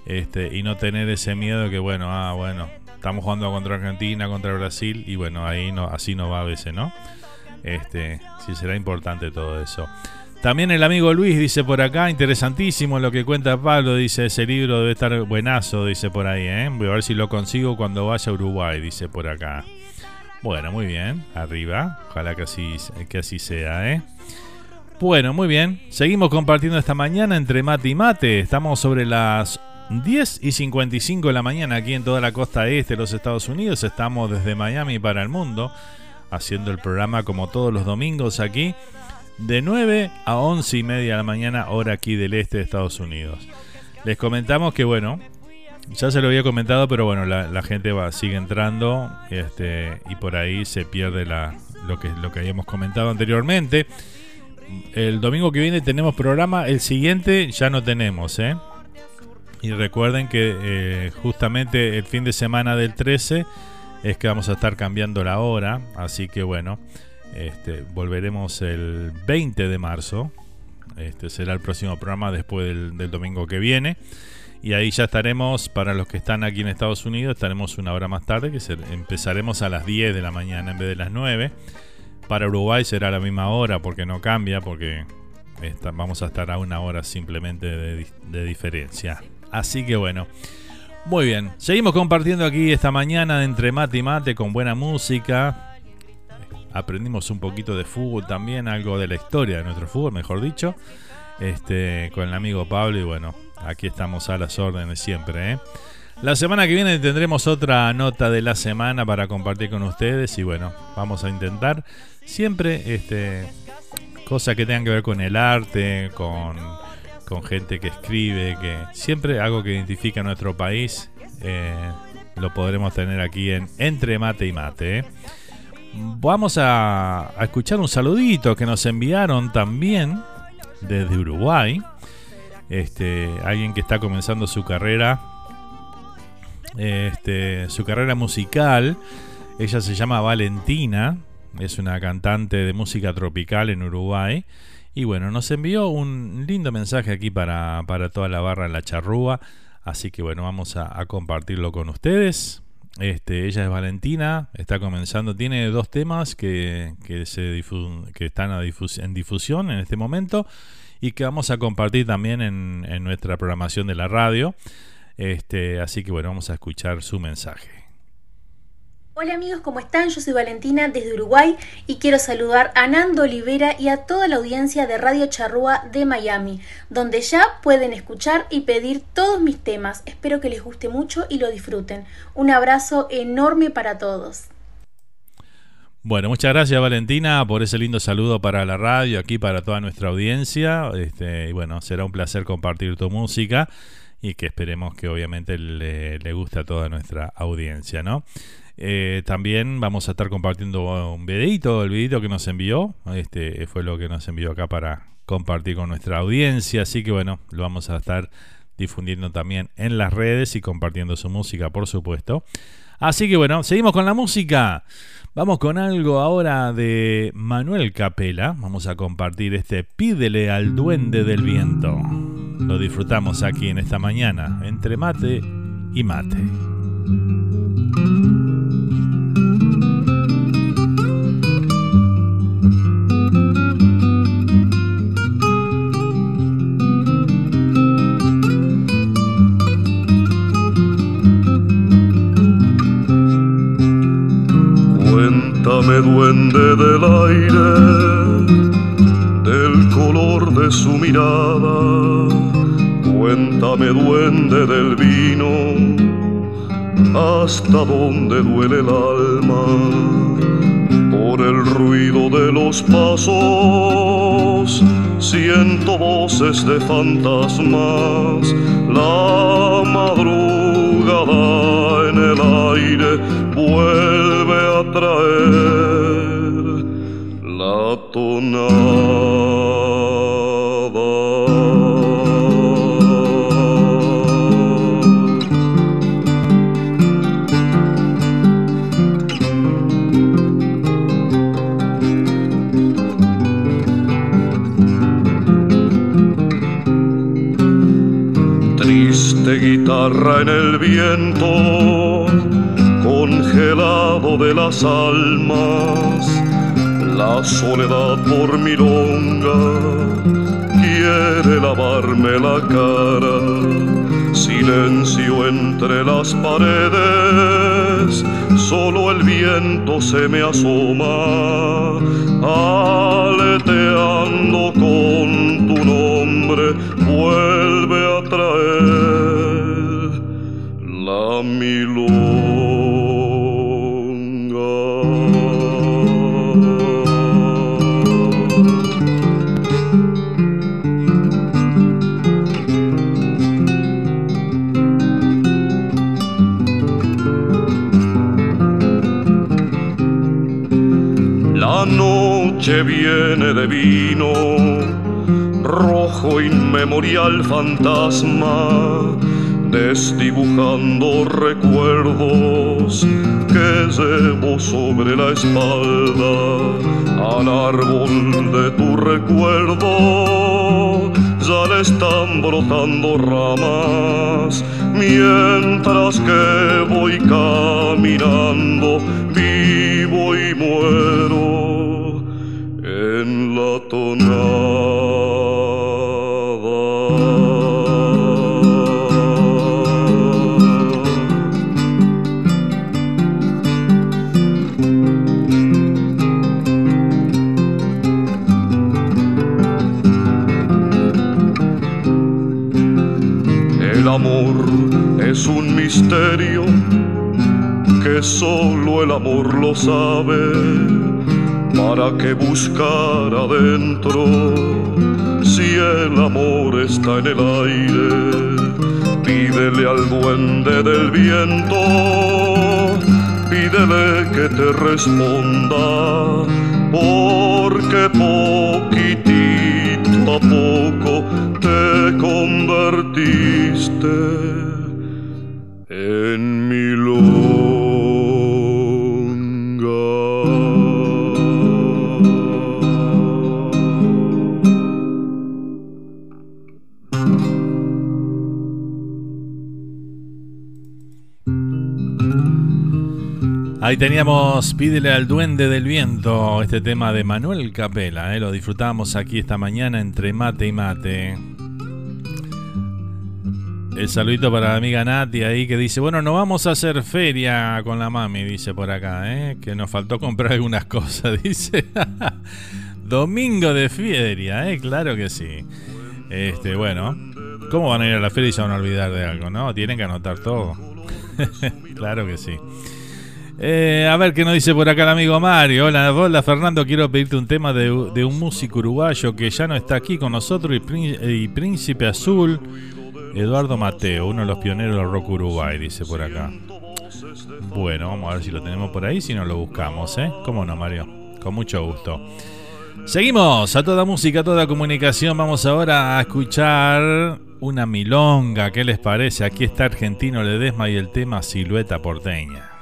Este, 0.06 0.56
y 0.56 0.62
no 0.62 0.78
tener 0.78 1.10
ese 1.10 1.34
miedo 1.34 1.64
de 1.64 1.70
que, 1.72 1.80
bueno, 1.80 2.12
ah, 2.12 2.34
bueno, 2.34 2.70
estamos 3.04 3.22
jugando 3.22 3.52
contra 3.52 3.76
Argentina, 3.76 4.30
contra 4.30 4.54
Brasil, 4.54 5.04
y 5.06 5.18
bueno, 5.18 5.46
ahí 5.46 5.74
no, 5.74 5.88
así 5.88 6.16
no 6.16 6.30
va 6.30 6.40
a 6.40 6.44
veces, 6.46 6.74
¿no? 6.74 6.94
Este, 7.62 8.22
sí 8.46 8.56
será 8.56 8.78
importante 8.78 9.30
todo 9.30 9.62
eso. 9.62 9.90
También 10.42 10.72
el 10.72 10.82
amigo 10.84 11.14
Luis 11.14 11.38
dice 11.38 11.66
por 11.66 11.82
acá, 11.82 12.10
interesantísimo 12.10 13.00
lo 13.00 13.12
que 13.12 13.26
cuenta 13.26 13.62
Pablo, 13.62 13.98
dice 13.98 14.28
ese 14.28 14.46
libro 14.46 14.80
debe 14.80 14.94
estar 14.94 15.22
buenazo, 15.24 15.86
dice 15.86 16.12
por 16.12 16.28
ahí, 16.28 16.44
¿eh? 16.48 16.70
Voy 16.72 16.88
a 16.88 16.92
ver 16.92 17.04
si 17.04 17.14
lo 17.14 17.28
consigo 17.28 17.76
cuando 17.76 18.08
vaya 18.08 18.32
a 18.32 18.36
Uruguay, 18.36 18.80
dice 18.80 19.10
por 19.10 19.28
acá. 19.28 19.66
Bueno, 20.42 20.72
muy 20.72 20.86
bien, 20.86 21.26
arriba, 21.36 22.00
ojalá 22.10 22.36
que 22.36 22.44
así, 22.44 22.78
que 23.10 23.18
así 23.18 23.38
sea, 23.38 23.92
¿eh? 23.92 24.02
Bueno, 25.02 25.34
muy 25.34 25.50
bien, 25.50 25.82
seguimos 25.90 26.30
compartiendo 26.30 26.80
esta 26.80 26.94
mañana 26.94 27.36
entre 27.36 27.64
mate 27.64 27.90
y 27.90 27.96
mate, 27.96 28.40
estamos 28.40 28.80
sobre 28.80 29.06
las 29.06 29.60
10 29.90 30.40
y 30.42 30.52
55 30.52 31.28
de 31.28 31.34
la 31.34 31.44
mañana 31.44 31.76
aquí 31.76 31.94
en 31.94 32.04
toda 32.04 32.22
la 32.22 32.32
costa 32.32 32.68
este 32.68 32.94
de 32.96 33.02
los 33.02 33.14
Estados 33.14 33.50
Unidos, 33.50 33.84
estamos 33.84 34.32
desde 34.32 34.56
Miami 34.56 35.00
para 35.00 35.22
el 35.22 35.30
mundo, 35.30 35.72
haciendo 36.32 36.72
el 36.72 36.80
programa 36.80 37.24
como 37.24 37.50
todos 37.50 37.74
los 37.74 37.86
domingos 37.86 38.40
aquí 38.40 38.76
de 39.38 39.62
9 39.62 40.12
a 40.26 40.36
11 40.38 40.78
y 40.78 40.84
media 40.84 41.12
de 41.12 41.18
la 41.18 41.24
mañana, 41.24 41.70
hora 41.70 41.94
aquí 41.94 42.16
del 42.16 42.34
este 42.34 42.58
de 42.58 42.64
Estados 42.64 43.00
Unidos. 43.00 43.40
Les 44.06 44.18
comentamos 44.18 44.74
que, 44.74 44.84
bueno, 44.84 45.20
ya 45.92 46.12
se 46.12 46.22
lo 46.22 46.28
había 46.28 46.44
comentado, 46.44 46.88
pero 46.88 47.06
bueno, 47.06 47.26
la, 47.26 47.62
gente 47.62 47.92
va, 47.92 48.12
sigue 48.12 48.36
entrando 48.36 49.12
este, 49.30 50.00
y 50.10 50.16
por 50.16 50.36
ahí 50.36 50.66
se 50.66 50.86
pierde 50.86 51.26
lo, 51.26 52.00
que, 52.00 52.10
lo 52.22 52.32
que 52.32 52.40
habíamos 52.40 52.66
comentado 52.66 53.10
anteriormente. 53.10 53.86
El 54.94 55.22
domingo 55.22 55.52
que 55.52 55.60
viene 55.60 55.82
tenemos 55.82 56.16
programa, 56.16 56.68
el 56.68 56.80
siguiente 56.80 57.52
ya 57.52 57.70
no 57.70 57.84
tenemos, 57.84 58.40
¿eh? 58.40 58.56
Y 59.64 59.72
recuerden 59.72 60.28
que 60.28 60.58
eh, 60.62 61.12
justamente 61.24 61.98
el 61.98 62.04
fin 62.04 62.26
de 62.26 62.34
semana 62.34 62.76
del 62.76 62.96
13 62.96 63.46
es 64.04 64.18
que 64.18 64.28
vamos 64.28 64.50
a 64.50 64.54
estar 64.54 64.76
cambiando 64.76 65.24
la 65.24 65.40
hora, 65.40 65.80
así 65.96 66.28
que 66.28 66.44
bueno. 66.44 66.80
Este, 67.34 67.86
volveremos 67.94 68.62
el 68.62 69.14
20 69.26 69.70
de 69.70 69.78
marzo. 69.78 70.34
Este 70.98 71.30
será 71.30 71.54
el 71.54 71.62
próximo 71.62 71.96
programa 71.96 72.34
después 72.34 72.68
del, 72.68 73.10
domingo 73.10 73.48
que 73.48 73.58
viene. 73.60 73.96
Y 74.62 74.74
ahí 74.74 74.92
ya 74.92 75.06
estaremos, 75.06 75.70
para 75.70 75.94
los 75.94 76.08
que 76.08 76.18
están 76.18 76.44
aquí 76.44 76.60
en 76.60 76.68
Estados 76.68 77.06
Unidos, 77.06 77.36
estaremos 77.36 77.78
una 77.78 77.94
hora 77.94 78.10
más 78.10 78.26
tarde, 78.26 78.52
que 78.52 78.60
empezaremos 78.92 79.62
a 79.62 79.70
las 79.70 79.86
10 79.86 80.14
de 80.14 80.22
la 80.22 80.32
mañana 80.32 80.72
en 80.72 80.78
vez 80.78 80.90
de 80.90 80.98
las 80.98 81.10
9. 81.10 81.52
Para 82.28 82.50
Uruguay 82.50 82.84
será 82.84 83.12
la 83.12 83.22
misma 83.22 83.48
hora 83.48 83.82
porque 83.82 84.06
no 84.06 84.20
cambia, 84.20 84.60
porque 84.60 85.06
vamos 85.94 86.22
a 86.22 86.26
estar 86.26 86.52
a 86.52 86.58
una 86.58 86.82
hora 86.82 87.02
simplemente 87.04 87.66
de, 87.66 88.08
de 88.30 88.44
diferencia. 88.44 89.22
Así 89.54 89.86
que 89.86 89.96
bueno. 89.96 90.28
Muy 91.06 91.26
bien, 91.26 91.52
seguimos 91.58 91.92
compartiendo 91.92 92.46
aquí 92.46 92.72
esta 92.72 92.90
mañana 92.90 93.44
entre 93.44 93.74
mate 93.74 93.98
y 93.98 94.04
mate 94.04 94.36
con 94.36 94.54
buena 94.54 94.74
música, 94.74 95.76
aprendimos 96.72 97.30
un 97.30 97.42
poquito 97.42 97.76
de 97.76 97.84
fútbol 97.84 98.26
también, 98.26 98.70
algo 98.70 98.98
de 98.98 99.08
la 99.08 99.16
historia 99.16 99.58
de 99.58 99.66
nuestro 99.66 99.86
fútbol, 99.86 100.14
mejor 100.14 100.40
dicho, 100.40 100.76
este, 101.42 102.10
con 102.16 102.30
el 102.30 102.34
amigo 102.34 102.70
Pablo 102.70 103.00
y 103.00 103.04
bueno, 103.04 103.36
aquí 103.58 103.88
estamos 103.88 104.30
a 104.30 104.38
las 104.38 104.58
órdenes 104.60 105.02
siempre. 105.02 105.52
¿eh? 105.52 105.60
La 106.22 106.38
semana 106.38 106.68
que 106.68 106.74
viene 106.74 106.98
tendremos 107.00 107.48
otra 107.48 107.92
nota 107.92 108.30
de 108.30 108.42
la 108.42 108.56
semana 108.56 109.06
para 109.06 109.28
compartir 109.28 109.70
con 109.70 109.84
ustedes 109.84 110.38
y 110.38 110.44
bueno, 110.44 110.72
vamos 110.96 111.26
a 111.26 111.30
intentar 111.30 111.84
siempre 112.24 112.96
este, 112.96 113.50
cosas 114.26 114.56
que 114.56 114.66
tengan 114.66 114.86
que 114.86 114.92
ver 114.92 115.04
con 115.04 115.20
el 115.20 115.36
arte, 115.36 116.12
con, 116.14 116.56
con 117.34 117.44
gente 117.44 117.80
que 117.80 117.88
escribe, 117.88 118.56
que 118.62 118.78
siempre 118.94 119.40
algo 119.40 119.64
que 119.64 119.74
identifica 119.74 120.20
a 120.22 120.24
nuestro 120.24 120.56
país. 120.56 121.10
Eh, 121.42 121.74
lo 122.36 122.54
podremos 122.54 122.94
tener 122.94 123.22
aquí 123.22 123.50
en 123.50 123.68
Entre 123.80 124.20
Mate 124.20 124.46
y 124.46 124.54
Mate. 124.54 125.00
¿eh? 125.00 125.06
Vamos 125.96 126.60
a, 126.62 127.32
escuchar 127.42 127.80
un 127.80 127.88
saludito 127.88 128.56
que 128.56 128.68
nos 128.68 128.86
enviaron 128.86 129.52
también 129.52 130.22
desde 130.82 131.18
Uruguay. 131.18 131.82
Este, 132.70 133.32
alguien 133.44 133.74
que 133.74 133.82
está 133.82 133.98
comenzando 133.98 134.46
su 134.46 134.64
carrera, 134.64 135.20
este, 136.78 137.68
su 137.72 137.84
carrera 137.84 138.14
musical. 138.14 138.96
Ella 139.58 139.82
se 139.82 139.96
llama 139.96 140.22
Valentina, 140.22 141.18
es 141.60 141.80
una 141.80 142.00
cantante 142.00 142.58
de 142.58 142.74
música 142.74 143.12
tropical 143.12 143.72
en 143.72 143.82
Uruguay. 143.82 144.46
Y 144.94 145.06
bueno, 145.06 145.32
nos 145.32 145.50
envió 145.52 145.88
un 145.88 146.46
lindo 146.48 146.72
mensaje 146.72 147.12
aquí 147.12 147.32
para, 147.32 147.84
toda 148.14 148.30
la 148.30 148.42
barra 148.42 148.66
en 148.66 148.74
la 148.74 148.82
charrúa. 148.82 149.40
Así 149.84 150.12
que 150.12 150.22
bueno, 150.22 150.44
vamos 150.44 150.78
a 150.78 151.06
compartirlo 151.08 151.72
con 151.72 151.90
ustedes. 151.90 152.64
Este, 153.00 153.48
ella 153.48 153.64
es 153.64 153.70
Valentina, 153.70 154.50
está 154.54 154.80
comenzando, 154.80 155.36
tiene 155.36 155.66
dos 155.68 155.90
temas 155.90 156.36
que, 156.36 156.94
se 157.26 157.64
que 158.14 158.26
están 158.26 158.52
en 158.52 159.14
difusión 159.14 159.72
en 159.72 159.80
este 159.80 159.96
momento 159.96 160.46
y 161.02 161.14
que 161.14 161.24
vamos 161.24 161.50
a 161.50 161.58
compartir 161.58 162.06
también 162.06 162.42
en, 162.42 162.86
en 162.88 163.04
nuestra 163.04 163.38
programación 163.38 163.88
de 163.88 163.96
la 163.96 164.08
radio. 164.08 164.54
Este, 165.18 165.80
así 165.82 166.04
que 166.04 166.12
bueno, 166.12 166.30
vamos 166.30 166.52
a 166.52 166.54
escuchar 166.54 167.02
su 167.02 167.20
mensaje. 167.20 167.83
Hola 169.16 169.36
amigos, 169.36 169.62
¿cómo 169.62 169.80
están? 169.80 170.10
Yo 170.10 170.22
soy 170.22 170.34
Valentina 170.34 170.88
desde 170.88 171.14
Uruguay 171.14 171.56
y 171.86 171.98
quiero 171.98 172.18
saludar 172.18 172.72
a 172.74 172.88
Nando 172.88 173.22
Olivera 173.22 173.76
y 173.80 173.90
a 173.90 174.08
toda 174.08 174.28
la 174.28 174.38
audiencia 174.38 174.88
de 174.88 174.98
Radio 174.98 175.28
Charrúa 175.28 175.84
de 175.92 176.08
Miami, 176.08 176.62
donde 176.90 177.22
ya 177.22 177.44
pueden 177.62 177.94
escuchar 177.94 178.48
y 178.50 178.62
pedir 178.62 179.04
todos 179.14 179.40
mis 179.40 179.60
temas. 179.60 180.02
Espero 180.08 180.42
que 180.42 180.50
les 180.50 180.64
guste 180.64 180.90
mucho 180.90 181.28
y 181.30 181.38
lo 181.38 181.52
disfruten. 181.52 182.06
Un 182.34 182.50
abrazo 182.50 183.08
enorme 183.12 183.70
para 183.70 184.00
todos. 184.00 184.46
Bueno, 186.02 186.30
muchas 186.30 186.52
gracias 186.52 186.82
Valentina 186.82 187.46
por 187.46 187.62
ese 187.62 187.78
lindo 187.78 188.00
saludo 188.00 188.42
para 188.42 188.66
la 188.66 188.78
radio, 188.78 189.20
aquí 189.20 189.38
para 189.38 189.62
toda 189.62 189.80
nuestra 189.80 190.10
audiencia. 190.10 190.90
Este, 190.96 191.50
y 191.50 191.52
bueno, 191.52 191.82
será 191.82 192.04
un 192.04 192.12
placer 192.12 192.46
compartir 192.46 192.96
tu 192.96 193.12
música 193.12 193.70
y 194.24 194.34
que 194.34 194.48
esperemos 194.48 194.96
que 194.96 195.08
obviamente 195.08 195.60
le, 195.60 196.18
le 196.18 196.34
guste 196.34 196.62
a 196.62 196.64
toda 196.64 196.90
nuestra 196.90 197.32
audiencia, 197.36 198.02
¿no? 198.02 198.24
Eh, 198.78 199.22
también 199.26 199.80
vamos 199.80 200.08
a 200.08 200.12
estar 200.12 200.30
compartiendo 200.30 201.14
un 201.14 201.26
videito, 201.26 201.84
el 201.84 201.90
videito 201.90 202.22
que 202.22 202.30
nos 202.30 202.48
envió. 202.48 202.96
Este 203.14 203.66
fue 203.68 203.84
lo 203.84 203.98
que 203.98 204.10
nos 204.10 204.28
envió 204.28 204.52
acá 204.52 204.68
para 204.68 205.08
compartir 205.26 205.76
con 205.76 205.90
nuestra 205.90 206.20
audiencia. 206.20 206.84
Así 206.84 207.04
que 207.04 207.12
bueno, 207.12 207.40
lo 207.52 207.64
vamos 207.64 207.90
a 207.90 207.98
estar 207.98 208.30
difundiendo 208.78 209.32
también 209.32 209.70
en 209.76 209.98
las 209.98 210.14
redes 210.14 210.56
y 210.56 210.62
compartiendo 210.62 211.16
su 211.16 211.30
música, 211.30 211.70
por 211.70 211.88
supuesto. 211.88 212.44
Así 213.00 213.28
que 213.30 213.38
bueno, 213.38 213.64
seguimos 213.64 213.92
con 213.92 214.06
la 214.06 214.14
música. 214.14 214.84
Vamos 215.36 215.58
con 215.58 215.80
algo 215.80 216.20
ahora 216.20 216.74
de 216.74 217.32
Manuel 217.34 217.92
Capela. 217.92 218.56
Vamos 218.58 218.86
a 218.88 218.96
compartir 218.96 219.56
este 219.56 219.84
Pídele 219.84 220.52
al 220.52 220.76
Duende 220.76 221.24
del 221.24 221.42
Viento. 221.42 222.00
Lo 222.60 222.78
disfrutamos 222.78 223.42
aquí 223.42 223.70
en 223.70 223.80
esta 223.80 223.98
mañana, 223.98 224.62
entre 224.64 224.96
mate 224.96 225.42
y 225.94 226.04
mate. 226.04 226.38
Cuéntame 245.64 246.02
duende 246.02 246.76
del 246.76 247.04
aire, 247.24 247.72
del 249.46 249.88
color 249.92 250.52
de 250.54 250.70
su 250.70 250.90
mirada, 250.90 252.28
cuéntame 253.10 253.88
duende 253.88 254.68
del 254.68 254.98
vino 254.98 255.48
hasta 257.18 257.86
donde 257.86 258.44
duele 258.44 258.82
el 258.82 258.90
alma, 258.90 259.66
por 261.12 261.40
el 261.40 261.66
ruido 261.66 262.30
de 262.30 262.52
los 262.52 262.84
pasos, 262.84 264.84
siento 265.20 265.98
voces 265.98 266.66
de 266.66 266.78
fantasmas, 266.82 268.54
la 268.90 269.82
madrugada 269.86 270.90
en 272.10 272.18
el 272.18 272.42
aire 272.42 273.43
vuelve 273.56 274.60
a 274.80 274.92
traer 274.92 276.54
la 277.44 277.98
tonada. 278.12 279.14
guitarra 299.64 300.42
en 300.42 300.50
el 300.50 300.78
viento, 300.78 302.23
congelado 303.54 304.36
de 304.38 304.52
las 304.56 304.84
almas, 304.84 306.28
la 307.16 307.44
soledad 307.44 308.18
por 308.28 308.58
milonga 308.58 309.54
quiere 310.82 311.62
lavarme 311.62 312.40
la 312.40 312.60
cara, 312.68 313.38
silencio 314.34 315.48
entre 315.48 316.04
las 316.04 316.34
paredes, 316.34 318.26
solo 318.58 319.12
el 319.12 319.22
viento 319.22 320.02
se 320.02 320.28
me 320.28 320.42
asoma, 320.42 322.00
aleteando 323.22 324.74
con 324.74 325.68
tu 325.68 325.86
nombre, 325.86 326.74
vuelve 327.06 328.18
a 328.18 328.24
traer 328.30 329.04
La 330.90 331.44
de 353.54 353.68
vino, 353.68 354.34
rojo 355.64 356.42
inmemorial 356.42 357.44
fantasma 357.44 359.18
desdibujando 359.74 361.26
recuerdos 361.26 363.06
que 363.48 363.88
llevo 363.98 364.60
sobre 364.60 365.16
la 365.16 365.32
espalda 365.32 366.36
al 367.20 367.48
árbol 367.48 368.52
de 368.52 368.72
tu 368.72 368.96
recuerdo. 368.96 369.84
Ya 371.42 371.68
le 371.76 371.82
están 371.82 372.42
brotando 372.42 373.18
ramas 373.18 374.64
mientras 374.94 376.20
que 376.20 376.86
voy 376.90 377.18
caminando 377.18 379.00
vivo 379.34 380.36
y 380.36 380.54
muero. 380.56 381.63
Es 405.34 405.48
un 405.48 405.76
misterio 405.76 406.64
que 408.04 408.22
solo 408.22 409.04
el 409.04 409.12
amor 409.12 409.54
lo 409.56 409.74
sabe. 409.74 411.03
¿Para 411.86 412.08
qué 412.18 412.34
buscar 412.34 413.30
adentro 413.46 414.26
si 415.44 415.76
el 415.76 416.18
amor 416.18 416.80
está 416.80 417.20
en 417.20 417.28
el 417.28 417.40
aire? 417.40 418.58
Pídele 419.24 419.88
al 419.88 420.10
duende 420.10 420.82
del 420.82 421.12
viento, 421.12 421.76
pídele 423.50 424.28
que 424.32 424.50
te 424.56 424.72
responda, 424.88 426.48
porque 426.90 428.10
poquitito 428.24 430.36
a 430.38 430.40
poco 430.40 431.14
te 431.60 432.18
convertiste 432.18 434.73
Ahí 453.94 453.98
teníamos 453.98 454.74
Pídele 454.74 455.12
al 455.12 455.28
Duende 455.28 455.70
del 455.70 455.84
Viento, 455.84 456.64
este 456.64 456.82
tema 456.82 457.14
de 457.14 457.24
Manuel 457.24 457.72
Capela, 457.72 458.36
¿eh? 458.36 458.40
lo 458.40 458.52
disfrutamos 458.52 459.16
aquí 459.16 459.38
esta 459.38 459.60
mañana 459.60 460.02
entre 460.02 460.34
mate 460.34 460.66
y 460.66 460.72
mate. 460.72 461.38
El 463.96 464.10
saludito 464.10 464.52
para 464.52 464.70
la 464.70 464.78
amiga 464.78 465.06
Nati 465.06 465.44
ahí 465.44 465.68
que 465.68 465.78
dice, 465.78 466.00
bueno, 466.00 466.24
no 466.24 466.34
vamos 466.34 466.66
a 466.66 466.72
hacer 466.72 467.04
feria 467.04 467.80
con 467.84 468.00
la 468.00 468.10
mami, 468.10 468.44
dice 468.44 468.74
por 468.74 468.90
acá, 468.90 469.32
¿eh? 469.32 469.58
que 469.62 469.76
nos 469.76 469.92
faltó 469.92 470.18
comprar 470.18 470.54
algunas 470.54 470.86
cosas, 470.88 471.44
dice. 471.44 471.86
Domingo 473.06 473.76
de 473.76 473.90
feria, 473.90 474.72
¿eh? 474.72 474.80
claro 474.80 475.16
que 475.16 475.30
sí. 475.30 475.68
Este, 476.32 476.74
bueno, 476.76 477.16
¿cómo 477.70 477.90
van 477.90 478.02
a 478.02 478.08
ir 478.08 478.16
a 478.16 478.20
la 478.20 478.32
feria 478.32 478.50
y 478.50 478.54
se 478.54 478.62
van 478.64 478.72
a 478.72 478.76
olvidar 478.78 479.12
de 479.12 479.24
algo? 479.24 479.52
No, 479.52 479.72
tienen 479.76 479.98
que 479.98 480.04
anotar 480.04 480.40
todo. 480.40 480.76
claro 481.96 482.26
que 482.26 482.40
sí. 482.40 482.58
Eh, 483.60 484.10
a 484.12 484.18
ver 484.18 484.34
qué 484.34 484.44
nos 484.44 484.54
dice 484.54 484.74
por 484.74 484.90
acá 484.90 485.04
el 485.04 485.10
amigo 485.10 485.40
Mario. 485.40 485.86
Hola, 485.86 486.12
hola 486.12 486.42
Fernando, 486.42 486.86
quiero 486.86 487.10
pedirte 487.10 487.36
un 487.36 487.48
tema 487.48 487.72
de, 487.72 487.92
un 487.92 488.40
músico 488.40 488.80
uruguayo 488.80 489.36
que 489.36 489.50
ya 489.50 489.68
no 489.68 489.76
está 489.76 489.96
aquí 489.96 490.18
con 490.18 490.32
nosotros 490.32 490.76
y 490.76 491.48
Príncipe 491.50 492.08
Azul 492.08 492.60
Eduardo 493.36 493.78
Mateo, 493.78 494.28
uno 494.28 494.42
de 494.42 494.48
los 494.48 494.60
pioneros 494.60 494.96
del 494.96 495.10
rock 495.10 495.30
uruguay, 495.30 495.78
dice 495.78 496.06
por 496.06 496.22
acá. 496.22 496.52
Bueno, 497.70 498.10
vamos 498.10 498.32
a 498.32 498.36
ver 498.36 498.44
si 498.44 498.52
lo 498.52 498.62
tenemos 498.62 498.92
por 498.92 499.06
ahí, 499.06 499.22
si 499.22 499.34
no 499.34 499.44
lo 499.44 499.58
buscamos, 499.58 500.18
¿eh? 500.18 500.32
¿Cómo 500.46 500.66
no, 500.66 500.76
Mario? 500.76 501.08
Con 501.42 501.56
mucho 501.56 501.84
gusto. 501.84 502.22
Seguimos 503.06 503.76
a 503.76 503.84
toda 503.84 504.06
música, 504.06 504.42
a 504.42 504.44
toda 504.44 504.68
comunicación. 504.68 505.36
Vamos 505.36 505.66
ahora 505.66 506.18
a 506.18 506.22
escuchar 506.22 507.40
una 507.60 507.86
milonga. 507.86 508.72
¿Qué 508.72 508.84
les 508.84 509.00
parece? 509.00 509.44
Aquí 509.44 509.64
está 509.64 509.86
Argentino 509.86 510.44
Ledesma 510.44 510.90
y 510.90 510.96
el 510.96 511.10
tema 511.10 511.42
Silueta 511.42 512.02
Porteña. 512.02 512.73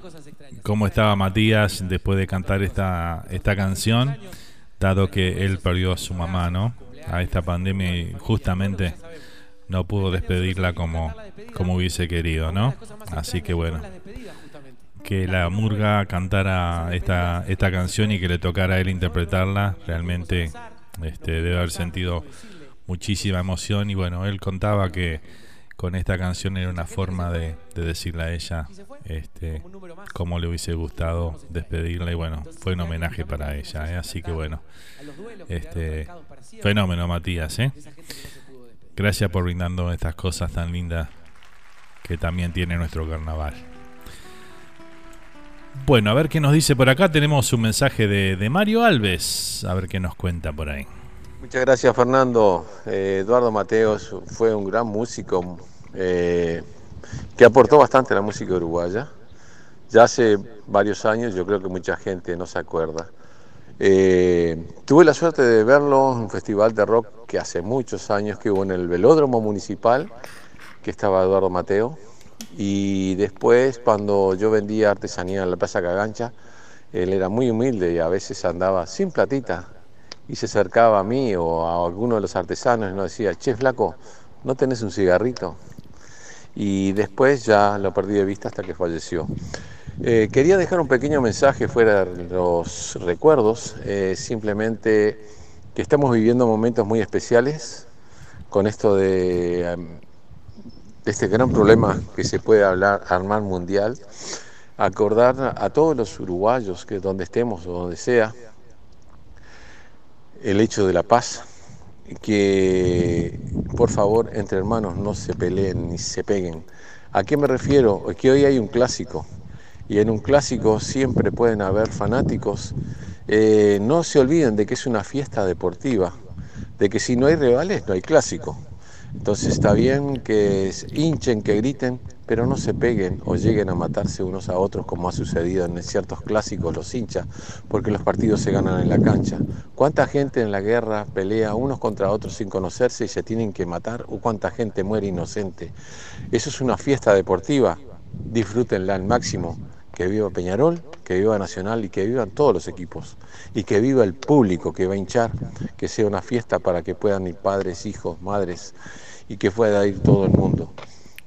cómo 0.64 0.88
estaba 0.88 1.14
Matías 1.14 1.84
después 1.88 2.18
de 2.18 2.26
cantar 2.26 2.64
esta, 2.64 3.24
esta 3.30 3.54
canción, 3.54 4.16
dado 4.80 5.12
que 5.12 5.44
él 5.44 5.60
perdió 5.60 5.92
a 5.92 5.96
su 5.96 6.12
mamá, 6.12 6.50
¿no? 6.50 6.74
A 7.08 7.22
esta 7.22 7.40
pandemia 7.40 7.96
y 7.96 8.16
justamente 8.18 8.96
no 9.68 9.84
pudo 9.86 10.10
despedirla 10.10 10.74
como, 10.74 11.14
como 11.54 11.74
hubiese 11.74 12.08
querido, 12.08 12.52
¿no? 12.52 12.74
Así 13.10 13.42
que 13.42 13.54
bueno, 13.54 13.80
que 15.02 15.26
la 15.26 15.48
murga 15.50 16.04
cantara 16.06 16.90
esta, 16.92 17.44
esta 17.46 17.70
canción 17.70 18.10
y 18.10 18.18
que 18.20 18.28
le 18.28 18.38
tocara 18.38 18.74
a 18.74 18.80
él 18.80 18.88
interpretarla, 18.88 19.76
realmente 19.86 20.50
este, 21.02 21.30
debe 21.30 21.56
haber 21.56 21.70
sentido 21.70 22.24
muchísima 22.86 23.40
emoción. 23.40 23.90
Y 23.90 23.94
bueno, 23.94 24.26
él 24.26 24.40
contaba 24.40 24.90
que 24.90 25.20
con 25.76 25.94
esta 25.94 26.18
canción 26.18 26.56
era 26.56 26.70
una 26.70 26.86
forma 26.86 27.30
de, 27.30 27.54
de 27.74 27.82
decirle 27.82 28.22
a 28.22 28.32
ella 28.32 28.66
este, 29.04 29.62
cómo 30.14 30.38
le 30.38 30.48
hubiese 30.48 30.72
gustado 30.72 31.38
despedirla. 31.50 32.10
Y 32.10 32.14
bueno, 32.14 32.42
fue 32.58 32.72
un 32.72 32.80
homenaje 32.80 33.24
para 33.24 33.56
ella, 33.56 33.92
¿eh? 33.92 33.96
así 33.96 34.22
que 34.22 34.32
bueno, 34.32 34.62
este, 35.48 36.08
fenómeno 36.62 37.06
Matías, 37.06 37.58
¿eh? 37.58 37.72
Gracias 38.96 39.30
por 39.30 39.44
brindando 39.44 39.92
estas 39.92 40.14
cosas 40.14 40.50
tan 40.52 40.72
lindas 40.72 41.08
que 42.02 42.16
también 42.16 42.52
tiene 42.52 42.76
nuestro 42.76 43.08
carnaval. 43.08 43.54
Bueno, 45.84 46.10
a 46.10 46.14
ver 46.14 46.28
qué 46.28 46.40
nos 46.40 46.52
dice 46.52 46.74
por 46.74 46.88
acá. 46.88 47.10
Tenemos 47.10 47.52
un 47.52 47.60
mensaje 47.60 48.08
de, 48.08 48.36
de 48.36 48.50
Mario 48.50 48.82
Alves. 48.82 49.64
A 49.68 49.74
ver 49.74 49.88
qué 49.88 50.00
nos 50.00 50.14
cuenta 50.14 50.52
por 50.52 50.70
ahí. 50.70 50.86
Muchas 51.40 51.60
gracias 51.60 51.94
Fernando. 51.94 52.66
Eh, 52.86 53.18
Eduardo 53.20 53.52
Mateos 53.52 54.16
fue 54.26 54.54
un 54.54 54.64
gran 54.64 54.86
músico 54.86 55.58
eh, 55.94 56.62
que 57.36 57.44
aportó 57.44 57.78
bastante 57.78 58.14
a 58.14 58.16
la 58.16 58.22
música 58.22 58.54
uruguaya. 58.54 59.08
Ya 59.90 60.04
hace 60.04 60.38
varios 60.66 61.04
años, 61.04 61.34
yo 61.34 61.46
creo 61.46 61.60
que 61.60 61.68
mucha 61.68 61.96
gente 61.96 62.36
no 62.36 62.46
se 62.46 62.58
acuerda. 62.58 63.08
Eh, 63.78 64.56
tuve 64.86 65.04
la 65.04 65.12
suerte 65.12 65.42
de 65.42 65.62
verlo 65.62 66.12
en 66.12 66.18
un 66.20 66.30
festival 66.30 66.74
de 66.74 66.86
rock 66.86 67.26
que 67.26 67.38
hace 67.38 67.60
muchos 67.60 68.10
años 68.10 68.38
que 68.38 68.50
hubo 68.50 68.62
en 68.62 68.70
el 68.70 68.88
velódromo 68.88 69.42
municipal, 69.42 70.10
que 70.82 70.90
estaba 70.90 71.22
Eduardo 71.22 71.50
Mateo. 71.50 71.98
Y 72.56 73.16
después, 73.16 73.78
cuando 73.78 74.34
yo 74.34 74.50
vendía 74.50 74.90
artesanía 74.90 75.42
en 75.42 75.50
la 75.50 75.56
Plaza 75.56 75.82
Cagancha, 75.82 76.32
él 76.92 77.12
era 77.12 77.28
muy 77.28 77.50
humilde 77.50 77.92
y 77.92 77.98
a 77.98 78.08
veces 78.08 78.44
andaba 78.46 78.86
sin 78.86 79.10
platita 79.10 79.68
y 80.26 80.36
se 80.36 80.46
acercaba 80.46 80.98
a 80.98 81.04
mí 81.04 81.36
o 81.36 81.66
a 81.66 81.84
alguno 81.84 82.14
de 82.14 82.22
los 82.22 82.34
artesanos 82.34 82.90
y 82.90 82.94
nos 82.94 83.10
decía, 83.10 83.34
che, 83.34 83.54
flaco, 83.54 83.96
¿no 84.44 84.54
tenés 84.54 84.80
un 84.80 84.90
cigarrito? 84.90 85.56
Y 86.54 86.92
después 86.92 87.44
ya 87.44 87.76
lo 87.76 87.92
perdí 87.92 88.14
de 88.14 88.24
vista 88.24 88.48
hasta 88.48 88.62
que 88.62 88.74
falleció. 88.74 89.26
Eh, 90.02 90.28
quería 90.30 90.58
dejar 90.58 90.78
un 90.78 90.88
pequeño 90.88 91.22
mensaje 91.22 91.68
fuera 91.68 92.04
de 92.04 92.24
los 92.28 92.98
recuerdos, 93.00 93.76
eh, 93.82 94.14
simplemente 94.14 95.18
que 95.74 95.80
estamos 95.80 96.12
viviendo 96.12 96.46
momentos 96.46 96.86
muy 96.86 97.00
especiales 97.00 97.86
con 98.50 98.66
esto 98.66 98.94
de, 98.94 99.72
em, 99.72 100.00
de 101.02 101.10
este 101.10 101.28
gran 101.28 101.50
problema 101.50 101.98
que 102.14 102.24
se 102.24 102.38
puede 102.38 102.62
hablar, 102.62 103.04
armar 103.08 103.40
mundial, 103.40 103.98
acordar 104.76 105.54
a 105.56 105.70
todos 105.70 105.96
los 105.96 106.20
uruguayos 106.20 106.84
que 106.84 106.98
donde 107.00 107.24
estemos 107.24 107.66
o 107.66 107.72
donde 107.72 107.96
sea, 107.96 108.34
el 110.42 110.60
hecho 110.60 110.86
de 110.86 110.92
la 110.92 111.04
paz, 111.04 111.42
que 112.20 113.40
por 113.74 113.88
favor 113.88 114.28
entre 114.34 114.58
hermanos 114.58 114.96
no 114.96 115.14
se 115.14 115.32
peleen 115.32 115.88
ni 115.88 115.96
se 115.96 116.22
peguen. 116.22 116.64
¿A 117.12 117.24
qué 117.24 117.38
me 117.38 117.46
refiero? 117.46 118.04
Que 118.18 118.30
hoy 118.30 118.44
hay 118.44 118.58
un 118.58 118.68
clásico 118.68 119.24
y 119.88 119.98
en 119.98 120.10
un 120.10 120.18
clásico 120.18 120.80
siempre 120.80 121.32
pueden 121.32 121.62
haber 121.62 121.88
fanáticos, 121.88 122.74
eh, 123.28 123.78
no 123.80 124.02
se 124.04 124.20
olviden 124.20 124.56
de 124.56 124.66
que 124.66 124.74
es 124.74 124.86
una 124.86 125.04
fiesta 125.04 125.44
deportiva, 125.44 126.12
de 126.78 126.88
que 126.88 127.00
si 127.00 127.16
no 127.16 127.26
hay 127.26 127.36
rivales 127.36 127.86
no 127.86 127.94
hay 127.94 128.02
clásico. 128.02 128.56
Entonces 129.14 129.54
está 129.54 129.72
bien 129.72 130.20
que 130.20 130.72
hinchen, 130.92 131.42
que 131.42 131.56
griten, 131.56 132.00
pero 132.26 132.46
no 132.46 132.56
se 132.56 132.74
peguen 132.74 133.20
o 133.24 133.36
lleguen 133.36 133.70
a 133.70 133.74
matarse 133.74 134.22
unos 134.22 134.48
a 134.48 134.58
otros 134.58 134.84
como 134.84 135.08
ha 135.08 135.12
sucedido 135.12 135.64
en 135.64 135.82
ciertos 135.82 136.22
clásicos 136.22 136.74
los 136.76 136.94
hinchas, 136.94 137.26
porque 137.68 137.90
los 137.90 138.02
partidos 138.02 138.40
se 138.40 138.52
ganan 138.52 138.80
en 138.80 138.88
la 138.88 138.98
cancha. 138.98 139.38
¿Cuánta 139.74 140.06
gente 140.06 140.42
en 140.42 140.52
la 140.52 140.60
guerra 140.60 141.06
pelea 141.06 141.54
unos 141.54 141.78
contra 141.78 142.10
otros 142.10 142.34
sin 142.34 142.48
conocerse 142.48 143.04
y 143.04 143.08
se 143.08 143.22
tienen 143.22 143.52
que 143.52 143.66
matar? 143.66 144.04
¿O 144.08 144.18
cuánta 144.20 144.50
gente 144.50 144.84
muere 144.84 145.06
inocente? 145.06 145.72
Eso 146.30 146.50
es 146.50 146.60
una 146.60 146.76
fiesta 146.76 147.14
deportiva, 147.14 147.78
disfrútenla 148.24 148.94
al 148.94 149.04
máximo. 149.04 149.56
Que 149.96 150.08
viva 150.08 150.28
Peñarol, 150.28 150.82
que 151.04 151.14
viva 151.14 151.38
Nacional 151.38 151.86
y 151.86 151.88
que 151.88 152.04
vivan 152.04 152.30
todos 152.30 152.52
los 152.52 152.68
equipos. 152.68 153.16
Y 153.54 153.64
que 153.64 153.80
viva 153.80 154.04
el 154.04 154.12
público 154.12 154.74
que 154.74 154.86
va 154.86 154.92
a 154.92 154.96
hinchar, 154.98 155.30
que 155.78 155.88
sea 155.88 156.06
una 156.06 156.20
fiesta 156.20 156.58
para 156.58 156.82
que 156.82 156.94
puedan 156.94 157.26
ir 157.26 157.36
padres, 157.36 157.86
hijos, 157.86 158.20
madres 158.20 158.74
y 159.26 159.38
que 159.38 159.50
pueda 159.50 159.86
ir 159.86 160.00
todo 160.00 160.26
el 160.26 160.32
mundo. 160.32 160.70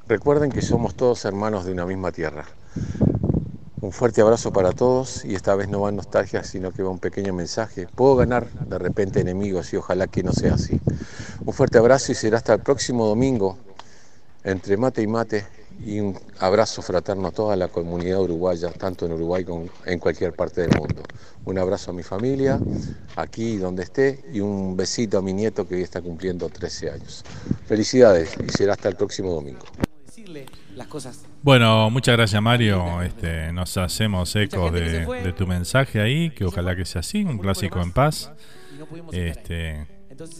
Recuerden 0.07 0.51
que 0.51 0.61
somos 0.61 0.93
todos 0.93 1.25
hermanos 1.25 1.65
de 1.65 1.71
una 1.71 1.87
misma 1.87 2.11
tierra. 2.11 2.45
Un 3.81 3.91
fuerte 3.91 4.21
abrazo 4.21 4.53
para 4.53 4.71
todos 4.71 5.25
y 5.25 5.33
esta 5.33 5.55
vez 5.55 5.67
no 5.67 5.81
va 5.81 5.91
nostalgia, 5.91 6.43
sino 6.43 6.71
que 6.71 6.83
va 6.83 6.91
un 6.91 6.99
pequeño 6.99 7.33
mensaje. 7.33 7.87
Puedo 7.87 8.17
ganar 8.17 8.51
de 8.51 8.77
repente 8.77 9.19
enemigos 9.19 9.73
y 9.73 9.77
ojalá 9.77 10.05
que 10.05 10.21
no 10.21 10.31
sea 10.31 10.53
así. 10.53 10.79
Un 11.43 11.53
fuerte 11.53 11.79
abrazo 11.79 12.11
y 12.11 12.15
será 12.15 12.37
hasta 12.37 12.53
el 12.53 12.59
próximo 12.59 13.07
domingo 13.07 13.57
entre 14.43 14.77
mate 14.77 15.01
y 15.01 15.07
mate 15.07 15.58
y 15.85 15.99
un 15.99 16.17
abrazo 16.39 16.81
fraterno 16.81 17.27
a 17.27 17.31
toda 17.31 17.55
la 17.55 17.67
comunidad 17.69 18.21
uruguaya, 18.21 18.71
tanto 18.71 19.05
en 19.05 19.13
Uruguay 19.13 19.43
como 19.43 19.67
en 19.85 19.99
cualquier 19.99 20.33
parte 20.33 20.61
del 20.61 20.71
mundo. 20.77 21.03
Un 21.45 21.57
abrazo 21.57 21.91
a 21.91 21.93
mi 21.93 22.03
familia, 22.03 22.59
aquí 23.15 23.57
donde 23.57 23.83
esté, 23.83 24.23
y 24.33 24.39
un 24.41 24.75
besito 24.75 25.17
a 25.17 25.21
mi 25.21 25.33
nieto 25.33 25.67
que 25.67 25.75
hoy 25.75 25.81
está 25.81 26.01
cumpliendo 26.01 26.49
13 26.49 26.91
años. 26.91 27.23
Felicidades 27.65 28.35
y 28.45 28.49
será 28.49 28.73
hasta 28.73 28.89
el 28.89 28.95
próximo 28.95 29.31
domingo. 29.33 29.65
Bueno, 31.41 31.89
muchas 31.89 32.15
gracias 32.15 32.41
Mario. 32.41 33.01
Este, 33.01 33.51
nos 33.51 33.75
hacemos 33.77 34.35
ecos 34.35 34.71
de, 34.71 35.05
de 35.05 35.33
tu 35.33 35.47
mensaje 35.47 36.01
ahí, 36.01 36.29
que 36.31 36.45
ojalá 36.45 36.75
que 36.75 36.85
sea 36.85 36.99
así, 36.99 37.23
un 37.23 37.37
clásico 37.37 37.81
en 37.81 37.91
paz. 37.91 38.31
Este, 39.11 39.87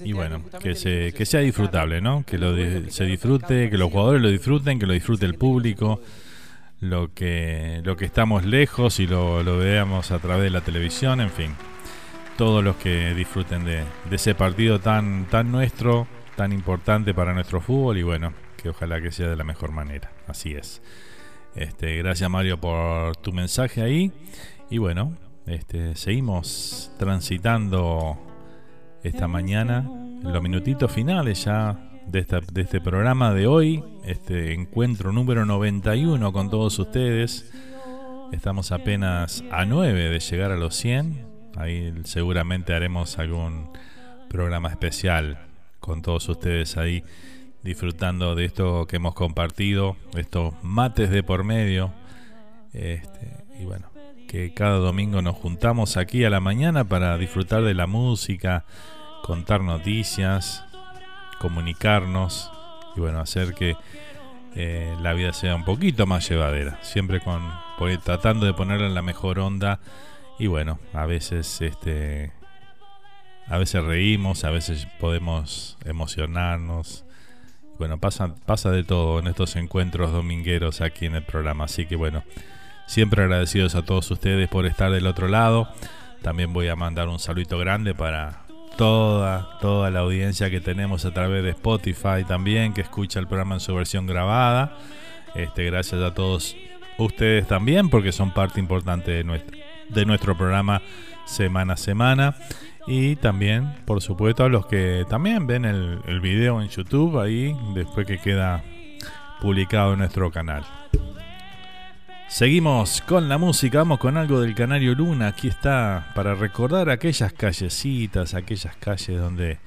y 0.04 0.14
bueno, 0.14 0.44
que, 0.62 0.76
se, 0.76 1.14
que 1.14 1.26
sea 1.26 1.42
disfrutable, 1.42 2.02
¿no? 2.02 2.24
Que 2.26 2.38
lo 2.38 2.56
se 2.90 3.06
disfrute, 3.06 3.70
que 3.70 3.78
los 3.78 3.92
jugadores 3.92 4.22
lo 4.22 4.30
disfruten, 4.30 4.80
que 4.80 4.86
lo 4.86 4.94
disfrute 4.94 5.26
el 5.26 5.36
público, 5.36 6.02
lo 6.80 7.14
que, 7.14 7.82
lo 7.84 7.96
que 7.98 8.06
estamos 8.06 8.46
lejos 8.46 9.00
y 9.00 9.08
lo, 9.08 9.44
lo 9.44 9.58
veamos 9.58 10.12
a 10.12 10.20
través 10.20 10.44
de 10.44 10.50
la 10.50 10.62
televisión, 10.62 11.22
en 11.22 11.30
fin. 11.30 11.52
Todos 12.38 12.64
los 12.64 12.78
que 12.78 13.14
disfruten 13.14 13.66
de, 13.66 13.84
de 14.10 14.16
ese 14.16 14.34
partido 14.34 14.80
tan, 14.80 15.28
tan 15.28 15.52
nuestro, 15.52 16.08
tan 16.36 16.54
importante 16.54 17.14
para 17.14 17.34
nuestro 17.34 17.60
fútbol 17.60 17.98
y 17.98 18.04
bueno, 18.04 18.34
que 18.62 18.70
ojalá 18.70 19.02
que 19.02 19.12
sea 19.12 19.30
de 19.30 19.36
la 19.36 19.44
mejor 19.44 19.72
manera. 19.72 20.12
Así 20.28 20.54
es. 20.54 20.82
Este, 21.56 21.98
gracias 21.98 22.30
Mario 22.30 22.60
por 22.60 23.18
tu 23.18 23.34
mensaje 23.34 23.82
ahí. 23.82 24.12
Y 24.70 24.78
bueno, 24.78 25.18
este, 25.48 25.96
seguimos 25.96 26.92
transitando 26.98 28.29
esta 29.04 29.28
mañana, 29.28 29.80
en 29.88 30.34
los 30.34 30.42
minutitos 30.42 30.92
finales 30.92 31.46
ya 31.46 31.80
de, 32.08 32.26
de 32.52 32.62
este 32.62 32.82
programa 32.82 33.34
de 33.34 33.48
hoy, 33.48 33.84
este 34.06 34.54
encuentro 34.54 35.12
número 35.12 35.46
91 35.46 36.34
con 36.34 36.50
todos 36.50 36.78
ustedes. 36.80 37.52
Estamos 38.32 38.72
apenas 38.72 39.44
a 39.52 39.66
9 39.66 40.10
de 40.10 40.20
llegar 40.20 40.52
a 40.52 40.58
los 40.58 40.76
100. 40.76 41.26
Ahí 41.58 41.94
seguramente 42.04 42.74
haremos 42.74 43.18
algún 43.18 43.70
programa 44.30 44.70
especial 44.70 45.40
con 45.80 46.02
todos 46.02 46.30
ustedes 46.30 46.78
ahí 46.78 47.04
disfrutando 47.64 48.36
de 48.36 48.46
esto 48.46 48.86
que 48.86 48.98
hemos 48.98 49.16
compartido, 49.16 49.98
estos 50.16 50.54
mates 50.64 51.10
de 51.10 51.24
por 51.24 51.44
medio. 51.44 51.92
Este, 52.74 53.46
y 53.60 53.66
bueno, 53.66 53.90
que 54.30 54.54
cada 54.54 54.78
domingo 54.78 55.24
nos 55.24 55.36
juntamos 55.36 55.98
aquí 55.98 56.24
a 56.24 56.30
la 56.30 56.40
mañana 56.40 56.84
para 56.84 57.18
disfrutar 57.18 57.64
de 57.64 57.74
la 57.74 57.88
música, 57.88 58.64
contar 59.24 59.62
noticias, 59.62 60.64
comunicarnos 61.40 62.52
y 62.96 63.00
bueno, 63.00 63.22
hacer 63.22 63.56
que 63.56 63.76
eh, 64.56 64.96
la 65.02 65.14
vida 65.14 65.34
sea 65.34 65.56
un 65.56 65.66
poquito 65.66 66.06
más 66.06 66.30
llevadera, 66.30 66.78
siempre 66.84 67.22
con 67.22 67.42
tratando 68.04 68.46
de 68.46 68.54
ponerla 68.54 68.86
en 68.86 68.94
la 68.94 69.02
mejor 69.02 69.40
onda 69.40 69.80
y 70.38 70.46
bueno, 70.46 70.78
a 70.94 71.08
veces 71.08 71.60
este 71.62 72.32
a 73.48 73.58
veces 73.58 73.84
reímos, 73.84 74.44
a 74.44 74.52
veces 74.52 74.86
podemos 75.00 75.76
emocionarnos. 75.86 77.04
Bueno, 77.80 77.98
pasa, 77.98 78.36
pasa 78.46 78.70
de 78.70 78.84
todo 78.84 79.18
en 79.18 79.26
estos 79.26 79.56
encuentros 79.56 80.12
domingueros 80.12 80.82
aquí 80.82 81.08
en 81.08 81.16
el 81.16 81.24
programa. 81.24 81.64
Así 81.64 81.88
que 81.88 81.96
bueno, 81.96 82.24
Siempre 82.90 83.22
agradecidos 83.22 83.76
a 83.76 83.84
todos 83.84 84.10
ustedes 84.10 84.50
por 84.50 84.66
estar 84.66 84.92
del 84.92 85.06
otro 85.06 85.28
lado. 85.28 85.70
También 86.24 86.54
voy 86.54 86.70
a 86.70 86.76
mandar 86.76 87.08
un 87.08 87.20
saludito 87.20 87.60
grande 87.60 87.94
para 87.94 88.48
toda, 88.78 89.60
toda 89.62 89.92
la 89.92 90.00
audiencia 90.00 90.50
que 90.50 90.60
tenemos 90.60 91.06
a 91.06 91.14
través 91.14 91.44
de 91.44 91.52
Spotify 91.52 92.24
también, 92.28 92.74
que 92.74 92.82
escucha 92.82 93.20
el 93.20 93.28
programa 93.28 93.54
en 93.54 93.60
su 93.60 93.76
versión 93.76 94.08
grabada. 94.08 94.76
Este, 95.36 95.66
gracias 95.66 96.02
a 96.02 96.16
todos 96.16 96.56
ustedes 96.98 97.48
también, 97.48 97.92
porque 97.92 98.12
son 98.12 98.34
parte 98.34 98.60
importante 98.60 99.12
de 99.12 99.24
nuestro, 99.24 99.56
de 99.90 100.06
nuestro 100.08 100.36
programa 100.36 100.82
semana 101.26 101.74
a 101.74 101.78
semana. 101.78 102.38
Y 102.88 103.18
también, 103.18 103.72
por 103.86 104.02
supuesto, 104.02 104.46
a 104.46 104.50
los 104.50 104.66
que 104.66 105.06
también 105.08 105.46
ven 105.46 105.66
el, 105.66 106.00
el 106.08 106.22
video 106.22 106.60
en 106.60 106.70
YouTube 106.70 107.20
ahí, 107.20 107.56
después 107.76 108.08
que 108.08 108.18
queda 108.18 108.64
publicado 109.40 109.94
en 109.94 110.00
nuestro 110.00 110.32
canal. 110.32 110.66
Seguimos 112.30 113.02
con 113.02 113.28
la 113.28 113.40
música, 113.40 113.80
vamos 113.80 113.98
con 113.98 114.16
algo 114.16 114.40
del 114.40 114.54
Canario 114.54 114.94
Luna. 114.94 115.30
Aquí 115.30 115.48
está 115.48 116.12
para 116.14 116.36
recordar 116.36 116.90
aquellas 116.92 117.34
callecitas, 117.34 118.36
aquellas 118.36 118.76
calles 118.76 119.20
donde 119.20 119.58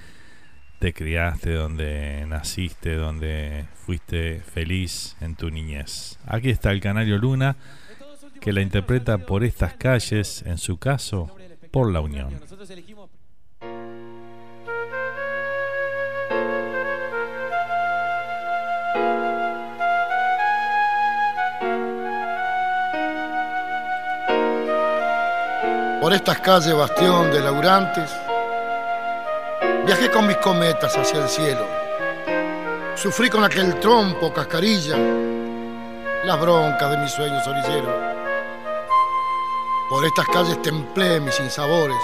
te 0.79 0.93
criaste, 0.93 1.55
donde 1.55 2.25
naciste, 2.27 2.95
donde 2.95 3.67
fuiste 3.75 4.41
feliz 4.41 5.17
en 5.21 5.35
tu 5.35 5.51
niñez. 5.51 6.21
Aquí 6.25 6.51
está 6.51 6.71
el 6.71 6.81
Canario 6.81 7.19
Luna 7.19 7.57
que 8.41 8.53
la 8.53 8.63
interpreta 8.63 9.19
por 9.19 9.43
estas 9.43 9.75
calles, 9.75 10.43
en 10.47 10.57
su 10.57 10.79
caso, 10.79 11.35
por 11.73 11.93
la 11.93 12.01
Unión. 12.01 12.41
Por 26.03 26.13
estas 26.13 26.41
calles 26.41 26.75
bastión 26.75 27.31
de 27.31 27.39
laburantes, 27.39 28.11
viajé 29.87 30.11
con 30.11 30.27
mis 30.27 30.37
cometas 30.39 30.99
hacia 30.99 31.23
el 31.23 31.29
cielo. 31.29 31.65
Sufrí 32.97 33.31
con 33.31 33.45
aquel 33.45 33.79
trompo 33.79 34.33
cascarilla 34.33 34.97
las 36.25 36.41
broncas 36.41 36.91
de 36.91 36.97
mis 36.97 37.13
sueños 37.13 37.47
orilleros. 37.47 37.95
Por 39.89 40.05
estas 40.05 40.27
calles 40.27 40.61
templé 40.61 41.21
mis 41.21 41.37
sinsabores 41.37 42.03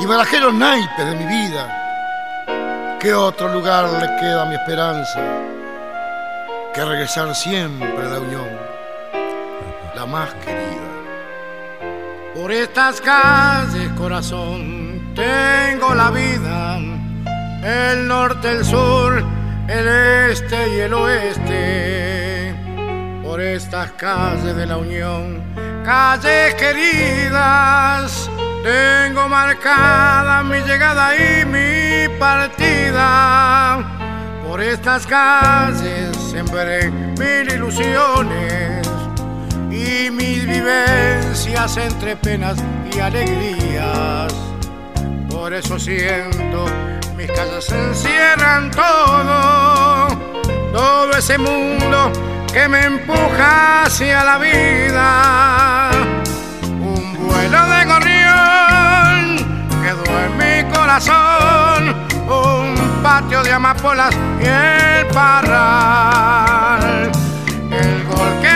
y 0.00 0.06
barajé 0.06 0.40
los 0.40 0.54
naipes 0.54 1.04
de 1.10 1.14
mi 1.14 1.26
vida. 1.26 2.96
¿Qué 2.98 3.12
otro 3.12 3.48
lugar 3.48 3.84
le 3.84 4.16
queda 4.18 4.44
a 4.44 4.46
mi 4.46 4.54
esperanza 4.54 5.20
que 6.72 6.82
regresar 6.86 7.34
siempre 7.34 8.06
a 8.06 8.08
la 8.08 8.18
unión, 8.18 8.48
la 9.94 10.06
más 10.06 10.32
querida? 10.36 10.87
Por 12.40 12.52
estas 12.52 13.00
calles, 13.00 13.90
corazón, 13.96 15.12
tengo 15.16 15.92
la 15.92 16.12
vida, 16.12 16.78
el 17.64 18.06
norte, 18.06 18.52
el 18.52 18.64
sur, 18.64 19.24
el 19.66 19.88
este 20.30 20.68
y 20.76 20.80
el 20.82 20.94
oeste. 20.94 22.54
Por 23.24 23.40
estas 23.40 23.90
calles 23.92 24.54
de 24.54 24.66
la 24.66 24.76
Unión, 24.76 25.42
calles 25.84 26.54
queridas, 26.54 28.30
tengo 28.62 29.28
marcada 29.28 30.44
mi 30.44 30.60
llegada 30.60 31.16
y 31.16 31.44
mi 31.44 32.08
partida. 32.20 33.78
Por 34.46 34.62
estas 34.62 35.04
calles 35.08 36.16
sembré 36.30 36.88
mil 36.88 37.52
ilusiones 37.52 38.87
y 39.78 40.10
mis 40.10 40.46
vivencias 40.46 41.76
entre 41.76 42.16
penas 42.16 42.56
y 42.92 42.98
alegrías. 42.98 44.34
Por 45.30 45.52
eso 45.52 45.78
siento, 45.78 46.64
mis 47.16 47.28
casas 47.28 47.70
encierran 47.70 48.68
todo, 48.70 50.08
todo 50.72 51.12
ese 51.16 51.38
mundo 51.38 52.12
que 52.52 52.68
me 52.68 52.84
empuja 52.84 53.84
hacia 53.84 54.24
la 54.24 54.38
vida. 54.38 55.90
Un 56.64 57.28
vuelo 57.28 57.68
de 57.68 57.84
gorrión 57.84 59.36
quedó 59.82 60.04
en 60.24 60.36
mi 60.38 60.64
corazón, 60.74 61.94
un 62.28 62.74
patio 63.02 63.42
de 63.42 63.52
amapolas 63.52 64.14
y 64.40 64.46
el 64.46 65.06
parral. 65.08 67.12
El 67.70 68.04
gol 68.06 68.40
que 68.40 68.47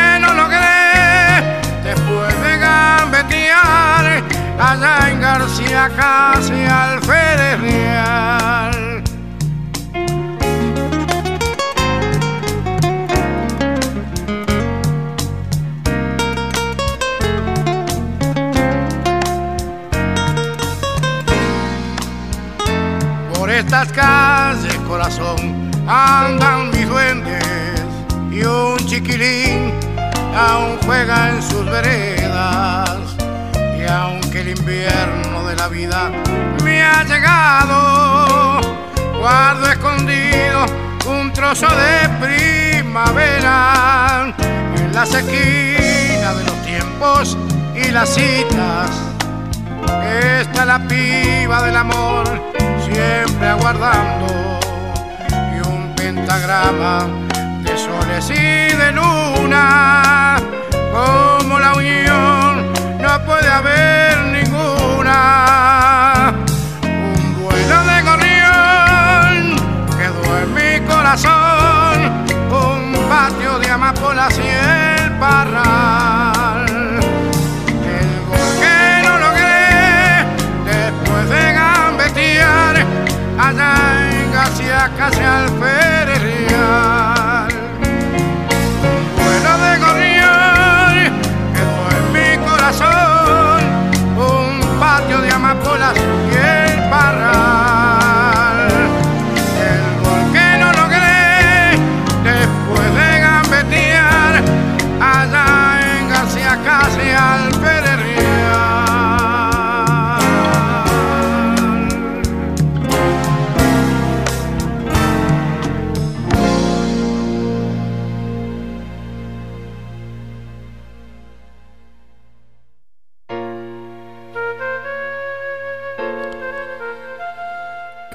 gambetear 3.12 4.22
allá 4.58 5.10
en 5.10 5.20
García 5.20 5.90
casi 5.94 6.64
al 6.64 7.02
Real. 7.02 9.02
Por 23.34 23.50
estas 23.50 23.92
calles, 23.92 24.74
corazón, 24.88 25.70
andan 25.86 26.70
mis 26.70 26.88
duendes 26.88 27.44
y 28.30 28.42
un 28.44 28.78
chiquilín 28.86 29.72
aún 30.34 30.78
juega 30.84 31.30
en 31.30 31.42
sus 31.42 31.64
veredas. 31.66 32.91
Aunque 33.92 34.40
el 34.40 34.48
invierno 34.48 35.44
de 35.44 35.54
la 35.54 35.68
vida 35.68 36.10
me 36.64 36.82
ha 36.82 37.04
llegado, 37.04 38.60
guardo 39.18 39.70
escondido 39.70 40.64
un 41.06 41.30
trozo 41.32 41.66
de 41.66 42.08
primavera 42.20 44.34
en 44.76 44.94
las 44.94 45.12
esquinas 45.12 46.38
de 46.38 46.44
los 46.44 46.62
tiempos 46.64 47.36
y 47.74 47.90
las 47.90 48.08
citas. 48.08 48.90
Está 50.40 50.64
la 50.64 50.78
piba 50.88 51.62
del 51.62 51.76
amor 51.76 52.24
siempre 52.82 53.46
aguardando 53.46 54.58
y 55.54 55.60
un 55.68 55.94
pentagrama 55.94 57.06
de 57.62 57.76
soles 57.76 58.30
y 58.30 58.74
de 58.74 58.92
luna 58.92 60.38
como 60.92 61.58
la 61.58 61.74
unión 61.74 62.71
no 63.12 63.20
puede 63.26 63.48
haber 63.48 64.18
ninguna. 64.38 65.16
Un 66.82 67.42
vuelo 67.42 67.84
de 67.84 68.02
gorrión 68.08 69.56
quedó 69.98 70.38
en 70.42 70.48
mi 70.54 70.80
corazón 70.86 71.96
un 72.50 73.08
patio 73.10 73.58
de 73.58 73.70
amapolas 73.70 74.38
y 74.38 74.48
el 74.48 75.12
parral. 75.18 76.64
El 77.96 78.10
gol 78.30 78.52
que 78.62 78.78
no 79.06 79.12
logré 79.24 80.24
después 80.72 81.24
de 81.28 81.42
gambetear 81.52 82.74
allá 83.38 83.72
en 84.10 84.32
García 84.32 84.90
casi 84.96 85.22
al 85.22 85.50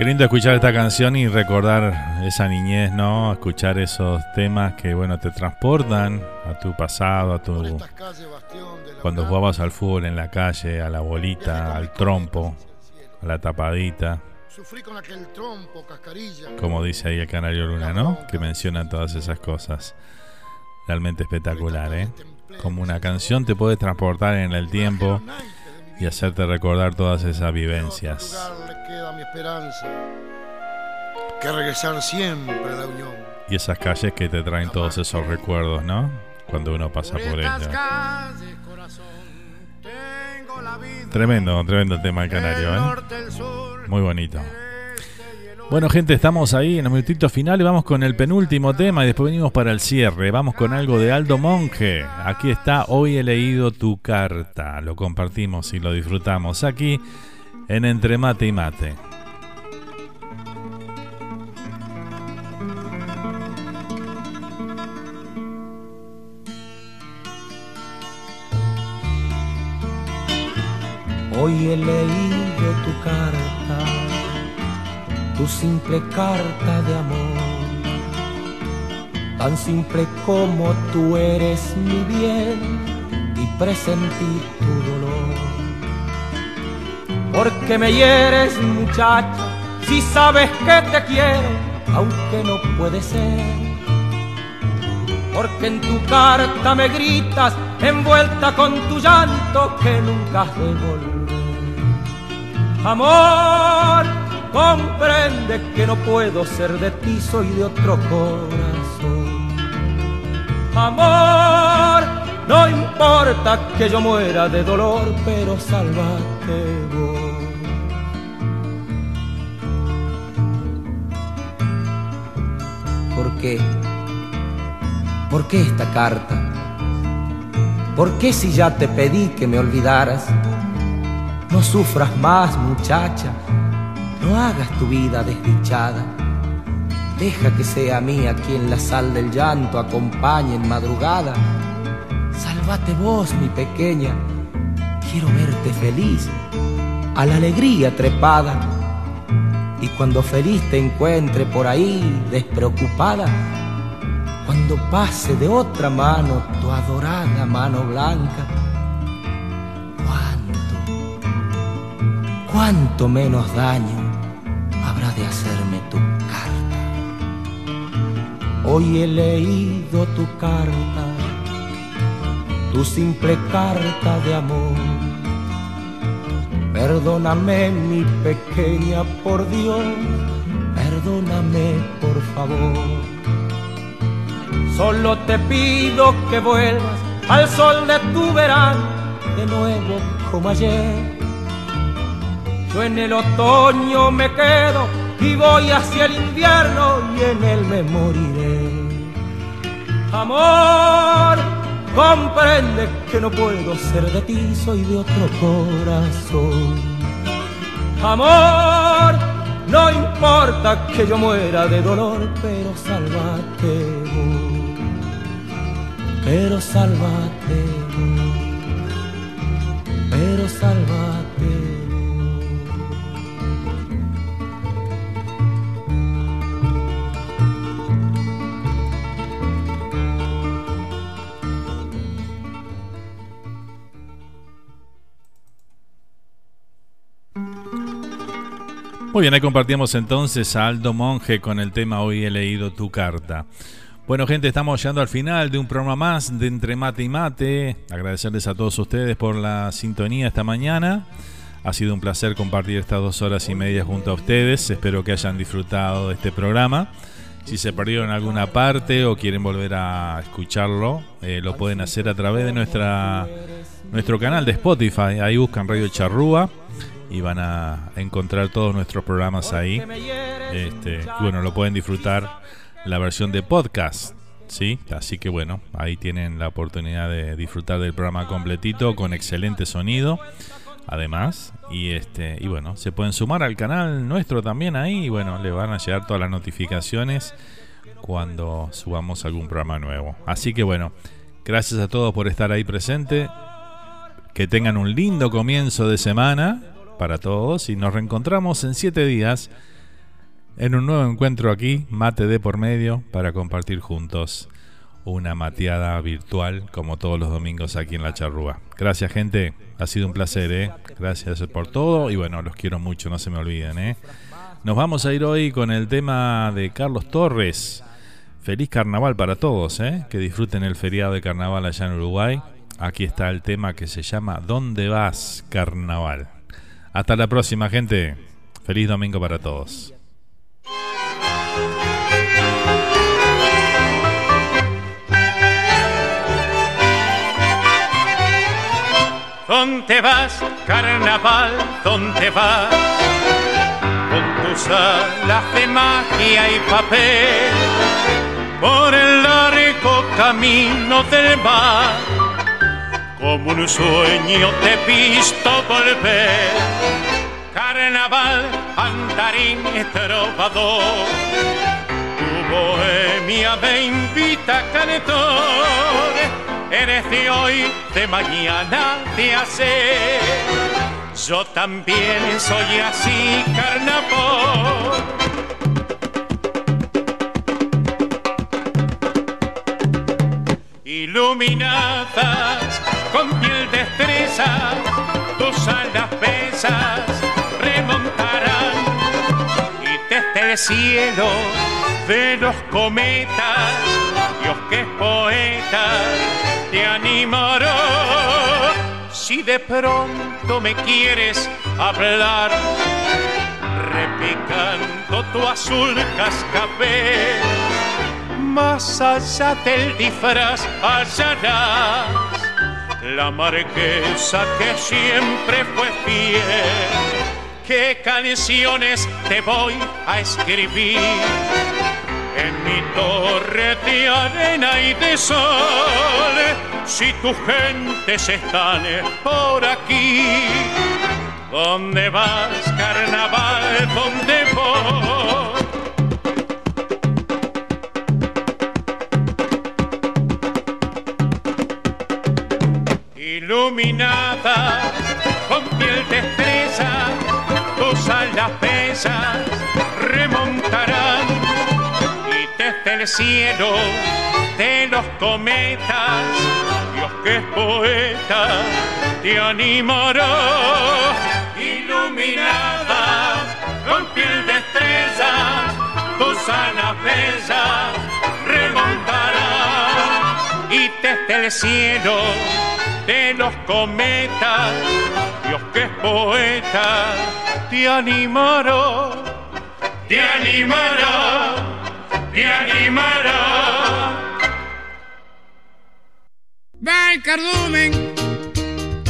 lindo 0.07 0.23
escuchar 0.23 0.55
esta 0.55 0.71
canción 0.71 1.17
y 1.17 1.27
recordar 1.27 2.23
esa 2.23 2.47
niñez, 2.47 2.93
¿no? 2.93 3.33
Escuchar 3.33 3.77
esos 3.77 4.23
temas 4.33 4.75
que, 4.75 4.93
bueno, 4.93 5.19
te 5.19 5.31
transportan 5.31 6.23
a 6.45 6.57
tu 6.57 6.73
pasado, 6.77 7.33
a 7.33 7.43
tu... 7.43 7.77
Cuando 9.01 9.25
jugabas 9.25 9.59
al 9.59 9.71
fútbol 9.71 10.05
en 10.05 10.15
la 10.15 10.31
calle, 10.31 10.81
a 10.81 10.89
la 10.89 11.01
bolita, 11.01 11.75
al 11.75 11.91
trompo, 11.91 12.55
a 13.21 13.25
la 13.25 13.37
tapadita. 13.39 14.21
Como 16.57 16.83
dice 16.83 17.09
ahí 17.09 17.19
el 17.19 17.27
Canario 17.27 17.67
Luna, 17.67 17.91
¿no? 17.91 18.17
Que 18.31 18.39
menciona 18.39 18.87
todas 18.87 19.13
esas 19.13 19.39
cosas. 19.41 19.93
Realmente 20.87 21.23
espectacular, 21.23 21.93
¿eh? 21.93 22.07
Como 22.61 22.81
una 22.81 23.01
canción 23.01 23.43
te 23.43 23.55
puede 23.55 23.75
transportar 23.75 24.35
en 24.35 24.53
el 24.53 24.69
tiempo 24.69 25.21
y 25.99 26.05
hacerte 26.05 26.45
recordar 26.45 26.95
todas 26.95 27.23
esas 27.23 27.51
vivencias. 27.53 28.51
le 28.67 28.73
queda 28.87 29.11
mi 29.13 29.21
esperanza 29.21 29.87
que 31.41 31.51
regresar 31.51 32.01
siempre 32.01 32.55
a 32.65 32.75
la 32.75 32.85
unión. 32.85 33.15
Y 33.49 33.55
esas 33.55 33.77
calles 33.77 34.13
que 34.13 34.27
te 34.29 34.43
traen 34.43 34.69
todos 34.69 34.97
esos 34.97 35.25
recuerdos, 35.27 35.83
¿no? 35.83 36.11
Cuando 36.47 36.73
uno 36.73 36.91
pasa 36.91 37.13
por 37.13 37.39
ellas. 37.39 37.69
Tremendo, 41.11 41.63
tremendo 41.65 42.01
tema 42.01 42.23
el 42.23 42.29
canario, 42.29 42.75
¿eh? 42.75 43.87
Muy 43.87 44.01
bonito. 44.01 44.39
Bueno, 45.69 45.89
gente, 45.89 46.13
estamos 46.13 46.53
ahí 46.53 46.77
en 46.77 46.85
los 46.85 46.93
minutitos 46.93 47.29
finales. 47.29 47.65
Vamos 47.65 47.83
con 47.83 48.01
el 48.01 48.15
penúltimo 48.15 48.73
tema 48.73 49.03
y 49.03 49.07
después 49.07 49.31
venimos 49.31 49.51
para 49.51 49.73
el 49.73 49.81
cierre. 49.81 50.31
Vamos 50.31 50.55
con 50.55 50.71
algo 50.71 50.97
de 50.97 51.11
Aldo 51.11 51.37
Monge. 51.37 52.05
Aquí 52.23 52.49
está, 52.51 52.85
hoy 52.87 53.17
he 53.17 53.23
leído 53.23 53.71
tu 53.71 54.01
carta. 54.01 54.79
Lo 54.79 54.95
compartimos 54.95 55.73
y 55.73 55.79
lo 55.81 55.91
disfrutamos 55.91 56.63
aquí 56.63 57.01
en 57.67 57.83
Entre 57.83 58.17
Mate 58.17 58.47
y 58.47 58.51
Mate. 58.53 58.95
Hoy 71.39 71.67
he 71.67 71.77
leído 71.77 72.71
tu 72.85 73.03
carta, 73.03 73.36
tu 75.37 75.47
simple 75.47 76.01
carta 76.15 76.81
de 76.81 76.95
amor, 76.95 77.37
tan 79.37 79.55
simple 79.55 80.07
como 80.25 80.73
tú 80.91 81.15
eres 81.15 81.75
mi 81.77 82.03
bien 82.15 82.79
y 83.35 83.45
presentí 83.59 84.41
tu 84.59 84.73
dolor. 84.89 85.35
Porque 87.31 87.77
me 87.77 87.93
hieres 87.93 88.59
muchacha, 88.59 89.47
si 89.87 90.01
sabes 90.01 90.49
que 90.65 90.81
te 90.91 91.05
quiero, 91.05 91.49
aunque 91.93 92.43
no 92.43 92.55
puede 92.77 92.99
ser. 92.99 93.67
Porque 95.35 95.67
en 95.67 95.81
tu 95.81 96.03
carta 96.05 96.73
me 96.73 96.87
gritas, 96.87 97.53
envuelta 97.79 98.55
con 98.55 98.73
tu 98.89 98.99
llanto, 98.99 99.75
que 99.83 100.01
nunca 100.01 100.41
has 100.41 100.57
de 100.57 100.73
volver. 100.73 101.27
Amor, 102.83 104.26
comprende 104.51 105.61
que 105.75 105.87
no 105.87 105.95
puedo 105.97 106.45
ser 106.45 106.79
de 106.79 106.91
ti, 106.91 107.19
soy 107.19 107.47
de 107.49 107.63
otro 107.65 107.97
corazón. 108.09 109.47
Amor, 110.75 112.03
no 112.47 112.69
importa 112.69 113.59
que 113.77 113.89
yo 113.89 113.99
muera 113.99 114.47
de 114.47 114.63
dolor, 114.63 115.13
pero 115.25 115.59
sálvate 115.59 116.87
vos. 116.93 117.17
¿Por 123.15 123.37
qué? 123.37 123.59
¿Por 125.29 125.47
qué 125.47 125.61
esta 125.61 125.91
carta? 125.91 126.35
¿Por 127.95 128.17
qué 128.19 128.31
si 128.31 128.51
ya 128.51 128.75
te 128.75 128.87
pedí 128.87 129.29
que 129.29 129.47
me 129.47 129.57
olvidaras? 129.57 130.27
No 131.49 131.63
sufras 131.63 132.15
más, 132.17 132.55
muchacha, 132.55 133.31
no 134.21 134.35
hagas 134.35 134.69
tu 134.79 134.87
vida 134.87 135.23
desdichada. 135.23 136.05
Deja 137.19 137.55
que 137.55 137.63
sea 137.63 137.99
mía 137.99 138.35
quien 138.35 138.69
la 138.69 138.77
sal 138.77 139.13
del 139.13 139.31
llanto 139.31 139.79
acompañe 139.79 140.55
en 140.55 140.67
madrugada. 140.67 141.33
Sálvate 142.31 142.93
vos, 142.93 143.33
mi 143.35 143.49
pequeña, 143.49 144.13
quiero 145.11 145.27
verte 145.29 145.73
feliz, 145.73 146.29
a 147.15 147.25
la 147.25 147.37
alegría 147.37 147.95
trepada. 147.95 148.59
Y 149.81 149.87
cuando 149.89 150.21
feliz 150.21 150.61
te 150.69 150.77
encuentre 150.77 151.45
por 151.45 151.65
ahí, 151.67 152.23
despreocupada, 152.31 153.25
cuando 154.45 154.75
pase 154.91 155.35
de 155.35 155.47
otra 155.47 155.89
mano 155.89 156.43
tu 156.61 156.71
adorada 156.71 157.45
mano 157.45 157.83
blanca, 157.83 158.45
cuánto, 160.05 160.91
cuánto 162.51 163.07
menos 163.07 163.53
daño 163.55 164.06
habrá 164.87 165.11
de 165.11 165.25
hacerme 165.25 165.79
tu 165.91 165.97
carta. 166.31 166.79
Hoy 168.63 169.01
he 169.01 169.07
leído 169.07 170.05
tu 170.15 170.25
carta, 170.37 171.03
tu 172.71 172.83
simple 172.83 173.37
carta 173.51 174.19
de 174.25 174.35
amor. 174.35 174.77
Perdóname 176.73 177.71
mi 177.71 178.03
pequeña, 178.23 179.03
por 179.23 179.49
Dios, 179.49 179.83
perdóname 180.75 181.67
por 182.01 182.21
favor. 182.33 182.75
Solo 184.75 185.17
te 185.19 185.39
pido 185.39 186.13
que 186.29 186.39
vuelvas 186.39 186.99
al 187.27 187.47
sol 187.49 187.87
de 187.87 187.99
tu 188.13 188.31
verano, 188.33 188.85
de 189.35 189.45
nuevo 189.47 189.95
como 190.31 190.49
ayer. 190.49 191.16
Yo 192.73 192.83
en 192.83 192.97
el 192.97 193.13
otoño 193.13 194.11
me 194.11 194.33
quedo 194.33 194.87
y 195.19 195.35
voy 195.35 195.69
hacia 195.71 196.05
el 196.05 196.15
invierno 196.15 196.99
y 197.17 197.21
en 197.21 197.43
él 197.43 197.65
me 197.65 197.83
moriré. 197.83 198.69
Amor, 200.11 201.37
comprende 201.95 202.87
que 203.11 203.21
no 203.21 203.29
puedo 203.31 203.75
ser 203.75 204.11
de 204.11 204.21
ti, 204.21 204.55
soy 204.55 204.81
de 204.83 204.97
otro 204.97 205.27
corazón. 205.39 206.75
Amor, 208.03 209.15
no 209.67 209.91
importa 209.91 210.87
que 210.87 211.07
yo 211.07 211.17
muera 211.17 211.67
de 211.67 211.81
dolor, 211.81 212.29
pero 212.41 212.75
sálvate 212.75 214.37
pero 216.27 216.59
sálvate, 216.59 217.65
pero 220.11 220.49
sálvate. 220.49 221.86
Muy 239.17 239.23
bien, 239.23 239.33
ahí 239.33 239.41
compartimos 239.41 239.95
entonces 239.95 240.55
a 240.55 240.67
Aldo 240.67 240.93
Monge 240.93 241.41
con 241.41 241.59
el 241.59 241.71
tema 241.71 242.01
Hoy 242.01 242.23
he 242.23 242.29
leído 242.29 242.71
tu 242.71 242.91
carta. 242.91 243.47
Bueno, 244.05 244.27
gente, 244.27 244.47
estamos 244.47 244.79
llegando 244.79 245.01
al 245.01 245.07
final 245.07 245.49
de 245.49 245.57
un 245.57 245.65
programa 245.65 245.95
más 245.95 246.37
de 246.37 246.45
Entre 246.45 246.75
Mate 246.75 247.01
y 247.01 247.09
Mate. 247.09 247.77
Agradecerles 247.89 248.45
a 248.45 248.53
todos 248.53 248.77
ustedes 248.77 249.17
por 249.17 249.35
la 249.35 249.71
sintonía 249.71 250.27
esta 250.27 250.43
mañana. 250.43 251.07
Ha 251.63 251.73
sido 251.73 251.95
un 251.95 251.99
placer 251.99 252.35
compartir 252.35 252.77
estas 252.77 253.01
dos 253.01 253.23
horas 253.23 253.49
y 253.49 253.55
media 253.55 253.83
junto 253.83 254.11
a 254.11 254.13
ustedes. 254.13 254.69
Espero 254.69 255.03
que 255.03 255.13
hayan 255.13 255.35
disfrutado 255.35 256.09
de 256.09 256.13
este 256.13 256.31
programa. 256.31 256.91
Si 257.43 257.57
se 257.57 257.73
perdieron 257.73 258.11
alguna 258.11 258.45
parte 258.45 259.03
o 259.03 259.15
quieren 259.15 259.41
volver 259.41 259.73
a 259.73 260.19
escucharlo, 260.21 261.01
eh, 261.23 261.41
lo 261.41 261.57
pueden 261.57 261.81
hacer 261.81 262.07
a 262.07 262.13
través 262.13 262.45
de 262.45 262.53
nuestra, 262.53 263.27
nuestro 263.91 264.19
canal 264.19 264.45
de 264.45 264.51
Spotify. 264.51 265.21
Ahí 265.23 265.37
buscan 265.37 265.67
Radio 265.67 265.87
Charrúa 265.87 266.51
y 267.09 267.21
van 267.21 267.39
a 267.39 267.91
encontrar 267.95 268.49
todos 268.49 268.73
nuestros 268.73 269.03
programas 269.03 269.53
ahí. 269.53 269.81
Este, 270.53 271.01
bueno, 271.21 271.41
lo 271.41 271.53
pueden 271.53 271.73
disfrutar 271.73 272.41
la 272.85 272.97
versión 272.99 273.31
de 273.31 273.43
podcast. 273.43 274.15
¿sí? 274.47 274.79
Así 274.91 275.17
que 275.17 275.29
bueno, 275.29 275.61
ahí 275.73 275.97
tienen 275.97 276.39
la 276.39 276.47
oportunidad 276.47 277.09
de 277.09 277.35
disfrutar 277.35 277.79
del 277.79 277.93
programa 277.93 278.27
completito 278.27 278.95
con 278.95 279.13
excelente 279.13 279.65
sonido. 279.65 280.19
Además, 280.87 281.53
y 281.69 281.91
este 281.91 282.37
y 282.39 282.47
bueno, 282.47 282.77
se 282.77 282.93
pueden 282.93 283.11
sumar 283.11 283.43
al 283.43 283.57
canal 283.57 284.07
nuestro 284.07 284.41
también 284.41 284.77
ahí 284.77 285.05
y 285.05 285.09
bueno, 285.09 285.41
le 285.43 285.51
van 285.51 285.71
a 285.73 285.77
llegar 285.77 286.07
todas 286.07 286.21
las 286.21 286.29
notificaciones 286.29 287.33
cuando 288.01 288.69
subamos 288.71 289.25
algún 289.25 289.47
programa 289.47 289.79
nuevo. 289.79 290.15
Así 290.25 290.53
que 290.53 290.63
bueno, 290.63 290.93
gracias 291.43 291.81
a 291.81 291.89
todos 291.89 292.13
por 292.13 292.27
estar 292.27 292.51
ahí 292.51 292.63
presente. 292.63 293.29
Que 294.33 294.47
tengan 294.47 294.77
un 294.77 294.93
lindo 294.93 295.31
comienzo 295.31 295.89
de 295.89 295.97
semana 295.97 296.76
para 296.97 297.17
todos 297.17 297.69
y 297.69 297.75
nos 297.75 297.93
reencontramos 297.93 298.63
en 298.63 298.73
siete 298.73 299.05
días 299.05 299.49
en 300.57 300.75
un 300.75 300.87
nuevo 300.87 301.09
encuentro 301.09 301.51
aquí, 301.51 301.85
mate 301.89 302.25
de 302.25 302.39
por 302.39 302.57
medio, 302.57 303.03
para 303.11 303.31
compartir 303.31 303.79
juntos 303.79 304.49
una 305.05 305.35
mateada 305.35 305.99
virtual 306.01 306.69
como 306.71 306.97
todos 306.97 307.19
los 307.19 307.29
domingos 307.29 307.75
aquí 307.75 307.95
en 307.95 308.03
la 308.03 308.13
charrúa. 308.13 308.59
Gracias 308.77 309.11
gente, 309.11 309.53
ha 309.77 309.87
sido 309.87 310.07
un 310.07 310.13
placer, 310.13 310.51
¿eh? 310.51 310.71
Gracias 310.99 311.41
por 311.47 311.67
todo 311.67 312.11
y 312.11 312.15
bueno, 312.15 312.41
los 312.41 312.55
quiero 312.55 312.79
mucho, 312.79 313.09
no 313.09 313.19
se 313.19 313.29
me 313.29 313.37
olviden, 313.37 313.77
¿eh? 313.77 313.95
Nos 314.63 314.75
vamos 314.75 315.05
a 315.05 315.13
ir 315.13 315.23
hoy 315.23 315.51
con 315.51 315.71
el 315.71 315.87
tema 315.87 316.51
de 316.53 316.71
Carlos 316.71 317.09
Torres. 317.09 317.83
Feliz 318.41 318.69
carnaval 318.69 319.15
para 319.15 319.35
todos, 319.35 319.79
¿eh? 319.79 320.05
Que 320.09 320.17
disfruten 320.17 320.63
el 320.63 320.75
feriado 320.75 321.13
de 321.13 321.21
carnaval 321.21 321.65
allá 321.65 321.85
en 321.85 321.93
Uruguay. 321.93 322.41
Aquí 322.79 323.03
está 323.03 323.29
el 323.29 323.41
tema 323.41 323.73
que 323.73 323.87
se 323.87 324.01
llama 324.01 324.41
¿Dónde 324.45 324.89
vas, 324.89 325.45
carnaval? 325.49 326.36
Hasta 326.93 327.15
la 327.15 327.27
próxima, 327.27 327.69
gente. 327.69 328.15
Feliz 328.65 328.87
domingo 328.87 329.19
para 329.19 329.39
todos. 329.39 329.93
¿Dónde 339.47 340.01
vas, 340.01 340.43
carnaval? 340.65 341.53
¿Dónde 341.81 342.29
vas? 342.31 342.69
Con 344.11 344.45
tus 344.45 344.67
alas 344.67 345.53
de 345.55 345.67
magia 345.67 346.51
y 346.51 346.59
papel, 346.69 347.51
por 348.59 348.93
el 348.93 349.23
largo 349.23 350.05
camino 350.17 351.03
del 351.03 351.37
mar, 351.37 351.93
como 353.19 353.51
un 353.51 353.67
sueño 353.67 354.49
te 354.61 354.75
visto 354.91 355.49
volver. 355.67 356.51
Carnaval, 357.53 358.45
andarín 358.75 359.59
y 359.75 359.83
trovador, 359.85 360.83
tu 362.17 362.55
bohemia 362.55 363.55
me 363.57 363.85
invita, 363.85 364.63
cantor 364.71 366.13
Eres 366.69 367.09
de 367.09 367.29
hoy, 367.29 367.71
de 367.93 368.07
mañana, 368.07 368.97
de 369.15 369.33
hacer. 369.33 370.19
Yo 371.27 371.45
también 371.45 372.39
soy 372.39 372.79
así, 372.79 373.43
carnaval. 373.55 375.03
Iluminadas 380.83 382.76
con 383.11 383.29
piel 383.39 383.69
de 383.71 383.81
estrellas, 383.81 384.75
tus 385.37 385.67
alas 385.67 386.07
pesas 386.19 387.01
remontarán 387.59 388.73
y 389.81 390.13
desde 390.13 390.51
el 390.51 390.57
cielo 390.57 391.29
de 392.07 392.37
los 392.37 392.55
cometas, 392.71 393.71
Dios 394.41 394.57
que 394.69 394.81
es 394.81 394.87
poeta 394.99 395.87
te 396.71 396.85
animará. 396.85 398.73
Si 399.11 399.41
de 399.41 399.59
pronto 399.59 400.61
me 400.61 400.73
quieres 400.75 401.49
hablar, 401.79 402.51
repicando 403.91 405.23
tu 405.33 405.47
azul 405.47 405.95
cascabel, 406.15 407.41
más 408.39 409.01
allá 409.01 409.55
del 409.65 409.97
disfraz 409.97 410.67
hallarás 410.81 412.36
la 413.15 413.31
marquesa 413.31 414.45
que 414.57 414.77
siempre 414.77 415.63
fue 415.75 415.87
fiel. 416.05 416.41
¿Qué 417.65 418.01
canciones 418.03 419.07
te 419.27 419.41
voy 419.41 419.73
a 420.05 420.19
escribir? 420.19 420.99
en 422.37 422.63
mi 422.63 422.81
torre 422.93 423.75
de 423.85 424.07
arena 424.07 424.79
y 424.79 424.93
de 424.93 425.17
sol, 425.17 426.35
si 426.85 427.11
tus 427.13 427.35
gentes 427.47 428.29
están 428.29 428.83
por 429.23 429.65
aquí, 429.65 430.23
¿dónde 431.51 432.09
vas, 432.09 432.73
carnaval? 432.77 433.89
¿Dónde 433.95 434.45
voy? 434.53 435.46
Iluminada 443.47 444.81
con 445.47 445.63
piel 445.79 446.05
de 446.09 446.17
estrella, 446.17 447.07
tus 447.77 448.09
alas 448.09 448.51
pesas 448.59 449.37
remontarán. 450.01 451.25
El 452.83 453.07
cielo 453.07 453.77
de 454.57 454.87
los 454.91 455.05
cometas, 455.17 456.25
Dios 456.93 457.11
que 457.23 457.37
es 457.37 457.43
poeta, 457.55 458.47
te 459.21 459.39
animará, 459.39 460.27
iluminada 461.57 463.35
con 463.87 464.05
piel 464.07 464.45
de 464.45 464.57
estrellas, 464.57 465.73
tus 466.17 466.49
alas 466.49 467.01
bellas 467.01 467.95
remontará 468.45 469.47
y 470.69 470.89
desde 471.01 471.45
el 471.45 471.49
cielo 471.49 472.76
de 473.07 473.33
los 473.35 473.55
cometas, 473.65 474.73
Dios 475.47 475.61
que 475.73 475.83
es 475.83 475.89
poeta, 476.01 477.15
te 477.69 477.87
animará, 477.87 479.11
te 480.09 480.19
animará, 480.19 481.55
te 482.33 482.45
animará. 482.45 484.17
Va 486.85 487.13
el 487.13 487.23
cardumen, 487.23 488.13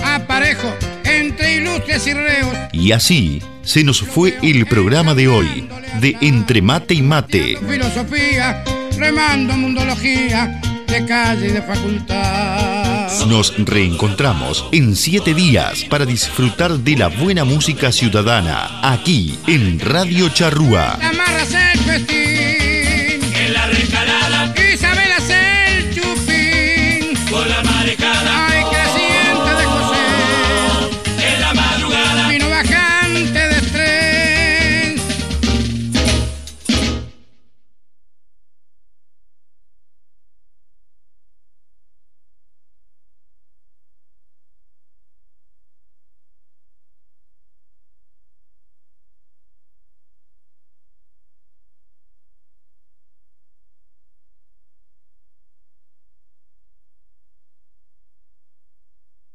aparejo 0.06 0.72
entre 1.04 1.56
ilustres 1.56 2.06
y 2.06 2.14
reos. 2.14 2.56
Y 2.72 2.92
así 2.92 3.42
se 3.64 3.84
nos 3.84 4.02
fue 4.02 4.38
el 4.44 4.68
programa 4.68 5.16
de 5.16 5.28
hoy, 5.28 5.68
de 6.00 6.16
Entre 6.22 6.62
Mate 6.62 6.94
y 6.94 7.02
Mate. 7.02 7.58
Filosofía, 7.68 8.64
remando 8.96 9.56
mundología, 9.56 10.62
de 10.88 11.06
calle 11.06 11.48
y 11.48 11.52
de 11.52 11.62
facultad. 11.62 12.88
Nos 13.28 13.54
reencontramos 13.58 14.66
en 14.72 14.96
siete 14.96 15.34
días 15.34 15.84
para 15.86 16.06
disfrutar 16.06 16.72
de 16.80 16.96
la 16.96 17.10
buena 17.10 17.44
música 17.44 17.92
ciudadana, 17.92 18.80
aquí 18.84 19.38
en 19.48 19.80
Radio 19.80 20.30
Charrúa. 20.30 20.98
El 21.02 21.80
festín. 21.80 22.57